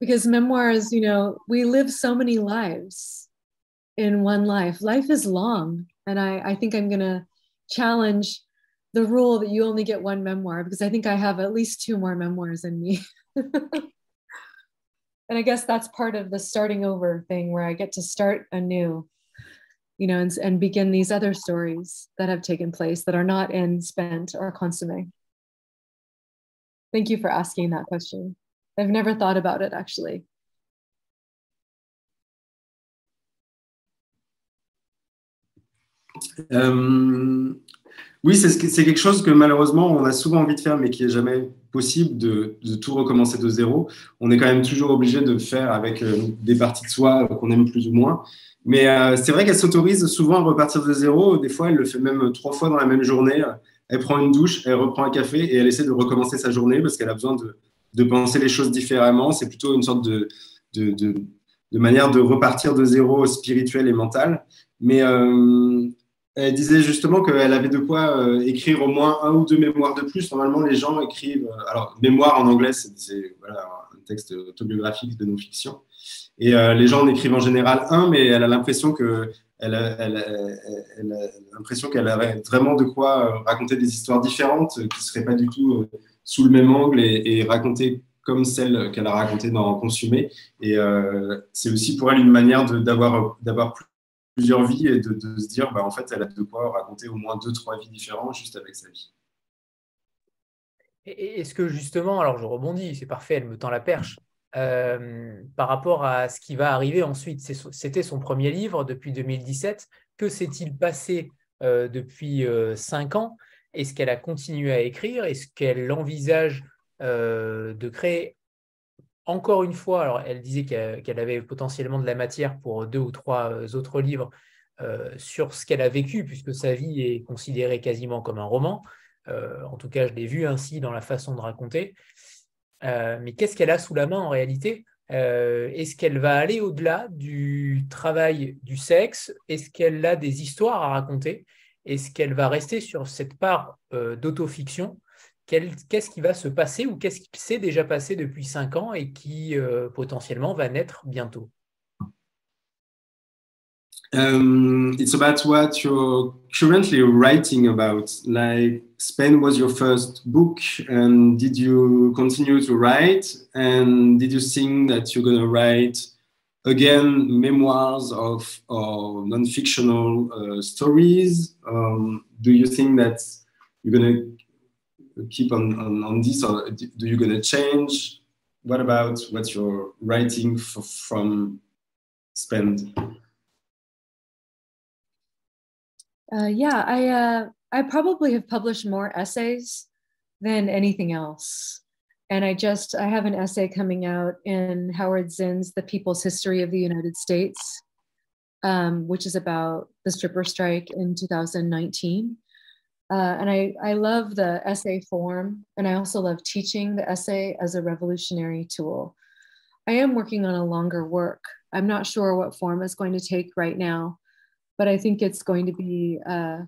because 0.00 0.26
memoirs, 0.26 0.92
you 0.92 1.00
know, 1.00 1.38
we 1.48 1.64
live 1.64 1.90
so 1.90 2.14
many 2.14 2.38
lives 2.38 3.28
in 3.96 4.22
one 4.22 4.44
life. 4.44 4.80
Life 4.80 5.10
is 5.10 5.26
long. 5.26 5.86
And 6.06 6.18
I, 6.20 6.38
I 6.38 6.54
think 6.54 6.74
I'm 6.74 6.88
going 6.88 7.00
to 7.00 7.26
challenge 7.68 8.40
the 8.94 9.04
rule 9.04 9.40
that 9.40 9.50
you 9.50 9.64
only 9.64 9.84
get 9.84 10.02
one 10.02 10.22
memoir 10.22 10.64
because 10.64 10.80
I 10.80 10.88
think 10.88 11.06
I 11.06 11.14
have 11.14 11.40
at 11.40 11.52
least 11.52 11.82
two 11.82 11.98
more 11.98 12.14
memoirs 12.14 12.64
in 12.64 12.80
me. 12.80 13.00
and 13.36 13.52
I 15.30 15.42
guess 15.42 15.64
that's 15.64 15.88
part 15.88 16.14
of 16.14 16.30
the 16.30 16.38
starting 16.38 16.84
over 16.84 17.24
thing 17.28 17.52
where 17.52 17.64
I 17.64 17.74
get 17.74 17.92
to 17.92 18.02
start 18.02 18.46
anew, 18.52 19.06
you 19.98 20.06
know, 20.06 20.20
and, 20.20 20.32
and 20.42 20.60
begin 20.60 20.90
these 20.90 21.12
other 21.12 21.34
stories 21.34 22.08
that 22.18 22.28
have 22.28 22.42
taken 22.42 22.72
place 22.72 23.04
that 23.04 23.14
are 23.14 23.24
not 23.24 23.52
in 23.52 23.82
Spent 23.82 24.34
or 24.38 24.52
Consomme. 24.52 25.12
Thank 26.92 27.10
you 27.10 27.18
for 27.18 27.30
asking 27.30 27.70
that 27.70 27.84
question. 27.84 28.36
I've 28.78 28.88
never 28.88 29.14
thought 29.14 29.36
about 29.36 29.60
it 29.62 29.72
actually. 29.72 30.24
Euh, 36.52 37.54
Oui, 38.24 38.36
c'est 38.36 38.84
quelque 38.84 38.98
chose 38.98 39.22
que 39.22 39.30
malheureusement 39.30 39.92
on 39.92 40.04
a 40.04 40.12
souvent 40.12 40.40
envie 40.42 40.56
de 40.56 40.60
faire, 40.60 40.76
mais 40.76 40.90
qui 40.90 41.04
n'est 41.04 41.08
jamais 41.08 41.48
possible 41.70 42.18
de, 42.18 42.58
tout 42.80 42.94
recommencer 42.94 43.38
de 43.38 43.48
zéro. 43.48 43.88
On 44.20 44.30
est 44.30 44.36
quand 44.36 44.46
même 44.46 44.62
toujours 44.62 44.90
obligé 44.90 45.20
de 45.20 45.38
faire 45.38 45.72
avec 45.72 46.02
euh, 46.02 46.16
des 46.42 46.56
parties 46.56 46.84
de 46.84 46.90
soi 46.90 47.28
qu'on 47.28 47.50
aime 47.50 47.70
plus 47.70 47.86
ou 47.86 47.92
moins. 47.92 48.24
Mais 48.64 48.88
euh, 48.88 49.16
c'est 49.16 49.30
vrai 49.30 49.44
qu'elle 49.44 49.56
s'autorise 49.56 50.06
souvent 50.06 50.36
à 50.36 50.42
repartir 50.42 50.84
de 50.84 50.92
zéro. 50.92 51.38
Des 51.38 51.48
fois, 51.48 51.70
elle 51.70 51.76
le 51.76 51.84
fait 51.84 52.00
même 52.00 52.32
trois 52.32 52.52
fois 52.52 52.68
dans 52.68 52.76
la 52.76 52.86
même 52.86 53.02
journée. 53.04 53.42
Elle 53.88 54.00
prend 54.00 54.18
une 54.18 54.32
douche, 54.32 54.66
elle 54.66 54.74
reprend 54.74 55.04
un 55.04 55.10
café 55.10 55.38
et 55.38 55.56
elle 55.56 55.68
essaie 55.68 55.84
de 55.84 55.92
recommencer 55.92 56.38
sa 56.38 56.50
journée 56.50 56.82
parce 56.82 56.96
qu'elle 56.96 57.10
a 57.10 57.14
besoin 57.14 57.36
de, 57.36 57.56
penser 58.04 58.38
les 58.38 58.48
choses 58.48 58.70
différemment. 58.70 59.32
C'est 59.32 59.48
plutôt 59.48 59.74
une 59.74 59.82
sorte 59.82 60.04
de, 60.04 60.28
de, 60.74 61.14
manière 61.72 62.10
de 62.10 62.20
repartir 62.20 62.74
de 62.74 62.84
zéro 62.84 63.26
spirituel 63.26 63.88
et 63.88 63.92
mental. 63.92 64.44
Mais 64.80 65.02
euh, 65.02 65.88
elle 66.34 66.54
disait 66.54 66.82
justement 66.82 67.22
qu'elle 67.22 67.52
avait 67.52 67.68
de 67.68 67.78
quoi 67.78 68.18
euh, 68.18 68.40
écrire 68.40 68.82
au 68.82 68.88
moins 68.88 69.18
un 69.22 69.32
ou 69.32 69.44
deux 69.44 69.58
mémoires 69.58 69.94
de 69.94 70.02
plus. 70.02 70.30
Normalement, 70.30 70.60
les 70.60 70.76
gens 70.76 71.00
écrivent. 71.00 71.48
Euh, 71.48 71.70
alors, 71.70 71.98
mémoire 72.00 72.40
en 72.40 72.46
anglais, 72.46 72.72
c'est 72.72 73.36
un 73.48 73.98
texte 74.06 74.32
autobiographique 74.32 75.16
de 75.16 75.24
non-fiction. 75.24 75.80
Et 76.38 76.52
les 76.52 76.86
gens 76.86 77.02
en 77.02 77.08
écrivent 77.08 77.34
en 77.34 77.40
général 77.40 77.86
un, 77.90 78.08
mais 78.08 78.26
elle 78.26 78.44
a 78.44 78.46
l'impression 78.46 78.92
que 78.92 79.32
elle 79.58 79.74
a, 79.74 80.08
l'impression 81.52 81.90
qu'elle 81.90 82.06
avait 82.06 82.40
vraiment 82.46 82.76
de 82.76 82.84
quoi 82.84 83.42
raconter 83.44 83.76
des 83.76 83.88
histoires 83.88 84.20
différentes 84.20 84.74
qui 84.76 84.84
ne 84.84 85.02
seraient 85.02 85.24
pas 85.24 85.34
du 85.34 85.48
tout 85.48 85.84
sous 86.28 86.44
le 86.44 86.50
même 86.50 86.70
angle 86.70 87.00
et, 87.00 87.22
et 87.24 87.44
raconter 87.44 88.02
comme 88.22 88.44
celle 88.44 88.92
qu'elle 88.92 89.06
a 89.06 89.12
racontée 89.12 89.50
dans 89.50 89.80
Consumé. 89.80 90.30
Et 90.60 90.76
c'est 91.54 91.70
aussi 91.70 91.96
pour 91.96 92.12
elle 92.12 92.18
une 92.18 92.30
manière 92.30 92.66
d'avoir 92.82 93.72
plus 93.72 93.86
plusieurs 94.38 94.64
vies 94.64 94.86
et 94.86 95.00
de, 95.00 95.36
se 95.36 95.48
dire, 95.48 95.72
bah, 95.72 95.82
en 95.84 95.90
fait, 95.90 96.12
elle 96.12 96.22
a 96.22 96.26
de 96.26 96.42
quoi 96.42 96.70
raconter 96.70 97.08
au 97.08 97.16
moins 97.16 97.36
deux, 97.38 97.52
trois 97.52 97.76
vies 97.78 97.88
différentes 97.88 98.36
juste 98.36 98.54
avec 98.54 98.76
sa 98.76 98.88
vie. 98.88 99.12
Est-ce 101.06 101.54
que 101.54 101.66
justement, 101.66 102.20
alors 102.20 102.38
je 102.38 102.44
rebondis, 102.44 102.94
c'est 102.94 103.06
parfait, 103.06 103.34
elle 103.34 103.48
me 103.48 103.58
tend 103.58 103.70
la 103.70 103.80
perche, 103.80 104.16
euh, 104.56 105.42
par 105.56 105.68
rapport 105.68 106.04
à 106.04 106.28
ce 106.28 106.40
qui 106.40 106.54
va 106.54 106.72
arriver 106.72 107.02
ensuite, 107.02 107.40
c'était 107.40 108.02
son 108.02 108.20
premier 108.20 108.52
livre 108.52 108.84
depuis 108.84 109.12
2017, 109.12 109.88
que 110.16 110.28
s'est-il 110.28 110.76
passé 110.76 111.30
euh, 111.64 111.88
depuis 111.88 112.46
euh, 112.46 112.76
cinq 112.76 113.16
ans? 113.16 113.36
Est-ce 113.74 113.94
qu'elle 113.94 114.08
a 114.08 114.16
continué 114.16 114.72
à 114.72 114.80
écrire? 114.80 115.24
Est-ce 115.24 115.48
qu'elle 115.54 115.90
envisage 115.92 116.64
de 117.00 117.88
créer? 117.92 118.38
Encore 119.28 119.62
une 119.62 119.74
fois, 119.74 120.02
alors 120.02 120.22
elle 120.22 120.40
disait 120.40 120.64
qu'elle 120.64 121.20
avait 121.20 121.42
potentiellement 121.42 121.98
de 121.98 122.06
la 122.06 122.14
matière 122.14 122.58
pour 122.60 122.86
deux 122.86 122.98
ou 122.98 123.10
trois 123.10 123.52
euh, 123.52 123.68
autres 123.74 124.00
livres 124.00 124.30
euh, 124.80 125.12
sur 125.18 125.52
ce 125.52 125.66
qu'elle 125.66 125.82
a 125.82 125.90
vécu, 125.90 126.24
puisque 126.24 126.54
sa 126.54 126.74
vie 126.74 127.02
est 127.02 127.22
considérée 127.24 127.82
quasiment 127.82 128.22
comme 128.22 128.38
un 128.38 128.46
roman. 128.46 128.82
Euh, 129.28 129.62
en 129.64 129.76
tout 129.76 129.90
cas, 129.90 130.08
je 130.08 130.14
l'ai 130.14 130.26
vu 130.26 130.46
ainsi 130.46 130.80
dans 130.80 130.92
la 130.92 131.02
façon 131.02 131.34
de 131.34 131.42
raconter. 131.42 131.94
mais 132.82 133.34
qu'est-ce 133.36 133.54
qu'elle 133.54 133.68
a 133.68 133.78
sous 133.78 133.94
la 133.94 134.06
main 134.06 134.18
en 134.18 134.30
réalité? 134.30 134.86
Est-ce 135.10 135.94
qu'elle 135.94 136.18
va 136.18 136.34
aller 136.38 136.60
au-delà 136.60 137.08
du 137.10 137.84
travail 137.90 138.56
du 138.62 138.78
sexe? 138.78 139.34
Est-ce 139.48 139.68
qu'elle 139.68 140.06
a 140.06 140.16
des 140.16 140.40
histoires 140.40 140.82
à 140.82 140.88
raconter? 140.88 141.44
Est-ce 141.88 142.10
qu'elle 142.12 142.34
va 142.34 142.48
rester 142.48 142.80
sur 142.80 143.08
cette 143.08 143.34
part 143.34 143.78
d'autofiction? 143.90 144.98
Qu'est-ce 145.46 146.10
qui 146.10 146.20
va 146.20 146.34
se 146.34 146.48
passer 146.48 146.84
ou 146.84 146.96
qu'est-ce 146.96 147.20
qui 147.20 147.28
s'est 147.40 147.58
déjà 147.58 147.82
passé 147.82 148.16
depuis 148.16 148.44
cinq 148.44 148.76
ans 148.76 148.92
et 148.92 149.12
qui 149.12 149.56
euh, 149.56 149.88
potentiellement 149.88 150.52
va 150.52 150.68
naître 150.68 151.02
bientôt? 151.06 151.48
Um, 154.12 154.94
It's 154.98 155.14
about 155.14 155.46
what 155.46 155.82
you're 155.82 156.34
currently 156.52 157.02
writing 157.02 157.68
about. 157.68 158.10
Like, 158.26 158.82
Spain 158.98 159.40
was 159.40 159.58
your 159.58 159.70
first 159.70 160.22
book, 160.26 160.60
and 160.88 161.38
did 161.38 161.56
you 161.56 162.12
continue 162.14 162.60
to 162.60 162.76
write? 162.76 163.34
And 163.54 164.18
did 164.18 164.32
you 164.32 164.40
think 164.40 164.90
that 164.90 165.14
you're 165.14 165.24
to 165.24 165.46
write 165.46 165.98
again 166.64 167.40
memoirs 167.40 168.12
of 168.12 168.60
or 168.68 169.26
non-fictional 169.26 170.58
uh, 170.58 170.62
stories? 170.62 171.54
Um, 171.66 172.24
do 172.40 172.52
you 172.52 172.66
think 172.66 172.98
that 172.98 173.20
you're 173.82 173.98
to 175.16 175.26
keep 175.30 175.52
on, 175.52 175.78
on, 175.78 176.04
on 176.04 176.20
this 176.20 176.44
or 176.44 176.70
do 176.70 177.06
you 177.06 177.16
to 177.30 177.40
change? 177.40 178.20
What 178.62 178.80
about 178.80 179.18
what 179.30 179.54
you're 179.54 179.92
writing 180.00 180.58
for, 180.58 180.82
from 180.82 181.60
Spent? 182.34 182.82
Uh, 186.30 186.46
yeah, 186.46 186.84
I 186.86 187.08
uh, 187.08 187.48
I 187.72 187.82
probably 187.82 188.34
have 188.34 188.48
published 188.48 188.86
more 188.86 189.16
essays 189.18 189.86
than 190.40 190.68
anything 190.68 191.12
else. 191.12 191.80
And 192.30 192.44
I 192.44 192.54
just 192.54 192.94
I 192.94 193.08
have 193.08 193.24
an 193.24 193.34
essay 193.34 193.68
coming 193.68 194.04
out 194.04 194.34
in 194.44 194.92
Howard 194.92 195.32
Zinn's 195.32 195.72
The 195.72 195.82
People's 195.82 196.22
History 196.22 196.62
of 196.62 196.70
the 196.70 196.78
United 196.78 197.16
States, 197.16 197.82
um, 198.62 199.08
which 199.08 199.24
is 199.24 199.34
about 199.34 199.88
the 200.04 200.10
stripper 200.10 200.44
strike 200.44 200.88
in 200.90 201.14
2019. 201.14 202.36
Uh, 203.10 203.14
and 203.14 203.48
I, 203.48 203.74
I 203.82 203.94
love 203.94 204.36
the 204.36 204.60
essay 204.66 205.00
form, 205.08 205.64
and 205.78 205.88
I 205.88 205.94
also 205.94 206.20
love 206.20 206.42
teaching 206.44 206.94
the 206.94 207.08
essay 207.08 207.56
as 207.62 207.74
a 207.74 207.82
revolutionary 207.82 208.68
tool. 208.70 209.16
I 209.86 209.92
am 209.92 210.14
working 210.14 210.44
on 210.44 210.54
a 210.54 210.64
longer 210.64 211.06
work. 211.06 211.42
I'm 211.72 211.86
not 211.86 212.06
sure 212.06 212.36
what 212.36 212.54
form 212.54 212.82
it's 212.82 212.94
going 212.94 213.14
to 213.14 213.20
take 213.20 213.50
right 213.56 213.76
now, 213.76 214.18
but 214.76 214.88
I 214.88 214.98
think 214.98 215.22
it's 215.22 215.42
going 215.42 215.64
to 215.66 215.72
be 215.72 216.18
uh, 216.28 216.58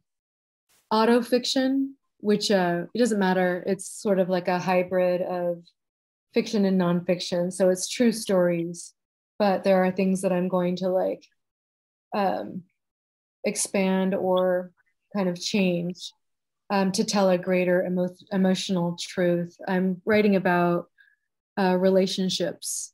auto 0.91 1.21
fiction, 1.21 1.97
which 2.21 2.51
uh, 2.51 2.85
it 2.95 2.99
doesn't 2.99 3.19
matter. 3.19 3.63
It's 3.67 3.89
sort 3.89 4.19
of 4.19 4.29
like 4.29 4.49
a 4.49 4.59
hybrid 4.59 5.23
of 5.23 5.63
fiction 6.35 6.65
and 6.65 6.81
nonfiction. 6.81 7.53
So 7.53 7.71
it's 7.71 7.89
true 7.89 8.13
stories, 8.13 8.95
but 9.39 9.65
there 9.65 9.85
are 9.85 9.91
things 9.91 10.23
that 10.23 10.33
I'm 10.33 10.49
going 10.49 10.77
to 10.77 10.89
like 10.89 11.25
um, 12.15 12.63
expand 13.45 14.15
or 14.15 14.73
kind 15.15 15.29
of 15.29 15.41
change 15.41 16.13
um, 16.71 16.93
to 16.93 17.05
tell 17.05 17.31
a 17.31 17.39
greater 17.39 17.85
emo- 17.85 18.15
emotional 18.33 18.97
truth. 19.01 19.57
I'm 19.67 20.01
writing 20.05 20.37
about 20.37 20.87
uh, 21.59 21.77
relationships 21.77 22.93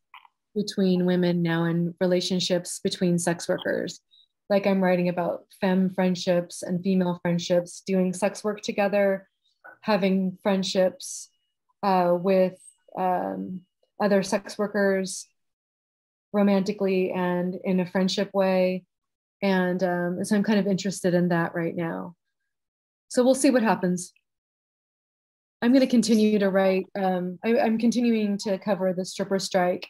between 0.54 1.04
women 1.04 1.42
now 1.42 1.64
and 1.64 1.94
relationships 2.00 2.80
between 2.82 3.18
sex 3.18 3.48
workers. 3.48 4.00
Like 4.48 4.66
I'm 4.66 4.82
writing 4.82 5.08
about 5.08 5.44
femme 5.60 5.90
friendships 5.90 6.62
and 6.62 6.82
female 6.82 7.18
friendships, 7.22 7.82
doing 7.86 8.12
sex 8.12 8.44
work 8.44 8.60
together, 8.62 9.28
having 9.80 10.38
friendships 10.42 11.30
uh, 11.82 12.14
with 12.18 12.58
um, 12.98 13.62
other 14.00 14.22
sex 14.22 14.56
workers 14.56 15.26
romantically 16.32 17.10
and 17.12 17.56
in 17.64 17.80
a 17.80 17.86
friendship 17.86 18.30
way. 18.32 18.84
And 19.42 19.82
um, 19.82 20.24
so 20.24 20.36
I'm 20.36 20.42
kind 20.42 20.58
of 20.58 20.66
interested 20.66 21.14
in 21.14 21.28
that 21.28 21.54
right 21.54 21.74
now. 21.74 22.14
So 23.08 23.24
we'll 23.24 23.34
see 23.34 23.50
what 23.50 23.62
happens. 23.62 24.12
I'm 25.62 25.72
going 25.72 25.80
to 25.80 25.86
continue 25.86 26.38
to 26.38 26.50
write. 26.50 26.86
Um, 26.98 27.38
I, 27.44 27.58
I'm 27.58 27.78
continuing 27.78 28.38
to 28.38 28.58
cover 28.58 28.92
the 28.92 29.04
stripper 29.04 29.38
strike 29.38 29.88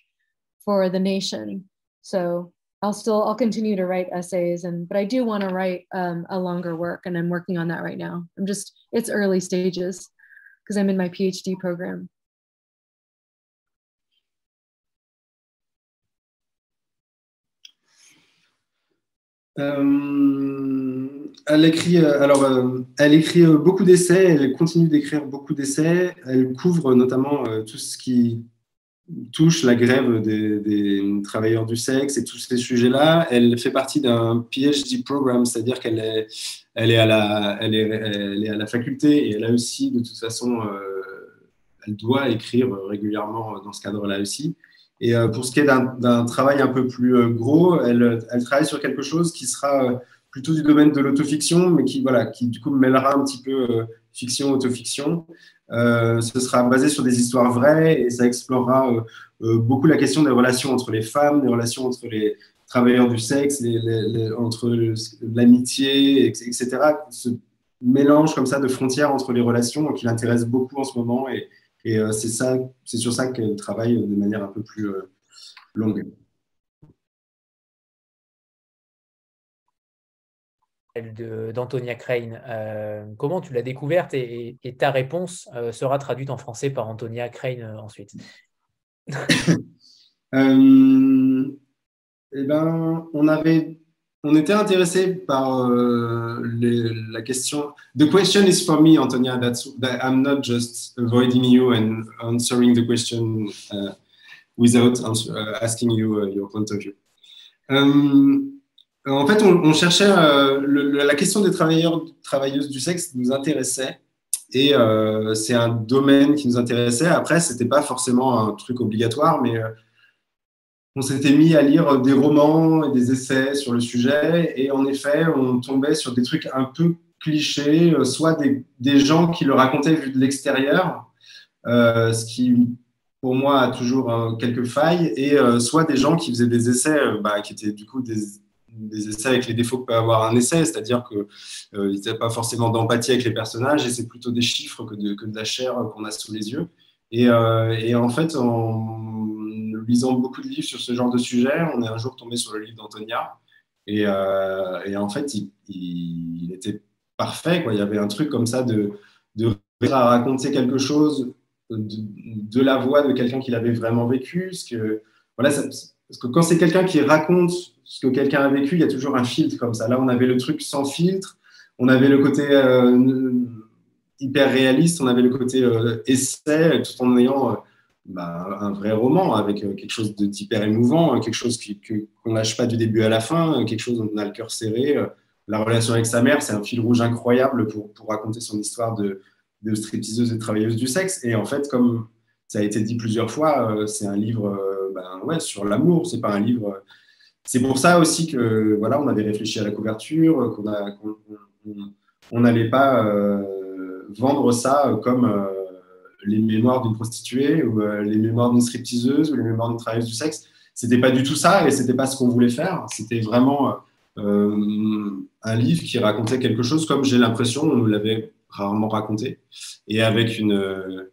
for 0.65 0.89
the 0.89 1.01
nation. 1.01 1.69
So 2.03 2.53
I'll 2.83 2.93
still 2.93 3.25
I'll 3.25 3.35
continue 3.35 3.77
to 3.77 3.87
write 3.87 4.09
essays 4.13 4.65
and 4.65 4.89
but 4.89 4.97
I 4.97 5.05
do 5.05 5.25
want 5.25 5.43
to 5.43 5.55
write 5.55 5.87
um, 5.95 6.27
a 6.31 6.39
longer 6.39 6.77
work 6.77 7.03
and 7.07 7.17
I'm 7.17 7.29
working 7.29 7.59
on 7.59 7.69
that 7.69 7.83
right 7.83 7.99
now. 7.99 8.25
I'm 8.39 8.47
just 8.47 8.73
it's 8.93 9.11
early 9.11 9.41
stages 9.41 10.09
because 10.63 10.77
I'm 10.77 10.91
in 10.91 10.97
my 10.97 11.09
PhD 11.09 11.59
program. 11.59 12.09
Euh, 19.59 21.09
elle 21.47 21.65
écrit, 21.65 21.99
euh, 21.99 22.21
alors, 22.21 22.45
euh, 22.45 22.81
elle 22.99 23.15
écrit 23.15 23.47
beaucoup 23.47 23.85
d'essais, 23.85 24.25
elle 24.25 24.53
continue 24.53 24.89
d'écrire 24.89 25.25
beaucoup 25.25 25.55
d'essais. 25.55 26.15
Elle 26.27 26.53
couvre 26.53 26.95
notamment 26.95 27.45
tout 27.65 27.79
ce 27.79 27.97
qui 27.97 28.45
touche 29.33 29.63
la 29.63 29.75
grève 29.75 30.21
des, 30.21 31.21
travailleurs 31.23 31.67
du 31.67 31.77
sexe 31.77 32.17
et 32.19 32.25
tous 32.25 32.39
ces 32.39 32.57
sujets-là. 32.57 33.27
Elle 33.31 33.59
fait 33.59 33.71
partie 33.71 34.01
d'un 34.01 34.45
PhD 34.51 35.05
programme, 35.05 35.45
c'est-à-dire 35.45 35.81
qu'elle 35.81 35.99
est, 35.99 36.27
elle 36.75 36.91
est, 36.91 36.99
à 36.99 37.07
la, 37.07 37.59
elle 37.61 37.75
est, 37.75 37.89
elle 37.89 38.45
est 38.45 38.51
à 38.51 38.57
la 38.57 38.67
faculté 38.67 39.29
et 39.29 39.35
elle 39.35 39.45
a 39.45 39.53
aussi, 39.53 39.91
de 39.91 39.99
toute 39.99 40.19
façon, 40.19 40.61
elle 41.87 41.97
doit 41.97 42.29
écrire 42.29 42.69
régulièrement 42.89 43.61
dans 43.61 43.73
ce 43.73 43.81
cadre-là 43.81 44.21
aussi. 44.21 44.57
Et 45.01 45.15
euh, 45.15 45.29
pour 45.29 45.45
ce 45.45 45.53
qui 45.53 45.61
est 45.61 45.67
d'un 45.67 46.25
travail 46.25 46.61
un 46.61 46.69
peu 46.69 46.87
plus 46.87 47.17
euh, 47.17 47.29
gros, 47.29 47.81
elle, 47.83 48.21
elle, 48.31 48.45
travaille 48.45 48.67
sur 48.67 48.81
quelque 48.81 49.03
chose 49.03 49.33
qui 49.33 49.47
sera 49.47 49.85
euh, 49.85 49.97
plutôt 50.31 50.55
du 50.55 50.63
domaine 50.63 50.93
de 50.93 51.01
l'autofiction, 51.01 51.69
mais 51.71 51.85
qui, 51.85 52.03
voilà, 52.03 52.27
qui 52.27 52.49
du 52.49 52.61
coup 52.61 52.71
mêlera 52.71 53.15
un 53.15 53.25
petit 53.25 53.43
peu 53.43 53.87
fiction, 54.17 54.51
autofiction. 54.51 55.27
Euh, 55.71 56.21
ce 56.21 56.41
sera 56.41 56.63
basé 56.63 56.89
sur 56.89 57.03
des 57.03 57.21
histoires 57.21 57.53
vraies 57.53 58.01
et 58.03 58.11
ça 58.11 58.25
explorera 58.27 58.91
beaucoup 59.41 59.87
la 59.87 59.97
question 59.97 60.23
des 60.23 60.31
relations 60.31 60.73
entre 60.73 60.91
les 60.91 61.03
femmes, 61.03 61.43
des 61.43 61.49
relations 61.49 61.87
entre 61.87 62.07
les 62.07 62.37
travailleurs 62.67 63.09
du 63.09 63.19
sexe, 63.19 63.63
entre 64.39 64.95
l'amitié, 65.21 66.27
etc. 66.27 66.79
mélange 67.83 68.35
comme 68.35 68.47
ça 68.47 68.59
de 68.59 68.69
frontières 68.69 69.13
entre 69.13 69.33
les 69.33 69.41
relations 69.41 69.93
qui 69.93 70.07
l'intéresse 70.07 70.47
beaucoup 70.47 70.81
en 70.81 70.85
ce 70.85 70.99
moment. 70.99 71.27
Et, 71.29 71.49
ça, 72.11 72.59
c'est 72.85 72.97
sur 72.97 73.13
ça 73.13 73.29
qu'elle 73.29 73.55
travaille 73.55 73.97
de 73.97 74.17
manière 74.17 74.43
un 74.43 74.49
peu 74.49 74.63
plus 74.63 74.91
longue. 75.75 76.05
d'Antonia 81.03 81.95
Crane. 81.95 82.41
comment 83.19 83.41
tu 83.41 83.53
l'as 83.53 83.63
découverte 83.63 84.15
et, 84.15 84.59
ta 84.79 84.91
réponse 84.91 85.49
sera 85.73 85.99
traduite 85.99 86.31
en 86.31 86.37
français 86.37 86.71
par 86.71 86.89
Antonia 86.89 87.29
Crane 87.29 87.65
ensuite? 87.79 88.13
eh 92.33 92.45
ben, 92.45 93.07
on 93.13 93.29
avait, 93.29 93.79
on 94.23 94.35
était 94.37 94.53
intéressé 94.53 95.15
par 95.15 95.71
euh, 95.71 96.43
la 97.11 97.23
question. 97.23 97.73
The 97.97 98.11
question 98.11 98.47
is 98.47 98.65
for 98.65 98.81
me, 98.83 98.99
Antonia. 98.99 99.39
That's 99.39 99.69
that 99.79 100.01
I'm 100.03 100.23
not 100.23 100.43
just 100.43 100.99
avoiding 100.99 101.45
you 101.45 101.73
and 101.73 102.05
answering 102.23 102.75
the 102.75 102.85
question 102.85 103.49
uh, 103.73 103.93
without 104.57 105.01
uh, 105.01 105.59
asking 105.63 105.93
you 105.93 106.21
uh, 106.21 106.29
your 106.29 106.49
point 106.49 106.71
of 106.71 106.79
view. 106.79 106.95
Um, 107.69 108.56
en 109.07 109.27
fait, 109.27 109.43
on, 109.43 109.73
cherchait 109.73 110.09
euh, 110.09 110.61
la 111.05 111.15
question 111.15 111.41
des 111.41 111.51
travailleurs, 111.51 112.03
travailleuses 112.23 112.69
du 112.69 112.81
sexe 112.81 113.15
nous 113.15 113.33
intéressait 113.33 114.01
et 114.53 114.75
euh, 114.75 115.35
c'est 115.35 115.55
un 115.55 115.69
domaine 115.69 116.35
qui 116.35 116.49
nous 116.49 116.57
intéressait. 116.57 117.07
Après, 117.07 117.41
c'était 117.41 117.67
pas 117.67 117.83
forcément 117.83 118.49
un 118.49 118.53
truc 118.53 118.81
obligatoire, 118.81 119.41
mais 119.43 119.61
on 120.97 121.03
s'était 121.03 121.33
mis 121.33 121.55
à 121.55 121.63
lire 121.63 122.01
des 122.01 122.15
romans 122.15 122.85
et 122.85 122.93
des 122.93 123.13
essais 123.13 123.55
sur 123.55 123.73
le 123.73 123.81
sujet, 123.81 124.55
et 124.57 124.71
en 124.71 124.87
effet, 124.87 125.27
on 125.27 125.61
tombait 125.61 125.95
sur 125.95 126.15
des 126.15 126.23
trucs 126.23 126.49
un 126.55 126.65
peu 126.65 126.95
clichés, 127.21 127.93
euh, 127.93 128.05
soit 128.05 128.39
des, 128.81 128.99
gens 129.01 129.31
qui 129.31 129.45
le 129.45 129.53
racontaient 129.53 129.95
vu 129.95 130.11
de 130.11 130.19
l'extérieur, 130.19 131.07
euh, 131.67 132.13
ce 132.13 132.25
qui 132.25 132.55
pour 133.21 133.35
moi 133.35 133.61
a 133.61 133.71
toujours 133.73 134.39
quelques 134.39 134.65
failles, 134.65 135.13
et 135.17 135.37
euh, 135.37 135.59
soit 135.59 135.85
des 135.85 135.97
gens 135.97 136.17
qui 136.17 136.31
faisaient 136.31 136.47
des 136.47 136.71
essais 136.71 136.99
bah, 137.23 137.41
qui 137.41 137.55
étaient 137.55 137.73
du 137.73 137.85
coup 137.85 138.01
des, 138.01 138.17
essais 138.93 139.29
avec 139.29 139.47
les 139.47 139.55
défauts 139.55 139.79
que 139.79 139.87
peut 139.87 139.95
avoir 139.95 140.25
un 140.31 140.37
essai, 140.37 140.65
c'est-à-dire 140.65 141.05
qu'ils 141.09 142.01
n'avaient 142.05 142.19
pas 142.19 142.31
forcément 142.31 142.71
d'empathie 142.71 143.13
avec 143.13 143.25
les 143.25 143.35
personnages, 143.35 143.87
et 143.87 143.91
c'est 143.91 144.09
plutôt 144.09 144.31
des 144.31 144.43
chiffres 144.43 144.85
que 144.85 144.95
de, 144.95 145.17
la 145.35 145.45
chair 145.45 145.75
qu'on 145.95 146.05
a 146.05 146.11
sous 146.11 146.33
les 146.33 146.51
yeux. 146.51 146.69
Et, 147.11 147.25
et 147.25 147.95
en 147.95 148.09
fait, 148.09 148.37
en 148.37 148.97
lisant 149.87 150.13
beaucoup 150.15 150.43
de 150.43 150.49
livres 150.49 150.67
sur 150.67 150.81
ce 150.81 150.95
genre 150.95 151.11
de 151.11 151.19
sujet, 151.19 151.63
on 151.75 151.83
est 151.83 151.89
un 151.89 151.97
jour 151.97 152.17
tombé 152.17 152.37
sur 152.37 152.53
le 152.55 152.61
livre 152.65 152.77
d'Antonia. 152.77 153.39
Et, 153.87 154.05
euh, 154.07 155.01
en 155.01 155.09
fait, 155.09 155.35
il, 155.69 156.53
était 156.53 156.83
parfait. 157.17 157.65
Il 157.71 157.77
y 157.77 157.81
avait 157.81 157.99
un 157.99 158.09
truc 158.09 158.29
comme 158.29 158.47
ça 158.47 158.63
de, 158.63 158.93
raconter 159.83 160.51
quelque 160.51 160.79
chose 160.79 161.35
de, 161.71 162.61
la 162.61 162.79
voix 162.79 163.07
de 163.07 163.13
quelqu'un 163.13 163.41
qui 163.41 163.51
l'avait 163.51 163.73
vraiment 163.73 164.07
vécu. 164.07 164.53
Parce 166.09 166.19
que 166.21 166.27
quand 166.29 166.43
c'est 166.43 166.59
quelqu'un 166.59 166.85
qui 166.85 167.01
raconte 167.01 167.53
ce 167.85 168.07
que 168.07 168.13
quelqu'un 168.13 168.43
a 168.43 168.49
vécu, 168.49 168.77
il 168.77 168.81
y 168.81 168.85
a 168.85 168.89
toujours 168.89 169.17
un 169.17 169.25
filtre 169.25 169.57
comme 169.59 169.75
ça. 169.75 169.89
Là, 169.89 170.01
on 170.01 170.09
avait 170.09 170.27
le 170.27 170.37
truc 170.37 170.63
sans 170.63 170.85
filtre. 170.85 171.39
On 171.79 171.89
avait 171.89 172.09
le 172.09 172.19
côté 172.19 172.47
euh, 172.51 173.33
hyper 174.21 174.53
réaliste. 174.53 175.01
On 175.01 175.07
avait 175.07 175.23
le 175.23 175.31
côté 175.31 175.63
euh, 175.63 176.03
essai, 176.07 176.83
tout 176.83 177.03
en 177.03 177.17
ayant 177.17 177.63
bah, 178.09 178.59
un 178.61 178.73
vrai 178.73 178.93
roman 178.93 179.35
avec 179.35 179.65
euh, 179.65 179.75
quelque 179.75 179.91
chose 179.91 180.15
d'hyper 180.15 180.63
émouvant, 180.63 181.17
euh, 181.17 181.21
quelque 181.21 181.35
chose 181.35 181.59
qu'on 182.23 182.31
ne 182.31 182.35
lâche 182.37 182.57
pas 182.57 182.67
du 182.67 182.77
début 182.77 183.03
à 183.03 183.09
la 183.09 183.21
fin, 183.21 183.61
euh, 183.61 183.65
quelque 183.65 183.81
chose 183.81 183.99
dont 183.99 184.09
on 184.15 184.17
a 184.17 184.25
le 184.25 184.31
cœur 184.31 184.51
serré. 184.51 184.97
La 185.49 185.63
relation 185.63 185.95
avec 185.95 186.07
sa 186.07 186.23
mère, 186.23 186.41
c'est 186.43 186.53
un 186.53 186.63
fil 186.63 186.81
rouge 186.81 187.01
incroyable 187.01 187.67
pour, 187.67 187.93
pour 187.93 188.09
raconter 188.09 188.41
son 188.41 188.59
histoire 188.59 188.95
de, 188.95 189.23
de 189.63 189.75
stripteaseuse 189.75 190.33
et 190.33 190.39
travailleuse 190.39 190.77
du 190.77 190.87
sexe. 190.87 191.25
Et 191.25 191.35
en 191.35 191.45
fait, 191.45 191.69
comme 191.69 192.07
ça 192.47 192.61
a 192.61 192.63
été 192.63 192.81
dit 192.81 192.97
plusieurs 192.97 193.31
fois, 193.31 193.87
c'est 193.87 194.07
un 194.07 194.17
livre 194.17 194.57
ben, 194.97 195.21
ouais, 195.25 195.39
sur 195.39 195.65
l'amour, 195.65 196.07
c'est 196.07 196.21
pas 196.21 196.33
un 196.33 196.41
livre. 196.41 196.83
C'est 197.45 197.61
pour 197.61 197.79
ça 197.79 198.01
aussi 198.01 198.27
que 198.27 198.75
voilà, 198.79 199.01
on 199.01 199.07
avait 199.07 199.23
réfléchi 199.23 199.61
à 199.61 199.65
la 199.65 199.71
couverture, 199.71 200.57
qu'on 202.31 202.41
n'allait 202.41 202.69
pas 202.69 203.07
vendre 204.19 204.51
ça 204.53 204.99
comme 205.05 205.49
les 206.27 206.39
mémoires 206.39 206.83
d'une 206.83 206.95
prostituée 206.95 207.63
ou 207.63 207.81
euh, 207.81 208.03
les 208.03 208.19
mémoires 208.19 208.51
d'une 208.51 208.61
stripteaseuse 208.61 209.31
ou 209.31 209.37
les 209.37 209.43
mémoires 209.43 209.69
d'une 209.69 209.79
travailleuse 209.79 210.07
du 210.07 210.15
sexe. 210.15 210.45
C'était 210.75 210.99
pas 210.99 211.11
du 211.11 211.23
tout 211.23 211.37
ça 211.37 211.67
et 211.67 211.71
c'était 211.71 211.95
pas 211.95 212.07
ce 212.07 212.17
qu'on 212.17 212.29
voulait 212.29 212.51
faire. 212.51 212.87
C'était 212.91 213.21
vraiment 213.21 213.77
euh, 214.19 215.11
un 215.43 215.57
livre 215.57 215.83
qui 215.83 215.99
racontait 215.99 216.39
quelque 216.39 216.63
chose 216.63 216.87
comme 216.87 217.05
j'ai 217.05 217.19
l'impression 217.19 217.63
on 217.63 217.77
nous 217.77 217.87
l'avait 217.87 218.33
rarement 218.49 218.89
raconté 218.89 219.39
et 219.89 220.03
avec 220.03 220.39
une 220.39 221.07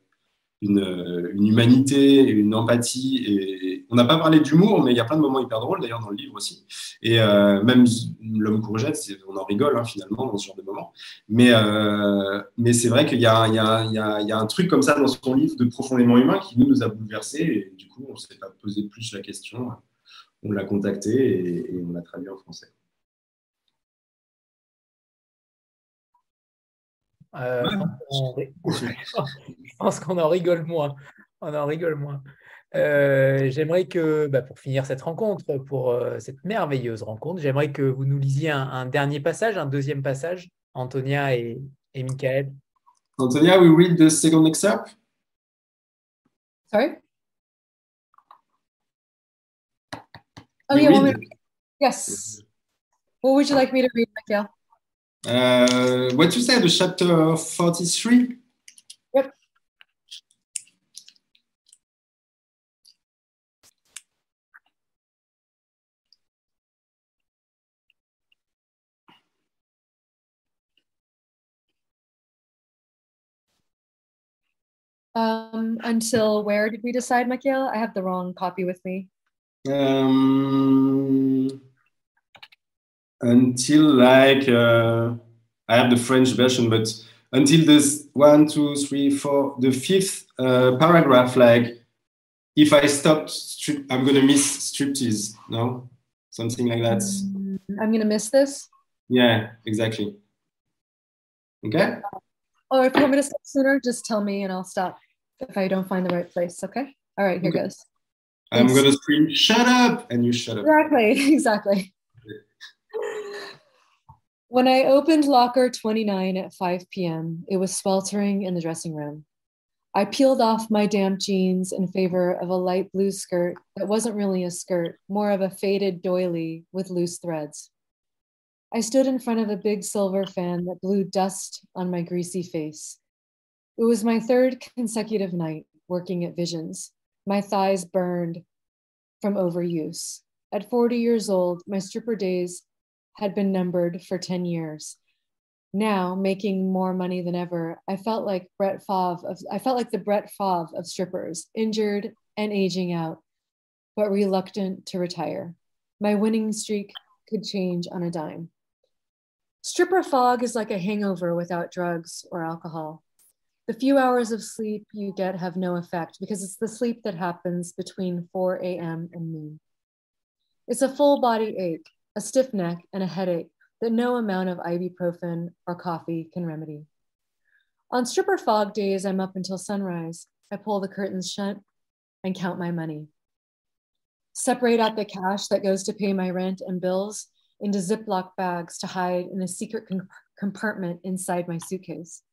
une, 0.64 1.32
humanité, 1.36 2.20
une 2.22 2.56
empathie. 2.56 3.24
Et 3.28 3.86
on 3.90 3.96
n'a 3.96 4.06
pas 4.06 4.18
parlé 4.18 4.40
d'humour, 4.40 4.84
mais 4.84 4.92
il 4.92 4.98
y 4.98 5.00
a 5.00 5.06
plein 5.06 5.18
de 5.18 5.22
moments 5.22 5.40
hyper 5.40 5.60
drôles 5.60 5.82
d'ailleurs 5.82 6.00
dans 6.00 6.10
le 6.10 6.16
livre 6.16 6.36
aussi. 6.36 6.66
Et 7.02 7.20
euh, 7.20 7.62
même 7.64 7.86
l'homme 8.22 8.62
courgette, 8.62 8.98
on 9.28 9.38
en 9.38 9.44
rigole 9.44 9.78
hein, 9.78 9.84
finalement 9.84 10.26
dans 10.26 10.38
ce 10.38 10.48
genre 10.48 10.56
de 10.56 10.62
moments. 10.62 10.94
Mais, 11.30 11.52
euh, 11.54 12.42
c'est 12.72 12.90
vrai 12.90 13.06
qu'il 13.06 13.20
y, 13.20 13.26
a 13.26 13.44
un 13.44 14.46
truc 14.48 14.70
comme 14.70 14.82
ça 14.82 14.98
dans 15.00 15.08
son 15.08 15.34
livre 15.34 15.56
de 15.58 15.66
profondément 15.66 16.18
humain 16.18 16.40
qui 16.40 16.58
nous, 16.58 16.68
nous 16.68 16.84
a 16.84 16.88
bouleversés. 16.88 17.72
Et 17.72 17.76
du 17.78 17.88
coup, 17.88 18.06
on 18.10 18.14
ne 18.14 18.18
s'est 18.18 18.38
pas 18.40 18.54
posé 18.62 18.84
plus 18.84 19.14
la 19.14 19.22
question. 19.22 19.70
On 20.44 20.52
l'a 20.52 20.64
contacté 20.64 21.74
et 21.74 21.84
on 21.88 21.94
l'a 21.94 22.02
traduit 22.02 22.30
en 22.30 22.38
français. 22.38 22.68
Euh, 27.36 27.64
je 28.66 29.76
pense 29.78 30.00
qu'on 30.00 30.18
en 30.18 30.30
rigole 30.30 30.64
moins. 30.64 30.96
On 31.42 31.54
en 31.54 31.66
rigole 31.66 31.96
moins. 31.96 32.24
Euh, 32.76 33.52
j'aimerais 33.52 33.86
que, 33.86 34.28
bah, 34.28 34.42
pour 34.42 34.60
finir 34.60 34.86
cette 34.86 35.02
rencontre, 35.02 35.58
pour 35.58 35.92
euh, 35.92 36.18
cette 36.20 36.44
merveilleuse 36.44 37.04
rencontre, 37.04 37.40
j'aimerais 37.42 37.72
que 37.72 37.84
vous 37.84 38.06
nous 38.06 38.18
lisiez 38.18 38.50
un, 38.50 38.86
dernier 38.88 39.20
passage, 39.20 39.58
un 39.58 39.68
deuxième 39.68 40.02
passage, 40.02 40.50
Antonia 40.74 41.36
et, 41.36 41.62
et 41.94 42.04
Michael. 42.04 42.52
Antonia, 43.20 43.60
we 43.60 43.70
read 43.70 43.98
the 43.98 44.10
second 44.10 44.48
excerpt. 44.48 44.98
Sorry? 46.72 46.96
Oh, 50.70 50.76
yeah, 50.76 51.14
yes. 51.80 52.42
What 53.22 53.34
would 53.34 53.48
you 53.48 53.56
like 53.56 53.72
me 53.72 53.84
to 53.84 53.90
read, 53.94 54.10
Michael? 54.16 54.50
Uh, 55.26 56.12
what 56.16 56.36
you 56.36 56.42
said, 56.42 56.62
the 56.62 56.70
chapter 56.70 57.38
43? 57.38 58.36
Yep. 59.14 59.32
Um, 75.16 75.78
until 75.84 76.44
where 76.44 76.70
did 76.70 76.82
we 76.84 76.92
decide, 76.92 77.30
Michael? 77.30 77.70
I 77.74 77.78
have 77.78 77.94
the 77.94 78.04
wrong 78.04 78.34
copy 78.34 78.66
with 78.66 78.84
me. 78.84 79.08
Um, 79.72 81.62
until 83.24 83.84
like 83.84 84.48
uh, 84.48 85.14
I 85.68 85.78
have 85.78 85.90
the 85.90 85.98
French 85.98 86.30
version, 86.34 86.70
but 86.70 86.94
until 87.32 87.66
this 87.66 88.08
one, 88.14 88.48
two, 88.48 88.76
three, 88.76 89.10
four, 89.10 89.56
the 89.60 89.72
fifth 89.72 90.28
uh, 90.38 90.76
paragraph, 90.78 91.36
like 91.36 91.78
if 92.56 92.72
I 92.74 92.86
stop, 92.86 93.30
strip, 93.30 93.86
I'm 93.90 94.06
gonna 94.06 94.22
miss 94.22 94.72
striptease. 94.72 95.34
No, 95.50 95.90
something 96.30 96.68
like 96.68 96.84
that. 96.84 97.00
Mm, 97.00 97.60
I'm 97.82 97.92
gonna 97.92 98.06
miss 98.06 98.30
this. 98.30 98.70
Yeah, 99.10 99.52
exactly. 99.66 100.16
Okay. 101.66 101.98
Or 102.70 102.80
oh, 102.80 102.84
if 102.84 102.96
you 102.96 103.02
want 103.02 103.12
me 103.12 103.18
to 103.18 103.24
stop 103.24 103.42
sooner, 103.44 103.80
just 103.84 104.06
tell 104.06 104.24
me 104.24 104.44
and 104.44 104.52
I'll 104.52 104.64
stop 104.64 104.98
if 105.40 105.58
I 105.58 105.68
don't 105.68 105.88
find 105.88 106.06
the 106.06 106.16
right 106.16 106.30
place. 106.32 106.64
Okay. 106.64 106.94
All 107.18 107.26
right, 107.26 107.42
here 107.42 107.52
okay. 107.52 107.60
goes. 107.64 107.78
I'm 108.52 108.68
Thanks. 108.68 108.82
gonna 108.82 108.92
scream, 108.94 109.34
"Shut 109.34 109.68
up!" 109.68 110.12
and 110.12 110.26
you 110.26 110.32
shut 110.32 110.58
up. 110.58 110.66
Exactly. 110.66 111.34
Exactly. 111.34 111.93
When 114.54 114.68
I 114.68 114.84
opened 114.84 115.26
locker 115.26 115.68
29 115.68 116.38
at 116.38 116.54
5 116.54 116.88
p.m., 116.92 117.44
it 117.48 117.58
was 117.58 117.76
sweltering 117.76 118.44
in 118.44 118.54
the 118.54 118.62
dressing 118.62 118.94
room. 118.94 119.26
I 119.96 120.06
peeled 120.06 120.42
off 120.42 120.70
my 120.70 120.86
damp 120.86 121.20
jeans 121.20 121.72
in 121.72 121.88
favor 121.88 122.34
of 122.34 122.50
a 122.50 122.56
light 122.56 122.92
blue 122.92 123.10
skirt 123.10 123.56
that 123.76 123.88
wasn't 123.88 124.16
really 124.16 124.44
a 124.44 124.52
skirt, 124.52 125.00
more 125.10 125.32
of 125.32 125.42
a 125.42 125.50
faded 125.50 126.04
doily 126.04 126.66
with 126.72 126.92
loose 126.92 127.18
threads. 127.18 127.72
I 128.72 128.82
stood 128.82 129.08
in 129.08 129.18
front 129.18 129.40
of 129.40 129.50
a 129.50 129.58
big 129.58 129.84
silver 129.84 130.28
fan 130.28 130.66
that 130.66 130.82
blew 130.84 131.04
dust 131.04 131.66
on 131.76 131.90
my 131.90 132.04
greasy 132.04 132.44
face. 132.44 133.00
It 133.80 133.86
was 133.86 134.04
my 134.04 134.20
third 134.20 134.64
consecutive 134.78 135.34
night 135.34 135.66
working 135.88 136.26
at 136.26 136.36
Visions. 136.36 136.92
My 137.26 137.42
thighs 137.42 137.86
burned 137.86 138.44
from 139.20 139.34
overuse. 139.34 140.20
At 140.54 140.70
40 140.70 140.98
years 140.98 141.28
old, 141.28 141.64
my 141.66 141.80
stripper 141.80 142.16
days 142.16 142.62
had 143.16 143.36
been 143.36 143.52
numbered 143.52 144.02
for 144.04 144.18
10 144.18 144.46
years. 144.46 144.98
Now, 145.74 146.14
making 146.14 146.72
more 146.72 146.94
money 146.94 147.22
than 147.22 147.36
ever, 147.36 147.82
I 147.90 147.98
felt 147.98 148.26
like 148.26 148.52
Brett 148.58 148.84
Favre 148.86 149.28
of, 149.28 149.40
I 149.52 149.58
felt 149.60 149.78
like 149.78 149.90
the 149.90 149.98
Brett 149.98 150.30
Favre 150.38 150.70
of 150.76 150.86
strippers, 150.86 151.48
injured 151.56 152.14
and 152.38 152.54
aging 152.54 152.94
out, 152.94 153.20
but 153.96 154.12
reluctant 154.12 154.86
to 154.88 155.00
retire. 155.00 155.56
My 156.00 156.16
winning 156.16 156.52
streak 156.52 156.94
could 157.28 157.44
change 157.44 157.88
on 157.92 158.04
a 158.04 158.12
dime. 158.12 158.50
Stripper 159.62 160.04
fog 160.04 160.44
is 160.44 160.56
like 160.56 160.72
a 160.72 160.78
hangover 160.78 161.34
without 161.34 161.72
drugs 161.72 162.26
or 162.32 162.44
alcohol. 162.44 163.02
The 163.66 163.74
few 163.74 163.98
hours 163.98 164.32
of 164.34 164.44
sleep 164.44 164.86
you 164.92 165.14
get 165.16 165.40
have 165.40 165.56
no 165.56 165.78
effect 165.78 166.18
because 166.20 166.44
it's 166.44 166.58
the 166.58 166.68
sleep 166.68 167.02
that 167.04 167.16
happens 167.16 167.72
between 167.72 168.28
4 168.34 168.58
a.m. 168.62 169.10
and 169.14 169.32
noon. 169.32 169.60
It's 170.68 170.82
a 170.82 170.94
full 170.94 171.22
body 171.22 171.56
ache, 171.58 171.88
a 172.16 172.22
stiff 172.22 172.54
neck, 172.54 172.80
and 172.94 173.02
a 173.02 173.08
headache 173.08 173.50
that 173.82 173.92
no 173.92 174.16
amount 174.16 174.50
of 174.50 174.60
ibuprofen 174.60 175.50
or 175.68 175.76
coffee 175.76 176.30
can 176.34 176.46
remedy. 176.46 176.86
On 177.92 178.06
stripper 178.06 178.38
fog 178.38 178.74
days, 178.74 179.06
I'm 179.06 179.20
up 179.20 179.36
until 179.36 179.58
sunrise. 179.58 180.28
I 180.52 180.58
pull 180.58 180.80
the 180.80 180.88
curtains 180.88 181.32
shut 181.32 181.58
and 182.24 182.36
count 182.36 182.60
my 182.60 182.72
money. 182.72 183.08
Separate 184.34 184.80
out 184.80 184.96
the 184.96 185.06
cash 185.06 185.48
that 185.48 185.64
goes 185.64 185.84
to 185.84 185.94
pay 185.94 186.14
my 186.14 186.30
rent 186.30 186.62
and 186.66 186.82
bills 186.82 187.28
into 187.60 187.80
Ziploc 187.80 188.32
bags 188.36 188.78
to 188.80 188.88
hide 188.88 189.26
in 189.32 189.42
a 189.42 189.48
secret 189.48 189.86
com- 189.88 190.08
compartment 190.40 191.02
inside 191.04 191.48
my 191.48 191.58
suitcase. 191.58 192.24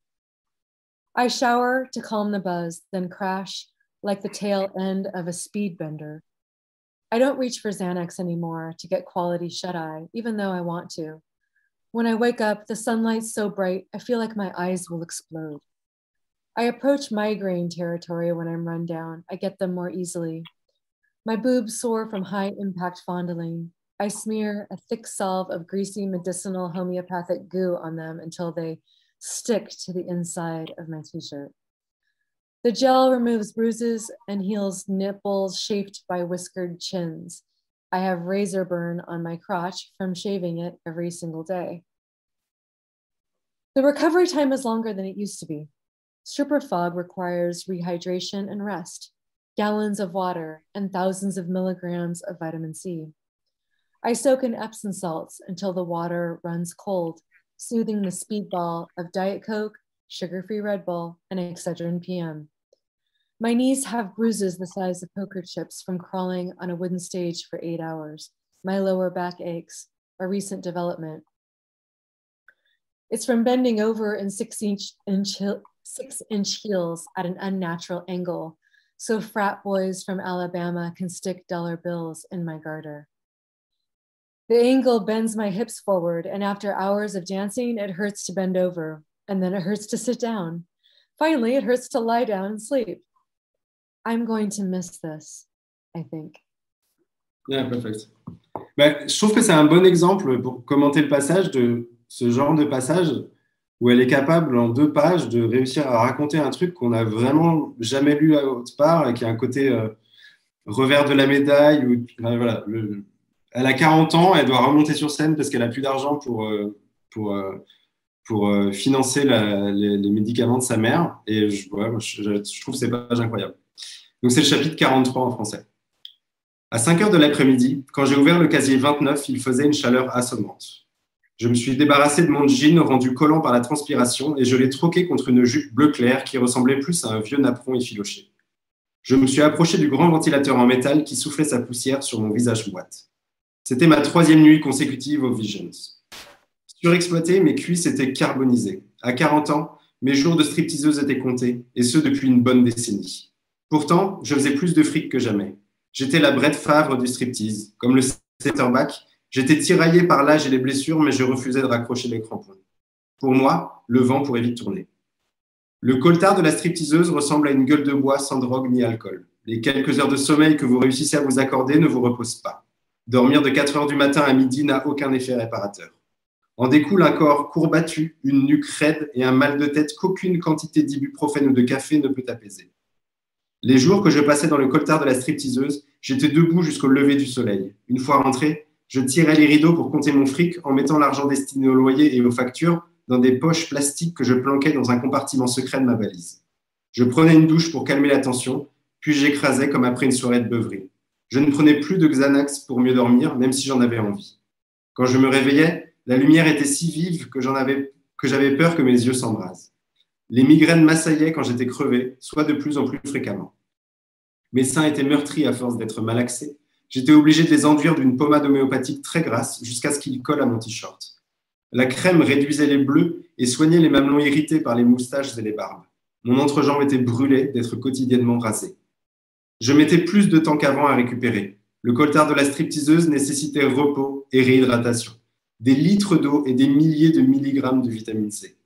I 1.14 1.28
shower 1.28 1.88
to 1.92 2.00
calm 2.00 2.32
the 2.32 2.38
buzz, 2.38 2.82
then 2.92 3.08
crash 3.08 3.66
like 4.02 4.22
the 4.22 4.28
tail 4.28 4.68
end 4.78 5.08
of 5.14 5.28
a 5.28 5.32
speed 5.32 5.76
bender. 5.76 6.22
I 7.12 7.18
don't 7.18 7.38
reach 7.38 7.58
for 7.58 7.70
Xanax 7.70 8.20
anymore 8.20 8.74
to 8.78 8.86
get 8.86 9.04
quality 9.04 9.48
shut 9.48 9.74
eye, 9.74 10.08
even 10.12 10.36
though 10.36 10.52
I 10.52 10.60
want 10.60 10.90
to. 10.90 11.20
When 11.92 12.06
I 12.06 12.14
wake 12.14 12.40
up, 12.40 12.66
the 12.66 12.76
sunlight's 12.76 13.34
so 13.34 13.50
bright, 13.50 13.86
I 13.92 13.98
feel 13.98 14.20
like 14.20 14.36
my 14.36 14.52
eyes 14.56 14.88
will 14.88 15.02
explode. 15.02 15.60
I 16.56 16.64
approach 16.64 17.10
migraine 17.10 17.68
territory 17.68 18.32
when 18.32 18.46
I'm 18.46 18.66
run 18.66 18.86
down. 18.86 19.24
I 19.30 19.36
get 19.36 19.58
them 19.58 19.74
more 19.74 19.90
easily. 19.90 20.44
My 21.26 21.34
boobs 21.34 21.80
sore 21.80 22.08
from 22.08 22.22
high 22.22 22.52
impact 22.58 23.02
fondling. 23.04 23.72
I 23.98 24.08
smear 24.08 24.68
a 24.70 24.76
thick 24.76 25.06
salve 25.06 25.50
of 25.50 25.66
greasy 25.66 26.06
medicinal 26.06 26.68
homeopathic 26.68 27.48
goo 27.48 27.76
on 27.76 27.96
them 27.96 28.20
until 28.20 28.52
they 28.52 28.78
stick 29.18 29.68
to 29.84 29.92
the 29.92 30.06
inside 30.08 30.72
of 30.78 30.88
my 30.88 31.02
t 31.04 31.20
shirt. 31.20 31.52
The 32.62 32.72
gel 32.72 33.10
removes 33.10 33.52
bruises 33.52 34.10
and 34.28 34.42
heals 34.42 34.86
nipples 34.86 35.58
shaped 35.58 36.02
by 36.06 36.24
whiskered 36.24 36.78
chins. 36.78 37.42
I 37.90 38.00
have 38.00 38.20
razor 38.20 38.66
burn 38.66 39.00
on 39.08 39.22
my 39.22 39.36
crotch 39.36 39.90
from 39.96 40.14
shaving 40.14 40.58
it 40.58 40.78
every 40.86 41.10
single 41.10 41.42
day. 41.42 41.84
The 43.74 43.82
recovery 43.82 44.26
time 44.26 44.52
is 44.52 44.66
longer 44.66 44.92
than 44.92 45.06
it 45.06 45.16
used 45.16 45.40
to 45.40 45.46
be. 45.46 45.68
Stripper 46.22 46.60
fog 46.60 46.96
requires 46.96 47.64
rehydration 47.64 48.52
and 48.52 48.62
rest, 48.62 49.10
gallons 49.56 49.98
of 49.98 50.12
water, 50.12 50.62
and 50.74 50.92
thousands 50.92 51.38
of 51.38 51.48
milligrams 51.48 52.20
of 52.20 52.38
vitamin 52.38 52.74
C. 52.74 53.06
I 54.04 54.12
soak 54.12 54.44
in 54.44 54.54
Epsom 54.54 54.92
salts 54.92 55.40
until 55.48 55.72
the 55.72 55.82
water 55.82 56.40
runs 56.44 56.74
cold, 56.74 57.20
soothing 57.56 58.02
the 58.02 58.08
speedball 58.08 58.88
of 58.98 59.12
Diet 59.12 59.42
Coke, 59.46 59.78
sugar 60.08 60.42
free 60.42 60.60
Red 60.60 60.84
Bull, 60.84 61.18
and 61.30 61.40
Excedrin 61.40 62.02
PM. 62.02 62.49
My 63.42 63.54
knees 63.54 63.86
have 63.86 64.14
bruises 64.14 64.58
the 64.58 64.66
size 64.66 65.02
of 65.02 65.08
poker 65.16 65.40
chips 65.40 65.82
from 65.82 65.96
crawling 65.96 66.52
on 66.58 66.68
a 66.68 66.76
wooden 66.76 66.98
stage 66.98 67.46
for 67.48 67.58
eight 67.62 67.80
hours. 67.80 68.32
My 68.62 68.80
lower 68.80 69.08
back 69.08 69.40
aches, 69.40 69.88
a 70.20 70.28
recent 70.28 70.62
development. 70.62 71.24
It's 73.08 73.24
from 73.24 73.42
bending 73.42 73.80
over 73.80 74.14
in 74.14 74.28
six 74.28 74.60
inch, 74.60 74.92
inch, 75.06 75.40
six 75.82 76.22
inch 76.30 76.60
heels 76.60 77.08
at 77.16 77.24
an 77.24 77.38
unnatural 77.40 78.04
angle, 78.08 78.58
so 78.98 79.22
frat 79.22 79.64
boys 79.64 80.04
from 80.04 80.20
Alabama 80.20 80.92
can 80.94 81.08
stick 81.08 81.46
dollar 81.46 81.78
bills 81.78 82.26
in 82.30 82.44
my 82.44 82.58
garter. 82.58 83.08
The 84.50 84.60
angle 84.60 85.00
bends 85.00 85.34
my 85.34 85.48
hips 85.48 85.80
forward, 85.80 86.26
and 86.26 86.44
after 86.44 86.74
hours 86.74 87.14
of 87.14 87.24
dancing, 87.24 87.78
it 87.78 87.92
hurts 87.92 88.26
to 88.26 88.34
bend 88.34 88.58
over, 88.58 89.02
and 89.26 89.42
then 89.42 89.54
it 89.54 89.62
hurts 89.62 89.86
to 89.86 89.96
sit 89.96 90.20
down. 90.20 90.66
Finally, 91.18 91.56
it 91.56 91.64
hurts 91.64 91.88
to 91.88 92.00
lie 92.00 92.24
down 92.24 92.44
and 92.44 92.60
sleep. 92.60 93.02
I'm 94.04 94.24
going 94.24 94.50
to 94.50 94.62
miss 94.64 94.98
this, 94.98 95.46
I 95.94 96.02
think. 96.02 96.42
Yeah, 97.48 97.68
perfect. 97.68 98.08
Bah, 98.76 99.06
je 99.06 99.18
trouve 99.18 99.34
que 99.34 99.42
c'est 99.42 99.52
un 99.52 99.64
bon 99.64 99.84
exemple 99.84 100.40
pour 100.40 100.64
commenter 100.64 101.02
le 101.02 101.08
passage 101.08 101.50
de 101.50 101.90
ce 102.08 102.30
genre 102.30 102.54
de 102.54 102.64
passage 102.64 103.12
où 103.80 103.90
elle 103.90 104.00
est 104.00 104.06
capable 104.06 104.58
en 104.58 104.68
deux 104.68 104.92
pages 104.92 105.28
de 105.28 105.42
réussir 105.42 105.86
à 105.86 106.00
raconter 106.00 106.38
un 106.38 106.50
truc 106.50 106.74
qu'on 106.74 106.90
n'a 106.90 107.04
vraiment 107.04 107.74
jamais 107.80 108.18
lu 108.18 108.36
à 108.36 108.44
autre 108.44 108.76
part 108.76 109.08
et 109.08 109.14
qui 109.14 109.24
a 109.24 109.28
un 109.28 109.36
côté 109.36 109.68
euh, 109.68 109.88
revers 110.66 111.06
de 111.06 111.14
la 111.14 111.26
médaille. 111.26 112.04
Elle 113.52 113.66
a 113.66 113.72
40 113.72 114.14
ans, 114.14 114.34
elle 114.34 114.46
doit 114.46 114.64
remonter 114.66 114.94
sur 114.94 115.10
scène 115.10 115.34
parce 115.34 115.48
qu'elle 115.48 115.62
a 115.62 115.68
plus 115.68 115.82
d'argent 115.82 116.16
pour, 116.16 116.44
euh, 116.44 116.78
pour, 117.10 117.34
euh, 117.34 117.56
pour 118.26 118.54
financer 118.72 119.24
les, 119.24 120.10
médicaments 120.10 120.58
de 120.58 120.62
sa 120.62 120.76
mère. 120.76 121.18
Et 121.26 121.50
je, 121.50 121.68
je 121.68 122.60
trouve 122.60 122.74
ces 122.74 122.90
pages 122.90 123.20
incroyables. 123.20 123.56
Donc 124.22 124.32
c'est 124.32 124.40
le 124.40 124.46
chapitre 124.46 124.76
43 124.76 125.22
en 125.22 125.30
français. 125.30 125.66
À 126.70 126.78
5 126.78 127.00
heures 127.02 127.10
de 127.10 127.16
l'après-midi, 127.16 127.84
quand 127.92 128.04
j'ai 128.04 128.16
ouvert 128.16 128.38
le 128.38 128.46
casier 128.46 128.76
29, 128.76 129.28
il 129.28 129.40
faisait 129.40 129.64
une 129.64 129.72
chaleur 129.72 130.14
assommante. 130.16 130.86
Je 131.36 131.48
me 131.48 131.54
suis 131.54 131.76
débarrassé 131.76 132.22
de 132.22 132.28
mon 132.28 132.46
jean 132.46 132.78
rendu 132.80 133.14
collant 133.14 133.40
par 133.40 133.52
la 133.52 133.60
transpiration 133.60 134.36
et 134.36 134.44
je 134.44 134.56
l'ai 134.56 134.68
troqué 134.68 135.08
contre 135.08 135.30
une 135.30 135.44
jupe 135.44 135.74
bleu 135.74 135.88
clair 135.88 136.22
qui 136.22 136.36
ressemblait 136.36 136.78
plus 136.78 137.04
à 137.04 137.12
un 137.12 137.20
vieux 137.20 137.38
napperon 137.38 137.74
effiloché. 137.74 138.30
Je 139.02 139.16
me 139.16 139.26
suis 139.26 139.40
approché 139.40 139.78
du 139.78 139.88
grand 139.88 140.10
ventilateur 140.10 140.58
en 140.58 140.66
métal 140.66 141.04
qui 141.04 141.16
soufflait 141.16 141.44
sa 141.44 141.60
poussière 141.60 142.02
sur 142.02 142.20
mon 142.20 142.30
visage 142.30 142.70
moite. 142.70 143.06
C'était 143.64 143.86
ma 143.86 144.02
troisième 144.02 144.42
nuit 144.42 144.60
consécutive 144.60 145.24
aux 145.24 145.32
Visions. 145.32 145.70
Surexploité, 146.66 147.40
mes 147.40 147.54
cuisses 147.54 147.86
étaient 147.86 148.12
carbonisées. 148.12 148.84
À 149.00 149.14
40 149.14 149.50
ans, 149.50 149.78
mes 150.02 150.14
jours 150.14 150.36
de 150.36 150.42
stripteaseuse 150.42 150.98
étaient 150.98 151.18
comptés, 151.18 151.64
et 151.74 151.82
ce 151.82 151.98
depuis 151.98 152.28
une 152.28 152.42
bonne 152.42 152.64
décennie. 152.64 153.29
Pourtant, 153.70 154.18
je 154.24 154.34
faisais 154.34 154.54
plus 154.56 154.74
de 154.74 154.82
fric 154.82 155.10
que 155.10 155.20
jamais. 155.20 155.56
J'étais 155.92 156.18
la 156.18 156.32
Brett 156.32 156.56
Favre 156.56 156.98
du 156.98 157.06
striptease. 157.06 157.72
Comme 157.78 157.94
le 157.94 158.02
centerback, 158.42 158.92
j'étais 159.30 159.58
tiraillé 159.60 160.02
par 160.02 160.24
l'âge 160.24 160.44
et 160.44 160.50
les 160.50 160.58
blessures, 160.58 160.98
mais 160.98 161.12
je 161.12 161.22
refusais 161.22 161.62
de 161.62 161.66
raccrocher 161.66 162.08
les 162.08 162.20
crampons. 162.20 162.58
Pour 163.20 163.32
moi, 163.32 163.84
le 163.86 164.00
vent 164.00 164.22
pourrait 164.22 164.40
vite 164.40 164.58
tourner. 164.58 164.88
Le 165.80 165.96
coltard 165.96 166.34
de 166.34 166.42
la 166.42 166.50
stripteaseuse 166.50 167.10
ressemble 167.10 167.46
à 167.46 167.52
une 167.52 167.64
gueule 167.64 167.84
de 167.84 167.92
bois 167.92 168.18
sans 168.18 168.40
drogue 168.40 168.68
ni 168.68 168.82
alcool. 168.82 169.28
Les 169.46 169.60
quelques 169.60 170.00
heures 170.00 170.08
de 170.08 170.16
sommeil 170.16 170.56
que 170.56 170.66
vous 170.66 170.80
réussissez 170.80 171.16
à 171.16 171.20
vous 171.20 171.38
accorder 171.38 171.78
ne 171.78 171.86
vous 171.86 172.00
reposent 172.00 172.42
pas. 172.42 172.66
Dormir 173.06 173.40
de 173.40 173.50
4 173.50 173.76
heures 173.76 173.86
du 173.86 173.94
matin 173.94 174.22
à 174.22 174.32
midi 174.32 174.64
n'a 174.64 174.84
aucun 174.84 175.12
effet 175.12 175.36
réparateur. 175.36 175.90
En 176.56 176.66
découle 176.66 177.04
un 177.04 177.12
corps 177.12 177.50
courbattu, 177.50 178.18
une 178.24 178.46
nuque 178.46 178.66
raide 178.66 179.10
et 179.14 179.22
un 179.22 179.32
mal 179.32 179.58
de 179.58 179.66
tête 179.66 179.92
qu'aucune 179.96 180.40
quantité 180.40 180.82
d'ibuprofène 180.82 181.48
ou 181.48 181.52
de 181.52 181.62
café 181.62 182.00
ne 182.00 182.08
peut 182.08 182.24
apaiser. 182.26 182.72
Les 183.62 183.76
jours 183.76 184.02
que 184.02 184.08
je 184.08 184.20
passais 184.20 184.48
dans 184.48 184.56
le 184.56 184.68
coltard 184.68 185.00
de 185.00 185.04
la 185.04 185.12
stripteaseuse, 185.12 185.84
j'étais 186.00 186.28
debout 186.28 186.62
jusqu'au 186.62 186.88
lever 186.88 187.16
du 187.16 187.26
soleil. 187.26 187.74
Une 187.88 187.98
fois 187.98 188.22
rentré, 188.22 188.66
je 188.88 189.00
tirais 189.00 189.34
les 189.34 189.44
rideaux 189.44 189.74
pour 189.74 189.90
compter 189.90 190.12
mon 190.12 190.24
fric 190.24 190.56
en 190.64 190.72
mettant 190.72 190.98
l'argent 190.98 191.26
destiné 191.26 191.68
au 191.68 191.74
loyer 191.74 192.16
et 192.16 192.24
aux 192.24 192.30
factures 192.30 192.82
dans 193.06 193.18
des 193.18 193.32
poches 193.32 193.68
plastiques 193.68 194.16
que 194.16 194.24
je 194.24 194.32
planquais 194.32 194.72
dans 194.72 194.90
un 194.90 194.98
compartiment 194.98 195.46
secret 195.46 195.78
de 195.78 195.84
ma 195.84 195.94
valise. 195.94 196.42
Je 196.92 197.04
prenais 197.04 197.34
une 197.34 197.46
douche 197.46 197.70
pour 197.70 197.84
calmer 197.84 198.08
la 198.08 198.18
tension, 198.18 198.66
puis 199.00 199.12
j'écrasais 199.12 199.68
comme 199.68 199.84
après 199.84 200.06
une 200.06 200.12
soirée 200.12 200.40
de 200.40 200.48
beuverie. 200.48 200.88
Je 201.28 201.38
ne 201.38 201.50
prenais 201.50 201.80
plus 201.80 201.98
de 201.98 202.08
Xanax 202.08 202.60
pour 202.60 202.80
mieux 202.80 202.94
dormir, 202.94 203.36
même 203.36 203.52
si 203.52 203.66
j'en 203.68 203.82
avais 203.82 203.98
envie. 203.98 204.38
Quand 204.94 205.04
je 205.04 205.18
me 205.18 205.28
réveillais, 205.28 205.94
la 206.06 206.16
lumière 206.16 206.48
était 206.48 206.64
si 206.64 206.90
vive 206.90 207.28
que 207.28 207.40
j'avais 207.40 208.56
peur 208.56 208.74
que 208.74 208.82
mes 208.82 208.92
yeux 208.92 209.12
s'embrasent. 209.12 209.72
Les 210.32 210.44
migraines 210.44 210.84
m'assaillaient 210.84 211.32
quand 211.32 211.42
j'étais 211.42 211.66
crevé, 211.66 212.16
soit 212.20 212.44
de 212.44 212.52
plus 212.52 212.78
en 212.78 212.84
plus 212.86 213.00
fréquemment. 213.04 213.56
Mes 214.52 214.62
seins 214.62 214.84
étaient 214.84 215.02
meurtris 215.02 215.44
à 215.44 215.52
force 215.52 215.76
d'être 215.76 216.02
malaxés. 216.02 216.56
J'étais 216.88 217.10
obligé 217.10 217.42
de 217.42 217.50
les 217.50 217.66
enduire 217.66 217.96
d'une 217.96 218.16
pommade 218.16 218.46
homéopathique 218.46 219.02
très 219.02 219.22
grasse 219.22 219.60
jusqu'à 219.64 219.90
ce 219.90 219.98
qu'ils 219.98 220.22
collent 220.22 220.42
à 220.42 220.46
mon 220.46 220.60
t-shirt. 220.60 221.16
La 221.72 221.86
crème 221.86 222.22
réduisait 222.22 222.68
les 222.68 222.78
bleus 222.78 223.24
et 223.38 223.46
soignait 223.46 223.80
les 223.80 223.88
mamelons 223.88 224.20
irrités 224.20 224.60
par 224.60 224.76
les 224.76 224.84
moustaches 224.84 225.36
et 225.36 225.42
les 225.42 225.52
barbes. 225.52 225.82
Mon 226.22 226.38
entrejambe 226.38 226.82
était 226.82 226.98
brûlée 226.98 227.48
d'être 227.48 227.74
quotidiennement 227.74 228.38
rasé. 228.38 228.76
Je 229.60 229.72
mettais 229.72 229.98
plus 229.98 230.28
de 230.28 230.38
temps 230.38 230.56
qu'avant 230.56 230.86
à 230.86 230.94
récupérer. 230.94 231.58
Le 231.82 231.92
coltard 231.92 232.28
de 232.28 232.34
la 232.34 232.44
stripteaseuse 232.44 233.08
nécessitait 233.08 233.64
repos 233.64 234.28
et 234.30 234.42
réhydratation, 234.42 235.12
des 235.58 235.74
litres 235.74 236.16
d'eau 236.16 236.44
et 236.46 236.54
des 236.54 236.68
milliers 236.68 237.10
de 237.10 237.20
milligrammes 237.20 237.82
de 237.82 237.90
vitamine 237.90 238.30
C. 238.30 238.59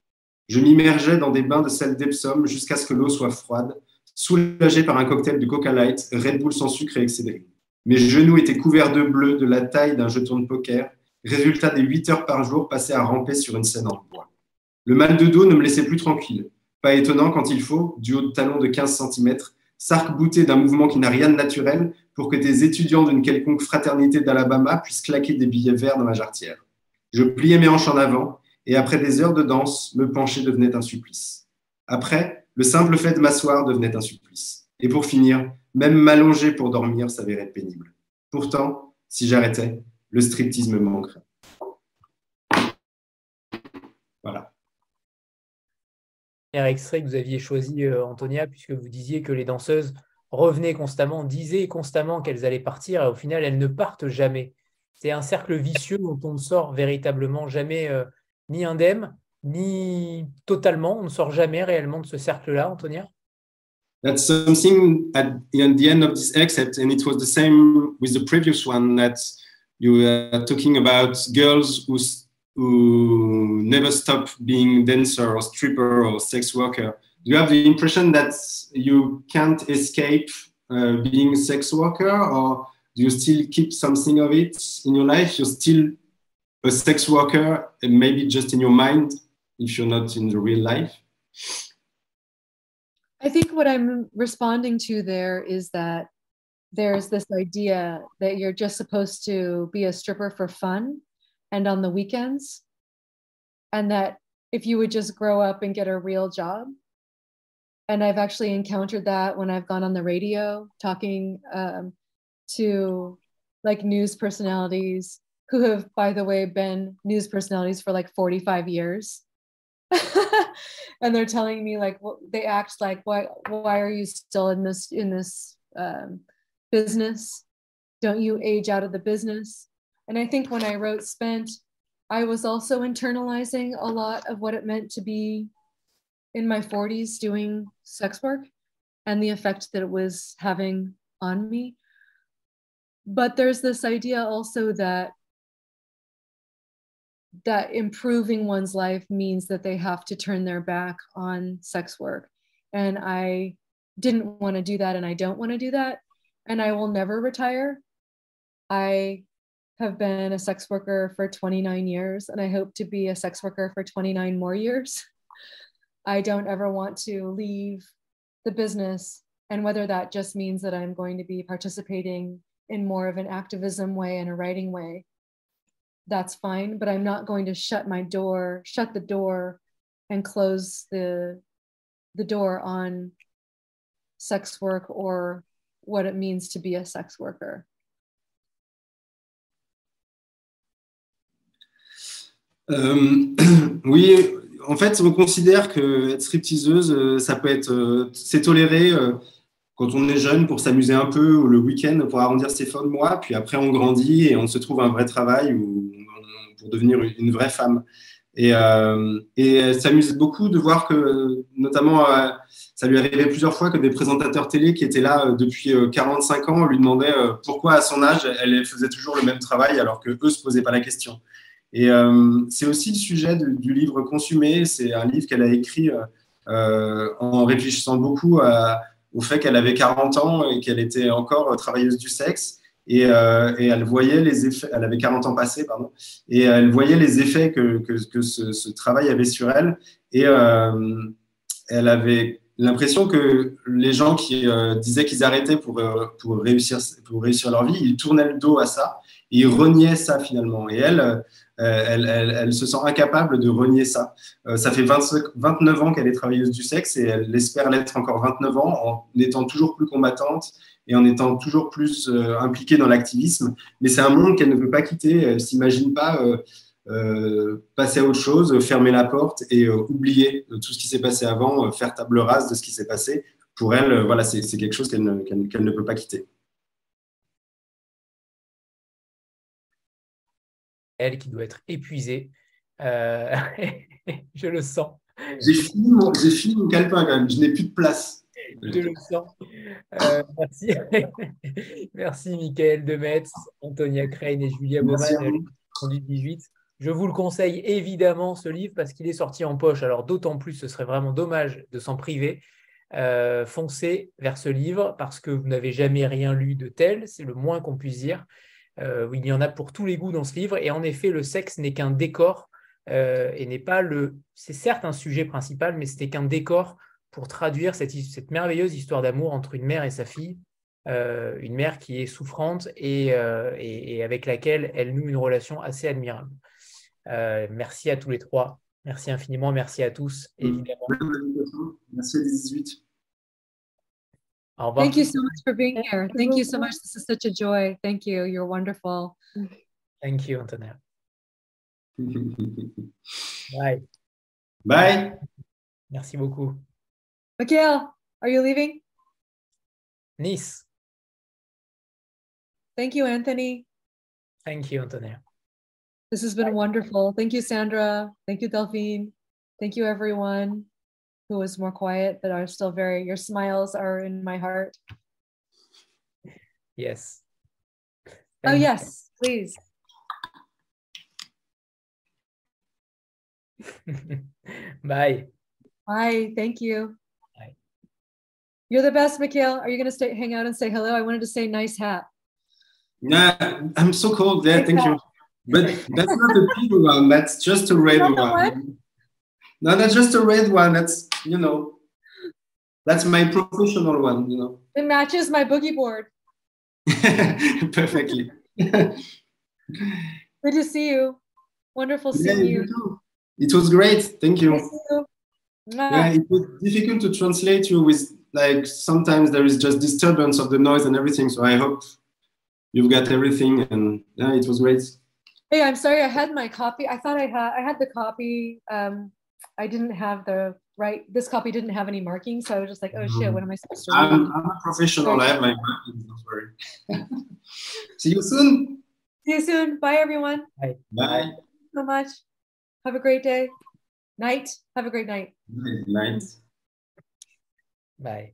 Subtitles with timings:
[0.48, 3.74] Je m'immergeais dans des bains de sel d'Epsom jusqu'à ce que l'eau soit froide,
[4.14, 7.38] soulagé par un cocktail de Coca Light, Red Bull sans sucre et Excedrin.
[7.86, 10.90] Mes genoux étaient couverts de bleu de la taille d'un jeton de poker,
[11.24, 14.30] résultat des 8 heures par jour passées à ramper sur une scène en bois.
[14.84, 16.50] Le mal de dos ne me laissait plus tranquille.
[16.82, 19.36] Pas étonnant quand il faut, du haut de talon de 15 cm,
[19.78, 24.20] s'arc-bouter d'un mouvement qui n'a rien de naturel pour que des étudiants d'une quelconque fraternité
[24.20, 26.64] d'Alabama puissent claquer des billets verts dans ma jarretière.
[27.12, 30.74] Je pliais mes hanches en avant et après des heures de danse, me pencher devenait
[30.74, 31.48] un supplice.
[31.86, 34.68] Après, le simple fait de m'asseoir devenait un supplice.
[34.80, 37.94] Et pour finir, même m'allonger pour dormir s'avérait pénible.
[38.30, 41.22] Pourtant, si j'arrêtais, le striptease me manquerait.
[44.22, 44.52] Voilà.
[46.54, 49.92] Un extrait que vous aviez choisi, euh, Antonia, puisque vous disiez que les danseuses
[50.30, 54.54] revenaient constamment, disaient constamment qu'elles allaient partir, et au final, elles ne partent jamais.
[54.94, 58.04] C'est un cercle vicieux dont on ne sort véritablement jamais euh,
[58.48, 60.98] ni indemne, ni totalement.
[60.98, 63.08] On ne sort jamais réellement de ce cercle-là, Antonia
[64.02, 68.22] That's something at the end of this excerpt, and it was the same with the
[68.26, 69.16] previous one that
[69.78, 71.96] you were talking about girls who,
[72.54, 76.98] who never stop being dancer or stripper or sex worker.
[77.24, 78.34] Do you have the impression that
[78.72, 80.28] you can't escape
[80.68, 84.54] uh, being sex worker, or do you still keep something of it
[84.84, 85.38] in your life?
[85.38, 85.92] You're still
[86.64, 89.12] a sex worker, maybe just in your mind,
[89.58, 90.96] if you're not in the real life?
[93.20, 96.08] I think what I'm responding to there is that
[96.72, 101.00] there's this idea that you're just supposed to be a stripper for fun
[101.52, 102.62] and on the weekends.
[103.72, 104.18] And that
[104.52, 106.68] if you would just grow up and get a real job.
[107.88, 111.92] And I've actually encountered that when I've gone on the radio talking um,
[112.56, 113.18] to
[113.62, 115.20] like news personalities
[115.50, 119.22] who have, by the way, been news personalities for like 45 years.
[121.00, 124.64] and they're telling me like what they act like why why are you still in
[124.64, 126.20] this in this um,
[126.72, 127.44] business?
[128.00, 129.68] Don't you age out of the business?
[130.08, 131.50] And i think when i wrote spent
[132.10, 135.46] i was also internalizing a lot of what it meant to be
[136.34, 138.40] in my 40s doing sex work
[139.06, 141.76] and the effect that it was having on me.
[143.06, 145.12] But there's this idea also that
[147.44, 152.28] that improving one's life means that they have to turn their back on sex work.
[152.72, 153.56] And I
[153.98, 155.98] didn't want to do that, and I don't want to do that.
[156.46, 157.80] And I will never retire.
[158.68, 159.24] I
[159.78, 163.42] have been a sex worker for 29 years, and I hope to be a sex
[163.42, 165.04] worker for 29 more years.
[166.06, 167.84] I don't ever want to leave
[168.44, 169.22] the business.
[169.50, 173.26] And whether that just means that I'm going to be participating in more of an
[173.26, 175.04] activism way and a writing way,
[176.06, 179.60] that's fine but i'm not going to shut my door shut the door
[180.10, 181.40] and close the
[182.14, 183.10] the door on
[184.18, 185.44] sex work or
[185.82, 187.66] what it means to be a sex worker.
[192.70, 193.34] Euh,
[193.84, 194.16] oui
[194.66, 199.12] en fait on considère que être stripteaseuse euh, ça peut être euh, c'est toléré euh,
[199.76, 202.82] quand on est jeune pour s'amuser un peu ou le week-end pour arrondir ses fins
[202.82, 205.90] de mois, puis après on grandit et on se trouve un vrai travail ou
[206.58, 207.82] pour devenir une vraie femme.
[208.36, 209.62] Et, euh, et
[210.16, 212.30] beaucoup de voir que, notamment, euh,
[212.74, 216.48] ça lui arrivait plusieurs fois que des présentateurs télé qui étaient là euh, depuis 45
[216.48, 217.14] ans lui demandaient
[217.44, 220.62] pourquoi à son âge elle faisait toujours le même travail alors que eux se posaient
[220.62, 221.20] pas la question.
[221.72, 221.88] Et
[222.50, 224.64] c'est aussi le sujet du livre Consumé.
[224.64, 225.90] C'est un livre qu'elle a écrit
[226.46, 228.80] en réfléchissant beaucoup à,
[229.14, 232.58] au fait qu'elle avait 40 ans et qu'elle était encore travailleuse du sexe.
[232.86, 235.90] Et, euh, et, elle voyait les effets, elle avait 40 ans passés, pardon,
[236.28, 239.78] et elle voyait les effets que, que, ce, travail avait sur elle.
[240.12, 241.00] Et euh,
[241.70, 246.78] elle avait l'impression que les gens qui euh, disaient qu'ils arrêtaient pour, euh, pour, réussir,
[247.04, 249.00] pour réussir leur vie, ils tournaient le dos à ça
[249.30, 250.68] et ils reniaient ça finalement.
[250.68, 251.24] Et elle,
[251.60, 254.14] euh, elle, se sent incapable de renier ça.
[254.48, 258.20] Euh, ça fait 29 ans qu'elle est travailleuse du sexe et elle espère l'être encore
[258.22, 260.52] 29 ans en étant toujours plus combattante
[260.88, 263.54] et en étant toujours plus euh, impliquée dans l'activisme.
[263.80, 265.22] Mais c'est un monde qu'elle ne veut pas quitter.
[265.22, 266.20] Elle s'imagine pas
[267.76, 271.72] passer à autre chose, fermer la porte et oublier tout ce qui s'est passé avant,
[271.72, 273.24] faire table rase de ce qui s'est passé.
[273.56, 276.26] Pour elle, voilà, c'est quelque chose qu'elle ne peut pas quitter.
[280.98, 282.30] Elle qui doit être épuisée.
[282.80, 283.34] Euh,
[284.34, 284.92] je le sens.
[285.40, 288.24] J'ai fini, mon, fini mon calepin quand même, je n'ai plus de place.
[288.62, 289.30] Je le sens.
[290.02, 290.72] Euh, merci.
[291.94, 293.30] merci Michael Demetz,
[293.60, 296.50] Antonia Crane et Julia Baumann, conduite 18.
[296.80, 299.82] Je vous le conseille évidemment ce livre parce qu'il est sorti en poche.
[299.82, 302.42] Alors d'autant plus, ce serait vraiment dommage de s'en priver.
[302.94, 307.24] Euh, foncez vers ce livre parce que vous n'avez jamais rien lu de tel, c'est
[307.24, 308.24] le moins qu'on puisse dire.
[308.80, 310.56] Euh, il y en a pour tous les goûts dans ce livre.
[310.58, 312.50] Et en effet, le sexe n'est qu'un décor
[312.90, 314.16] euh, et n'est pas le.
[314.34, 316.76] C'est certes un sujet principal, mais c'était qu'un décor
[317.10, 320.36] pour traduire cette, cette merveilleuse histoire d'amour entre une mère et sa fille,
[320.88, 325.60] euh, une mère qui est souffrante et, et, et, avec laquelle elle noue une relation
[325.60, 326.30] assez admirable.
[327.06, 328.58] Merci à tous les trois.
[328.84, 329.52] Merci infiniment.
[329.52, 330.88] Merci à tous, évidemment.
[331.92, 332.83] Merci les 18.
[334.58, 334.84] Au revoir.
[334.84, 336.08] Thank you so much for being here.
[336.16, 336.72] Thank you so much.
[336.82, 337.76] This is such a joy.
[337.82, 338.22] Thank you.
[338.24, 339.16] You're wonderful.
[340.00, 340.76] Thank you, Antonia.
[341.98, 343.82] Bye.
[344.64, 345.12] Bye.
[345.90, 346.56] Merci beaucoup.
[347.38, 348.80] Mikhail, are you leaving?
[350.18, 350.64] Nice.
[352.76, 353.66] Thank you, Anthony.
[354.44, 355.20] Thank you, Antonia.
[356.12, 357.12] This has been wonderful.
[357.16, 358.10] Thank you, Sandra.
[358.26, 359.12] Thank you, Delphine.
[359.58, 360.66] Thank you, everyone
[361.28, 364.76] who was more quiet, but are still very, your smiles are in my heart.
[366.76, 367.20] Yes.
[368.08, 368.12] Oh,
[368.44, 369.56] Thank- yes, please.
[374.84, 375.26] Bye.
[375.86, 376.32] Bye.
[376.36, 376.96] Thank you.
[377.38, 377.54] Bye.
[378.68, 379.54] You're the best, Mikhail.
[379.54, 380.94] Are you going to stay, hang out and say hello?
[380.94, 382.04] I wanted to say nice hat.
[383.00, 383.34] Nah,
[383.76, 384.46] I'm so cold.
[384.46, 384.98] Yeah, thank you.
[385.46, 387.08] But that's not the pink one.
[387.08, 388.78] That's just a red Not one.
[389.60, 390.72] No, that's just a red one.
[390.72, 391.74] That's you know,
[392.86, 394.30] that's my professional one.
[394.30, 396.06] You know, It matches my boogie board.
[397.72, 398.30] perfectly.
[398.58, 401.18] Good to see you.
[401.74, 402.66] Wonderful Yeah, seeing you you.
[402.66, 403.00] too.
[403.38, 404.02] It was great.
[404.20, 404.54] Thank you.
[404.90, 405.06] You.
[405.66, 410.50] Yeah, it was difficult to translate you with like sometimes there is just disturbance of
[410.50, 411.28] the noise and everything.
[411.30, 411.82] So I hope
[412.72, 414.82] you've got everything and yeah, it was great.
[415.50, 416.02] Hey, I'm sorry.
[416.02, 416.86] I had my copy.
[416.88, 417.52] I thought I had.
[417.58, 418.60] I had the copy.
[418.70, 419.10] Um,
[419.58, 421.04] I didn't have the right.
[421.12, 423.32] This copy didn't have any markings, so I was just like, oh shit, mm.
[423.32, 423.98] what am I supposed to read?
[423.98, 425.20] I'm, I'm a professional.
[425.20, 427.24] I have my markings, don't worry.
[427.98, 428.82] See you soon.
[429.26, 429.78] See you soon.
[429.80, 430.44] Bye, everyone.
[430.60, 430.76] Bye.
[430.92, 431.30] Bye.
[431.74, 432.08] so much.
[432.84, 433.48] Have a great day.
[434.18, 434.50] Night.
[434.76, 435.34] Have a great night.
[435.48, 436.22] Night.
[437.98, 438.32] Bye.